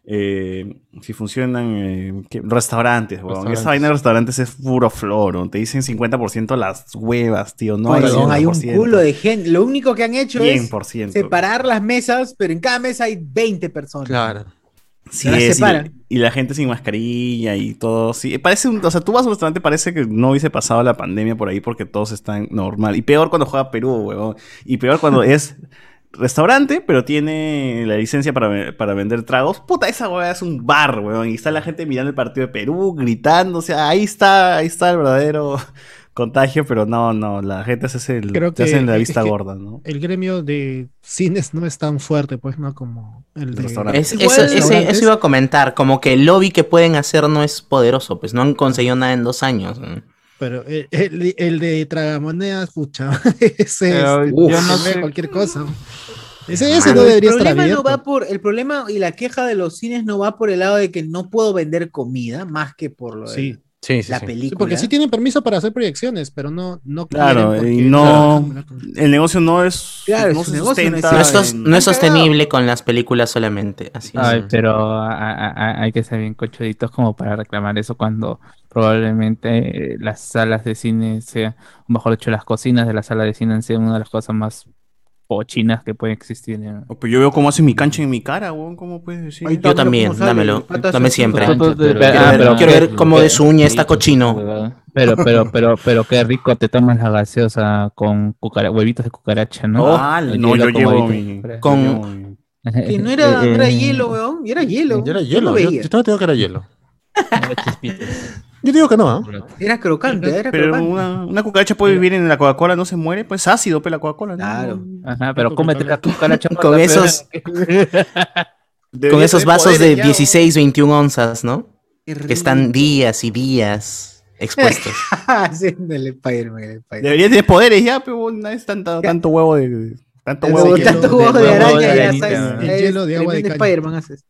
eh, 0.03 0.81
si 1.01 1.13
funcionan 1.13 1.75
eh, 1.77 2.23
restaurantes, 2.43 3.19
weón. 3.19 3.29
Restaurantes. 3.29 3.59
Esa 3.59 3.69
vaina 3.69 3.87
de 3.87 3.93
restaurantes 3.93 4.39
es 4.39 4.51
puro 4.51 4.89
floro. 4.89 5.47
Te 5.49 5.59
dicen 5.59 5.81
50% 5.81 6.55
las 6.55 6.95
huevas, 6.95 7.55
tío. 7.55 7.77
No 7.77 7.93
hay, 7.93 8.05
hay 8.05 8.45
un 8.45 8.55
100%. 8.55 8.75
culo 8.75 8.97
de 8.97 9.13
gente. 9.13 9.49
Lo 9.49 9.63
único 9.63 9.93
que 9.93 10.03
han 10.03 10.15
hecho 10.15 10.43
es 10.43 10.71
100%. 10.71 11.11
separar 11.11 11.65
las 11.65 11.83
mesas, 11.83 12.33
pero 12.37 12.51
en 12.51 12.59
cada 12.59 12.79
mesa 12.79 13.03
hay 13.03 13.19
20 13.21 13.69
personas. 13.69 14.07
Claro. 14.07 14.45
Sí 15.11 15.27
es, 15.27 15.61
y, 16.07 16.17
la 16.19 16.31
gente 16.31 16.53
sin 16.53 16.69
mascarilla 16.69 17.57
y 17.57 17.73
todo. 17.73 18.13
Sí, 18.13 18.37
parece 18.37 18.69
un, 18.69 18.83
o 18.83 18.89
sea, 18.89 19.01
tú 19.01 19.11
vas 19.11 19.23
a 19.23 19.25
un 19.25 19.31
restaurante, 19.31 19.59
parece 19.59 19.93
que 19.93 20.05
no 20.05 20.29
hubiese 20.29 20.49
pasado 20.49 20.81
la 20.83 20.95
pandemia 20.95 21.35
por 21.35 21.49
ahí 21.49 21.59
porque 21.59 21.85
todos 21.85 22.13
están 22.13 22.47
normal. 22.49 22.95
Y 22.95 23.01
peor 23.01 23.29
cuando 23.29 23.45
juega 23.45 23.71
Perú, 23.71 23.93
huevón. 23.93 24.37
Y 24.63 24.77
peor 24.77 24.99
cuando 25.01 25.21
es 25.23 25.57
restaurante, 26.13 26.81
pero 26.81 27.03
tiene 27.03 27.83
la 27.85 27.97
licencia 27.97 28.31
para, 28.31 28.75
para 28.77 28.93
vender 28.93 29.23
tragos. 29.23 29.59
Puta, 29.59 29.89
esa 29.89 30.07
hueá 30.07 30.31
es 30.31 30.41
un 30.41 30.65
bar, 30.65 30.99
huevón. 30.99 31.27
Y 31.27 31.35
está 31.35 31.51
la 31.51 31.61
gente 31.61 31.85
mirando 31.85 32.09
el 32.09 32.15
partido 32.15 32.47
de 32.47 32.53
Perú, 32.53 32.93
gritando. 32.93 33.59
O 33.59 33.61
sea, 33.61 33.89
ahí 33.89 34.03
está, 34.03 34.57
ahí 34.57 34.67
está 34.67 34.91
el 34.91 34.97
verdadero 34.97 35.57
contagio, 36.13 36.65
pero 36.65 36.85
no, 36.85 37.13
no, 37.13 37.41
la 37.41 37.63
gente 37.63 37.87
se 37.89 37.97
hace, 37.97 38.17
el, 38.17 38.31
Creo 38.31 38.49
se 38.49 38.55
que 38.55 38.63
hace 38.63 38.81
la 38.81 38.97
vista 38.97 39.21
gorda, 39.21 39.55
¿no? 39.55 39.81
El 39.83 39.99
gremio 39.99 40.43
de 40.43 40.89
cines 41.01 41.53
no 41.53 41.65
es 41.65 41.77
tan 41.77 41.99
fuerte, 41.99 42.37
pues, 42.37 42.57
¿no? 42.59 42.73
Como 42.75 43.25
el 43.35 43.55
de 43.55 43.65
Es- 43.65 43.71
Igual 43.71 43.95
eso, 43.95 44.13
ese- 44.43 44.43
restaurantes. 44.55 44.97
eso 44.97 45.03
iba 45.05 45.13
a 45.13 45.19
comentar, 45.19 45.73
como 45.73 46.01
que 46.01 46.13
el 46.13 46.25
lobby 46.25 46.51
que 46.51 46.63
pueden 46.63 46.95
hacer 46.95 47.27
no 47.29 47.43
es 47.43 47.61
poderoso, 47.61 48.19
pues 48.19 48.33
no 48.33 48.41
han 48.41 48.53
conseguido 48.55 48.95
nada 48.95 49.13
en 49.13 49.23
dos 49.23 49.43
años. 49.43 49.79
Pero 50.37 50.63
el, 50.65 50.87
el- 50.91 51.35
el 51.37 51.59
de 51.59 51.85
tragamonedas, 51.85 52.71
pucha, 52.71 53.11
ese 53.39 53.91
Pero 53.91 54.23
es, 54.23 54.31
yo 54.35 54.49
ese 54.49 54.67
no 54.67 54.77
sé. 54.77 54.99
cualquier 54.99 55.29
cosa. 55.29 55.65
Ese, 56.47 56.75
ese 56.75 56.93
no 56.95 57.01
el 57.03 57.07
debería 57.09 57.29
estar 57.29 57.43
problema 57.55 57.67
no 57.67 57.83
va 57.83 58.03
por 58.03 58.25
el 58.27 58.41
problema 58.41 58.85
y 58.89 58.97
la 58.97 59.11
queja 59.11 59.45
de 59.45 59.53
los 59.55 59.77
cines 59.77 60.03
no 60.03 60.17
va 60.17 60.37
por 60.37 60.49
el 60.49 60.59
lado 60.59 60.75
de 60.77 60.91
que 60.91 61.03
no 61.03 61.29
puedo 61.29 61.53
vender 61.53 61.91
comida 61.91 62.45
más 62.45 62.73
que 62.75 62.89
por 62.89 63.15
lo 63.15 63.29
de 63.29 63.35
Sí, 63.35 63.57
Sí, 63.83 64.03
sí, 64.03 64.11
la 64.11 64.19
sí. 64.19 64.25
sí, 64.27 64.31
película. 64.31 64.59
porque 64.59 64.77
sí 64.77 64.87
tienen 64.87 65.09
permiso 65.09 65.41
para 65.41 65.57
hacer 65.57 65.73
proyecciones, 65.73 66.29
pero 66.29 66.51
no, 66.51 66.79
no 66.83 67.07
Claro, 67.07 67.65
y 67.65 67.81
no, 67.81 68.47
el 68.95 69.09
negocio 69.09 69.39
no 69.39 69.63
es, 69.65 70.03
Claro, 70.05 70.33
no 70.35 70.43
se 70.43 70.51
negocio 70.51 70.83
no 70.91 70.97
es- 70.97 71.01
sustenta 71.01 71.11
No 71.11 71.19
es, 71.41 71.53
en- 71.53 71.63
no 71.63 71.81
sostenible 71.81 72.47
con 72.47 72.67
las 72.67 72.83
películas 72.83 73.31
solamente. 73.31 73.89
Así 73.95 74.11
es. 74.15 74.23
Ay, 74.23 74.45
pero 74.51 74.75
a- 74.93 75.15
a- 75.31 75.47
a- 75.49 75.81
hay 75.81 75.91
que 75.91 76.03
ser 76.03 76.19
bien 76.19 76.35
cochuditos 76.35 76.91
como 76.91 77.15
para 77.15 77.35
reclamar 77.35 77.75
eso 77.79 77.95
cuando 77.97 78.39
probablemente 78.69 79.93
eh, 79.93 79.97
las 79.99 80.19
salas 80.21 80.63
de 80.63 80.75
cine 80.75 81.21
sean, 81.21 81.55
o 81.87 81.91
mejor 81.91 82.11
dicho, 82.17 82.29
las 82.31 82.43
cocinas 82.45 82.87
de 82.87 82.93
la 82.93 83.03
sala 83.03 83.23
de 83.23 83.33
cine 83.33 83.61
sean 83.63 83.81
una 83.83 83.93
de 83.93 83.99
las 83.99 84.09
cosas 84.09 84.35
más 84.35 84.67
cochinas 85.37 85.83
que 85.83 85.93
pueden 85.95 86.13
existir. 86.15 86.59
¿no? 86.59 86.83
Oh, 86.87 86.95
Pues 86.95 87.11
yo 87.11 87.19
veo 87.19 87.31
cómo 87.31 87.49
hace 87.49 87.61
mi 87.63 87.73
cancha 87.73 88.01
en 88.03 88.09
mi 88.09 88.21
cara, 88.21 88.51
weón. 88.51 88.75
¿Cómo 88.75 89.03
puedes 89.03 89.23
decir? 89.23 89.49
Está, 89.49 89.69
Yo 89.69 89.75
también, 89.75 90.11
dámelo, 90.17 90.65
dame 90.91 91.09
siempre. 91.09 91.45
Pero- 91.47 91.71
ah, 91.71 91.75
Quiero 91.75 91.99
ver, 91.99 92.37
pero- 92.37 92.55
quiero 92.55 92.71
ver 92.73 92.95
cómo 92.95 93.19
de 93.19 93.29
su 93.29 93.45
uña 93.45 93.65
está 93.65 93.83
Sí, 93.83 93.87
cochino. 93.87 94.35
¿verdad? 94.35 94.73
Pero, 94.93 95.15
pero, 95.15 95.51
pero, 95.51 95.75
pero 95.83 96.03
qué 96.03 96.23
rico 96.23 96.55
te 96.57 96.67
tomas 96.67 96.97
la 96.97 97.09
gaseosa 97.09 97.91
con 97.95 98.35
huevitos 98.41 99.05
de 99.05 99.11
cucaracha, 99.11 99.67
¿no? 99.67 99.95
Ah, 99.97 100.19
El 100.21 100.39
no, 100.41 100.55
yo 100.55 100.67
llevo 100.69 101.07
mi... 101.07 101.41
Con- 101.59 102.37
yo 102.63 102.71
Que 102.71 102.97
no 102.99 103.09
era, 103.09 103.43
era 103.43 103.67
Eh, 103.69 103.77
hielo, 103.77 104.09
weón. 104.11 104.41
y 104.45 104.51
Era 104.51 104.63
hielo. 104.63 105.03
Yo 105.03 105.11
era 105.11 105.21
Yo 105.21 105.27
hielo. 105.29 105.51
lo 105.51 105.57
Yo, 105.57 105.65
veía. 105.69 105.79
yo 105.79 105.83
estaba 105.85 106.03
tengo 106.03 106.17
que 106.17 106.23
era 106.25 106.35
hielo. 106.35 106.65
Yo 108.63 108.71
digo 108.73 108.87
que 108.87 108.97
no, 108.97 109.09
¿ah? 109.09 109.23
Era 109.59 109.79
crocante, 109.79 110.29
era 110.29 110.51
Pero 110.51 110.65
crocante. 110.65 110.87
una, 110.89 111.25
una 111.25 111.43
cucaracha 111.43 111.73
puede 111.75 111.93
vivir 111.93 112.13
en 112.13 112.27
la 112.27 112.37
Coca-Cola, 112.37 112.75
no 112.75 112.85
se 112.85 112.95
muere, 112.95 113.25
pues 113.25 113.41
es 113.41 113.47
ácido, 113.47 113.81
pues 113.81 113.91
la 113.91 113.99
Coca-Cola. 113.99 114.33
¿no? 114.33 114.37
Claro. 114.37 114.83
Ajá, 115.03 115.33
pero 115.33 115.55
cómete 115.55 115.83
la 115.83 115.97
cucaracha. 115.97 116.49
Con 116.61 116.79
esos- 116.79 117.25
pero- 118.91 119.13
Con 119.13 119.23
esos 119.23 119.45
vasos 119.45 119.73
de 119.73 119.77
poderes 119.79 119.97
ya, 119.97 120.03
16, 120.05 120.55
21 120.55 120.99
onzas, 120.99 121.43
¿no? 121.43 121.67
Que 122.05 122.33
están 122.33 122.71
días 122.71 123.23
y 123.23 123.31
días 123.31 124.23
expuestos. 124.37 124.93
Sí, 125.53 125.67
el 125.89 126.07
Spider-Man, 126.07 126.63
el 126.63 126.69
Spider-Man. 126.77 127.01
Debería 127.03 127.29
tener 127.29 127.45
poderes 127.45 127.83
ya, 127.83 127.99
pero 128.01 128.31
no 128.31 128.49
es 128.49 128.65
tanta, 128.65 129.01
tanto 129.01 129.29
huevo 129.29 129.55
de... 129.55 129.95
Tanto 130.23 130.47
huevo 130.47 130.75
hielo, 130.75 130.91
tanto 130.91 131.07
de 131.07 131.15
huevo 131.15 131.33
de 131.33 131.43
de 131.43 131.53
araña, 131.55 131.95
ya 131.95 132.13
sabes. 132.13 132.69
El 132.69 132.79
hielo 132.81 133.05
de 133.07 133.17
agua 133.17 133.33
de. 133.33 133.39
Spider-Man 133.39 133.95
haces. 133.95 134.23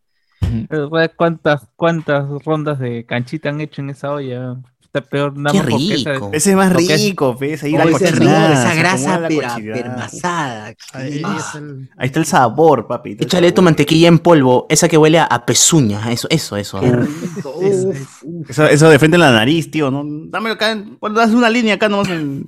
Pero, 0.70 0.90
¿sabes 0.90 1.12
¿Cuántas, 1.16 1.68
¿Cuántas 1.76 2.26
rondas 2.46 2.80
de 2.80 3.06
canchita 3.06 3.50
han 3.50 3.62
hecho 3.62 3.82
en 3.82 3.90
esa 3.92 4.12
olla? 4.12 4.58
Está 4.82 5.00
peor 5.00 5.38
nada 5.38 5.54
Qué 5.54 5.60
más 5.60 5.70
porque 5.72 5.94
esa- 5.94 6.14
rico. 6.14 6.30
Ese 6.34 6.50
es 6.50 6.56
más 6.58 6.74
rico, 6.74 7.36
pues, 7.38 7.64
ahí 7.64 7.74
Oh, 7.76 7.78
la 7.78 7.84
ese 7.86 7.98
rico, 8.12 8.12
cochinada, 8.18 8.54
esa 8.54 8.76
grasa 8.76 9.28
pera- 9.30 9.56
permasada. 9.56 10.66
Ahí 10.94 11.22
Ah. 11.24 11.38
es 11.40 11.56
el- 11.56 11.90
Ahí 11.98 12.08
está 12.08 12.20
el 12.20 12.26
sabor, 12.26 12.88
papi. 12.88 13.16
Échale 13.18 13.54
tu 13.54 13.62
mantequilla 13.62 14.10
en 14.10 14.20
polvo, 14.20 14.66
esa 14.70 14.90
que 14.90 14.98
huele 14.98 15.20
a- 15.20 15.24
a 15.26 15.46
pezuña. 15.46 16.12
Eso, 16.12 16.28
eso, 16.30 16.58
eso. 16.58 16.82
Qué 16.82 16.92
rico. 16.92 17.54
Uf. 17.56 18.24
Eso, 18.50 18.66
eso 18.66 18.90
de 18.90 19.00
frente 19.00 19.16
en 19.16 19.22
la 19.22 19.32
nariz, 19.32 19.72
tío. 19.72 19.90
¿no? 19.92 20.04
Dámelo 20.30 20.56
acá. 20.56 20.72
en- 20.72 20.98
haz 21.18 21.32
una 21.32 21.50
línea 21.50 21.76
acá 21.76 21.88
nomás 21.88 22.10
en. 22.10 22.46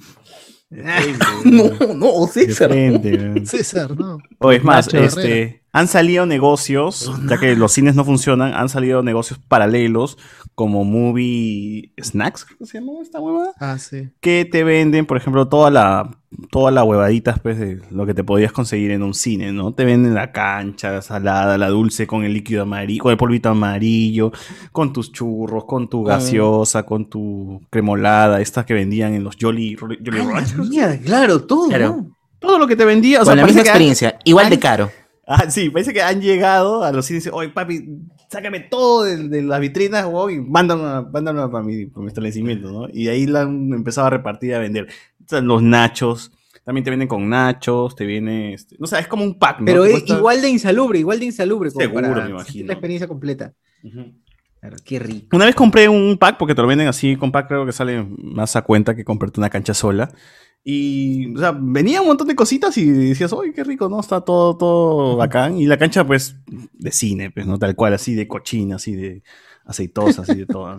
No, 1.46 1.70
no, 1.96 2.26
De 2.26 2.32
César. 2.48 2.70
frente. 2.70 3.46
César, 3.46 3.98
¿no? 3.98 4.18
O 4.40 4.52
es 4.52 4.64
más, 4.64 4.88
Nacho 4.88 4.98
este, 5.06 5.42
Herrera. 5.44 5.60
Han 5.76 5.88
salido 5.88 6.26
negocios, 6.28 7.12
ya 7.28 7.38
que 7.40 7.56
los 7.56 7.72
cines 7.74 7.96
no 7.96 8.06
funcionan, 8.06 8.54
han 8.54 8.70
salido 8.70 9.02
negocios 9.04 9.40
paralelos 9.48 10.18
como 10.56 10.84
Movie 10.86 11.92
Snacks, 12.00 12.46
creo 12.46 12.60
que 12.60 12.66
se 12.68 12.80
llama 12.80 12.92
esta 13.02 13.20
hueva, 13.20 13.54
Ah, 13.60 13.78
sí. 13.80 14.10
que 14.22 14.46
te 14.46 14.64
venden, 14.64 15.08
por 15.08 15.18
ejemplo, 15.18 15.48
toda 15.48 15.72
la 15.72 16.10
toda 16.52 16.72
la 16.72 16.84
huevaditas 16.84 17.40
pues, 17.40 17.60
de 17.60 17.80
lo 17.92 18.06
que 18.08 18.14
te 18.16 18.24
podías 18.24 18.52
conseguir 18.52 18.90
en 18.92 19.04
un 19.04 19.14
cine, 19.14 19.52
¿no? 19.52 19.74
Te 19.74 19.86
venden 19.86 20.14
la 20.16 20.32
cancha, 20.32 20.92
la 20.92 21.02
salada, 21.04 21.58
la 21.60 21.70
dulce 21.70 22.08
con 22.08 22.24
el 22.24 22.34
líquido 22.34 22.64
amarillo, 22.64 23.04
con 23.04 23.12
el 23.12 23.18
polvito 23.18 23.50
amarillo, 23.50 24.32
con 24.72 24.94
tus 24.94 25.12
churros, 25.12 25.66
con 25.66 25.90
tu 25.90 26.04
gaseosa, 26.04 26.84
con 26.84 27.06
tu 27.10 27.62
cremolada, 27.70 28.42
estas 28.42 28.66
que 28.66 28.74
vendían 28.76 29.14
en 29.14 29.24
los 29.24 29.36
Jolly, 29.40 29.76
Jolly 29.76 30.00
Ah, 30.22 30.34
Ranchers. 30.34 31.02
claro, 31.06 31.44
todo. 31.44 31.68
Claro. 31.70 31.88
¿no? 31.98 32.16
Todo 32.40 32.58
lo 32.60 32.68
que 32.68 32.76
te 32.76 32.84
vendía, 32.86 33.22
o 33.22 33.26
sea, 33.26 33.32
Con 33.34 33.38
la 33.38 33.46
misma 33.46 33.62
que 33.64 33.70
experiencia, 33.70 34.20
igual 34.24 34.50
de 34.50 34.56
Ay. 34.56 34.60
caro. 34.60 34.92
Ah, 35.26 35.50
sí, 35.50 35.70
parece 35.70 35.94
que 35.94 36.02
han 36.02 36.22
llegado 36.22 36.84
a 36.84 36.92
los 36.92 37.06
cines 37.06 37.24
y 37.24 37.30
dicen, 37.30 37.40
oye, 37.40 37.50
papi, 37.50 37.88
sácame 38.30 38.60
todo 38.60 39.04
de, 39.04 39.30
de 39.30 39.42
las 39.42 39.62
vitrinas, 39.62 40.06
weón, 40.06 40.32
y 40.32 40.40
mándame, 40.42 41.08
mándame 41.12 41.48
para 41.50 41.64
mi, 41.64 41.86
para 41.86 42.02
mi 42.04 42.08
establecimiento, 42.10 42.70
¿no? 42.72 42.88
Y 42.92 43.08
ahí 43.08 43.26
la 43.26 43.42
han 43.44 43.72
empezado 43.74 44.08
a 44.08 44.10
repartir 44.10 44.50
y 44.50 44.54
a 44.54 44.60
vender. 44.60 44.88
O 45.24 45.28
sea, 45.30 45.40
los 45.40 45.62
nachos, 45.62 46.32
también 46.66 46.84
te 46.84 46.90
vienen 46.90 47.08
con 47.08 47.30
nachos, 47.30 47.96
te 47.96 48.06
viene, 48.06 48.54
este, 48.54 48.76
no 48.80 48.86
sé, 48.88 49.00
es 49.00 49.08
como 49.08 49.24
un 49.24 49.40
pack, 49.40 49.60
¿no? 49.60 49.66
Pero 49.66 49.86
es 49.86 49.92
cuesta- 49.92 50.18
igual 50.18 50.42
de 50.42 50.50
insalubre, 50.50 51.00
igual 51.00 51.20
de 51.20 51.26
insalubre. 51.26 51.72
como 51.72 51.82
Seguro, 51.86 52.10
para 52.10 52.26
me 52.26 52.30
imagino. 52.32 52.68
La 52.68 52.74
experiencia 52.74 53.08
completa. 53.08 53.54
Ujú. 53.84 54.14
Qué 54.86 55.00
rico. 55.00 55.36
Una 55.36 55.46
vez 55.46 55.56
compré 55.56 55.90
un 55.90 56.18
pack, 56.18 56.38
porque 56.38 56.56
te 56.56 56.62
lo 56.62 56.68
venden 56.68 56.88
así, 56.88 57.16
con 57.16 57.32
pack 57.32 57.48
creo 57.48 57.66
que 57.66 57.72
sale 57.72 58.06
más 58.18 58.56
a 58.56 58.62
cuenta 58.62 58.96
que 58.96 59.04
comprarte 59.04 59.40
una 59.40 59.50
cancha 59.50 59.74
sola. 59.74 60.10
Y, 60.66 61.36
o 61.36 61.40
sea, 61.40 61.52
venía 61.60 62.00
un 62.02 62.08
montón 62.08 62.28
de 62.28 62.36
cositas 62.36 62.78
y 62.78 62.86
decías, 62.90 63.34
uy, 63.34 63.52
qué 63.52 63.66
rico, 63.66 63.90
¿no? 63.90 64.00
Está 64.00 64.22
todo, 64.22 64.56
todo 64.56 65.18
bacán. 65.18 65.58
Y 65.58 65.66
la 65.66 65.78
cancha, 65.78 66.08
pues, 66.08 66.38
de 66.74 66.92
cine, 66.92 67.32
pues, 67.32 67.46
¿no? 67.46 67.60
Tal 67.60 67.76
cual, 67.76 67.94
así 67.94 68.16
de 68.16 68.28
cochina, 68.30 68.78
así 68.78 68.96
de 68.96 69.24
aceitosa, 69.66 70.22
así 70.22 70.36
de 70.36 70.46
todo. 70.46 70.78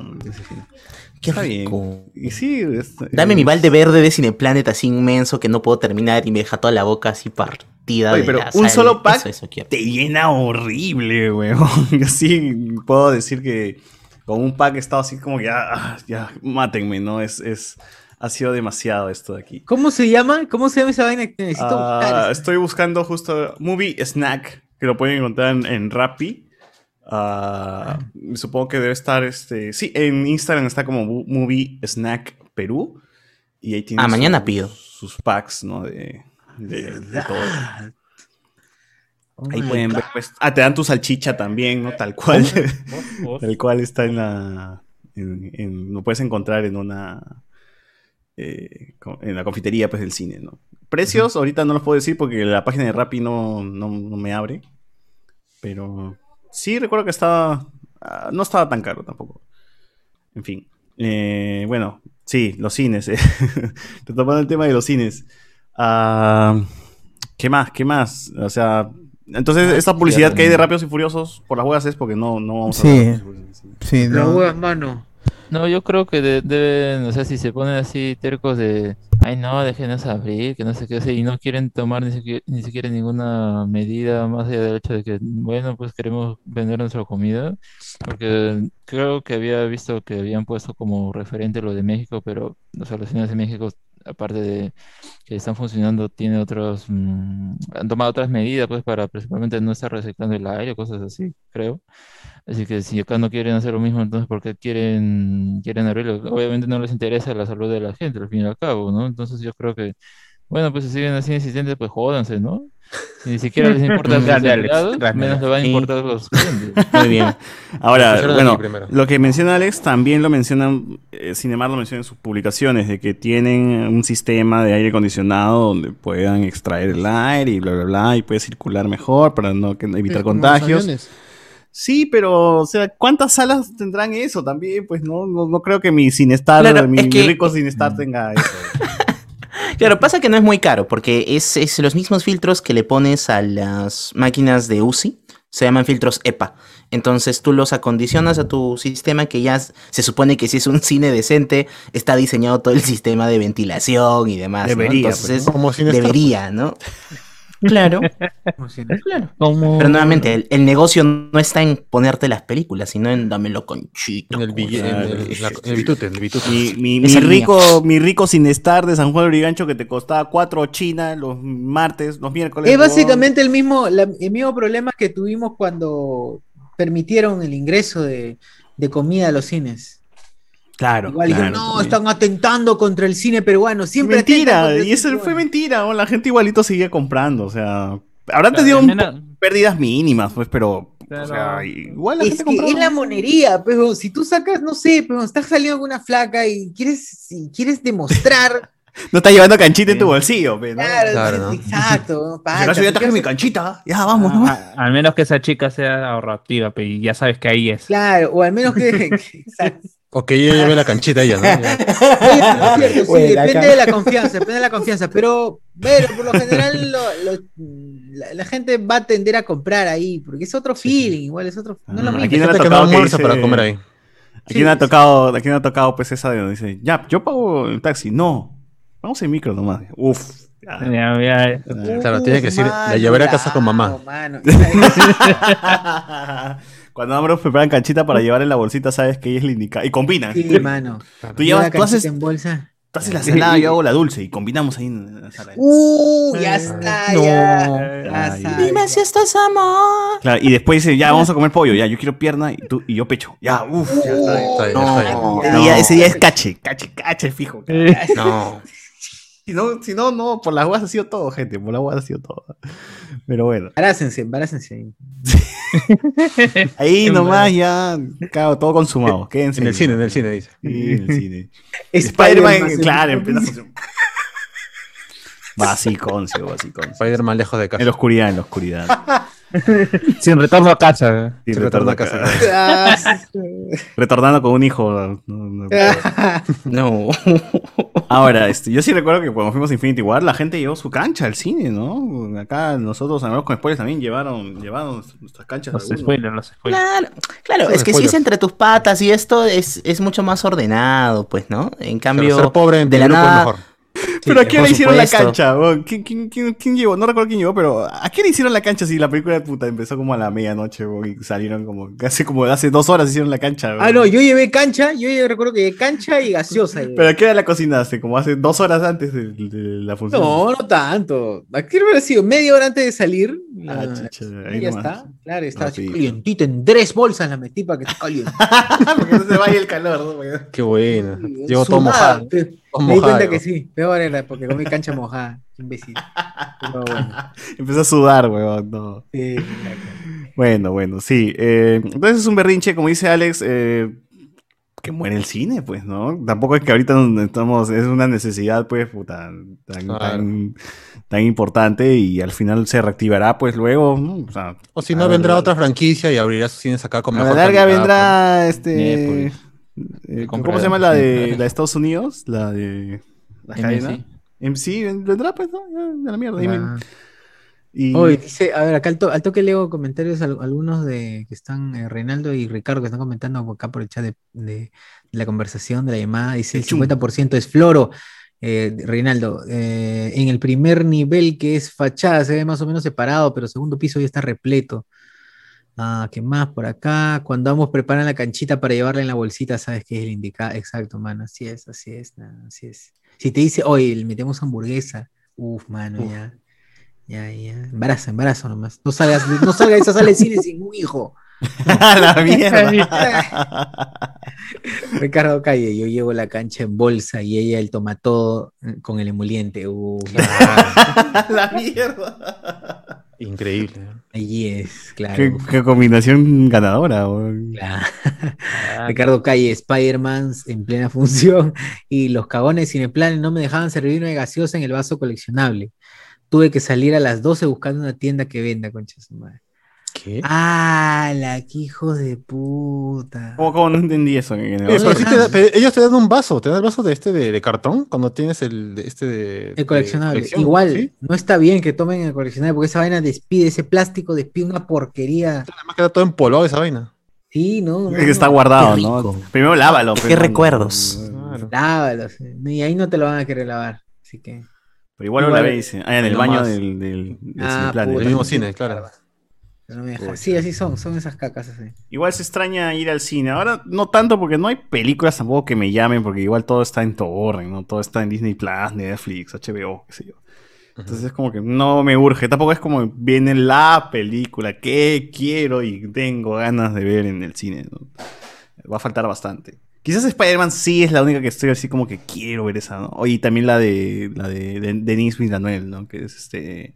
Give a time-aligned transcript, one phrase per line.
[1.20, 1.66] Qué Está bien.
[1.66, 2.05] rico.
[2.15, 5.78] Y sí, es- Dame eh, mi balde verde de Cineplanet así inmenso que no puedo
[5.78, 7.28] terminar y me deja toda la boca así
[7.85, 8.12] partida.
[8.12, 9.69] Oye, de pero un solo pack Eso, eso quiero.
[9.69, 11.69] te llena horrible, weón.
[11.90, 12.56] Yo sí
[12.86, 13.81] puedo decir que
[14.24, 17.20] con un pack he estado así como que, ah, ah, ya, mátenme, ¿no?
[17.20, 17.77] Es, es,
[18.19, 19.61] ha sido demasiado esto de aquí.
[19.61, 20.48] ¿Cómo se llama?
[20.48, 21.24] ¿Cómo se llama esa vaina?
[21.36, 22.32] Necesito Ah, buscar.
[22.32, 26.48] estoy buscando justo Movie Snack, que lo pueden encontrar en, en Rappi.
[27.06, 27.98] Ah,
[28.35, 33.01] supongo que debe estar, este, sí, en Instagram está como Mo- Movie Snack Perú.
[33.61, 34.69] Y ahí tiene Ah, mañana sus- pido.
[34.69, 35.82] sus packs, ¿no?
[35.82, 36.23] De,
[36.59, 37.36] de- de todo.
[39.36, 39.97] Oh Ahí pueden God.
[39.97, 41.93] ver, pues, ah, te dan tu salchicha también, ¿no?
[41.93, 42.44] Tal cual.
[43.40, 44.82] Tal cual está en la,
[45.16, 47.43] en- en- lo puedes encontrar en una,
[48.36, 50.59] eh, en la confitería, pues, del cine, ¿no?
[50.89, 54.32] Precios, ahorita no los puedo decir porque la página de Rappi no, no, no me
[54.32, 54.62] abre.
[55.60, 56.16] Pero
[56.52, 57.66] sí recuerdo que estaba,
[58.01, 59.40] ah, no estaba tan caro tampoco.
[60.36, 60.68] En fin.
[60.98, 63.09] Eh, bueno, sí, los cines.
[63.09, 63.16] eh.
[64.06, 65.24] Retomando el tema de los cines.
[65.77, 66.61] Ah,
[67.37, 67.71] ¿Qué más?
[67.73, 68.33] ¿Qué más?
[68.39, 68.89] O sea,
[69.27, 72.41] entonces esta publicidad que hay de Rápidos y Furiosos por las huevas es porque no,
[72.41, 73.15] no vamos a Sí.
[73.23, 73.63] Furiosos.
[73.81, 74.31] Sí, no.
[74.31, 75.05] hueva, mano.
[75.51, 79.37] No, yo creo que de- deben, o sea, si se ponen así tercos de, ay
[79.37, 82.63] no, déjenos abrir, que no sé qué, sea, y no quieren tomar ni siquiera, ni
[82.63, 87.55] siquiera ninguna medida más allá del hecho de que, bueno, pues queremos vender nuestra comida,
[88.05, 92.85] porque creo que había visto que habían puesto como referente lo de México, pero, o
[92.85, 93.69] sea, los cines de México,
[94.05, 94.72] aparte de
[95.24, 99.93] que están funcionando, tiene otros, mm, han tomado otras medidas, pues, para principalmente no estar
[99.93, 101.81] reciclando el aire, cosas así, creo.
[102.47, 106.16] Así que si acá no quieren hacer lo mismo, entonces ¿por qué quieren, quieren abrirlo?
[106.32, 109.06] Obviamente no les interesa la salud de la gente, al fin y al cabo, ¿no?
[109.06, 109.94] Entonces yo creo que,
[110.48, 112.68] bueno, pues si siguen así insistentes, pues jódanse, ¿no?
[113.23, 115.66] Si ni siquiera les importan los empleados, menos les van a Sí.
[115.69, 116.87] importar los clientes.
[116.93, 117.35] Muy bien.
[117.81, 118.59] Ahora, bueno,
[118.91, 123.01] lo que menciona Alex también lo mencionan, eh, Cinemar lo menciona en sus publicaciones, de
[123.01, 127.85] que tienen un sistema de aire acondicionado donde puedan extraer el aire y bla, bla,
[127.85, 131.09] bla, y puede circular mejor para no que- evitar Es contagios.
[131.77, 134.87] Sí, pero, o sea, ¿cuántas salas tendrán eso también?
[134.87, 138.33] Pues no, no, no creo que mi Cinestar, Claro, mi, es mi rico Cinestar tenga
[138.33, 138.45] eso.
[139.79, 142.85] Claro, pasa que no es muy caro, porque es, es los mismos filtros que le
[142.85, 145.21] pones a las máquinas de UCI,
[145.51, 146.55] se llaman filtros EPA.
[146.91, 150.81] Entonces tú los acondicionas a tu sistema que ya se supone que si es un
[150.83, 154.65] cine decente, está diseñado todo el sistema de ventilación y demás.
[154.65, 154.69] ¿no?
[154.71, 155.53] Debería, pues, Entonces, ¿no?
[155.53, 156.77] Como Cinestar, debería, ¿no?
[157.65, 158.01] Claro,
[159.05, 159.31] claro.
[159.39, 159.78] Como...
[159.78, 164.36] Pero nuevamente, el, el negocio no está en ponerte las películas, sino en dámelo conchito.
[164.36, 166.49] En el billete, en el, la- en el bitute, en el bitute.
[166.77, 171.16] Mi, rico, mi rico Cinestar de San Juan de Origancho que te costaba cuatro chinas
[171.16, 172.70] los martes, los miércoles.
[172.70, 176.43] Es básicamente el mismo, la- el mismo problema que tuvimos cuando
[176.77, 178.39] permitieron el ingreso de,
[178.77, 180.03] de comida a los cines.
[180.77, 181.11] Claro.
[181.11, 181.85] Igual claro, no, también.
[181.85, 183.87] están atentando contra el cine peruano.
[183.87, 185.37] Siempre atentan mentira, y eso fue peruano".
[185.37, 185.93] mentira, ¿no?
[185.93, 187.99] la gente igualito seguía comprando, o sea,
[188.33, 191.27] habrán Claro, tenido po- pérdidas mínimas, pues, pero, o Claro.
[191.29, 195.05] sea, igual la Es gente que es la monería, pero si tú sacas, no sé,
[195.07, 198.71] pero estás saliendo con una flaca y quieres, si quieres demostrar,
[199.11, 200.77] No estás llevando canchita en tu bolsillo, pe, ¿no?
[200.81, 201.53] claro, Claro, ¿no?
[201.53, 204.47] exacto, pacha, acaso ya traje mi canchita, ya vamos, ¿no?
[204.47, 207.87] Ah, al menos que esa chica sea ahorrativa, y ya sabes que ahí es.
[207.87, 208.89] Claro, o al menos que,
[209.33, 209.89] exacto.
[210.16, 211.43] O que ella lleve la canchita a ella, ¿no?
[211.43, 216.07] Oye, pero es cierto, sí, depende de la confianza, depende de la confianza, pero, pero
[216.15, 220.45] por lo general lo- lo- la, la gente va a tender a comprar ahí, porque
[220.45, 222.27] es otro feeling, igual es otro, no es lo Ah, mismo.
[222.27, 223.77] aquí no le ha que no tocado que dice- para comer ahí.
[224.47, 227.24] Aquí no ha tocado, aquí no ha tocado pues esa de donde dice, ya, yo
[227.24, 228.57] pago el taxi, no,
[229.03, 229.81] vamos en micro nomás.
[229.97, 230.20] Uf.
[230.62, 230.78] ya.
[230.81, 231.61] Ya, ya,
[232.01, 233.99] Claro, tiene que decir, la llevaré a casa con mamá.
[234.07, 234.41] mano.
[236.95, 239.85] Cuando ambos preparan canchita para llevar en la bolsita, sabes que ella es la indicada.
[239.85, 240.33] Y combinan.
[240.33, 241.01] Sí, mano.
[241.37, 242.71] Tú, llevas, tú, haces, en bolsa.
[242.93, 245.53] tú haces la salada, yo hago la dulce y combinamos ahí en la sala.
[245.57, 247.23] Uh, ya está, No.
[247.25, 248.39] ya.
[248.39, 248.57] Ya.
[248.59, 250.21] Dime si estás amor.
[250.23, 252.83] Claro, y después dice, ya vamos a comer pollo, ya, yo quiero pierna y, tú,
[252.87, 253.37] y yo pecho.
[253.41, 254.41] Ya, uff, ya está.
[254.43, 255.01] Está No.
[255.01, 255.16] está bien.
[255.43, 255.61] Ese, No.
[255.62, 257.65] día, ese día es cache, cache, cache fijo.
[258.15, 258.62] No.
[259.47, 261.97] Si no, si no, no, por las guas ha sido todo, gente, por las guas
[261.99, 262.47] ha sido todo.
[263.27, 264.95] Pero bueno, Embaracense, embaracense ahí.
[266.79, 267.99] ahí nomás ya,
[268.33, 269.29] claro, todo consumado.
[269.29, 269.61] Quédense.
[269.61, 270.51] En el cine, en el cine, dice.
[270.62, 271.51] Sí, en el cine.
[271.93, 273.73] Spider-Man, Spider-Man, claro, en función.
[275.57, 276.93] Basiconcio, basiconcio.
[276.93, 277.85] Spider-Man lejos de En casa.
[277.85, 279.27] la oscuridad, en la oscuridad.
[280.20, 281.43] Sin retorno a casa.
[281.47, 282.20] Se retorno a casa.
[282.20, 282.40] casa.
[282.52, 283.20] Ah,
[283.97, 284.90] Retornando con un hijo.
[284.90, 285.68] no, no, no.
[286.64, 287.09] No.
[288.09, 290.90] Ahora, este, yo sí recuerdo que cuando fuimos a Infinity War, la gente llevó su
[290.90, 292.39] cancha al cine, ¿no?
[292.39, 295.74] Acá nosotros, amigos con spoilers, también llevaron, llevaron nuestras canchas.
[295.74, 296.82] Los spoilers, los spoilers.
[296.85, 297.09] Claro,
[297.43, 301.28] claro, es que si es entre tus patas y esto es, es mucho más ordenado,
[301.28, 301.70] pues, ¿no?
[301.78, 303.39] En cambio, ser pobre en de la nada.
[303.39, 303.74] mejor.
[304.25, 305.55] Pero ¿a quién le hicieron la cancha?
[305.87, 306.97] ¿Quién, quién, quién, quién llevó?
[306.97, 309.41] No recuerdo quién llevó, pero ¿a quién le hicieron la cancha si la película de
[309.43, 313.31] puta empezó como a la medianoche y salieron como casi como hace dos horas hicieron
[313.31, 313.69] la cancha?
[313.69, 313.81] weón?
[313.83, 316.81] Ah, no, yo llevé cancha, yo recuerdo que llevé cancha y gaseosa.
[316.83, 316.95] llevé.
[316.97, 318.01] ¿Pero a qué hora la cocinaste?
[318.01, 320.21] Como hace dos horas antes de, de la función.
[320.23, 321.45] No, no tanto.
[321.53, 323.41] Aquí hubiera sido media hora antes de salir.
[323.69, 324.85] Ah, Ah, chucha, y ahí ya nomás.
[324.87, 325.07] está.
[325.25, 326.45] Claro, está calientita.
[326.45, 328.31] En tres bolsas la metí para que esté caliente.
[328.99, 330.51] Porque no se vaya el calor, ¿no?
[330.53, 331.19] Qué bueno.
[331.47, 332.29] Llevo todo mojado.
[332.29, 333.71] pe- Me di cuenta que sí.
[333.75, 335.41] Peor era porque comí cancha mojada.
[335.59, 335.95] Imbécil.
[336.61, 337.09] Pero bueno.
[337.59, 338.71] Empezó a sudar, weón.
[338.71, 339.05] No.
[339.13, 339.37] Sí,
[340.37, 341.33] Bueno, bueno, sí.
[341.39, 343.95] eh, entonces es un berrinche, como dice Alex, eh,
[344.83, 346.19] que muere el cine, pues, ¿no?
[346.27, 349.31] Tampoco es que ahorita nos estamos, es una necesidad, pues, puta,
[349.67, 349.99] tan, Claro.
[349.99, 350.55] tan,
[351.09, 354.17] tan importante y al final se reactivará, pues, luego, ¿no?
[354.29, 357.15] O, sea, O si no, vendrá la- otra franquicia y abrirá sus cines acá con
[357.15, 358.57] A la mejor larga calidad, vendrá, pues.
[358.57, 359.33] este...
[360.09, 362.25] eh, ¿Cómo se llama la de, la de Estados Unidos?
[362.27, 363.01] La de...
[363.47, 364.05] La cadena.
[364.41, 365.61] MC, vendrá, pues, ¿no?
[366.05, 366.41] Ya la mierda.
[366.43, 366.79] Ah.
[367.73, 371.27] Y, Oye, dice, a ver, acá al, to- al toque leo comentarios al- algunos de
[371.29, 374.53] que están, eh, Reinaldo y Ricardo, que están comentando acá por el chat de, de-
[374.55, 376.35] de la conversación, de la llamada.
[376.35, 376.81] Dice el El chum.
[376.83, 377.91] 50% es floro.
[378.41, 382.83] Eh, Reinaldo, eh, en el primer nivel que es fachada se ve más o menos
[382.83, 384.87] separado, pero segundo piso ya está repleto.
[385.77, 387.21] Ah, ¿qué más por acá?
[387.25, 390.55] Cuando ambos preparan la canchita para llevarla en la bolsita, sabes que es el indicado.
[390.55, 392.15] Exacto, mano, así es, así es,
[392.47, 392.93] así es.
[393.19, 396.35] Si te dice, oye, le metemos hamburguesa, uff, mano, ya.
[397.07, 397.53] Ya, ya.
[397.53, 398.81] Embarazo, embarazo nomás.
[398.85, 401.15] No salgas, no salgas de esa sala de cine sin un hijo.
[401.67, 402.71] ¡A la mierda!
[405.01, 409.09] Ricardo Calle, yo llevo la cancha en bolsa y ella el tomatodo eh, con el
[409.09, 409.69] emoliente.
[409.69, 413.03] Uh, ¡A la mierda!
[413.27, 413.79] Increíble.
[413.79, 414.05] ¿no?
[414.13, 415.17] allí es, claro.
[415.17, 417.07] ¿Qué, qué combinación ganadora.
[417.53, 417.87] Claro.
[418.87, 421.53] Ricardo Calle, Spider-Man en plena función
[421.89, 425.73] y los cagones sin el plan no me dejaban servirme gaseosa en el vaso coleccionable.
[426.29, 429.44] Tuve que salir a las 12 buscando una tienda que venda, concha de su madre.
[429.95, 430.21] ¿Qué?
[430.25, 433.35] ¡Ah, la que hijos de puta!
[433.37, 434.35] ¿Cómo, cómo no entendí eso?
[434.35, 436.59] En el- Oye, pero sí te da- pero ellos te dan un vaso, te dan
[436.59, 440.21] el vaso de este de, de cartón cuando tienes el de este de, El coleccionable.
[440.21, 440.93] colección, Igual, ¿sí?
[441.01, 444.66] no está bien que tomen el coleccionable porque esa vaina despide, ese plástico despide una
[444.66, 445.41] porquería.
[445.43, 446.93] Además queda todo empolvado esa vaina.
[447.31, 447.91] Sí, no.
[447.91, 448.33] no, Es que está no.
[448.33, 448.97] guardado, Qué ¿no?
[448.99, 449.16] rico.
[449.31, 449.95] Primero lávalo.
[449.95, 451.09] Qué pero recuerdos.
[451.11, 451.49] Claro.
[451.51, 452.25] Lávalo, sí.
[452.47, 453.81] Y ahí no te lo van a querer lavar.
[454.03, 454.43] Así que.
[454.97, 455.83] Pero igual lo Igual- lavé, dice.
[455.87, 456.49] Ah, en el baño nomás.
[456.49, 457.93] del, del, del Ah, Cineplanet.
[457.95, 458.03] puta.
[458.03, 458.85] El mismo cine, claro.
[459.69, 460.16] No me deja.
[460.16, 461.70] Sí, así son, son esas cacas así.
[461.91, 463.31] Igual se extraña ir al cine.
[463.31, 466.82] Ahora no tanto porque no hay películas tampoco que me llamen, porque igual todo está
[466.82, 467.65] en torrent, ¿no?
[467.65, 470.15] Todo está en Disney Plus, Netflix, HBO, qué sé yo.
[470.77, 472.28] Entonces es como que no me urge.
[472.28, 477.35] Tampoco es como viene la película que quiero y tengo ganas de ver en el
[477.35, 477.65] cine.
[477.70, 477.86] ¿no?
[478.70, 479.59] Va a faltar bastante.
[479.82, 482.89] Quizás Spider-Man sí es la única que estoy así como que quiero ver esa, ¿no?
[482.95, 485.86] Oye, y también la de la de, de Denis ¿no?
[485.86, 486.74] Que es este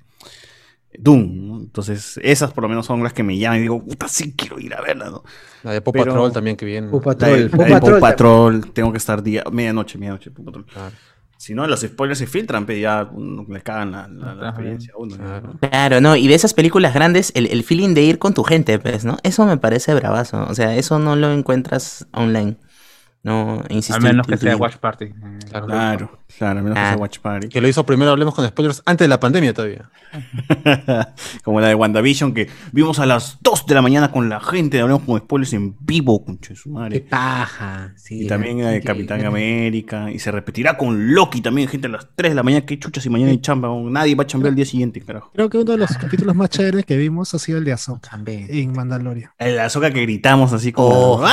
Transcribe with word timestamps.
Doom, 0.99 1.47
¿no? 1.49 1.59
Entonces, 1.61 2.19
esas 2.23 2.53
por 2.53 2.63
lo 2.63 2.69
menos 2.69 2.87
son 2.87 3.03
las 3.03 3.13
que 3.13 3.23
me 3.23 3.37
llaman 3.39 3.59
y 3.59 3.63
digo, 3.63 3.85
puta, 3.85 4.09
sí 4.09 4.33
quiero 4.35 4.59
ir 4.59 4.75
a 4.75 4.81
verla, 4.81 5.11
¿no? 5.11 5.23
La 5.63 5.73
de 5.73 5.81
Pop 5.81 5.93
Pero- 5.93 6.07
Patrol 6.07 6.33
también 6.33 6.57
que 6.57 6.65
viene. 6.67 6.89
La 6.91 6.99
Patrol. 7.01 7.51
de- 7.51 7.69
la 7.69 7.81
de 7.81 8.01
Patrol. 8.01 8.71
Tengo 8.73 8.91
que 8.93 8.99
estar 8.99 9.23
día, 9.23 9.45
medianoche, 9.53 9.99
medianoche, 9.99 10.31
Paw 10.31 10.45
Patrol. 10.47 10.65
Claro. 10.67 10.95
Si 11.37 11.55
no, 11.55 11.67
los 11.69 11.81
spoilers 11.83 12.19
se 12.19 12.27
filtran, 12.27 12.67
pero 12.67 12.81
ya 12.81 13.11
le 13.49 13.61
cagan 13.61 13.93
la, 13.93 14.09
la- 14.09 14.35
la 14.35 14.41
Ajá. 14.41 14.49
experiencia 14.49 14.93
a 14.95 14.99
uno. 14.99 15.17
¿no? 15.17 15.25
Claro. 15.25 15.53
Claro, 15.61 16.01
no, 16.01 16.17
y 16.17 16.27
de 16.27 16.35
esas 16.35 16.53
películas 16.53 16.95
grandes, 16.95 17.31
el, 17.37 17.47
el 17.47 17.63
feeling 17.63 17.95
de 17.95 18.03
ir 18.03 18.19
con 18.19 18.35
tu 18.35 18.43
gente, 18.43 18.79
pues, 18.81 19.05
¿no? 19.05 19.19
Eso 19.23 19.47
me 19.47 19.57
parece 19.57 19.95
bravazo. 19.95 20.45
O 20.49 20.55
sea, 20.55 20.75
eso 20.75 20.99
no 20.99 21.15
lo 21.15 21.31
encuentras 21.33 22.09
online. 22.13 22.57
No, 23.29 23.63
insisto. 23.69 23.95
Al 23.97 24.03
menos 24.03 24.27
que 24.27 24.37
sea. 24.37 24.57
Watch 24.57 24.77
Party. 24.77 25.13
Claro. 25.51 25.67
Claro, 25.67 26.19
claro, 26.39 26.61
a 26.61 26.63
menos 26.63 26.77
que 26.77 26.81
Ah. 26.81 26.89
sea 26.91 26.97
Watch 26.99 27.19
Party. 27.21 27.49
Que 27.49 27.61
lo 27.61 27.69
hizo 27.69 27.85
primero, 27.85 28.11
hablemos 28.11 28.35
con 28.35 28.47
spoilers, 28.47 28.83
antes 28.87 29.05
de 29.05 29.09
la 29.09 29.21
pandemia 29.21 29.53
todavía. 29.55 29.91
Como 31.45 31.61
la 31.61 31.69
de 31.69 31.75
WandaVision, 31.75 32.33
que 32.35 32.49
vimos 32.73 32.99
a 32.99 33.07
las 33.07 33.39
2 33.43 33.67
de 33.67 33.75
la 33.75 33.83
mañana 33.83 34.11
con 34.11 34.29
la 34.29 34.41
gente, 34.41 34.81
hablamos 34.81 35.05
con 35.05 35.19
spoilers 35.19 35.53
en 35.53 35.77
vivo, 35.81 36.25
conche 36.25 36.55
su 36.57 36.71
Qué 36.71 36.75
madre. 36.75 37.01
paja. 37.01 37.93
Sí, 37.97 38.25
Y 38.25 38.27
también 38.27 38.63
la 38.63 38.71
de. 38.71 38.81
Capitán 38.83 39.25
América. 39.25 40.11
Y 40.11 40.19
se 40.19 40.31
repetirá 40.31 40.77
con 40.77 41.13
Loki 41.15 41.41
también, 41.41 41.69
gente, 41.69 41.89
a 41.89 41.91
las 41.91 42.09
3 42.17 42.31
de 42.33 42.35
la 42.37 42.43
mañana. 42.43 42.65
Qué 42.65 42.79
chuchas 42.79 43.05
y 43.07 43.11
mañana 43.11 43.31
hay 43.33 43.39
chamba. 43.41 43.69
Nadie 43.91 44.15
va 44.15 44.23
a 44.25 44.27
chambear 44.27 44.51
el 44.51 44.57
día 44.57 44.65
siguiente, 44.65 45.01
carajo. 45.01 45.31
Creo 45.35 45.49
que 45.51 45.59
uno 45.59 45.73
de 45.73 45.79
los 45.79 45.91
capítulos 45.99 46.35
más 46.35 46.49
chéveres 46.51 46.85
que 46.87 46.97
vimos 46.97 47.35
ha 47.35 47.39
sido 47.39 47.59
el 47.59 47.65
de 47.65 47.73
Ahsoka 47.73 48.11
También. 48.11 48.47
en 48.51 48.73
Mandalorian. 48.73 49.31
La 49.39 49.67
azoka 49.67 49.91
que 49.91 50.03
gritamos 50.03 50.53
así 50.53 50.73
como. 50.73 50.89
Oh. 50.89 51.25
¡Ah! 51.27 51.33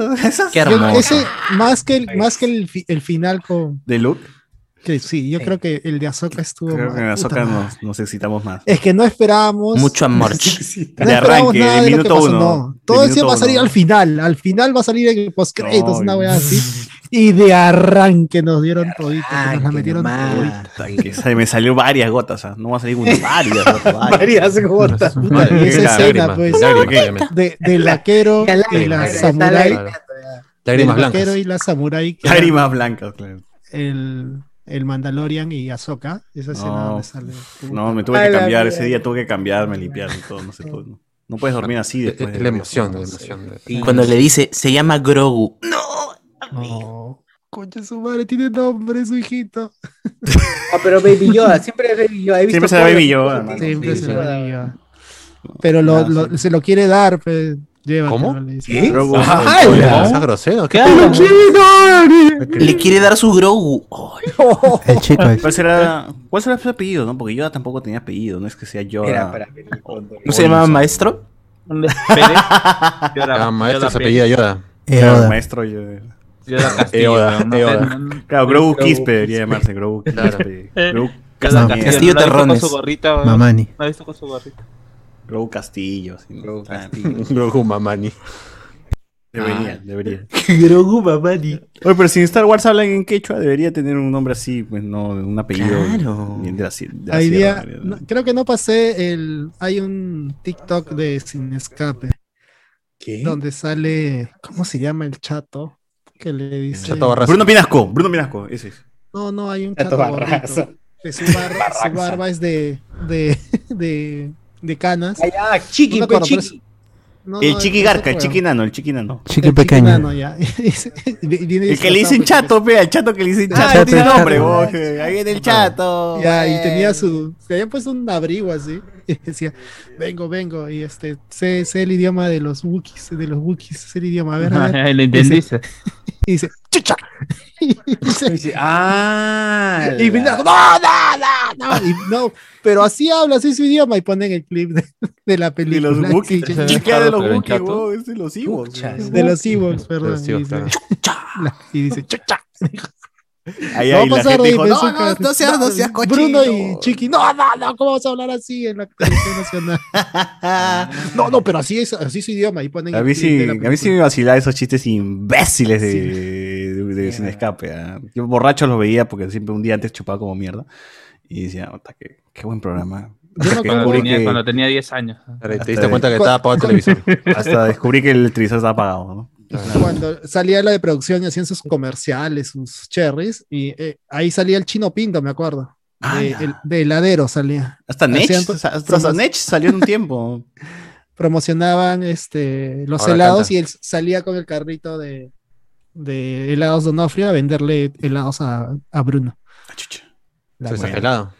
Esas- 0.24 0.52
Qué 0.52 0.60
hermoso. 0.60 0.98
ese, 0.98 1.26
más 1.52 1.84
que 1.84 1.96
el, 1.96 2.16
más 2.16 2.36
que 2.38 2.44
el, 2.46 2.68
fi- 2.68 2.84
el 2.88 3.00
final 3.00 3.42
con. 3.42 3.80
De 3.86 3.98
Luke. 3.98 4.20
Que 4.84 4.98
sí, 4.98 5.30
yo 5.30 5.38
Sí. 5.38 5.44
creo 5.44 5.58
que 5.58 5.80
el 5.84 5.98
de 5.98 6.06
Ahsoka 6.08 6.42
estuvo. 6.42 6.74
Creo 6.74 6.92
que 6.94 7.00
en 7.00 7.06
Azoka 7.08 7.44
nos, 7.44 7.82
nos 7.82 8.00
excitamos 8.00 8.44
más. 8.44 8.62
Es 8.66 8.80
que 8.80 8.92
no 8.92 9.04
esperábamos. 9.04 9.78
Mucho 9.78 10.04
amor. 10.06 10.32
No 10.98 11.06
de 11.06 11.14
arranque, 11.14 11.58
nada 11.60 11.76
de 11.76 11.82
de 11.84 11.90
minuto 11.90 12.14
pasó, 12.14 12.24
uno. 12.26 12.38
no. 12.38 12.76
Todo 12.84 13.04
eso 13.04 13.26
va 13.26 13.34
a 13.34 13.36
salir 13.36 13.54
uno. 13.54 13.62
al 13.62 13.70
final. 13.70 14.20
Al 14.20 14.36
final 14.36 14.76
va 14.76 14.80
a 14.80 14.84
salir 14.84 15.08
en 15.08 15.18
el 15.18 15.32
postcréditos, 15.32 16.02
No, 16.02 16.18
una 16.18 16.34
así. 16.34 16.88
Y 17.10 17.32
de 17.32 17.52
arranque 17.52 18.42
nos 18.42 18.62
dieron 18.62 18.88
todito, 18.96 19.26
nos 19.54 19.62
la 19.62 19.70
metieron 19.70 20.02
todita. 20.76 21.34
Me 21.34 21.46
salió 21.46 21.74
varias 21.74 22.10
gotas, 22.10 22.46
no 22.56 22.70
va 22.70 22.78
a 22.78 22.80
salir 22.80 22.96
una, 22.96 23.12
varias 23.22 23.64
gotas. 23.64 23.94
varias. 23.94 24.10
Varias 24.54 24.62
gotas. 24.62 25.16
Esa 25.16 25.96
escena, 25.96 26.34
pues, 26.34 26.54
de, 27.32 27.56
del 27.60 27.84
vaquero 27.84 28.46
y 28.72 28.86
la 28.86 29.08
samurai. 29.08 29.78
lágrimas. 30.64 30.96
Vaquero 30.96 31.32
blancas. 31.32 31.36
y 31.36 31.44
la 31.44 31.56
era 31.56 32.14
Lágrimas 32.34 32.70
blancas, 32.70 33.14
claro. 33.14 33.40
El, 33.72 34.42
el 34.66 34.84
Mandalorian 34.84 35.50
y 35.52 35.70
Ahsoka. 35.70 36.22
Esa 36.34 36.52
escena 36.52 36.70
No, 36.88 36.96
me 36.98 37.02
sale. 37.02 37.32
No, 37.70 37.94
me 37.94 38.04
tuve 38.04 38.22
que 38.26 38.32
cambiar, 38.32 38.66
ese 38.66 38.84
día 38.84 39.02
tuve 39.02 39.20
que 39.22 39.26
cambiarme, 39.26 39.76
limpiarme 39.78 40.16
y 40.16 40.28
todo, 40.28 40.42
no 40.42 40.52
sé, 40.52 40.64
todo, 40.64 40.82
no. 40.84 41.00
No 41.28 41.36
puedes 41.38 41.54
dormir 41.54 41.78
así 41.78 42.00
Es 42.00 42.06
después. 42.18 42.28
es 42.28 42.34
de 42.34 42.42
la 42.42 42.48
emoción, 42.50 42.92
la 42.92 42.98
emoción. 42.98 43.48
de- 43.50 43.58
Sí. 43.60 43.80
Cuando 43.80 44.04
le 44.04 44.16
dice, 44.16 44.50
se 44.52 44.70
llama 44.72 44.98
Grogu. 44.98 45.58
No. 45.62 45.78
No. 46.52 47.24
Concha 47.48 47.82
su 47.82 48.00
madre, 48.00 48.24
tiene 48.26 48.50
nombre 48.50 49.04
su 49.06 49.16
hijito. 49.16 49.72
Ah, 50.72 50.78
pero 50.82 51.00
Baby 51.00 51.32
Yoda, 51.32 51.58
siempre 51.58 51.92
es 51.92 51.98
Baby 51.98 52.24
Yoda. 52.24 52.40
He 52.40 52.46
visto 52.46 52.52
Siempre 52.66 52.68
será 52.68 52.82
Baby 52.84 52.96
que 52.96 53.08
Yoda. 53.08 53.58
Siempre 53.58 53.88
Baby 53.90 54.00
se 54.00 54.06
Yoda. 54.12 54.76
lo. 55.44 55.54
Pero 55.60 55.82
lo, 55.82 56.08
lo- 56.08 56.38
se 56.38 56.50
lo 56.50 56.60
quiere 56.62 56.86
dar, 56.86 57.18
pues. 57.20 57.56
Llévatelo, 57.84 58.10
¿Cómo? 58.32 58.46
¿Qué? 58.64 58.90
Grogu. 58.90 59.16
Ah, 59.16 60.18
grosero. 60.20 60.68
¿qué. 60.68 60.82
Le 62.52 62.76
quiere 62.76 63.00
dar 63.00 63.16
su 63.16 63.32
Grogu. 63.32 63.84
Oh, 63.88 64.18
El 64.86 65.00
chico, 65.00 65.22
el 65.24 65.40
¿Cuál 65.40 65.52
será, 65.52 66.06
¿Cuál 66.30 66.42
será 66.42 66.58
su 66.58 66.68
apellido, 66.68 67.04
no? 67.06 67.18
Porque 67.18 67.34
Yoda 67.34 67.50
tampoco 67.50 67.82
tenía 67.82 67.98
apellido, 67.98 68.38
no 68.40 68.46
es 68.46 68.54
que 68.56 68.66
sea 68.66 68.82
Yoda. 68.82 69.08
Era 69.08 69.32
para 69.32 69.46
venir 69.46 69.80
con- 69.82 70.08
¿No 70.24 70.32
se 70.32 70.42
llamaba 70.42 70.66
maestro? 70.66 71.24
Pérez. 71.68 72.36
Ah, 72.36 73.50
maestro 73.52 73.90
se 73.90 73.96
apellida 73.98 74.26
Yoda. 74.26 74.62
Claro, 74.86 75.16
Yoda. 75.16 75.28
maestro 75.28 75.64
Yoda. 75.64 76.00
Yoda 76.46 76.76
Castillo. 76.76 77.02
Eoda, 77.04 77.44
no 77.44 77.52
sé, 77.56 77.60
Eoda. 77.62 77.80
no- 77.86 77.98
no- 77.98 78.22
Claro, 78.26 78.46
Grogu 78.46 78.76
Quispe 78.76 79.12
debería 79.12 79.38
llamarse, 79.40 79.72
Grogu. 79.72 80.02
Quispe. 80.04 80.70
Eh. 80.74 80.90
Grogu 80.92 81.08
Yoda. 81.08 81.68
Castillo. 81.68 81.84
Castillo 81.84 82.14
¿no 82.14 82.20
la 82.20 82.22
ha 82.22 82.24
visto 82.24 82.30
Terrones. 82.36 82.60
Con 82.60 82.68
su 82.70 82.76
gorrita, 82.76 83.14
weón? 83.16 83.26
Mamani. 83.26 83.68
¿No 83.78 83.84
ha 83.84 83.88
visto 83.88 84.04
con 84.04 84.14
su 84.14 84.26
gorrita? 84.26 84.62
Grogu 85.26 85.50
Castillo. 85.50 86.16
sí, 86.18 86.34
¿no? 86.34 86.42
Grogu 86.42 86.64
Ah, 86.68 86.88
Castillo. 86.90 87.24
Grogu 87.30 87.64
Mamani. 87.64 88.12
Debería, 89.32 89.78
debería. 89.82 90.26
Grogu 90.60 91.00
Babani. 91.02 91.54
Oye, 91.84 91.94
pero 91.96 92.06
si 92.08 92.18
en 92.18 92.26
Star 92.26 92.44
Wars 92.44 92.66
hablan 92.66 92.86
en 92.88 93.04
quechua, 93.06 93.38
debería 93.38 93.72
tener 93.72 93.96
un 93.96 94.10
nombre 94.10 94.32
así, 94.32 94.62
pues 94.62 94.82
no, 94.82 95.08
un 95.08 95.38
apellido. 95.38 95.68
Claro. 95.86 96.38
bien 96.42 96.54
de 96.54 96.62
la, 96.64 96.68
ci- 96.68 96.90
de 96.90 97.10
la 97.10 97.16
Hay 97.16 97.28
sierra, 97.30 97.62
día, 97.62 97.76
¿no? 97.82 97.96
no, 97.96 97.98
creo 98.06 98.24
que 98.24 98.34
no 98.34 98.44
pasé 98.44 99.12
el. 99.12 99.48
Hay 99.58 99.80
un 99.80 100.34
TikTok 100.42 100.90
de 100.90 101.18
Sin 101.20 101.54
Escape 101.54 102.10
¿Qué? 102.98 103.22
donde 103.24 103.52
sale. 103.52 104.30
¿Cómo 104.42 104.66
se 104.66 104.78
llama 104.78 105.06
el 105.06 105.18
chato? 105.18 105.78
Que 106.18 106.30
le 106.34 106.60
dice. 106.60 106.88
Chato 106.88 107.08
Barraza. 107.08 107.32
Bruno 107.32 107.46
Pinasco, 107.46 107.86
Bruno 107.88 108.10
Pinasco, 108.10 108.46
ese 108.48 108.68
es. 108.68 108.84
No, 109.14 109.32
no, 109.32 109.50
hay 109.50 109.66
un 109.66 109.74
Chato 109.76 109.96
chato 109.96 110.12
Barraza. 110.12 110.68
su 111.10 111.94
barba 111.94 112.28
es 112.28 112.38
de, 112.38 112.80
de, 113.08 113.38
de, 113.70 114.30
de 114.62 114.76
canas. 114.78 115.18
Ah, 115.22 115.28
ya, 115.58 115.62
chiqui, 115.70 116.00
No 116.00 116.08
pero 116.08 116.20
chiqui. 116.20 116.62
No, 117.24 117.40
El 117.40 117.52
no, 117.52 117.58
chiqui 117.60 117.82
garca, 117.84 118.10
el 118.10 118.16
chiqui 118.18 118.40
nano, 118.40 118.64
el 118.64 118.72
chiqui 118.72 118.92
nano. 118.92 119.22
chiqui 119.28 119.46
El 119.46 119.54
pequeño. 119.54 119.84
nano, 119.84 120.12
ya. 120.12 120.36
Viene 121.22 121.68
El 121.70 121.78
que 121.78 121.90
le 121.90 122.00
dicen 122.00 122.24
chato, 122.24 122.64
pe, 122.64 122.78
al 122.78 122.90
chato 122.90 123.14
que 123.14 123.22
le 123.22 123.30
dicen 123.30 123.48
Ah, 123.52 123.56
chato, 123.58 123.72
chato, 123.74 123.84
tiene 123.86 124.00
chato. 124.02 124.16
nombre, 124.16 124.38
vos, 124.40 124.66
ahí 124.74 125.12
viene 125.12 125.30
el 125.30 125.40
chato. 125.40 126.20
Ya, 126.20 126.48
y 126.48 126.60
tenía 126.62 126.92
su. 126.92 127.32
Se 127.38 127.54
había 127.54 127.68
puesto 127.68 127.92
un 127.92 128.08
abrigo 128.10 128.50
así. 128.52 128.80
Y 129.06 129.18
decía, 129.24 129.52
vengo, 129.98 130.28
vengo. 130.28 130.68
Y 130.70 130.82
este, 130.82 131.16
sé, 131.28 131.64
sé 131.64 131.82
el 131.82 131.92
idioma 131.92 132.28
de 132.28 132.38
los 132.40 132.62
Wookiees, 132.64 133.10
de 133.10 133.26
los 133.26 133.38
Wookiees, 133.38 133.78
sé 133.80 133.98
el 133.98 134.06
idioma. 134.06 134.36
A 134.36 134.38
ver, 134.38 134.54
a 134.54 134.68
ver. 134.68 134.94
Lo 134.96 135.02
entendiste. 135.02 135.60
Y 136.26 136.32
dice, 136.32 136.50
chucha. 136.72 136.96
Y 137.60 137.76
dice, 138.00 138.28
Dice, 138.30 138.52
ah, 138.56 139.90
y 139.96 140.10
Pinasco, 140.10 140.42
no, 140.42 140.52
no, 140.80 141.16
no, 141.56 141.78
no. 141.78 141.86
Y 141.86 141.94
no, 142.10 142.32
pero 142.60 142.82
así 142.82 143.08
habla, 143.08 143.36
así 143.36 143.54
su 143.54 143.62
idioma. 143.62 143.96
Y 143.96 144.00
ponen 144.00 144.32
el 144.32 144.44
clip 144.44 144.70
de, 144.70 144.84
de 145.24 145.38
la 145.38 145.50
De 145.50 145.52
película. 145.52 145.90
los 145.92 146.10
Wookiees. 146.10 146.44
Sí, 146.44 146.54
¿Qué 146.66 146.80
queda 146.80 147.04
de 147.04 147.10
los 147.12 147.20
Wookiees? 147.20 148.00
Es 148.00 148.06
de 148.06 148.16
los 148.16 148.36
Ewoks. 148.36 148.82
De 149.12 149.22
los 149.22 149.46
Ewoks, 149.46 149.84
perdón. 149.84 150.20
dice, 150.20 150.64
y 151.72 151.82
dice, 151.82 152.04
chucha. 152.04 152.44
Ahí, 153.74 153.90
No 153.90 153.96
ahí 153.98 154.02
a 154.04 154.06
la 154.06 154.22
gente 154.22 154.42
de 154.42 154.48
dijo, 154.52 154.66
no, 154.66 154.92
no, 154.92 155.14
no 155.18 155.34
seas, 155.34 155.58
no 155.58 155.68
seas 155.70 155.90
cochino. 155.90 156.14
Bruno 156.14 156.44
y 156.44 156.78
Chiqui, 156.80 157.08
no, 157.08 157.32
no, 157.34 157.44
no, 157.58 157.74
¿cómo 157.76 157.92
vas 157.92 158.06
a 158.06 158.10
hablar 158.10 158.30
así 158.30 158.66
en 158.68 158.76
la 158.78 158.86
televisión 158.86 159.36
nacional? 159.36 159.80
No, 161.16 161.28
no, 161.30 161.42
pero 161.42 161.58
así 161.58 161.78
es, 161.80 161.92
así 161.92 162.20
es 162.20 162.24
su 162.24 162.30
idioma. 162.30 162.62
Y 162.62 162.68
ponen 162.68 162.94
A 162.94 163.02
mí 163.02 163.14
sí, 163.14 163.36
de 163.38 163.66
a 163.66 163.70
mí 163.70 163.76
sí 163.76 163.90
me 163.90 163.98
vacilaba 164.00 164.38
esos 164.38 164.54
chistes 164.54 164.86
imbéciles 164.86 165.80
de, 165.82 166.74
de, 166.74 166.84
de 166.94 167.12
Sin 167.12 167.26
Escape. 167.26 167.72
¿ah? 167.72 168.00
Yo 168.14 168.26
borracho 168.26 168.66
los 168.66 168.78
veía 168.78 169.08
porque 169.08 169.30
siempre 169.30 169.54
un 169.54 169.62
día 169.62 169.74
antes 169.74 169.92
chupaba 169.92 170.18
como 170.18 170.34
mierda. 170.34 170.64
Y 171.28 171.44
decía, 171.44 171.70
"Ota, 171.72 171.94
qué, 171.98 172.18
qué 172.32 172.46
buen 172.46 172.60
programa. 172.60 173.10
Yo 173.36 173.50
acuerdo- 173.50 173.62
Cuando 173.84 173.92
tenía, 173.92 174.18
que- 174.18 174.24
cuando 174.24 174.44
tenía 174.44 174.66
10 174.66 174.92
años. 174.92 175.18
Te 175.40 175.48
diste 175.48 175.76
de- 175.80 175.88
cuenta 175.88 176.08
que 176.08 176.16
estaba 176.16 176.34
apagado 176.34 176.54
el 176.54 176.82
televisor. 176.84 177.02
hasta 177.36 177.64
descubrí 177.64 178.02
que 178.02 178.10
el 178.10 178.32
televisor 178.32 178.58
estaba 178.58 178.72
apagado. 178.72 179.14
¿no? 179.14 179.30
Cuando 179.80 180.26
salía 180.26 180.62
la 180.62 180.70
de 180.70 180.80
producción 180.80 181.22
y 181.22 181.26
hacían 181.26 181.46
sus 181.46 181.62
comerciales, 181.62 182.48
sus 182.48 182.88
cherries, 182.88 183.44
y 183.50 183.74
eh, 183.82 183.96
ahí 184.08 184.30
salía 184.30 184.56
el 184.58 184.64
chino 184.64 184.92
pinto, 184.92 185.20
me 185.22 185.30
acuerdo. 185.30 185.76
Ah, 186.00 186.18
De, 186.18 186.30
ya. 186.30 186.38
el- 186.40 186.54
de 186.64 186.82
heladero 186.82 187.28
salía. 187.28 187.78
Hasta 187.86 188.08
Nech, 188.08 188.30
hasta, 188.30 189.12
Nech 189.12 189.34
salió 189.34 189.68
en 189.70 189.76
un 189.76 189.80
tiempo. 189.82 190.44
Promocionaban 191.14 192.02
este, 192.02 192.84
los 192.88 193.02
Ahora 193.02 193.14
helados 193.14 193.38
canta. 193.42 193.54
y 193.54 193.56
él 193.58 193.66
salía 193.80 194.22
con 194.22 194.34
el 194.36 194.46
carrito 194.46 194.98
de, 194.98 195.30
de 195.94 196.52
helados 196.52 196.84
Donofrio 196.84 197.28
a 197.28 197.32
venderle 197.32 197.92
helados 198.00 198.40
a, 198.40 198.74
a 198.90 199.02
Bruno. 199.02 199.38
Ah, 199.68 199.74
chucha. 199.76 200.02
La. 200.58 201.30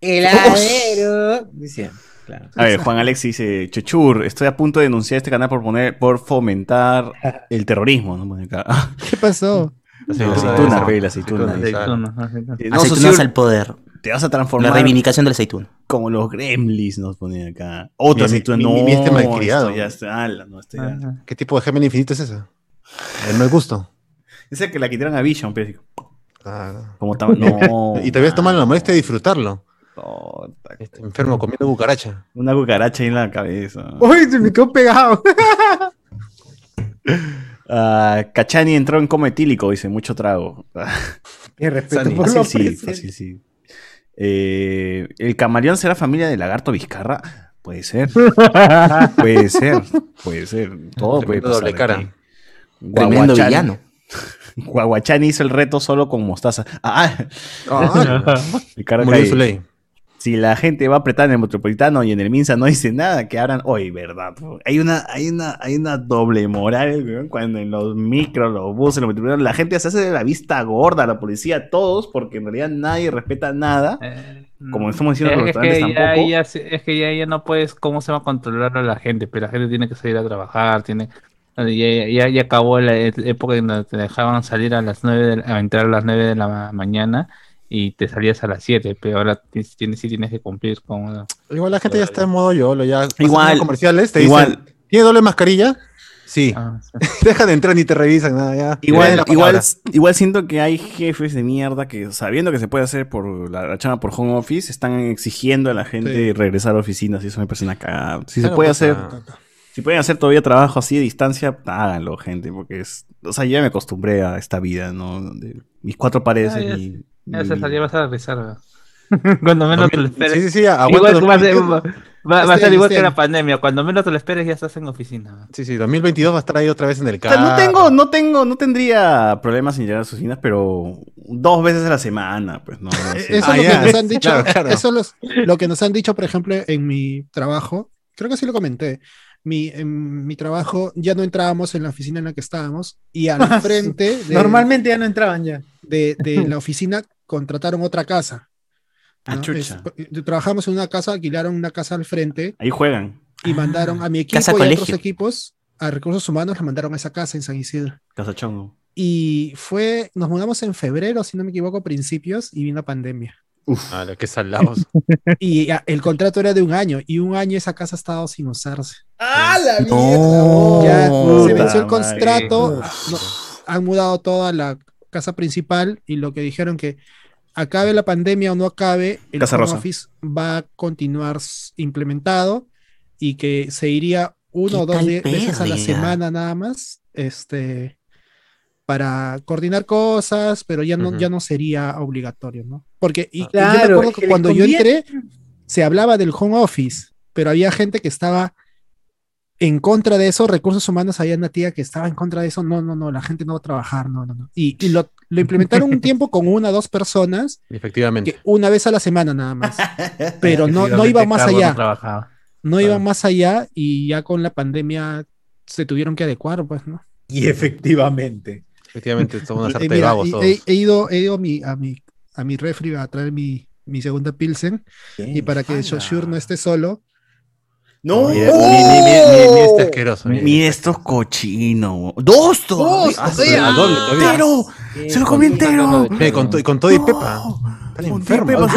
Heladero. 0.00 1.48
Decía, 1.52 1.92
claro. 2.26 2.48
A 2.56 2.64
ver, 2.64 2.78
Juan 2.80 2.98
Alex 2.98 3.22
dice, 3.22 3.68
Chochur, 3.70 4.24
estoy 4.24 4.46
a 4.46 4.56
punto 4.56 4.80
de 4.80 4.84
denunciar 4.86 5.16
este 5.18 5.30
canal 5.30 5.48
por 5.48 5.62
poner, 5.62 5.98
por 5.98 6.18
fomentar 6.18 7.12
el 7.50 7.66
terrorismo. 7.66 8.16
¿no? 8.16 8.36
¿Qué 9.10 9.16
pasó? 9.16 9.72
La 10.08 10.32
aceituna, 10.32 10.84
la 11.00 11.06
aceituna. 11.06 11.52
Aceitunas. 11.52 12.60
Eh, 12.60 12.68
No, 12.70 12.76
Aceitunas 12.76 13.18
al 13.20 13.32
poder. 13.32 13.74
te 14.02 14.10
vas 14.10 14.22
a 14.22 14.26
La 14.26 14.30
transformar 14.30 14.72
reivindicación 14.72 15.24
de 15.24 15.30
la 15.30 15.32
aceituna. 15.32 15.68
como 15.86 16.10
los 16.10 16.28
gremlins, 16.28 16.98
nos 16.98 17.16
ponen 17.16 17.54
acá. 17.54 17.90
Otra 17.96 18.26
aceituna. 18.26 18.56
mi- 18.56 18.64
No, 18.64 18.72
mi 18.84 18.92
este 18.92 19.10
malcriado. 19.12 19.68
esto 19.68 19.76
ya 19.78 19.86
está, 19.86 20.24
ala, 20.24 20.44
no, 20.46 20.58
esto 20.58 20.76
ya- 20.78 20.86
Ajá. 20.96 21.22
¿Qué 21.24 21.36
tipo 21.36 21.54
de 21.56 21.62
gemel 21.62 21.84
infinito 21.84 22.14
es 22.14 22.20
esa? 22.20 22.48
El 23.30 23.38
no 23.38 23.44
hay 23.44 23.50
gusto. 23.50 23.90
Esa 24.50 24.70
que 24.70 24.78
la 24.80 24.88
quitaron 24.88 25.14
a 25.14 25.22
Vision, 25.22 25.54
pero 25.54 25.80
Claro. 26.42 26.96
como 26.98 27.14
tam- 27.14 27.36
no. 27.98 28.04
Y 28.04 28.10
todavía 28.10 28.34
toman 28.34 28.58
la 28.58 28.64
molestia 28.66 28.92
de 28.92 28.96
disfrutarlo. 28.96 29.64
Este 30.78 31.00
enfermo 31.00 31.38
comiendo 31.38 31.66
cucaracha. 31.66 32.24
Una 32.34 32.54
cucaracha 32.54 33.02
ahí 33.02 33.08
en 33.08 33.14
la 33.14 33.30
cabeza. 33.30 33.94
Uy, 34.00 34.30
se 34.30 34.38
me 34.38 34.52
quedó 34.52 34.72
pegado. 34.72 35.22
Ah, 37.68 38.26
Cachani 38.34 38.74
entró 38.74 38.98
en 38.98 39.06
coma 39.06 39.28
etílico, 39.28 39.70
dice, 39.70 39.88
mucho 39.88 40.14
trago. 40.14 40.66
Qué 41.56 41.70
respeto 41.70 42.02
Sani, 42.04 42.14
por 42.14 42.26
Fácil 42.26 42.64
lo 42.64 42.70
sí, 42.72 42.76
fácil 42.76 43.12
sí. 43.12 43.40
Eh, 44.16 45.08
¿El 45.18 45.36
camaleón 45.36 45.76
será 45.78 45.94
familia 45.94 46.28
de 46.28 46.36
lagarto 46.36 46.72
Vizcarra? 46.72 47.54
Puede 47.62 47.82
ser. 47.82 48.10
puede 49.16 49.48
ser. 49.48 49.82
Puede 50.22 50.46
ser. 50.46 50.70
Todo 50.96 51.22
puede 51.22 51.40
pasar. 51.40 51.60
doble 51.60 51.72
cara. 51.74 51.94
aquí. 51.94 52.08
Tremendo 52.94 53.34
Guaguachani- 53.34 53.46
villano. 53.46 53.78
Guaguachani 54.56 55.26
hizo 55.28 55.42
el 55.42 55.48
reto 55.50 55.80
solo 55.80 56.08
con 56.10 56.26
mostaza. 56.26 56.66
Ah, 56.82 57.16
Ah, 57.70 58.34
Ricardo 58.76 59.06
murió 59.06 59.24
su 59.24 59.36
ley. 59.36 59.60
Si 60.22 60.36
la 60.36 60.54
gente 60.54 60.86
va 60.86 60.96
a 60.96 60.98
apretar 61.00 61.26
en 61.26 61.32
el 61.32 61.38
metropolitano 61.40 62.04
y 62.04 62.12
en 62.12 62.20
el 62.20 62.30
Minsa 62.30 62.56
no 62.56 62.66
dice 62.66 62.92
nada, 62.92 63.26
que 63.26 63.40
abran 63.40 63.60
hoy, 63.64 63.90
¿verdad? 63.90 64.34
Hay 64.64 64.78
una, 64.78 65.04
hay 65.08 65.28
una, 65.28 65.58
hay 65.60 65.74
una 65.74 65.98
doble 65.98 66.46
moral, 66.46 67.26
cuando 67.28 67.58
en 67.58 67.72
los 67.72 67.96
micros, 67.96 68.52
los 68.52 68.76
buses, 68.76 69.00
los 69.00 69.08
metropolitanos, 69.08 69.42
la 69.42 69.52
gente 69.52 69.80
se 69.80 69.88
hace 69.88 69.98
de 69.98 70.12
la 70.12 70.22
vista 70.22 70.62
gorda, 70.62 71.06
la 71.08 71.18
policía, 71.18 71.70
todos, 71.70 72.06
porque 72.06 72.36
en 72.38 72.44
realidad 72.44 72.68
nadie 72.68 73.10
respeta 73.10 73.52
nada. 73.52 73.98
Eh, 74.00 74.46
Como 74.70 74.90
estamos 74.90 75.18
diciendo, 75.18 75.40
los 75.44 75.50
es, 75.50 75.56
que 75.58 75.80
ya, 75.80 75.94
tampoco. 75.94 76.28
ya 76.28 76.40
es 76.42 76.82
que 76.84 76.98
ya, 76.98 77.12
ya 77.12 77.26
no 77.26 77.42
puedes, 77.42 77.74
¿cómo 77.74 78.00
se 78.00 78.12
va 78.12 78.18
a 78.18 78.22
controlar 78.22 78.78
a 78.78 78.82
la 78.82 78.96
gente? 78.96 79.26
Pero 79.26 79.46
la 79.46 79.50
gente 79.52 79.68
tiene 79.68 79.88
que 79.88 79.96
salir 79.96 80.16
a 80.18 80.24
trabajar, 80.24 80.84
tiene... 80.84 81.08
Ya, 81.56 82.06
ya, 82.08 82.28
ya 82.28 82.42
acabó 82.42 82.80
la 82.80 82.96
e- 82.96 83.12
época 83.24 83.56
en 83.56 83.66
donde 83.66 83.84
te 83.84 83.96
dejaban 83.98 84.42
salir 84.42 84.74
a 84.74 84.80
las 84.82 85.04
9 85.04 85.26
de 85.26 85.36
la- 85.36 85.56
a 85.56 85.60
entrar 85.60 85.84
a 85.86 85.88
las 85.88 86.04
9 86.04 86.24
de 86.24 86.34
la 86.34 86.48
ma- 86.48 86.72
mañana 86.72 87.28
y 87.74 87.92
te 87.92 88.06
salías 88.06 88.44
a 88.44 88.48
las 88.48 88.62
7, 88.62 88.96
pero 89.00 89.16
ahora 89.18 89.36
ti- 89.36 89.62
tienes, 89.76 89.98
sí 89.98 90.08
tienes 90.08 90.28
que 90.30 90.40
cumplir 90.40 90.82
con... 90.82 91.24
Igual 91.48 91.70
la 91.72 91.80
gente 91.80 91.96
ya 91.96 92.04
está 92.04 92.24
en 92.24 92.28
modo 92.28 92.52
YOLO, 92.52 92.84
ya. 92.84 93.04
Igual, 93.18 93.54
Igual. 93.54 93.58
comerciales 93.58 94.12
te 94.12 94.22
igual. 94.22 94.48
dicen, 94.60 94.74
¿tiene 94.88 95.04
doble 95.04 95.22
mascarilla? 95.22 95.78
Sí. 96.26 96.52
Ah, 96.54 96.78
sí. 97.00 97.08
Deja 97.24 97.46
de 97.46 97.54
entrar 97.54 97.74
ni 97.74 97.84
te 97.86 97.94
revisan 97.94 98.34
nada 98.36 98.54
ya. 98.56 98.78
Igual, 98.82 99.22
igual, 99.26 99.58
igual 99.92 100.14
siento 100.14 100.46
que 100.46 100.60
hay 100.60 100.76
jefes 100.76 101.32
de 101.32 101.42
mierda 101.42 101.88
que 101.88 102.12
sabiendo 102.12 102.52
que 102.52 102.58
se 102.58 102.68
puede 102.68 102.84
hacer 102.84 103.08
por 103.08 103.50
la, 103.50 103.66
la 103.66 103.78
chama 103.78 104.00
por 104.00 104.12
home 104.14 104.34
office, 104.34 104.70
están 104.70 104.98
exigiendo 105.00 105.70
a 105.70 105.74
la 105.74 105.84
gente 105.86 106.12
Sí. 106.14 106.32
regresar 106.32 106.76
a 106.76 106.78
oficinas 106.80 107.24
y 107.24 107.28
eso 107.28 107.40
me 107.40 107.46
parece 107.46 107.64
una 107.64 107.76
cagada. 107.76 108.20
Si 108.26 108.40
se 108.42 108.48
puede 108.48 108.68
pues, 108.68 108.82
hacer, 108.82 108.96
si 109.72 109.80
pueden 109.80 109.98
hacer 109.98 110.18
todavía 110.18 110.42
trabajo 110.42 110.78
así 110.78 110.96
de 110.96 111.00
distancia, 111.02 111.58
háganlo, 111.64 112.18
gente, 112.18 112.52
porque 112.52 112.80
es, 112.80 113.06
o 113.24 113.32
sea, 113.32 113.46
ya 113.46 113.60
me 113.62 113.68
acostumbré 113.68 114.22
a 114.22 114.36
esta 114.36 114.60
vida, 114.60 114.92
¿no? 114.92 115.22
De 115.34 115.62
mis 115.82 115.96
cuatro 115.96 116.22
paredes 116.22 116.52
Ah, 116.54 116.60
y, 116.60 117.02
Ya 117.26 117.44
se 117.44 117.54
y- 117.54 117.60
salía, 117.60 117.80
vas 117.80 117.94
a 117.94 118.02
regresar. 118.02 118.36
¿verdad? 118.38 118.58
Cuando 119.42 119.68
menos 119.68 119.90
te 119.90 119.96
lo 119.98 120.06
esperes. 120.06 120.32
Sí, 120.34 120.40
sí, 120.42 120.50
sí, 120.50 120.66
aguanta 120.66 120.96
Igual 120.96 121.30
va 121.30 121.34
a 121.34 121.38
ser, 121.38 121.54
2022. 121.54 121.70
va- 121.70 121.82
va- 122.30 122.44
va 122.46 122.52
a 122.52 122.54
Este 122.54 122.64
ser 122.66 122.72
igual 122.72 122.86
este 122.86 122.96
que 122.96 123.02
la 123.02 123.08
año. 123.08 123.16
pandemia. 123.16 123.58
Cuando 123.58 123.84
menos 123.84 124.04
te 124.04 124.10
lo 124.10 124.16
esperes, 124.16 124.46
ya 124.46 124.52
estás 124.54 124.76
en 124.76 124.86
oficina. 124.88 125.48
Sí, 125.52 125.64
sí, 125.64 125.76
2022 125.76 126.32
va 126.32 126.36
a 126.36 126.40
estar 126.40 126.56
ahí 126.56 126.68
otra 126.68 126.86
vez 126.86 127.00
en 127.00 127.08
el 127.08 127.16
O 127.16 127.18
sea, 127.20 127.30
carro. 127.32 127.42
no 127.50 127.56
tengo, 127.56 127.90
no 127.90 128.08
tengo, 128.10 128.44
no 128.44 128.56
tendría 128.56 129.38
problemas 129.42 129.76
en 129.78 129.82
llegar 129.84 129.96
a 129.96 130.00
las 130.00 130.12
oficinas, 130.12 130.38
pero 130.40 130.98
dos 131.16 131.62
veces 131.62 131.84
a 131.84 131.90
la 131.90 131.98
semana, 131.98 132.64
pues 132.64 132.80
no. 132.80 132.90
Eh, 132.90 133.20
sé. 133.20 133.36
Eso 133.38 133.50
Ah, 133.50 133.56
es 133.58 133.64
lo 133.66 133.70
que 133.80 133.86
nos 133.86 133.94
han 133.94 134.08
dicho. 134.08 134.30
Eso 134.70 134.88
es 134.88 134.94
los- 134.94 135.14
lo 135.46 135.58
que 135.58 135.68
nos 135.68 135.82
han 135.82 135.92
dicho, 135.92 136.14
por 136.14 136.24
ejemplo, 136.24 136.54
en 136.66 136.86
mi 136.86 137.24
trabajo. 137.32 137.90
Creo 138.16 138.30
que 138.30 138.36
sí 138.36 138.46
lo 138.46 138.52
comenté. 138.52 139.00
mi, 139.44 139.68
en 139.74 140.24
mi 140.24 140.36
trabajo 140.36 140.92
ya 140.94 141.16
no 141.16 141.24
entrábamos 141.24 141.74
en 141.74 141.82
la 141.82 141.88
oficina 141.88 142.20
en 142.20 142.26
la 142.26 142.32
que 142.32 142.40
estábamos 142.40 143.00
y 143.12 143.26
al 143.26 143.40
frente 143.60 144.18
de, 144.28 144.34
Normalmente 144.34 144.88
ya 144.90 144.96
no 144.98 145.04
entraban 145.04 145.42
ya. 145.42 145.60
De, 145.82 146.16
de 146.18 146.36
la 146.48 146.56
oficina 146.58 147.02
contrataron 147.26 147.82
otra 147.82 148.04
casa. 148.04 148.48
Ah, 149.24 149.36
¿no? 149.36 149.42
chucha. 149.42 149.82
Es- 149.96 150.24
trabajamos 150.24 150.66
en 150.68 150.74
una 150.74 150.88
casa, 150.88 151.12
alquilaron 151.12 151.54
una 151.54 151.70
casa 151.70 151.94
al 151.94 152.04
frente 152.04 152.56
Ahí 152.58 152.70
juegan. 152.70 153.20
y 153.44 153.54
mandaron 153.54 154.02
a 154.02 154.08
mi 154.08 154.20
equipo 154.20 154.38
Casa 154.38 154.52
y 154.58 154.62
a 154.62 154.72
otros 154.74 154.88
equipos, 154.90 155.54
a 155.78 155.90
recursos 155.90 156.28
humanos, 156.28 156.56
la 156.56 156.62
mandaron 156.62 156.92
a 156.92 156.96
esa 156.96 157.12
casa 157.12 157.36
en 157.38 157.42
San 157.42 157.56
Isidro. 157.56 157.98
Casa 158.14 158.34
Chongo. 158.34 158.76
Y 158.94 159.52
fue, 159.56 160.10
nos 160.14 160.28
mudamos 160.28 160.62
en 160.64 160.74
febrero, 160.74 161.22
si 161.24 161.36
no 161.36 161.44
me 161.44 161.50
equivoco, 161.50 161.82
principios, 161.82 162.52
y 162.52 162.64
vino 162.64 162.76
la 162.76 162.82
pandemia. 162.82 163.34
Ah, 163.92 164.04
lo 164.04 164.18
que 164.18 164.26
salados. 164.26 164.84
Y 165.38 165.66
ya, 165.66 165.82
el 165.86 166.02
contrato 166.02 166.40
era 166.40 166.52
de 166.52 166.62
un 166.62 166.72
año, 166.72 167.00
y 167.06 167.18
un 167.20 167.36
año 167.36 167.56
esa 167.56 167.72
casa 167.74 167.94
ha 167.94 167.98
estado 167.98 168.26
sin 168.28 168.48
usarse. 168.48 168.96
¡Ah, 169.18 169.56
la 169.64 169.80
No. 169.86 170.82
Ya 170.84 171.06
se 171.46 171.54
venció 171.54 171.80
el 171.82 171.86
contrato, 171.86 172.82
no, 173.10 173.18
han 173.66 173.84
mudado 173.84 174.18
toda 174.18 174.52
la 174.52 174.76
casa 175.12 175.34
principal, 175.34 176.00
y 176.06 176.16
lo 176.16 176.32
que 176.32 176.40
dijeron 176.40 176.76
que 176.76 176.96
acabe 177.54 177.92
la 177.92 178.04
pandemia 178.04 178.52
o 178.52 178.54
no 178.56 178.66
acabe, 178.66 179.20
el 179.30 179.40
Casa 179.40 179.56
home 179.56 179.64
Rosa. 179.66 179.76
office 179.76 180.06
va 180.24 180.56
a 180.58 180.62
continuar 180.74 181.38
implementado 181.76 182.66
y 183.18 183.34
que 183.34 183.70
se 183.70 183.88
iría 183.90 184.34
uno 184.50 184.78
¿Qué 184.78 184.82
o 184.82 184.86
dos 184.86 185.06
veces 185.06 185.60
a 185.60 185.66
la 185.66 185.76
semana 185.76 186.30
nada 186.30 186.54
más, 186.54 187.02
este, 187.12 187.98
para 188.86 189.38
coordinar 189.44 189.84
cosas, 189.86 190.64
pero 190.64 190.82
ya 190.82 190.96
no, 190.96 191.16
ya 191.18 191.28
no 191.28 191.40
sería 191.40 191.98
obligatorio, 192.00 192.64
¿no? 192.64 192.84
Porque 192.98 193.28
y- 193.32 193.42
y 193.42 193.44
yo 193.44 193.46
me 193.46 193.52
Claro, 193.52 193.94
acuerdo 193.94 194.12
que 194.12 194.20
que 194.22 194.28
cuando 194.28 194.50
yo 194.50 194.64
entré, 194.64 195.04
se 195.66 195.84
hablaba 195.84 196.18
del 196.18 196.32
home 196.38 196.56
office, 196.58 197.08
pero 197.32 197.50
había 197.50 197.70
gente 197.70 198.00
que 198.00 198.08
estaba 198.08 198.54
en 199.62 199.78
contra 199.78 200.18
de 200.18 200.26
eso, 200.26 200.48
recursos 200.48 200.88
humanos, 200.88 201.20
había 201.20 201.36
una 201.36 201.48
tía 201.48 201.70
que 201.70 201.82
estaba 201.82 202.08
en 202.08 202.16
contra 202.16 202.42
de 202.42 202.48
eso, 202.48 202.64
no, 202.64 202.82
no, 202.82 202.96
no, 202.96 203.12
la 203.12 203.22
gente 203.22 203.44
no 203.44 203.52
va 203.52 203.58
a 203.58 203.62
trabajar, 203.62 204.10
no, 204.10 204.26
no, 204.26 204.34
no. 204.34 204.50
Y, 204.56 204.76
y 204.84 204.88
lo, 204.88 205.10
lo 205.28 205.40
implementaron 205.40 205.88
un 205.88 206.00
tiempo 206.08 206.32
con 206.32 206.48
una 206.48 206.70
o 206.70 206.72
dos 206.72 206.88
personas, 206.88 207.62
Efectivamente. 207.70 208.32
que 208.32 208.40
una 208.42 208.68
vez 208.70 208.88
a 208.88 208.90
la 208.90 208.98
semana 208.98 209.32
nada 209.34 209.54
más, 209.54 209.76
pero 210.40 210.66
no, 210.66 210.88
no 210.88 211.06
iba 211.06 211.24
más 211.26 211.42
allá, 211.42 211.68
No 211.68 211.74
trabajaba. 211.76 212.30
no 212.64 212.80
iba 212.80 212.98
más 212.98 213.24
allá 213.24 213.68
y 213.72 214.08
ya 214.08 214.22
con 214.22 214.42
la 214.42 214.50
pandemia 214.50 215.24
se 215.64 215.86
tuvieron 215.86 216.16
que 216.16 216.24
adecuar, 216.24 216.66
pues, 216.66 216.84
¿no? 216.88 217.00
Y 217.28 217.46
efectivamente. 217.46 218.64
Efectivamente, 218.88 219.46
son 219.46 219.72
mira, 219.88 220.10
todos. 220.10 220.42
he, 220.44 220.60
he 220.66 220.74
ido, 220.74 221.08
he 221.08 221.18
ido 221.18 221.34
a 221.34 221.38
mi, 221.38 221.62
a 221.62 221.76
mi, 221.76 222.02
a 222.34 222.42
mi 222.42 222.56
refri 222.56 222.94
a 222.96 223.06
traer 223.06 223.30
mi, 223.30 223.68
mi 223.86 224.02
segunda 224.02 224.32
Pilsen 224.32 224.84
y 225.18 225.40
para 225.42 225.62
que 225.62 225.80
Shoshur 225.82 226.26
no 226.26 226.36
esté 226.36 226.56
solo, 226.56 227.00
No, 228.04 228.28
Mira, 228.30 228.50
mi, 228.52 228.58
mi, 228.58 228.64
mi, 228.66 229.46
mi- 229.46 229.54
mi 229.54 229.60
este 229.60 229.82
asqueroso. 229.82 230.28
mira. 230.28 230.42
Mira 230.42 230.66
estos 230.68 230.98
cochinos. 230.98 232.12
¡Dos! 232.16 232.66
¡Dos! 232.68 233.14
Ah. 233.16 233.30
¡Entero! 234.12 234.64
¡Se 235.08 235.20
lo 235.20 235.26
comí 235.26 235.46
entero! 235.46 236.08
Con, 236.32 236.50
con 236.62 236.80
todo 236.80 236.90
y 236.90 236.98
pepa. 236.98 237.42
Enfermos. 237.98 238.72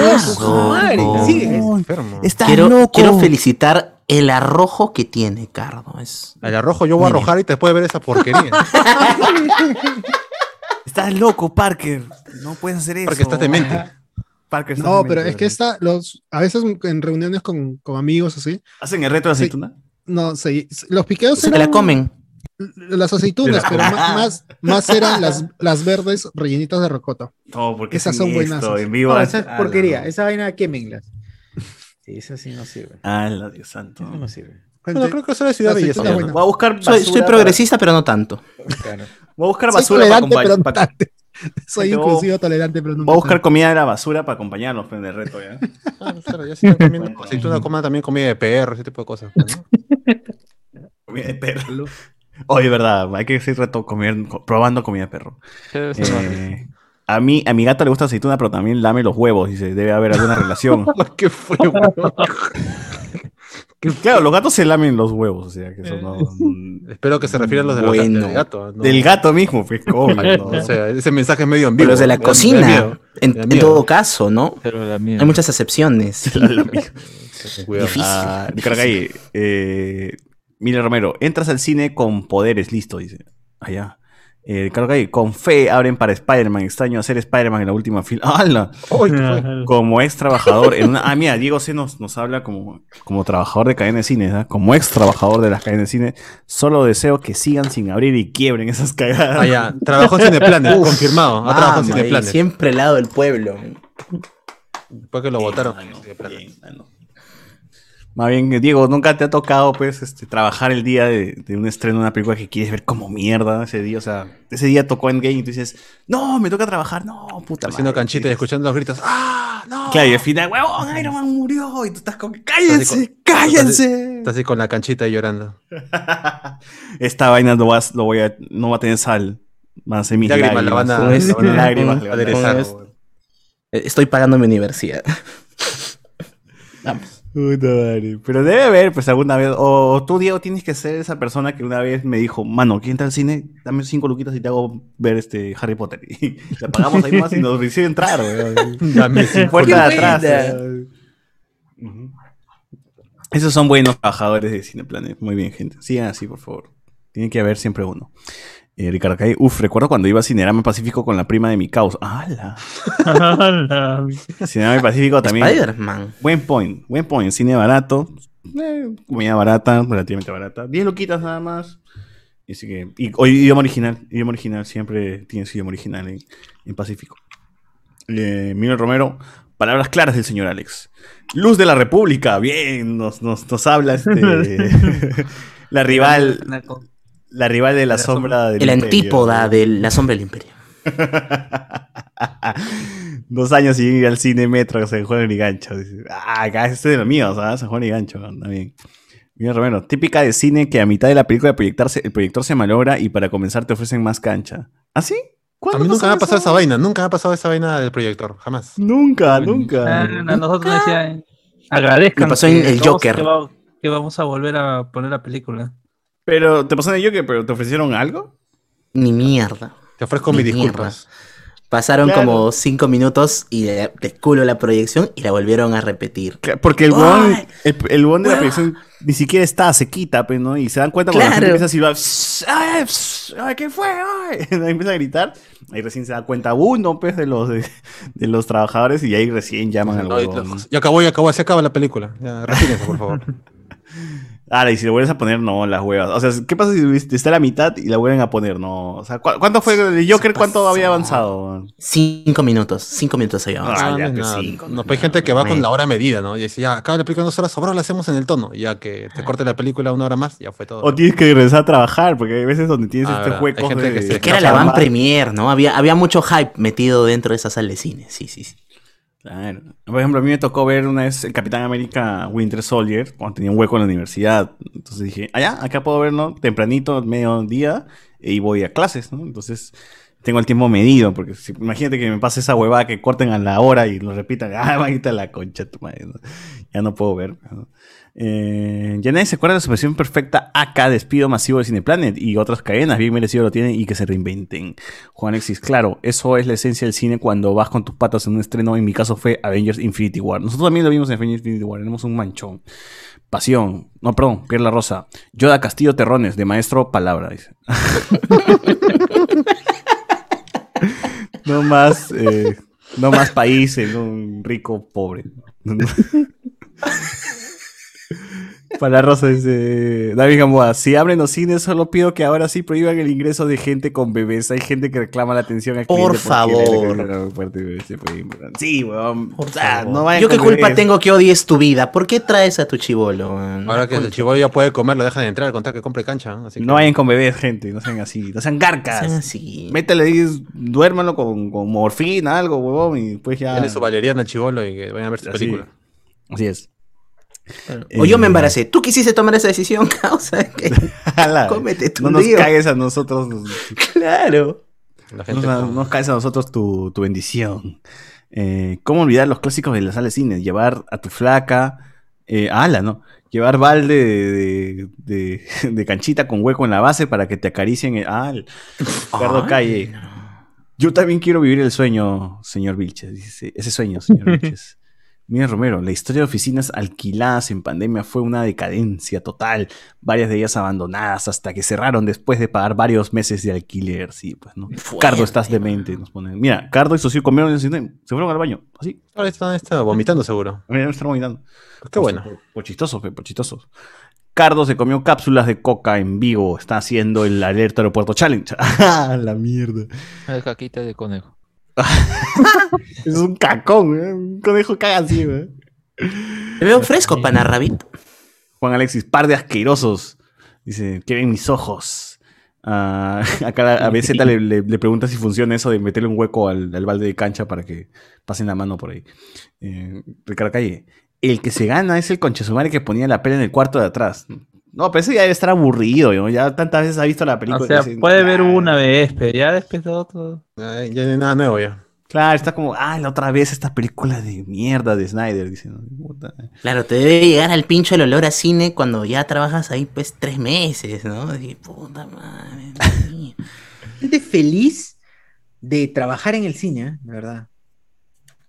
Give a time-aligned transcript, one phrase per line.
[2.21, 2.91] Estás Quiero, loco.
[2.93, 5.95] quiero felicitar el arrojo que tiene, Cardo.
[5.99, 6.35] Es...
[6.43, 8.51] Al arrojo yo voy a arrojar y te puede ver esa porquería.
[10.85, 12.03] Estás loco, Parker.
[12.43, 13.07] No puedes hacer eso.
[13.07, 13.83] Porque estás demente.
[14.49, 18.61] Parker, No, pero es que esta, los, a veces en reuniones con, con amigos así,
[18.81, 19.43] ¿Hacen el reto de Sí.
[19.43, 19.73] aceituna?
[20.05, 22.11] no sé, los piqueos Se la comen.
[22.75, 27.33] las aceitunas, pero más, más eran las, las verdes rellenitas de rocoto.
[27.45, 28.79] No, porque Esas son esto buenazas.
[28.79, 29.13] En vivo.
[29.13, 30.05] No, esa es porquería.
[30.05, 31.03] Esa vaina quémenlas.
[32.01, 32.99] Sí, esa sí no sirve.
[33.01, 34.03] Ah, la Dios santo.
[34.03, 34.61] Eso no sirve.
[34.85, 36.03] Bueno, creo que eso es ciudad La belleza.
[36.03, 38.41] Voy a buscar Soy, para- progresista, pero no tanto.
[38.83, 39.05] Claro.
[39.35, 40.63] Voy a buscar basura para pero no.
[41.67, 44.99] Soy inclusivo tolerante, pero no Voy a buscar comida de la basura para acompañarnos pues,
[44.99, 45.59] en el reto, ¿ya?
[45.99, 49.31] Ah, claro, ya están comiendo aceituna, coman también comida de perro, ese tipo de cosas.
[49.33, 49.65] pues, ¿no?
[51.05, 51.85] Comida de perro.
[52.47, 55.39] Oye, verdad, hay que hacer reto comer, probando comida de perro.
[55.73, 56.67] Eh,
[57.07, 59.93] a mí, a mi gata le gusta aceituna, pero también lame los huevos, dice, debe
[59.93, 60.85] haber alguna relación.
[61.15, 61.93] ¿Qué fue, weón?
[64.01, 66.17] Claro, los gatos se lamen los huevos, o sea, que eso no...
[66.89, 68.19] Espero que se refiera a los de los Bueno.
[68.25, 68.71] del gato.
[68.71, 68.83] ¿no?
[68.83, 70.13] Del gato mismo, pues, ¿cómo?
[70.13, 70.45] No.
[70.45, 71.91] O sea, ese mensaje es medio Pero ambiguo.
[71.91, 74.55] los de la da- cocina, miedo, en, da todo caso, ¿no?
[74.63, 75.17] Pero la mía.
[75.19, 76.31] Hay muchas excepciones.
[77.65, 77.85] Cuidado.
[77.87, 78.01] Difícil.
[78.05, 78.63] Ah, difícil.
[78.63, 80.17] Cargay, eh,
[80.59, 83.25] Mira Romero, entras al cine con poderes, listo, dice.
[83.59, 83.99] Allá.
[84.47, 86.61] Eh, Cargay, con fe abren para Spider-Man.
[86.61, 88.21] Extraño hacer Spider-Man en la última fila.
[88.35, 88.69] ¡Hala!
[89.65, 91.01] Como ex trabajador en una.
[91.01, 94.45] Ah, mira, Diego C nos, nos habla como, como trabajador de cadena de cine, ¿ah?
[94.47, 96.15] Como ex trabajador de las cadenas de cine.
[96.45, 99.37] Solo deseo que sigan sin abrir y quiebren esas cagadas.
[99.39, 99.75] Ah, ya.
[99.83, 101.49] Trabajó en Cineplanet, confirmado.
[101.49, 102.29] Ha trabajado ahí, Cineplanet.
[102.29, 103.55] Siempre al lado del pueblo.
[104.89, 105.75] Después que lo votaron.
[105.75, 105.89] Bien,
[106.19, 106.85] mano, bien, mano.
[108.15, 111.67] Más bien, Diego, ¿nunca te ha tocado, pues, este, trabajar el día de, de un
[111.67, 113.97] estreno de una película que quieres ver como mierda ese día?
[113.97, 115.75] O sea, ese día tocó Endgame y tú dices,
[116.07, 117.95] no, me toca trabajar, no, puta Haciendo madre".
[117.99, 118.99] canchita y escuchando los gritos.
[119.03, 119.65] ¡Ah!
[119.67, 119.89] ¡No!
[119.91, 121.85] Claro, y al final, huevón, Iron Man murió.
[121.85, 124.17] Y tú estás así cállense, con- cállense.
[124.19, 125.59] Estás así con la canchita y llorando.
[126.99, 129.41] Esta vaina no, vas, lo voy a, no va a tener sal.
[129.83, 132.03] Van a ser mis Lágrimas, la van a- Son la van a- lágrimas.
[133.73, 135.03] Eh, Estoy pagando mi universidad.
[136.83, 137.14] Vamos.
[137.35, 138.17] Puta madre.
[138.25, 139.49] Pero debe haber, pues, alguna vez.
[139.57, 142.91] O tú, Diego, tienes que ser esa persona que una vez me dijo, mano, ¿quién
[142.91, 143.49] entra al cine?
[143.65, 145.99] Dame cinco luquitas y te hago ver este Harry Potter.
[146.21, 148.77] Y le pagamos ahí más y nos recibe entrar, weón.
[148.79, 150.23] Dame cinco Puerta de atrás.
[153.31, 155.19] Esos son buenos trabajadores de Cineplanet.
[155.19, 155.75] Muy bien, gente.
[155.81, 156.71] Sigan así, por favor.
[157.11, 158.13] Tiene que haber siempre uno.
[158.77, 161.69] Eh, Ricardo Cay, uf, recuerdo cuando iba a Cinerama Pacífico con la prima de mi
[161.69, 161.97] causa.
[162.01, 162.55] ¡Hala!
[164.45, 165.47] Cinerama Pacífico también.
[165.47, 166.13] Spider-Man.
[166.19, 167.31] Buen point, buen point.
[167.31, 168.09] Cine barato.
[168.59, 170.67] eh, comida barata, relativamente barata.
[170.67, 171.79] 10 loquitas nada más.
[172.47, 173.97] Y, así que, y o idioma original.
[174.11, 174.65] Idioma original.
[174.65, 176.19] Siempre tiene su idioma original en,
[176.65, 177.15] en Pacífico.
[178.09, 179.17] Eh, Miguel Romero.
[179.57, 180.89] Palabras claras del señor Alex.
[181.33, 182.39] Luz de la República.
[182.39, 184.11] Bien, nos, nos, nos habla este.
[185.69, 186.41] la rival.
[187.37, 188.99] La rival de la, sombra del El imperio.
[188.99, 190.51] antípoda de la sombra del imperio.
[193.27, 195.75] Dos años sin ir al cine metro San Juan y Gancho.
[195.77, 197.59] Dice, Ah, acá este es de los míos, ¿sabes?
[197.59, 198.73] San Juan y Gancho, también.
[199.35, 202.43] Mira, Romero, típica de cine que a mitad de la película de proyectarse, el proyector
[202.43, 204.69] se malogra y para comenzar te ofrecen más cancha.
[204.93, 205.15] ¿Ah, sí?
[205.73, 207.91] A mí nunca me ha pasado esa vaina, nunca me ha pasado esa vaina del
[207.91, 208.77] proyector, jamás.
[208.77, 209.83] Nunca, nunca.
[209.85, 211.23] Ah, a nosotros nos decían,
[211.69, 213.15] agradezcan Me pasó en el Joker.
[213.15, 213.49] Que, va-
[213.81, 215.73] que vamos a volver a poner la película.
[216.25, 217.25] Pero, ¿te pasó el Joker?
[217.25, 218.35] ¿Pero te ofrecieron algo?
[218.93, 219.75] Ni mierda.
[219.97, 220.61] Te ofrezco Ni mis mierda.
[220.63, 221.07] disculpas.
[221.69, 222.25] Pasaron Claro.
[222.25, 226.37] como cinco minutos y de, de culo la proyección y la volvieron a repetir.
[226.39, 227.47] Claro, Porque el ¡Ay!
[227.63, 230.57] el, el huevón de la proyección ni siquiera está, se quita, pues, ¿no?
[230.57, 231.55] Y se dan cuenta cuando la gente Claro.
[231.55, 233.87] empieza a silbar, "Shh, ay, ¿qué fue?
[233.87, 235.33] Ay", empieza a gritar,
[235.71, 237.65] ahí recién se da cuenta uno, pues, de los, de,
[238.13, 240.57] de los trabajadores y ahí recién llaman al No, huevón.
[240.71, 242.13] ya acabó, ya acabó, se acaba la película.
[242.21, 242.45] Ya,
[242.85, 243.21] por favor.
[244.51, 246.09] Ahora, y si le vuelves a poner, no, las huevas.
[246.11, 248.59] O sea, ¿qué pasa si está a la mitad y la vuelven a poner?
[248.59, 248.93] No.
[248.95, 250.33] O sea, ¿cu- ¿cuánto fue el Joker?
[250.35, 251.65] ¿Cuánto había avanzado?
[251.79, 253.97] Cinco minutos, cinco minutos había Ah, avanzado.
[253.97, 254.39] ya, no, pues, nada.
[254.41, 256.37] cinco, No, pues hay gente que va con la hora medida, ¿no?
[256.37, 258.53] Y dice, ya, acaba la película en dos horas, sobró, la hacemos en el tono.
[258.53, 260.83] Ya que te corte la película una hora más, ya fue todo.
[260.83, 263.93] O tienes que regresar a trabajar, porque hay veces donde tienes Ah, este hueco de...
[263.93, 265.49] que se- Es que era la van premier, ¿no?
[265.49, 268.05] Había, había mucho hype metido dentro de esa sala de cine.
[268.09, 268.55] Sí, sí, sí.
[269.25, 269.61] Claro.
[269.85, 273.33] Por ejemplo, a mí me tocó ver una vez el Capitán América Winter Soldier, cuando
[273.33, 274.51] tenía un hueco en la universidad.
[274.71, 277.87] Entonces dije, allá, acá puedo verlo tempranito, mediodía,
[278.19, 279.23] y voy a clases, ¿no?
[279.23, 279.73] Entonces
[280.21, 283.39] tengo el tiempo medido, porque si- imagínate que me pase esa huevada que corten a
[283.39, 286.13] la hora y lo repitan, ah, va a la concha, tu madre, ¿no?
[286.71, 287.35] Ya no puedo ver.
[287.51, 287.67] ¿no?
[288.17, 292.37] Eh, ya nadie se acuerda de la superación perfecta acá, despido masivo de Cineplanet y
[292.37, 294.75] otras cadenas, bien merecido lo tienen y que se reinventen.
[295.13, 298.35] Juan Alexis, claro, eso es la esencia del cine cuando vas con tus patas en
[298.35, 298.77] un estreno.
[298.77, 300.39] En mi caso fue Avengers Infinity War.
[300.41, 301.81] Nosotros también lo vimos en Avengers Infinity War.
[301.81, 302.61] Tenemos un manchón.
[303.29, 303.89] Pasión.
[303.99, 305.07] No, perdón, Pierre La Rosa.
[305.33, 307.29] Yoda Castillo Terrones, de maestro Palabra.
[307.29, 307.53] Dice.
[311.45, 312.11] no más.
[312.13, 312.55] eh,
[312.97, 315.25] no más país en un rico pobre.
[318.79, 322.99] Para Rosa dice David Gamboa, si abren los cines solo pido que ahora sí prohíban
[322.99, 324.51] el ingreso de gente con bebés.
[324.51, 326.97] Hay gente que reclama la atención al Por favor.
[328.59, 329.29] Sí, weón.
[329.29, 329.91] Por favor.
[329.93, 330.75] no vayan Yo qué culpa bebés.
[330.75, 331.91] tengo que odies tu vida.
[331.91, 333.37] ¿Por qué traes a tu chivolo?
[333.39, 336.03] Ahora que el chivolo ya puede comer, lo dejan de entrar, al contar que compre
[336.03, 336.35] cancha.
[336.35, 336.47] ¿no?
[336.47, 337.71] Así que- No vayan con bebés, gente.
[337.71, 338.31] No sean así.
[338.33, 338.99] No sean garcas.
[338.99, 339.69] Sean así.
[339.71, 343.53] Métele ahí, duérmalo con, con morfina, algo, huevón, y después ya.
[343.55, 345.39] Denle su valeriana al chivolo y que vayan a ver su Así.
[345.39, 345.67] película.
[346.29, 346.69] Así es.
[347.97, 348.65] O yo me Eh, embaracé.
[348.65, 350.43] Tú quisiste tomar esa decisión, causa.
[350.51, 350.71] que-
[351.49, 352.37] Cómete tu No nos lío.
[352.37, 353.27] cagues a nosotros.
[353.93, 354.65] Claro.
[355.11, 357.79] La No gente nos, nos caes a nosotros tu, tu bendición.
[358.31, 360.41] Eh, ¿Cómo olvidar los clásicos de la sala de cine?
[360.41, 361.77] Llevar a tu flaca.
[362.27, 363.01] Eh, ala, ¿no?
[363.29, 364.31] Llevar balde de,
[364.97, 367.97] de- de- de canchita con hueco en la base para que te acaricien.
[367.97, 368.45] el- Ah, el-
[369.13, 369.93] Ricardo Ay, Calle.
[370.77, 373.13] Yo también quiero vivir el sueño, señor Vilches.
[373.13, 374.77] Dice, ese sueño, señor Vilches.
[375.27, 379.67] Mira, Romero, la historia de oficinas alquiladas en pandemia fue una decadencia total.
[379.99, 384.13] Varias de ellas abandonadas hasta que cerraron después de pagar varios meses de alquiler.
[384.13, 384.69] Sí, pues, ¿no?
[384.77, 386.39] Fuerte, Cardo, estás demente, nos ponen.
[386.39, 388.61] Mira, Cardo y Socio comieron se fueron al baño.
[388.79, 389.01] Así.
[389.15, 390.63] Ahora está, está vomitando seguro.
[390.67, 391.41] Mira, están vomitando.
[391.79, 392.23] Pues qué bueno.
[392.23, 393.67] Por, por chistosos, pe, por chistosos.
[394.35, 396.59] Cardo se comió cápsulas de coca en vivo.
[396.59, 398.53] Está haciendo el alerta aeropuerto challenge.
[398.59, 399.87] ¡Ah, la mierda!
[400.27, 401.34] El caquita de conejo.
[403.05, 404.13] Es un cacón, ¿eh?
[404.13, 405.49] Un conejo caga así, ¿eh?
[406.59, 407.83] Te veo fresco, pana Rabbit.
[408.59, 410.17] Juan Alexis, par de asquerosos.
[410.63, 412.19] Dice, ¿qué ven mis ojos?
[412.63, 416.47] Ah, acá a BZ le, le- le pregunta si funciona eso de meterle un hueco
[416.49, 417.89] al, al balde de cancha para que
[418.25, 419.03] pasen la mano por ahí.
[419.61, 420.85] Eh, Ricardo Calle,
[421.21, 423.85] el que se gana es el conchesumare que ponía la pela en el cuarto de
[423.85, 424.25] atrás.
[424.75, 426.29] No, pero ese ya debe estar aburrido, ¿no?
[426.29, 427.63] Ya tantas veces ha visto la película.
[427.63, 430.43] O sea, puede ver una vez, pero ya después de otro.
[430.57, 431.81] Ay, ya no hay nada nuevo ya.
[432.09, 435.49] Claro, está como, ah, la otra vez esta película de mierda de Snyder.
[435.49, 436.33] Dice, "No, puta".
[436.61, 440.13] Claro, te debe llegar al pincho el olor a cine cuando ya trabajas ahí pues
[440.19, 441.33] tres meses, ¿no?
[441.35, 442.73] Y, puta madre.
[443.99, 444.97] Gente feliz
[445.61, 446.97] de trabajar en el cine, ¿eh?
[447.01, 447.47] de verdad.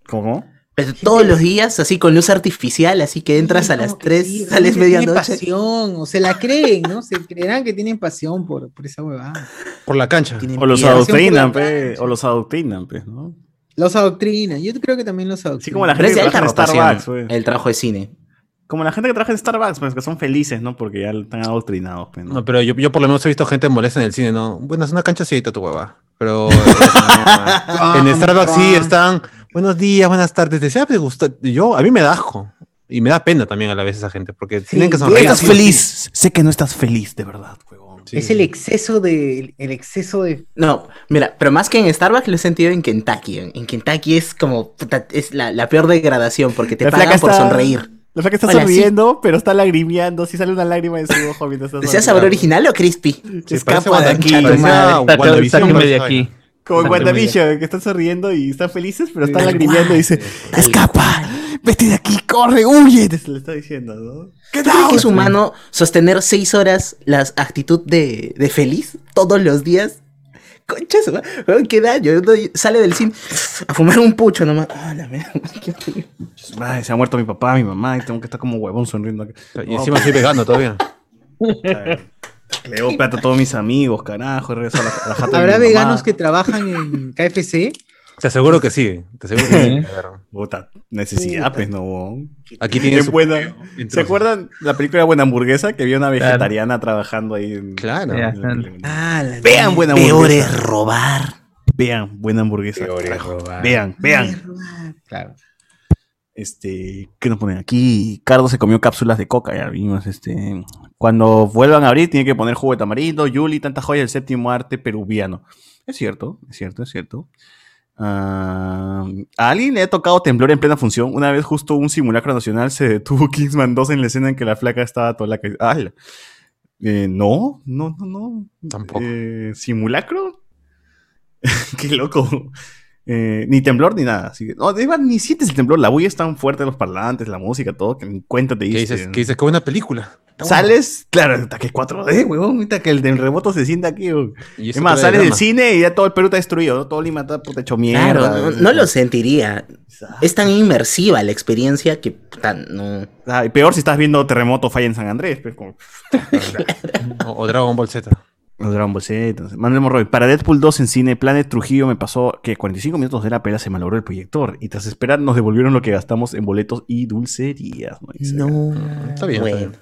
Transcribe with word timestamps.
¿Cómo? 0.08 0.44
Pero 0.76 0.92
todos 0.92 1.26
los 1.26 1.38
días, 1.38 1.80
así 1.80 1.98
con 1.98 2.14
luz 2.14 2.28
artificial, 2.28 3.00
así 3.00 3.22
que 3.22 3.38
entras 3.38 3.66
Sí, 3.66 3.72
a 3.72 3.76
las 3.76 3.86
como 3.88 3.98
que 3.98 4.04
3, 4.08 4.26
sí, 4.26 4.44
sales 4.44 4.76
medianoche. 4.76 5.14
pasión, 5.14 5.94
o 5.96 6.04
se 6.04 6.20
la 6.20 6.38
creen, 6.38 6.82
¿no? 6.82 7.00
Se 7.00 7.16
creerán 7.24 7.64
que 7.64 7.72
tienen 7.72 7.98
pasión 7.98 8.44
por, 8.46 8.70
por 8.70 8.84
esa 8.84 9.02
huevada. 9.02 9.48
Por 9.86 9.96
la 9.96 10.06
cancha. 10.06 10.36
Tienen 10.36 10.62
O 10.62 10.66
los 10.66 10.84
adoctrinan, 10.84 11.50
pe, 11.50 11.86
cancha. 11.88 12.02
o 12.02 12.06
los 12.06 12.22
adoctrinan, 12.24 12.86
pues, 12.86 13.06
¿no? 13.06 13.34
Los 13.74 13.96
adoctrinan, 13.96 14.62
yo 14.62 14.72
creo 14.78 14.98
que 14.98 15.04
también 15.04 15.30
los 15.30 15.40
adoctrinan. 15.46 15.64
Sí, 15.64 15.70
como 15.70 15.86
la 15.86 15.96
gente 15.96 16.12
que 16.12 16.20
trabaja 16.20 16.38
en 16.40 16.48
Starbucks, 16.50 17.04
pues. 17.06 17.26
el 17.30 17.44
trabajo 17.44 17.68
de 17.70 17.74
cine. 17.74 18.10
Como 18.66 18.84
la 18.84 18.92
gente 18.92 19.08
que 19.08 19.14
trabaja 19.14 19.32
en 19.32 19.38
Starbucks, 19.38 19.78
pues 19.78 19.94
que 19.94 20.02
son 20.02 20.18
felices, 20.18 20.60
¿no? 20.60 20.76
Porque 20.76 21.00
ya 21.00 21.10
están 21.10 21.40
adoctrinados, 21.42 22.08
pues, 22.12 22.26
¿no? 22.26 22.34
No, 22.34 22.44
pero 22.44 22.60
yo, 22.60 22.74
yo 22.74 22.92
por 22.92 23.00
lo 23.00 23.08
menos 23.08 23.24
he 23.24 23.30
visto 23.30 23.46
gente 23.46 23.70
molesta 23.70 24.00
en 24.00 24.06
el 24.06 24.12
cine, 24.12 24.30
¿no? 24.30 24.58
Bueno, 24.58 24.84
es 24.84 24.92
una 24.92 25.02
canchacita 25.02 25.52
tu 25.52 25.60
hueva. 25.60 25.96
Pero 26.18 26.48
eh, 26.50 27.98
en 27.98 28.14
Starbucks 28.14 28.52
sí 28.54 28.74
están. 28.74 29.22
Buenos 29.56 29.78
días, 29.78 30.06
buenas 30.06 30.34
tardes. 30.34 30.60
Decía, 30.60 30.86
me 30.86 30.98
gusta. 30.98 31.30
Yo, 31.40 31.78
a 31.78 31.80
mí 31.80 31.90
me 31.90 32.02
da 32.02 32.12
asco. 32.12 32.52
Y 32.90 33.00
me 33.00 33.08
da 33.08 33.24
pena 33.24 33.46
también 33.46 33.70
a 33.70 33.74
la 33.74 33.84
vez 33.84 33.96
esa 33.96 34.10
gente, 34.10 34.34
porque 34.34 34.60
tienen 34.60 34.90
que 34.90 34.98
sonreír. 34.98 35.24
estás 35.24 35.40
feliz. 35.40 36.10
Sé 36.12 36.30
que 36.30 36.42
no 36.42 36.50
estás 36.50 36.74
feliz, 36.74 37.16
de 37.16 37.24
verdad, 37.24 37.56
huevón. 37.70 38.02
sí. 38.04 38.18
Es 38.18 38.28
el 38.28 38.42
exceso 38.42 39.00
de. 39.00 39.54
El 39.56 39.70
exceso 39.70 40.24
de. 40.24 40.44
No, 40.56 40.88
mira, 41.08 41.36
pero 41.38 41.50
más 41.52 41.70
que 41.70 41.78
en 41.78 41.92
Starbucks 41.94 42.28
lo 42.28 42.34
he 42.34 42.38
sentido 42.38 42.70
en 42.70 42.82
Kentucky. 42.82 43.38
En 43.38 43.52
en 43.54 43.64
Kentucky 43.64 44.18
es 44.18 44.34
como, 44.34 44.72
puta, 44.72 45.06
es 45.10 45.32
la, 45.32 45.50
la 45.52 45.70
peor 45.70 45.86
degradación 45.86 46.52
porque 46.52 46.76
te 46.76 46.84
La 46.84 46.90
pagan 46.90 47.06
flaca 47.06 47.20
por 47.22 47.30
está- 47.30 47.42
sonreír. 47.48 47.90
La 48.12 48.20
flaca 48.20 48.36
está 48.36 48.48
Hola, 48.48 48.60
sonriendo, 48.60 49.20
pero 49.22 49.38
está 49.38 49.54
lagrimeando. 49.54 50.26
Si 50.26 50.36
sale 50.36 50.52
una 50.52 50.66
lágrima 50.66 50.98
de 50.98 51.06
su 51.06 51.30
ojo 51.30 51.46
mientras 51.48 51.68
está 51.70 51.80
¿Deseas 51.80 52.04
sabor 52.04 52.20
sonriendo. 52.20 52.36
original 52.36 52.66
o 52.68 52.72
crispy? 52.74 53.22
Escapa 53.48 54.02
de 54.02 54.10
aquí. 54.10 55.48
Sáquenme 55.48 55.86
de 55.86 55.98
aquí. 55.98 56.28
Como 56.66 56.82
en 56.82 56.88
WandaVision, 56.88 57.58
que 57.58 57.64
están 57.64 57.80
sonriendo 57.80 58.32
y 58.32 58.50
están 58.50 58.70
felices, 58.70 59.10
pero 59.14 59.26
están 59.26 59.44
Tal 59.44 59.52
lagrimeando 59.52 59.94
y 59.94 59.98
dice, 59.98 60.18
Tal 60.50 60.60
escapa, 60.60 61.22
vete 61.62 61.86
de 61.86 61.94
aquí, 61.94 62.18
corre, 62.26 62.66
huye. 62.66 63.08
Se 63.16 63.30
le 63.30 63.38
está 63.38 63.52
diciendo, 63.52 63.94
¿no? 63.94 64.32
¿Tú 64.52 64.62
crees 64.62 64.88
que 64.90 64.96
es 64.96 65.04
humano 65.04 65.52
sostener 65.70 66.22
seis 66.22 66.54
horas 66.54 66.96
la 67.04 67.20
actitud 67.36 67.82
de, 67.84 68.34
de 68.36 68.48
feliz 68.48 68.98
todos 69.14 69.40
los 69.40 69.62
días? 69.62 70.00
Concha, 70.66 70.98
su 71.04 71.12
madre, 71.12 71.28
weón, 71.46 71.66
qué 71.66 71.80
daño. 71.80 72.18
Uno 72.18 72.32
sale 72.54 72.80
del 72.80 72.94
cine 72.94 73.12
a 73.68 73.72
fumar 73.72 74.00
un 74.00 74.14
pucho 74.14 74.44
nomás. 74.44 74.66
Ah, 74.74 74.92
la 74.94 75.06
mierda. 75.06 75.30
qué. 75.62 76.04
Ay, 76.60 76.82
se 76.82 76.92
ha 76.92 76.96
muerto 76.96 77.16
mi 77.16 77.22
papá, 77.22 77.54
mi 77.54 77.62
mamá, 77.62 77.96
y 77.96 78.00
tengo 78.00 78.18
que 78.20 78.26
estar 78.26 78.40
como 78.40 78.56
huevón 78.56 78.86
sonriendo. 78.86 79.24
Y 79.64 79.74
encima 79.74 80.02
soy 80.02 80.10
vegano 80.10 80.44
todavía. 80.44 80.76
Le 82.68 82.76
debo 82.76 82.96
plata 82.96 83.18
a 83.18 83.20
todos 83.20 83.36
mis 83.36 83.54
amigos, 83.54 84.02
carajo, 84.02 84.52
a 84.52 84.56
la, 84.56 84.68
a 84.68 85.08
la 85.08 85.14
jata 85.14 85.30
de 85.30 85.36
¿Habrá 85.36 85.52
mamá. 85.54 85.58
veganos 85.64 86.02
que 86.02 86.12
trabajan 86.14 86.68
en 86.68 87.12
KFC? 87.12 87.72
Te 88.18 88.28
aseguro 88.28 88.60
que 88.60 88.70
sí. 88.70 89.04
Te 89.18 89.26
aseguro 89.26 89.48
que 89.48 89.62
sí. 89.82 89.86
Puta, 90.32 90.70
necesidad, 90.90 91.52
pues, 91.52 91.68
no. 91.68 92.16
Aquí 92.60 92.80
tienen 92.80 93.00
En 93.00 93.04
su- 93.04 93.10
buena- 93.12 93.54
en 93.76 93.90
¿Se 93.90 94.00
acuerdan 94.00 94.48
la 94.60 94.74
película 94.74 95.04
Buena 95.04 95.24
Hamburguesa? 95.24 95.74
Que 95.74 95.82
había 95.82 95.98
una 95.98 96.08
vegetariana 96.10 96.80
trabajando 96.80 97.34
ahí. 97.34 97.52
En, 97.52 97.74
Claro. 97.74 98.14
En. 98.14 98.78
Ah, 98.84 99.22
la 99.22 99.40
Vean 99.40 99.74
Buena 99.74 99.94
Peor 99.94 100.10
Hamburguesa. 100.12 100.48
es 100.48 100.60
robar. 100.62 101.34
Vean 101.74 102.20
Buena 102.22 102.40
Hamburguesa. 102.40 102.86
carajo. 102.86 103.38
Vean, 103.62 103.94
vean. 103.98 104.42
Claro. 105.06 105.34
Este, 106.36 107.08
¿qué 107.18 107.30
nos 107.30 107.38
ponen 107.38 107.56
aquí? 107.56 108.20
Cardo 108.22 108.48
se 108.48 108.58
comió 108.58 108.78
cápsulas 108.78 109.16
de 109.16 109.26
coca, 109.26 109.56
ya 109.56 109.70
vimos. 109.70 110.06
Este, 110.06 110.62
cuando 110.98 111.46
vuelvan 111.46 111.82
a 111.82 111.88
abrir, 111.88 112.10
tiene 112.10 112.26
que 112.26 112.34
poner 112.34 112.54
jugo 112.54 112.74
de 112.74 112.76
tamarindo, 112.76 113.26
Yuli, 113.26 113.58
tanta 113.58 113.80
joya, 113.80 114.02
el 114.02 114.10
séptimo 114.10 114.50
arte 114.50 114.76
peruviano. 114.76 115.44
Es 115.86 115.96
cierto, 115.96 116.38
es 116.50 116.56
cierto, 116.58 116.82
es 116.82 116.90
cierto. 116.90 117.26
Ah, 117.96 119.06
a 119.38 119.50
alguien 119.50 119.72
le 119.72 119.80
ha 119.80 119.88
tocado 119.88 120.20
temblor 120.20 120.50
en 120.50 120.58
plena 120.58 120.76
función. 120.76 121.14
Una 121.14 121.32
vez, 121.32 121.42
justo 121.42 121.74
un 121.74 121.88
simulacro 121.88 122.34
nacional, 122.34 122.70
se 122.70 122.86
detuvo 122.86 123.28
Kingsman 123.30 123.74
2 123.74 123.90
en 123.90 124.02
la 124.02 124.08
escena 124.08 124.28
en 124.28 124.36
que 124.36 124.44
la 124.44 124.56
flaca 124.56 124.82
estaba 124.82 125.16
toda 125.16 125.28
la 125.28 125.38
que. 125.38 125.56
¡Hala! 125.58 125.94
Eh, 126.80 127.06
no, 127.08 127.62
no, 127.64 127.96
no, 127.98 128.06
no. 128.06 128.46
Tampoco. 128.68 129.00
Eh, 129.02 129.52
¿Simulacro? 129.54 130.42
Qué 131.80 131.88
loco. 131.96 132.28
Eh, 133.08 133.46
ni 133.48 133.60
temblor 133.60 133.94
ni 133.94 134.02
nada. 134.02 134.28
Así 134.28 134.48
que, 134.48 134.54
no, 134.56 134.72
de 134.72 134.84
verdad, 134.86 135.02
ni 135.04 135.20
sientes 135.20 135.48
el 135.48 135.54
temblor. 135.54 135.78
La 135.78 135.88
bulla 135.88 136.08
es 136.08 136.16
tan 136.16 136.36
fuerte, 136.36 136.64
los 136.64 136.76
parlantes, 136.76 137.28
la 137.28 137.38
música, 137.38 137.72
todo, 137.72 137.96
que 137.96 138.06
ni 138.06 138.20
cuenta 138.22 138.58
te 138.58 138.68
¿Qué 138.68 138.78
diste. 138.78 138.94
dices? 138.94 139.08
¿Qué 139.12 139.20
dices? 139.20 139.36
Qué 139.36 139.44
buena 139.44 139.60
película. 139.60 140.18
Sales, 140.42 141.06
claro, 141.08 141.34
hasta 141.36 141.58
que 141.58 141.72
4D, 141.72 142.26
huevón, 142.26 142.56
ahorita 142.56 142.80
que 142.80 142.90
el 142.90 143.00
del 143.00 143.16
remoto 143.16 143.54
se 143.54 143.64
sienta 143.64 143.88
aquí. 143.88 144.10
Y 144.58 144.68
Es 144.68 144.80
más, 144.82 145.00
sales 145.00 145.20
del 145.22 145.32
cine 145.32 145.76
y 145.76 145.80
ya 145.80 145.94
todo 145.94 146.04
el 146.04 146.12
Perú 146.12 146.26
está 146.26 146.36
destruido, 146.36 146.76
¿no? 146.76 146.86
Todo 146.88 147.00
Lima 147.00 147.22
está 147.22 147.42
puta 147.42 147.62
hecho 147.62 147.78
mierda. 147.78 148.12
Claro, 148.12 148.50
no, 148.50 148.50
no 148.50 148.72
lo 148.74 148.86
sentiría. 148.86 149.66
Es 150.20 150.34
tan 150.34 150.50
inmersiva 150.50 151.22
la 151.22 151.32
experiencia 151.32 152.02
que 152.02 152.10
puta, 152.10 152.52
no. 152.52 153.06
Ah, 153.26 153.46
y 153.46 153.48
peor 153.48 153.72
si 153.72 153.78
estás 153.78 153.96
viendo 153.96 154.26
Terremoto 154.26 154.68
Falla 154.68 154.86
en 154.86 154.94
San 154.94 155.08
Andrés, 155.08 155.38
pues, 155.40 155.54
como... 155.54 155.76
O, 157.24 157.42
o 157.42 157.46
Dragon 157.46 157.74
Ball 157.74 157.88
Z. 157.88 158.10
Los 158.58 158.72
Dragon 158.72 158.92
Ball 158.92 159.02
Z. 159.02 159.56
Manuel 159.56 159.82
Morroy. 159.82 160.04
Para 160.06 160.26
Deadpool 160.26 160.60
2 160.60 160.80
en 160.80 160.86
cine, 160.86 161.16
Planet 161.16 161.48
Trujillo 161.48 161.86
me 161.86 161.96
pasó 161.96 162.40
que 162.42 162.56
45 162.56 162.96
minutos 162.96 163.22
de 163.22 163.30
la 163.30 163.42
pela 163.42 163.58
se 163.58 163.68
malogró 163.68 163.96
el 163.96 164.04
proyector. 164.04 164.56
Y 164.60 164.68
tras 164.70 164.86
esperar 164.86 165.20
nos 165.20 165.34
devolvieron 165.36 165.74
lo 165.74 165.82
que 165.82 165.90
gastamos 165.90 166.32
en 166.32 166.44
boletos 166.46 166.84
y 166.86 167.06
dulcerías. 167.06 167.98
¿no? 168.00 168.48
No. 168.48 168.74
Está 169.10 169.26
bien, 169.26 169.42
está 169.46 169.56
Bueno. 169.56 169.56
bien. 169.56 169.72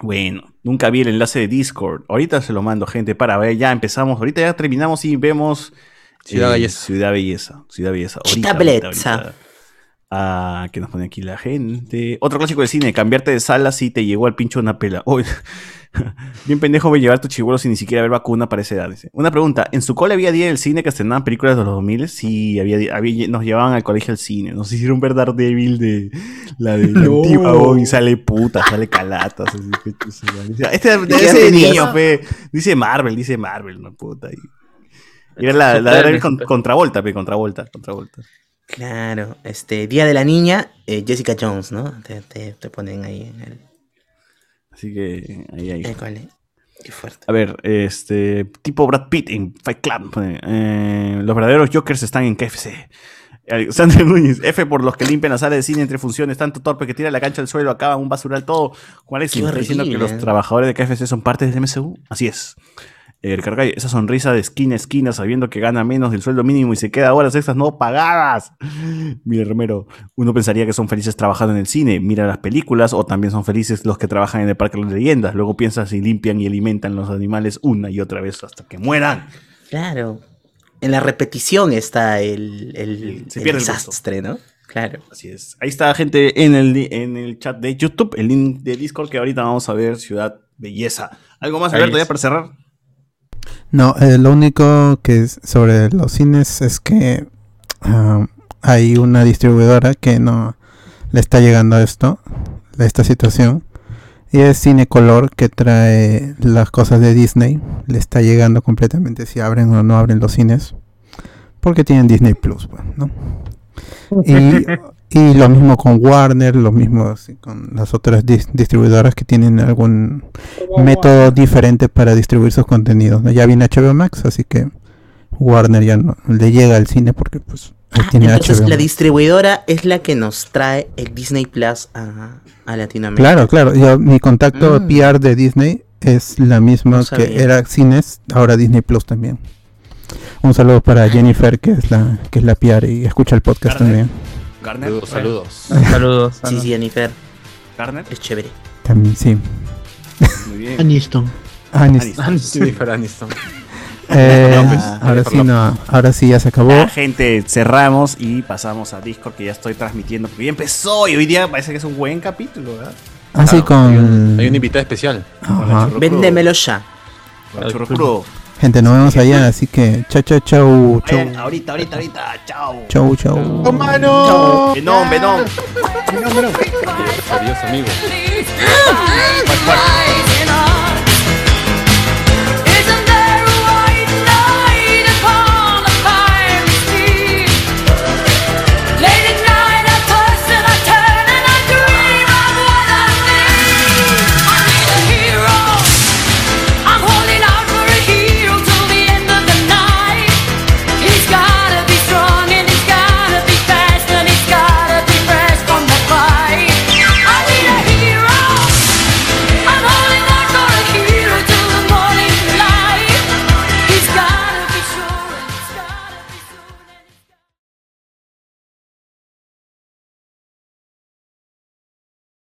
Bueno, 0.00 0.54
nunca 0.62 0.90
vi 0.90 1.02
el 1.02 1.08
enlace 1.08 1.40
de 1.40 1.48
Discord. 1.48 2.04
Ahorita 2.08 2.40
se 2.40 2.52
lo 2.52 2.62
mando, 2.62 2.86
gente, 2.86 3.14
para 3.14 3.36
ver. 3.36 3.56
Ya 3.56 3.70
empezamos. 3.70 4.18
Ahorita 4.18 4.40
ya 4.40 4.54
terminamos 4.54 5.04
y 5.04 5.16
vemos. 5.16 5.72
Ciudad 6.24 6.50
eh, 6.50 6.54
Belleza. 6.54 6.80
Ciudad 6.86 7.12
Belleza. 7.12 7.64
Ciudad 7.68 7.92
Belleza. 7.92 8.20
Ahorita, 8.24 8.50
ahorita, 8.52 8.86
ahorita. 8.86 9.34
Ah, 10.10 10.68
¿qué 10.72 10.80
nos 10.80 10.90
pone 10.90 11.04
aquí 11.06 11.22
la 11.22 11.38
gente? 11.38 12.18
Otro 12.20 12.38
clásico 12.38 12.60
del 12.60 12.68
cine, 12.68 12.92
cambiarte 12.92 13.30
de 13.30 13.40
sala 13.40 13.72
si 13.72 13.90
te 13.90 14.04
llegó 14.04 14.26
al 14.26 14.34
pincho 14.34 14.60
una 14.60 14.78
pela. 14.78 15.02
Uy, 15.06 15.24
bien 16.46 16.58
pendejo 16.60 16.88
voy 16.88 16.98
a 16.98 17.02
llevar 17.02 17.20
tu 17.20 17.28
chivolo 17.28 17.58
sin 17.58 17.70
ni 17.70 17.76
siquiera 17.76 18.00
haber 18.00 18.10
vacuna 18.10 18.48
para 18.48 18.62
esa 18.62 18.74
edad. 18.76 18.88
dice. 18.90 19.10
Una 19.12 19.30
pregunta, 19.30 19.66
¿en 19.72 19.82
su 19.82 19.94
cole 19.94 20.14
había 20.14 20.32
día 20.32 20.46
del 20.46 20.58
cine 20.58 20.82
que 20.82 20.88
estrenaban 20.88 21.24
películas 21.24 21.56
de 21.56 21.64
los 21.64 21.74
2000? 21.74 22.08
Sí, 22.08 22.58
había, 22.60 22.96
había- 22.96 23.28
nos 23.28 23.44
llevaban 23.44 23.74
al 23.74 23.82
colegio 23.82 24.12
al 24.12 24.18
cine. 24.18 24.52
Nos 24.52 24.72
hicieron 24.72 25.00
ver 25.00 25.14
Daredevil 25.14 25.78
de 25.78 26.10
la 26.58 26.76
de 26.76 26.88
la 26.88 27.00
No. 27.06 27.16
antigua, 27.22 27.52
oh, 27.54 27.76
y 27.78 27.86
sale 27.86 28.16
puta, 28.16 28.62
sale 28.68 28.88
calatas. 28.88 29.52
Este 30.72 30.98
¿De 30.98 31.06
qué 31.08 31.24
ese 31.26 31.38
de 31.44 31.50
niño, 31.50 31.92
fe. 31.92 32.20
Dice 32.52 32.74
Marvel, 32.74 33.14
dice 33.16 33.36
Marvel, 33.36 33.80
no 33.82 33.94
puta. 33.94 34.28
Y 35.38 35.44
era 35.46 35.52
la, 35.54 35.80
la 35.80 35.92
Daredevil 35.92 36.20
con, 36.20 36.36
contravolta, 36.38 37.02
pe, 37.02 37.12
contravolta, 37.14 37.66
contravolta. 37.72 38.22
Claro, 38.66 39.36
este, 39.44 39.86
Día 39.86 40.06
de 40.06 40.14
la 40.14 40.24
Niña, 40.24 40.70
eh, 40.86 41.04
Jessica 41.06 41.34
Jones, 41.38 41.72
¿no? 41.72 41.92
Te, 42.02 42.20
te- 42.22 42.52
te 42.52 42.70
ponen 42.70 43.04
ahí 43.04 43.22
en 43.34 43.40
el, 43.42 43.58
Así 44.82 44.92
que 44.92 45.46
ahí, 45.52 45.70
ahí. 45.70 45.80
en 45.82 45.90
el 45.90 45.96
cole. 45.96 46.28
Qué 46.82 46.90
fuerte. 46.90 47.24
A 47.28 47.32
ver, 47.32 47.56
este 47.62 48.46
tipo 48.62 48.84
Brad 48.84 49.08
Pitt 49.08 49.30
en 49.30 49.54
Fight 49.62 49.78
Club. 49.80 50.12
eh, 50.42 51.20
los 51.22 51.36
verdaderos 51.36 51.70
Jokers 51.72 52.02
están 52.02 52.24
en 52.24 52.34
KFC. 52.34 52.88
Alexander 53.48 54.04
Núñez, 54.06 54.40
F 54.42 54.66
por 54.66 54.82
los 54.82 54.96
que 54.96 55.04
limpian 55.04 55.30
la 55.30 55.38
sala 55.38 55.54
de 55.54 55.62
cine 55.62 55.82
entre 55.82 55.98
funciones, 55.98 56.36
tanto 56.36 56.62
torpe 56.62 56.88
que 56.88 56.94
tira 56.94 57.12
la 57.12 57.20
cancha 57.20 57.42
al 57.42 57.46
suelo, 57.46 57.70
acaban 57.70 58.00
un 58.00 58.08
basural 58.08 58.44
todo. 58.44 58.72
¿me 59.08 59.24
está 59.24 59.52
diciendo 59.52 59.84
que 59.84 59.98
los 59.98 60.18
trabajadores 60.18 60.66
de 60.66 60.74
KFC 60.74 61.06
son 61.06 61.22
parte 61.22 61.46
del 61.46 61.60
MSU? 61.60 61.96
Así 62.08 62.26
es. 62.26 62.56
El 63.22 63.40
Cargay, 63.40 63.72
esa 63.76 63.88
sonrisa 63.88 64.32
de 64.32 64.40
esquina 64.40 64.74
a 64.74 64.76
esquina 64.76 65.12
sabiendo 65.12 65.48
que 65.48 65.60
gana 65.60 65.84
menos 65.84 66.10
del 66.10 66.22
sueldo 66.22 66.42
mínimo 66.42 66.72
y 66.72 66.76
se 66.76 66.90
queda 66.90 67.14
horas 67.14 67.36
extras 67.36 67.56
no 67.56 67.78
pagadas. 67.78 68.52
Mira, 69.24 69.44
Romero, 69.44 69.86
uno 70.16 70.34
pensaría 70.34 70.66
que 70.66 70.72
son 70.72 70.88
felices 70.88 71.14
trabajando 71.16 71.54
en 71.54 71.60
el 71.60 71.68
cine, 71.68 72.00
mira 72.00 72.26
las 72.26 72.38
películas 72.38 72.92
o 72.92 73.06
también 73.06 73.30
son 73.30 73.44
felices 73.44 73.84
los 73.84 73.96
que 73.96 74.08
trabajan 74.08 74.40
en 74.40 74.48
el 74.48 74.56
Parque 74.56 74.76
de 74.76 74.84
las 74.84 74.92
Leyendas. 74.92 75.36
Luego 75.36 75.56
piensas 75.56 75.90
si 75.90 76.00
limpian 76.00 76.40
y 76.40 76.48
alimentan 76.48 76.96
los 76.96 77.10
animales 77.10 77.60
una 77.62 77.90
y 77.90 78.00
otra 78.00 78.20
vez 78.20 78.42
hasta 78.42 78.66
que 78.66 78.78
mueran. 78.78 79.28
Claro. 79.70 80.18
En 80.80 80.90
la 80.90 80.98
repetición 80.98 81.72
está 81.72 82.20
el, 82.20 82.72
el, 82.76 83.24
Se 83.28 83.38
el 83.38 83.44
pierde 83.44 83.60
el 83.60 83.66
gusto. 83.66 83.72
desastre, 83.72 84.20
¿no? 84.20 84.38
Claro. 84.66 85.00
Así 85.12 85.28
es. 85.28 85.56
Ahí 85.60 85.68
está, 85.68 85.94
gente, 85.94 86.44
en 86.44 86.56
el, 86.56 86.88
en 86.90 87.16
el 87.16 87.38
chat 87.38 87.58
de 87.58 87.76
YouTube, 87.76 88.14
el 88.16 88.26
link 88.26 88.62
de 88.62 88.76
Discord 88.76 89.10
que 89.10 89.18
ahorita 89.18 89.42
vamos 89.42 89.68
a 89.68 89.74
ver 89.74 89.96
Ciudad 89.96 90.40
Belleza. 90.56 91.10
¿Algo 91.38 91.60
más, 91.60 91.72
Alberto, 91.72 91.98
ya 91.98 92.06
para 92.06 92.18
cerrar? 92.18 92.61
No, 93.70 93.94
eh, 94.00 94.18
lo 94.18 94.32
único 94.32 94.98
que 95.02 95.22
es 95.22 95.40
sobre 95.42 95.90
los 95.90 96.12
cines 96.12 96.60
es 96.60 96.80
que 96.80 97.26
ah, 97.80 98.26
hay 98.60 98.96
una 98.96 99.24
distribuidora 99.24 99.94
que 99.94 100.18
no 100.20 100.56
le 101.10 101.20
está 101.20 101.40
llegando 101.40 101.76
a 101.76 101.82
esto, 101.82 102.18
a 102.78 102.84
esta 102.84 103.04
situación. 103.04 103.64
Y 104.30 104.40
es 104.40 104.60
Cinecolor 104.60 105.30
que 105.30 105.50
trae 105.50 106.34
las 106.38 106.70
cosas 106.70 107.00
de 107.00 107.12
Disney. 107.12 107.60
Le 107.86 107.98
está 107.98 108.22
llegando 108.22 108.62
completamente 108.62 109.26
si 109.26 109.40
abren 109.40 109.72
o 109.74 109.82
no 109.82 109.98
abren 109.98 110.20
los 110.20 110.32
cines. 110.32 110.74
Porque 111.60 111.84
tienen 111.84 112.08
Disney 112.08 112.34
Plus, 112.34 112.66
pues, 112.66 112.82
¿no? 112.96 113.10
Y, 114.26 114.66
y 115.14 115.34
lo 115.34 115.48
mismo 115.48 115.76
con 115.76 115.98
Warner, 116.00 116.56
lo 116.56 116.72
mismo 116.72 117.08
así 117.08 117.34
con 117.34 117.70
las 117.74 117.92
otras 117.94 118.24
dis- 118.24 118.48
distribuidoras 118.52 119.14
que 119.14 119.24
tienen 119.24 119.60
algún 119.60 120.24
método 120.78 121.30
diferente 121.30 121.88
para 121.88 122.14
distribuir 122.14 122.52
sus 122.52 122.66
contenidos. 122.66 123.22
¿no? 123.22 123.30
Ya 123.30 123.46
viene 123.46 123.66
HBO 123.68 123.94
Max, 123.94 124.24
así 124.24 124.44
que 124.44 124.68
Warner 125.38 125.82
ya 125.84 125.96
no 125.96 126.16
le 126.28 126.50
llega 126.52 126.76
al 126.76 126.86
cine 126.86 127.12
porque 127.12 127.40
pues 127.40 127.74
ahí 127.90 128.02
tiene 128.10 128.26
Entonces 128.26 128.58
HBO 128.58 128.68
la 128.68 128.74
Max. 128.76 128.82
distribuidora 128.82 129.64
es 129.66 129.84
la 129.84 129.98
que 130.00 130.14
nos 130.14 130.48
trae 130.52 130.88
el 130.96 131.14
Disney 131.14 131.46
Plus 131.46 131.88
a, 131.94 132.36
a 132.66 132.76
Latinoamérica. 132.76 133.32
Claro, 133.32 133.48
claro. 133.48 133.74
Yo, 133.74 133.98
mi 133.98 134.18
contacto 134.20 134.80
Mm. 134.80 134.86
PR 134.88 135.18
de 135.20 135.34
Disney 135.36 135.82
es 136.00 136.38
la 136.38 136.60
misma 136.60 136.98
No 136.98 137.04
que 137.16 137.42
era 137.42 137.64
Cines, 137.64 138.20
ahora 138.34 138.56
Disney 138.56 138.80
Plus 138.82 139.04
también. 139.04 139.38
Un 140.42 140.52
saludo 140.54 140.80
para 140.82 141.08
Jennifer, 141.08 141.58
que 141.60 141.70
es 141.72 141.90
la 141.90 142.18
que 142.30 142.40
es 142.40 142.44
la 142.44 142.54
PR 142.56 142.88
y 142.90 143.04
escucha 143.04 143.34
el 143.36 143.40
podcast 143.42 143.78
también. 143.78 144.10
Garner. 144.62 144.88
Saludos, 144.88 145.08
saludos. 145.08 145.48
Saludos. 145.90 146.40
Sí, 146.44 146.60
sí, 146.60 146.68
Jennifer. 146.68 147.10
Garner. 147.76 148.04
Es 148.10 148.20
chévere. 148.20 148.48
También, 148.82 149.16
sí. 149.16 149.36
Muy 150.48 150.58
bien. 150.58 150.80
Aniston. 150.80 151.30
Anis. 151.72 152.18
Aniston. 152.18 152.60
Jennifer 152.62 152.90
Aniston. 152.90 153.28
Eh, 154.14 154.68
ahora 155.00 155.24
sí 155.24 155.36
no, 155.42 155.78
ahora 155.88 156.12
sí 156.12 156.28
ya 156.28 156.38
se 156.38 156.48
acabó. 156.48 156.70
Ya, 156.70 156.88
gente, 156.88 157.42
cerramos 157.46 158.16
y 158.18 158.42
pasamos 158.42 158.92
a 158.92 159.00
Discord 159.00 159.32
que 159.34 159.44
ya 159.46 159.52
estoy 159.52 159.72
transmitiendo 159.72 160.28
porque 160.28 160.44
ya 160.44 160.50
empezó 160.50 161.08
y 161.08 161.16
hoy 161.16 161.24
día 161.24 161.50
parece 161.50 161.70
que 161.70 161.78
es 161.78 161.84
un 161.84 161.96
buen 161.96 162.20
capítulo, 162.20 162.76
¿verdad? 162.76 162.92
Claro, 163.32 163.48
Hay, 163.50 163.58
un- 163.58 163.64
con 163.64 164.40
hay 164.40 164.48
una 164.48 164.56
invitada 164.56 164.82
especial. 164.82 165.24
La 165.48 165.86
Véndemelo 165.98 166.52
ya. 166.52 166.82
con 167.54 167.62
el 167.62 167.72
churro 167.72 167.86
crudo. 167.86 168.24
Gente, 168.62 168.80
nos 168.80 168.92
vemos 168.92 169.16
allá, 169.16 169.48
así 169.48 169.66
que 169.66 170.04
chao, 170.08 170.22
chao, 170.22 170.38
chao, 170.38 171.02
chau. 171.04 171.18
Vayan 171.18 171.36
ahorita, 171.36 171.72
ahorita, 171.72 171.96
ahorita. 171.96 172.34
Chao. 172.46 172.84
Chau, 172.88 173.16
chau. 173.16 173.36
¡Mano! 173.72 174.72
Venom, 174.72 175.10
Venom. 175.10 175.40
Adiós, 177.28 177.58
amigos. 177.64 177.90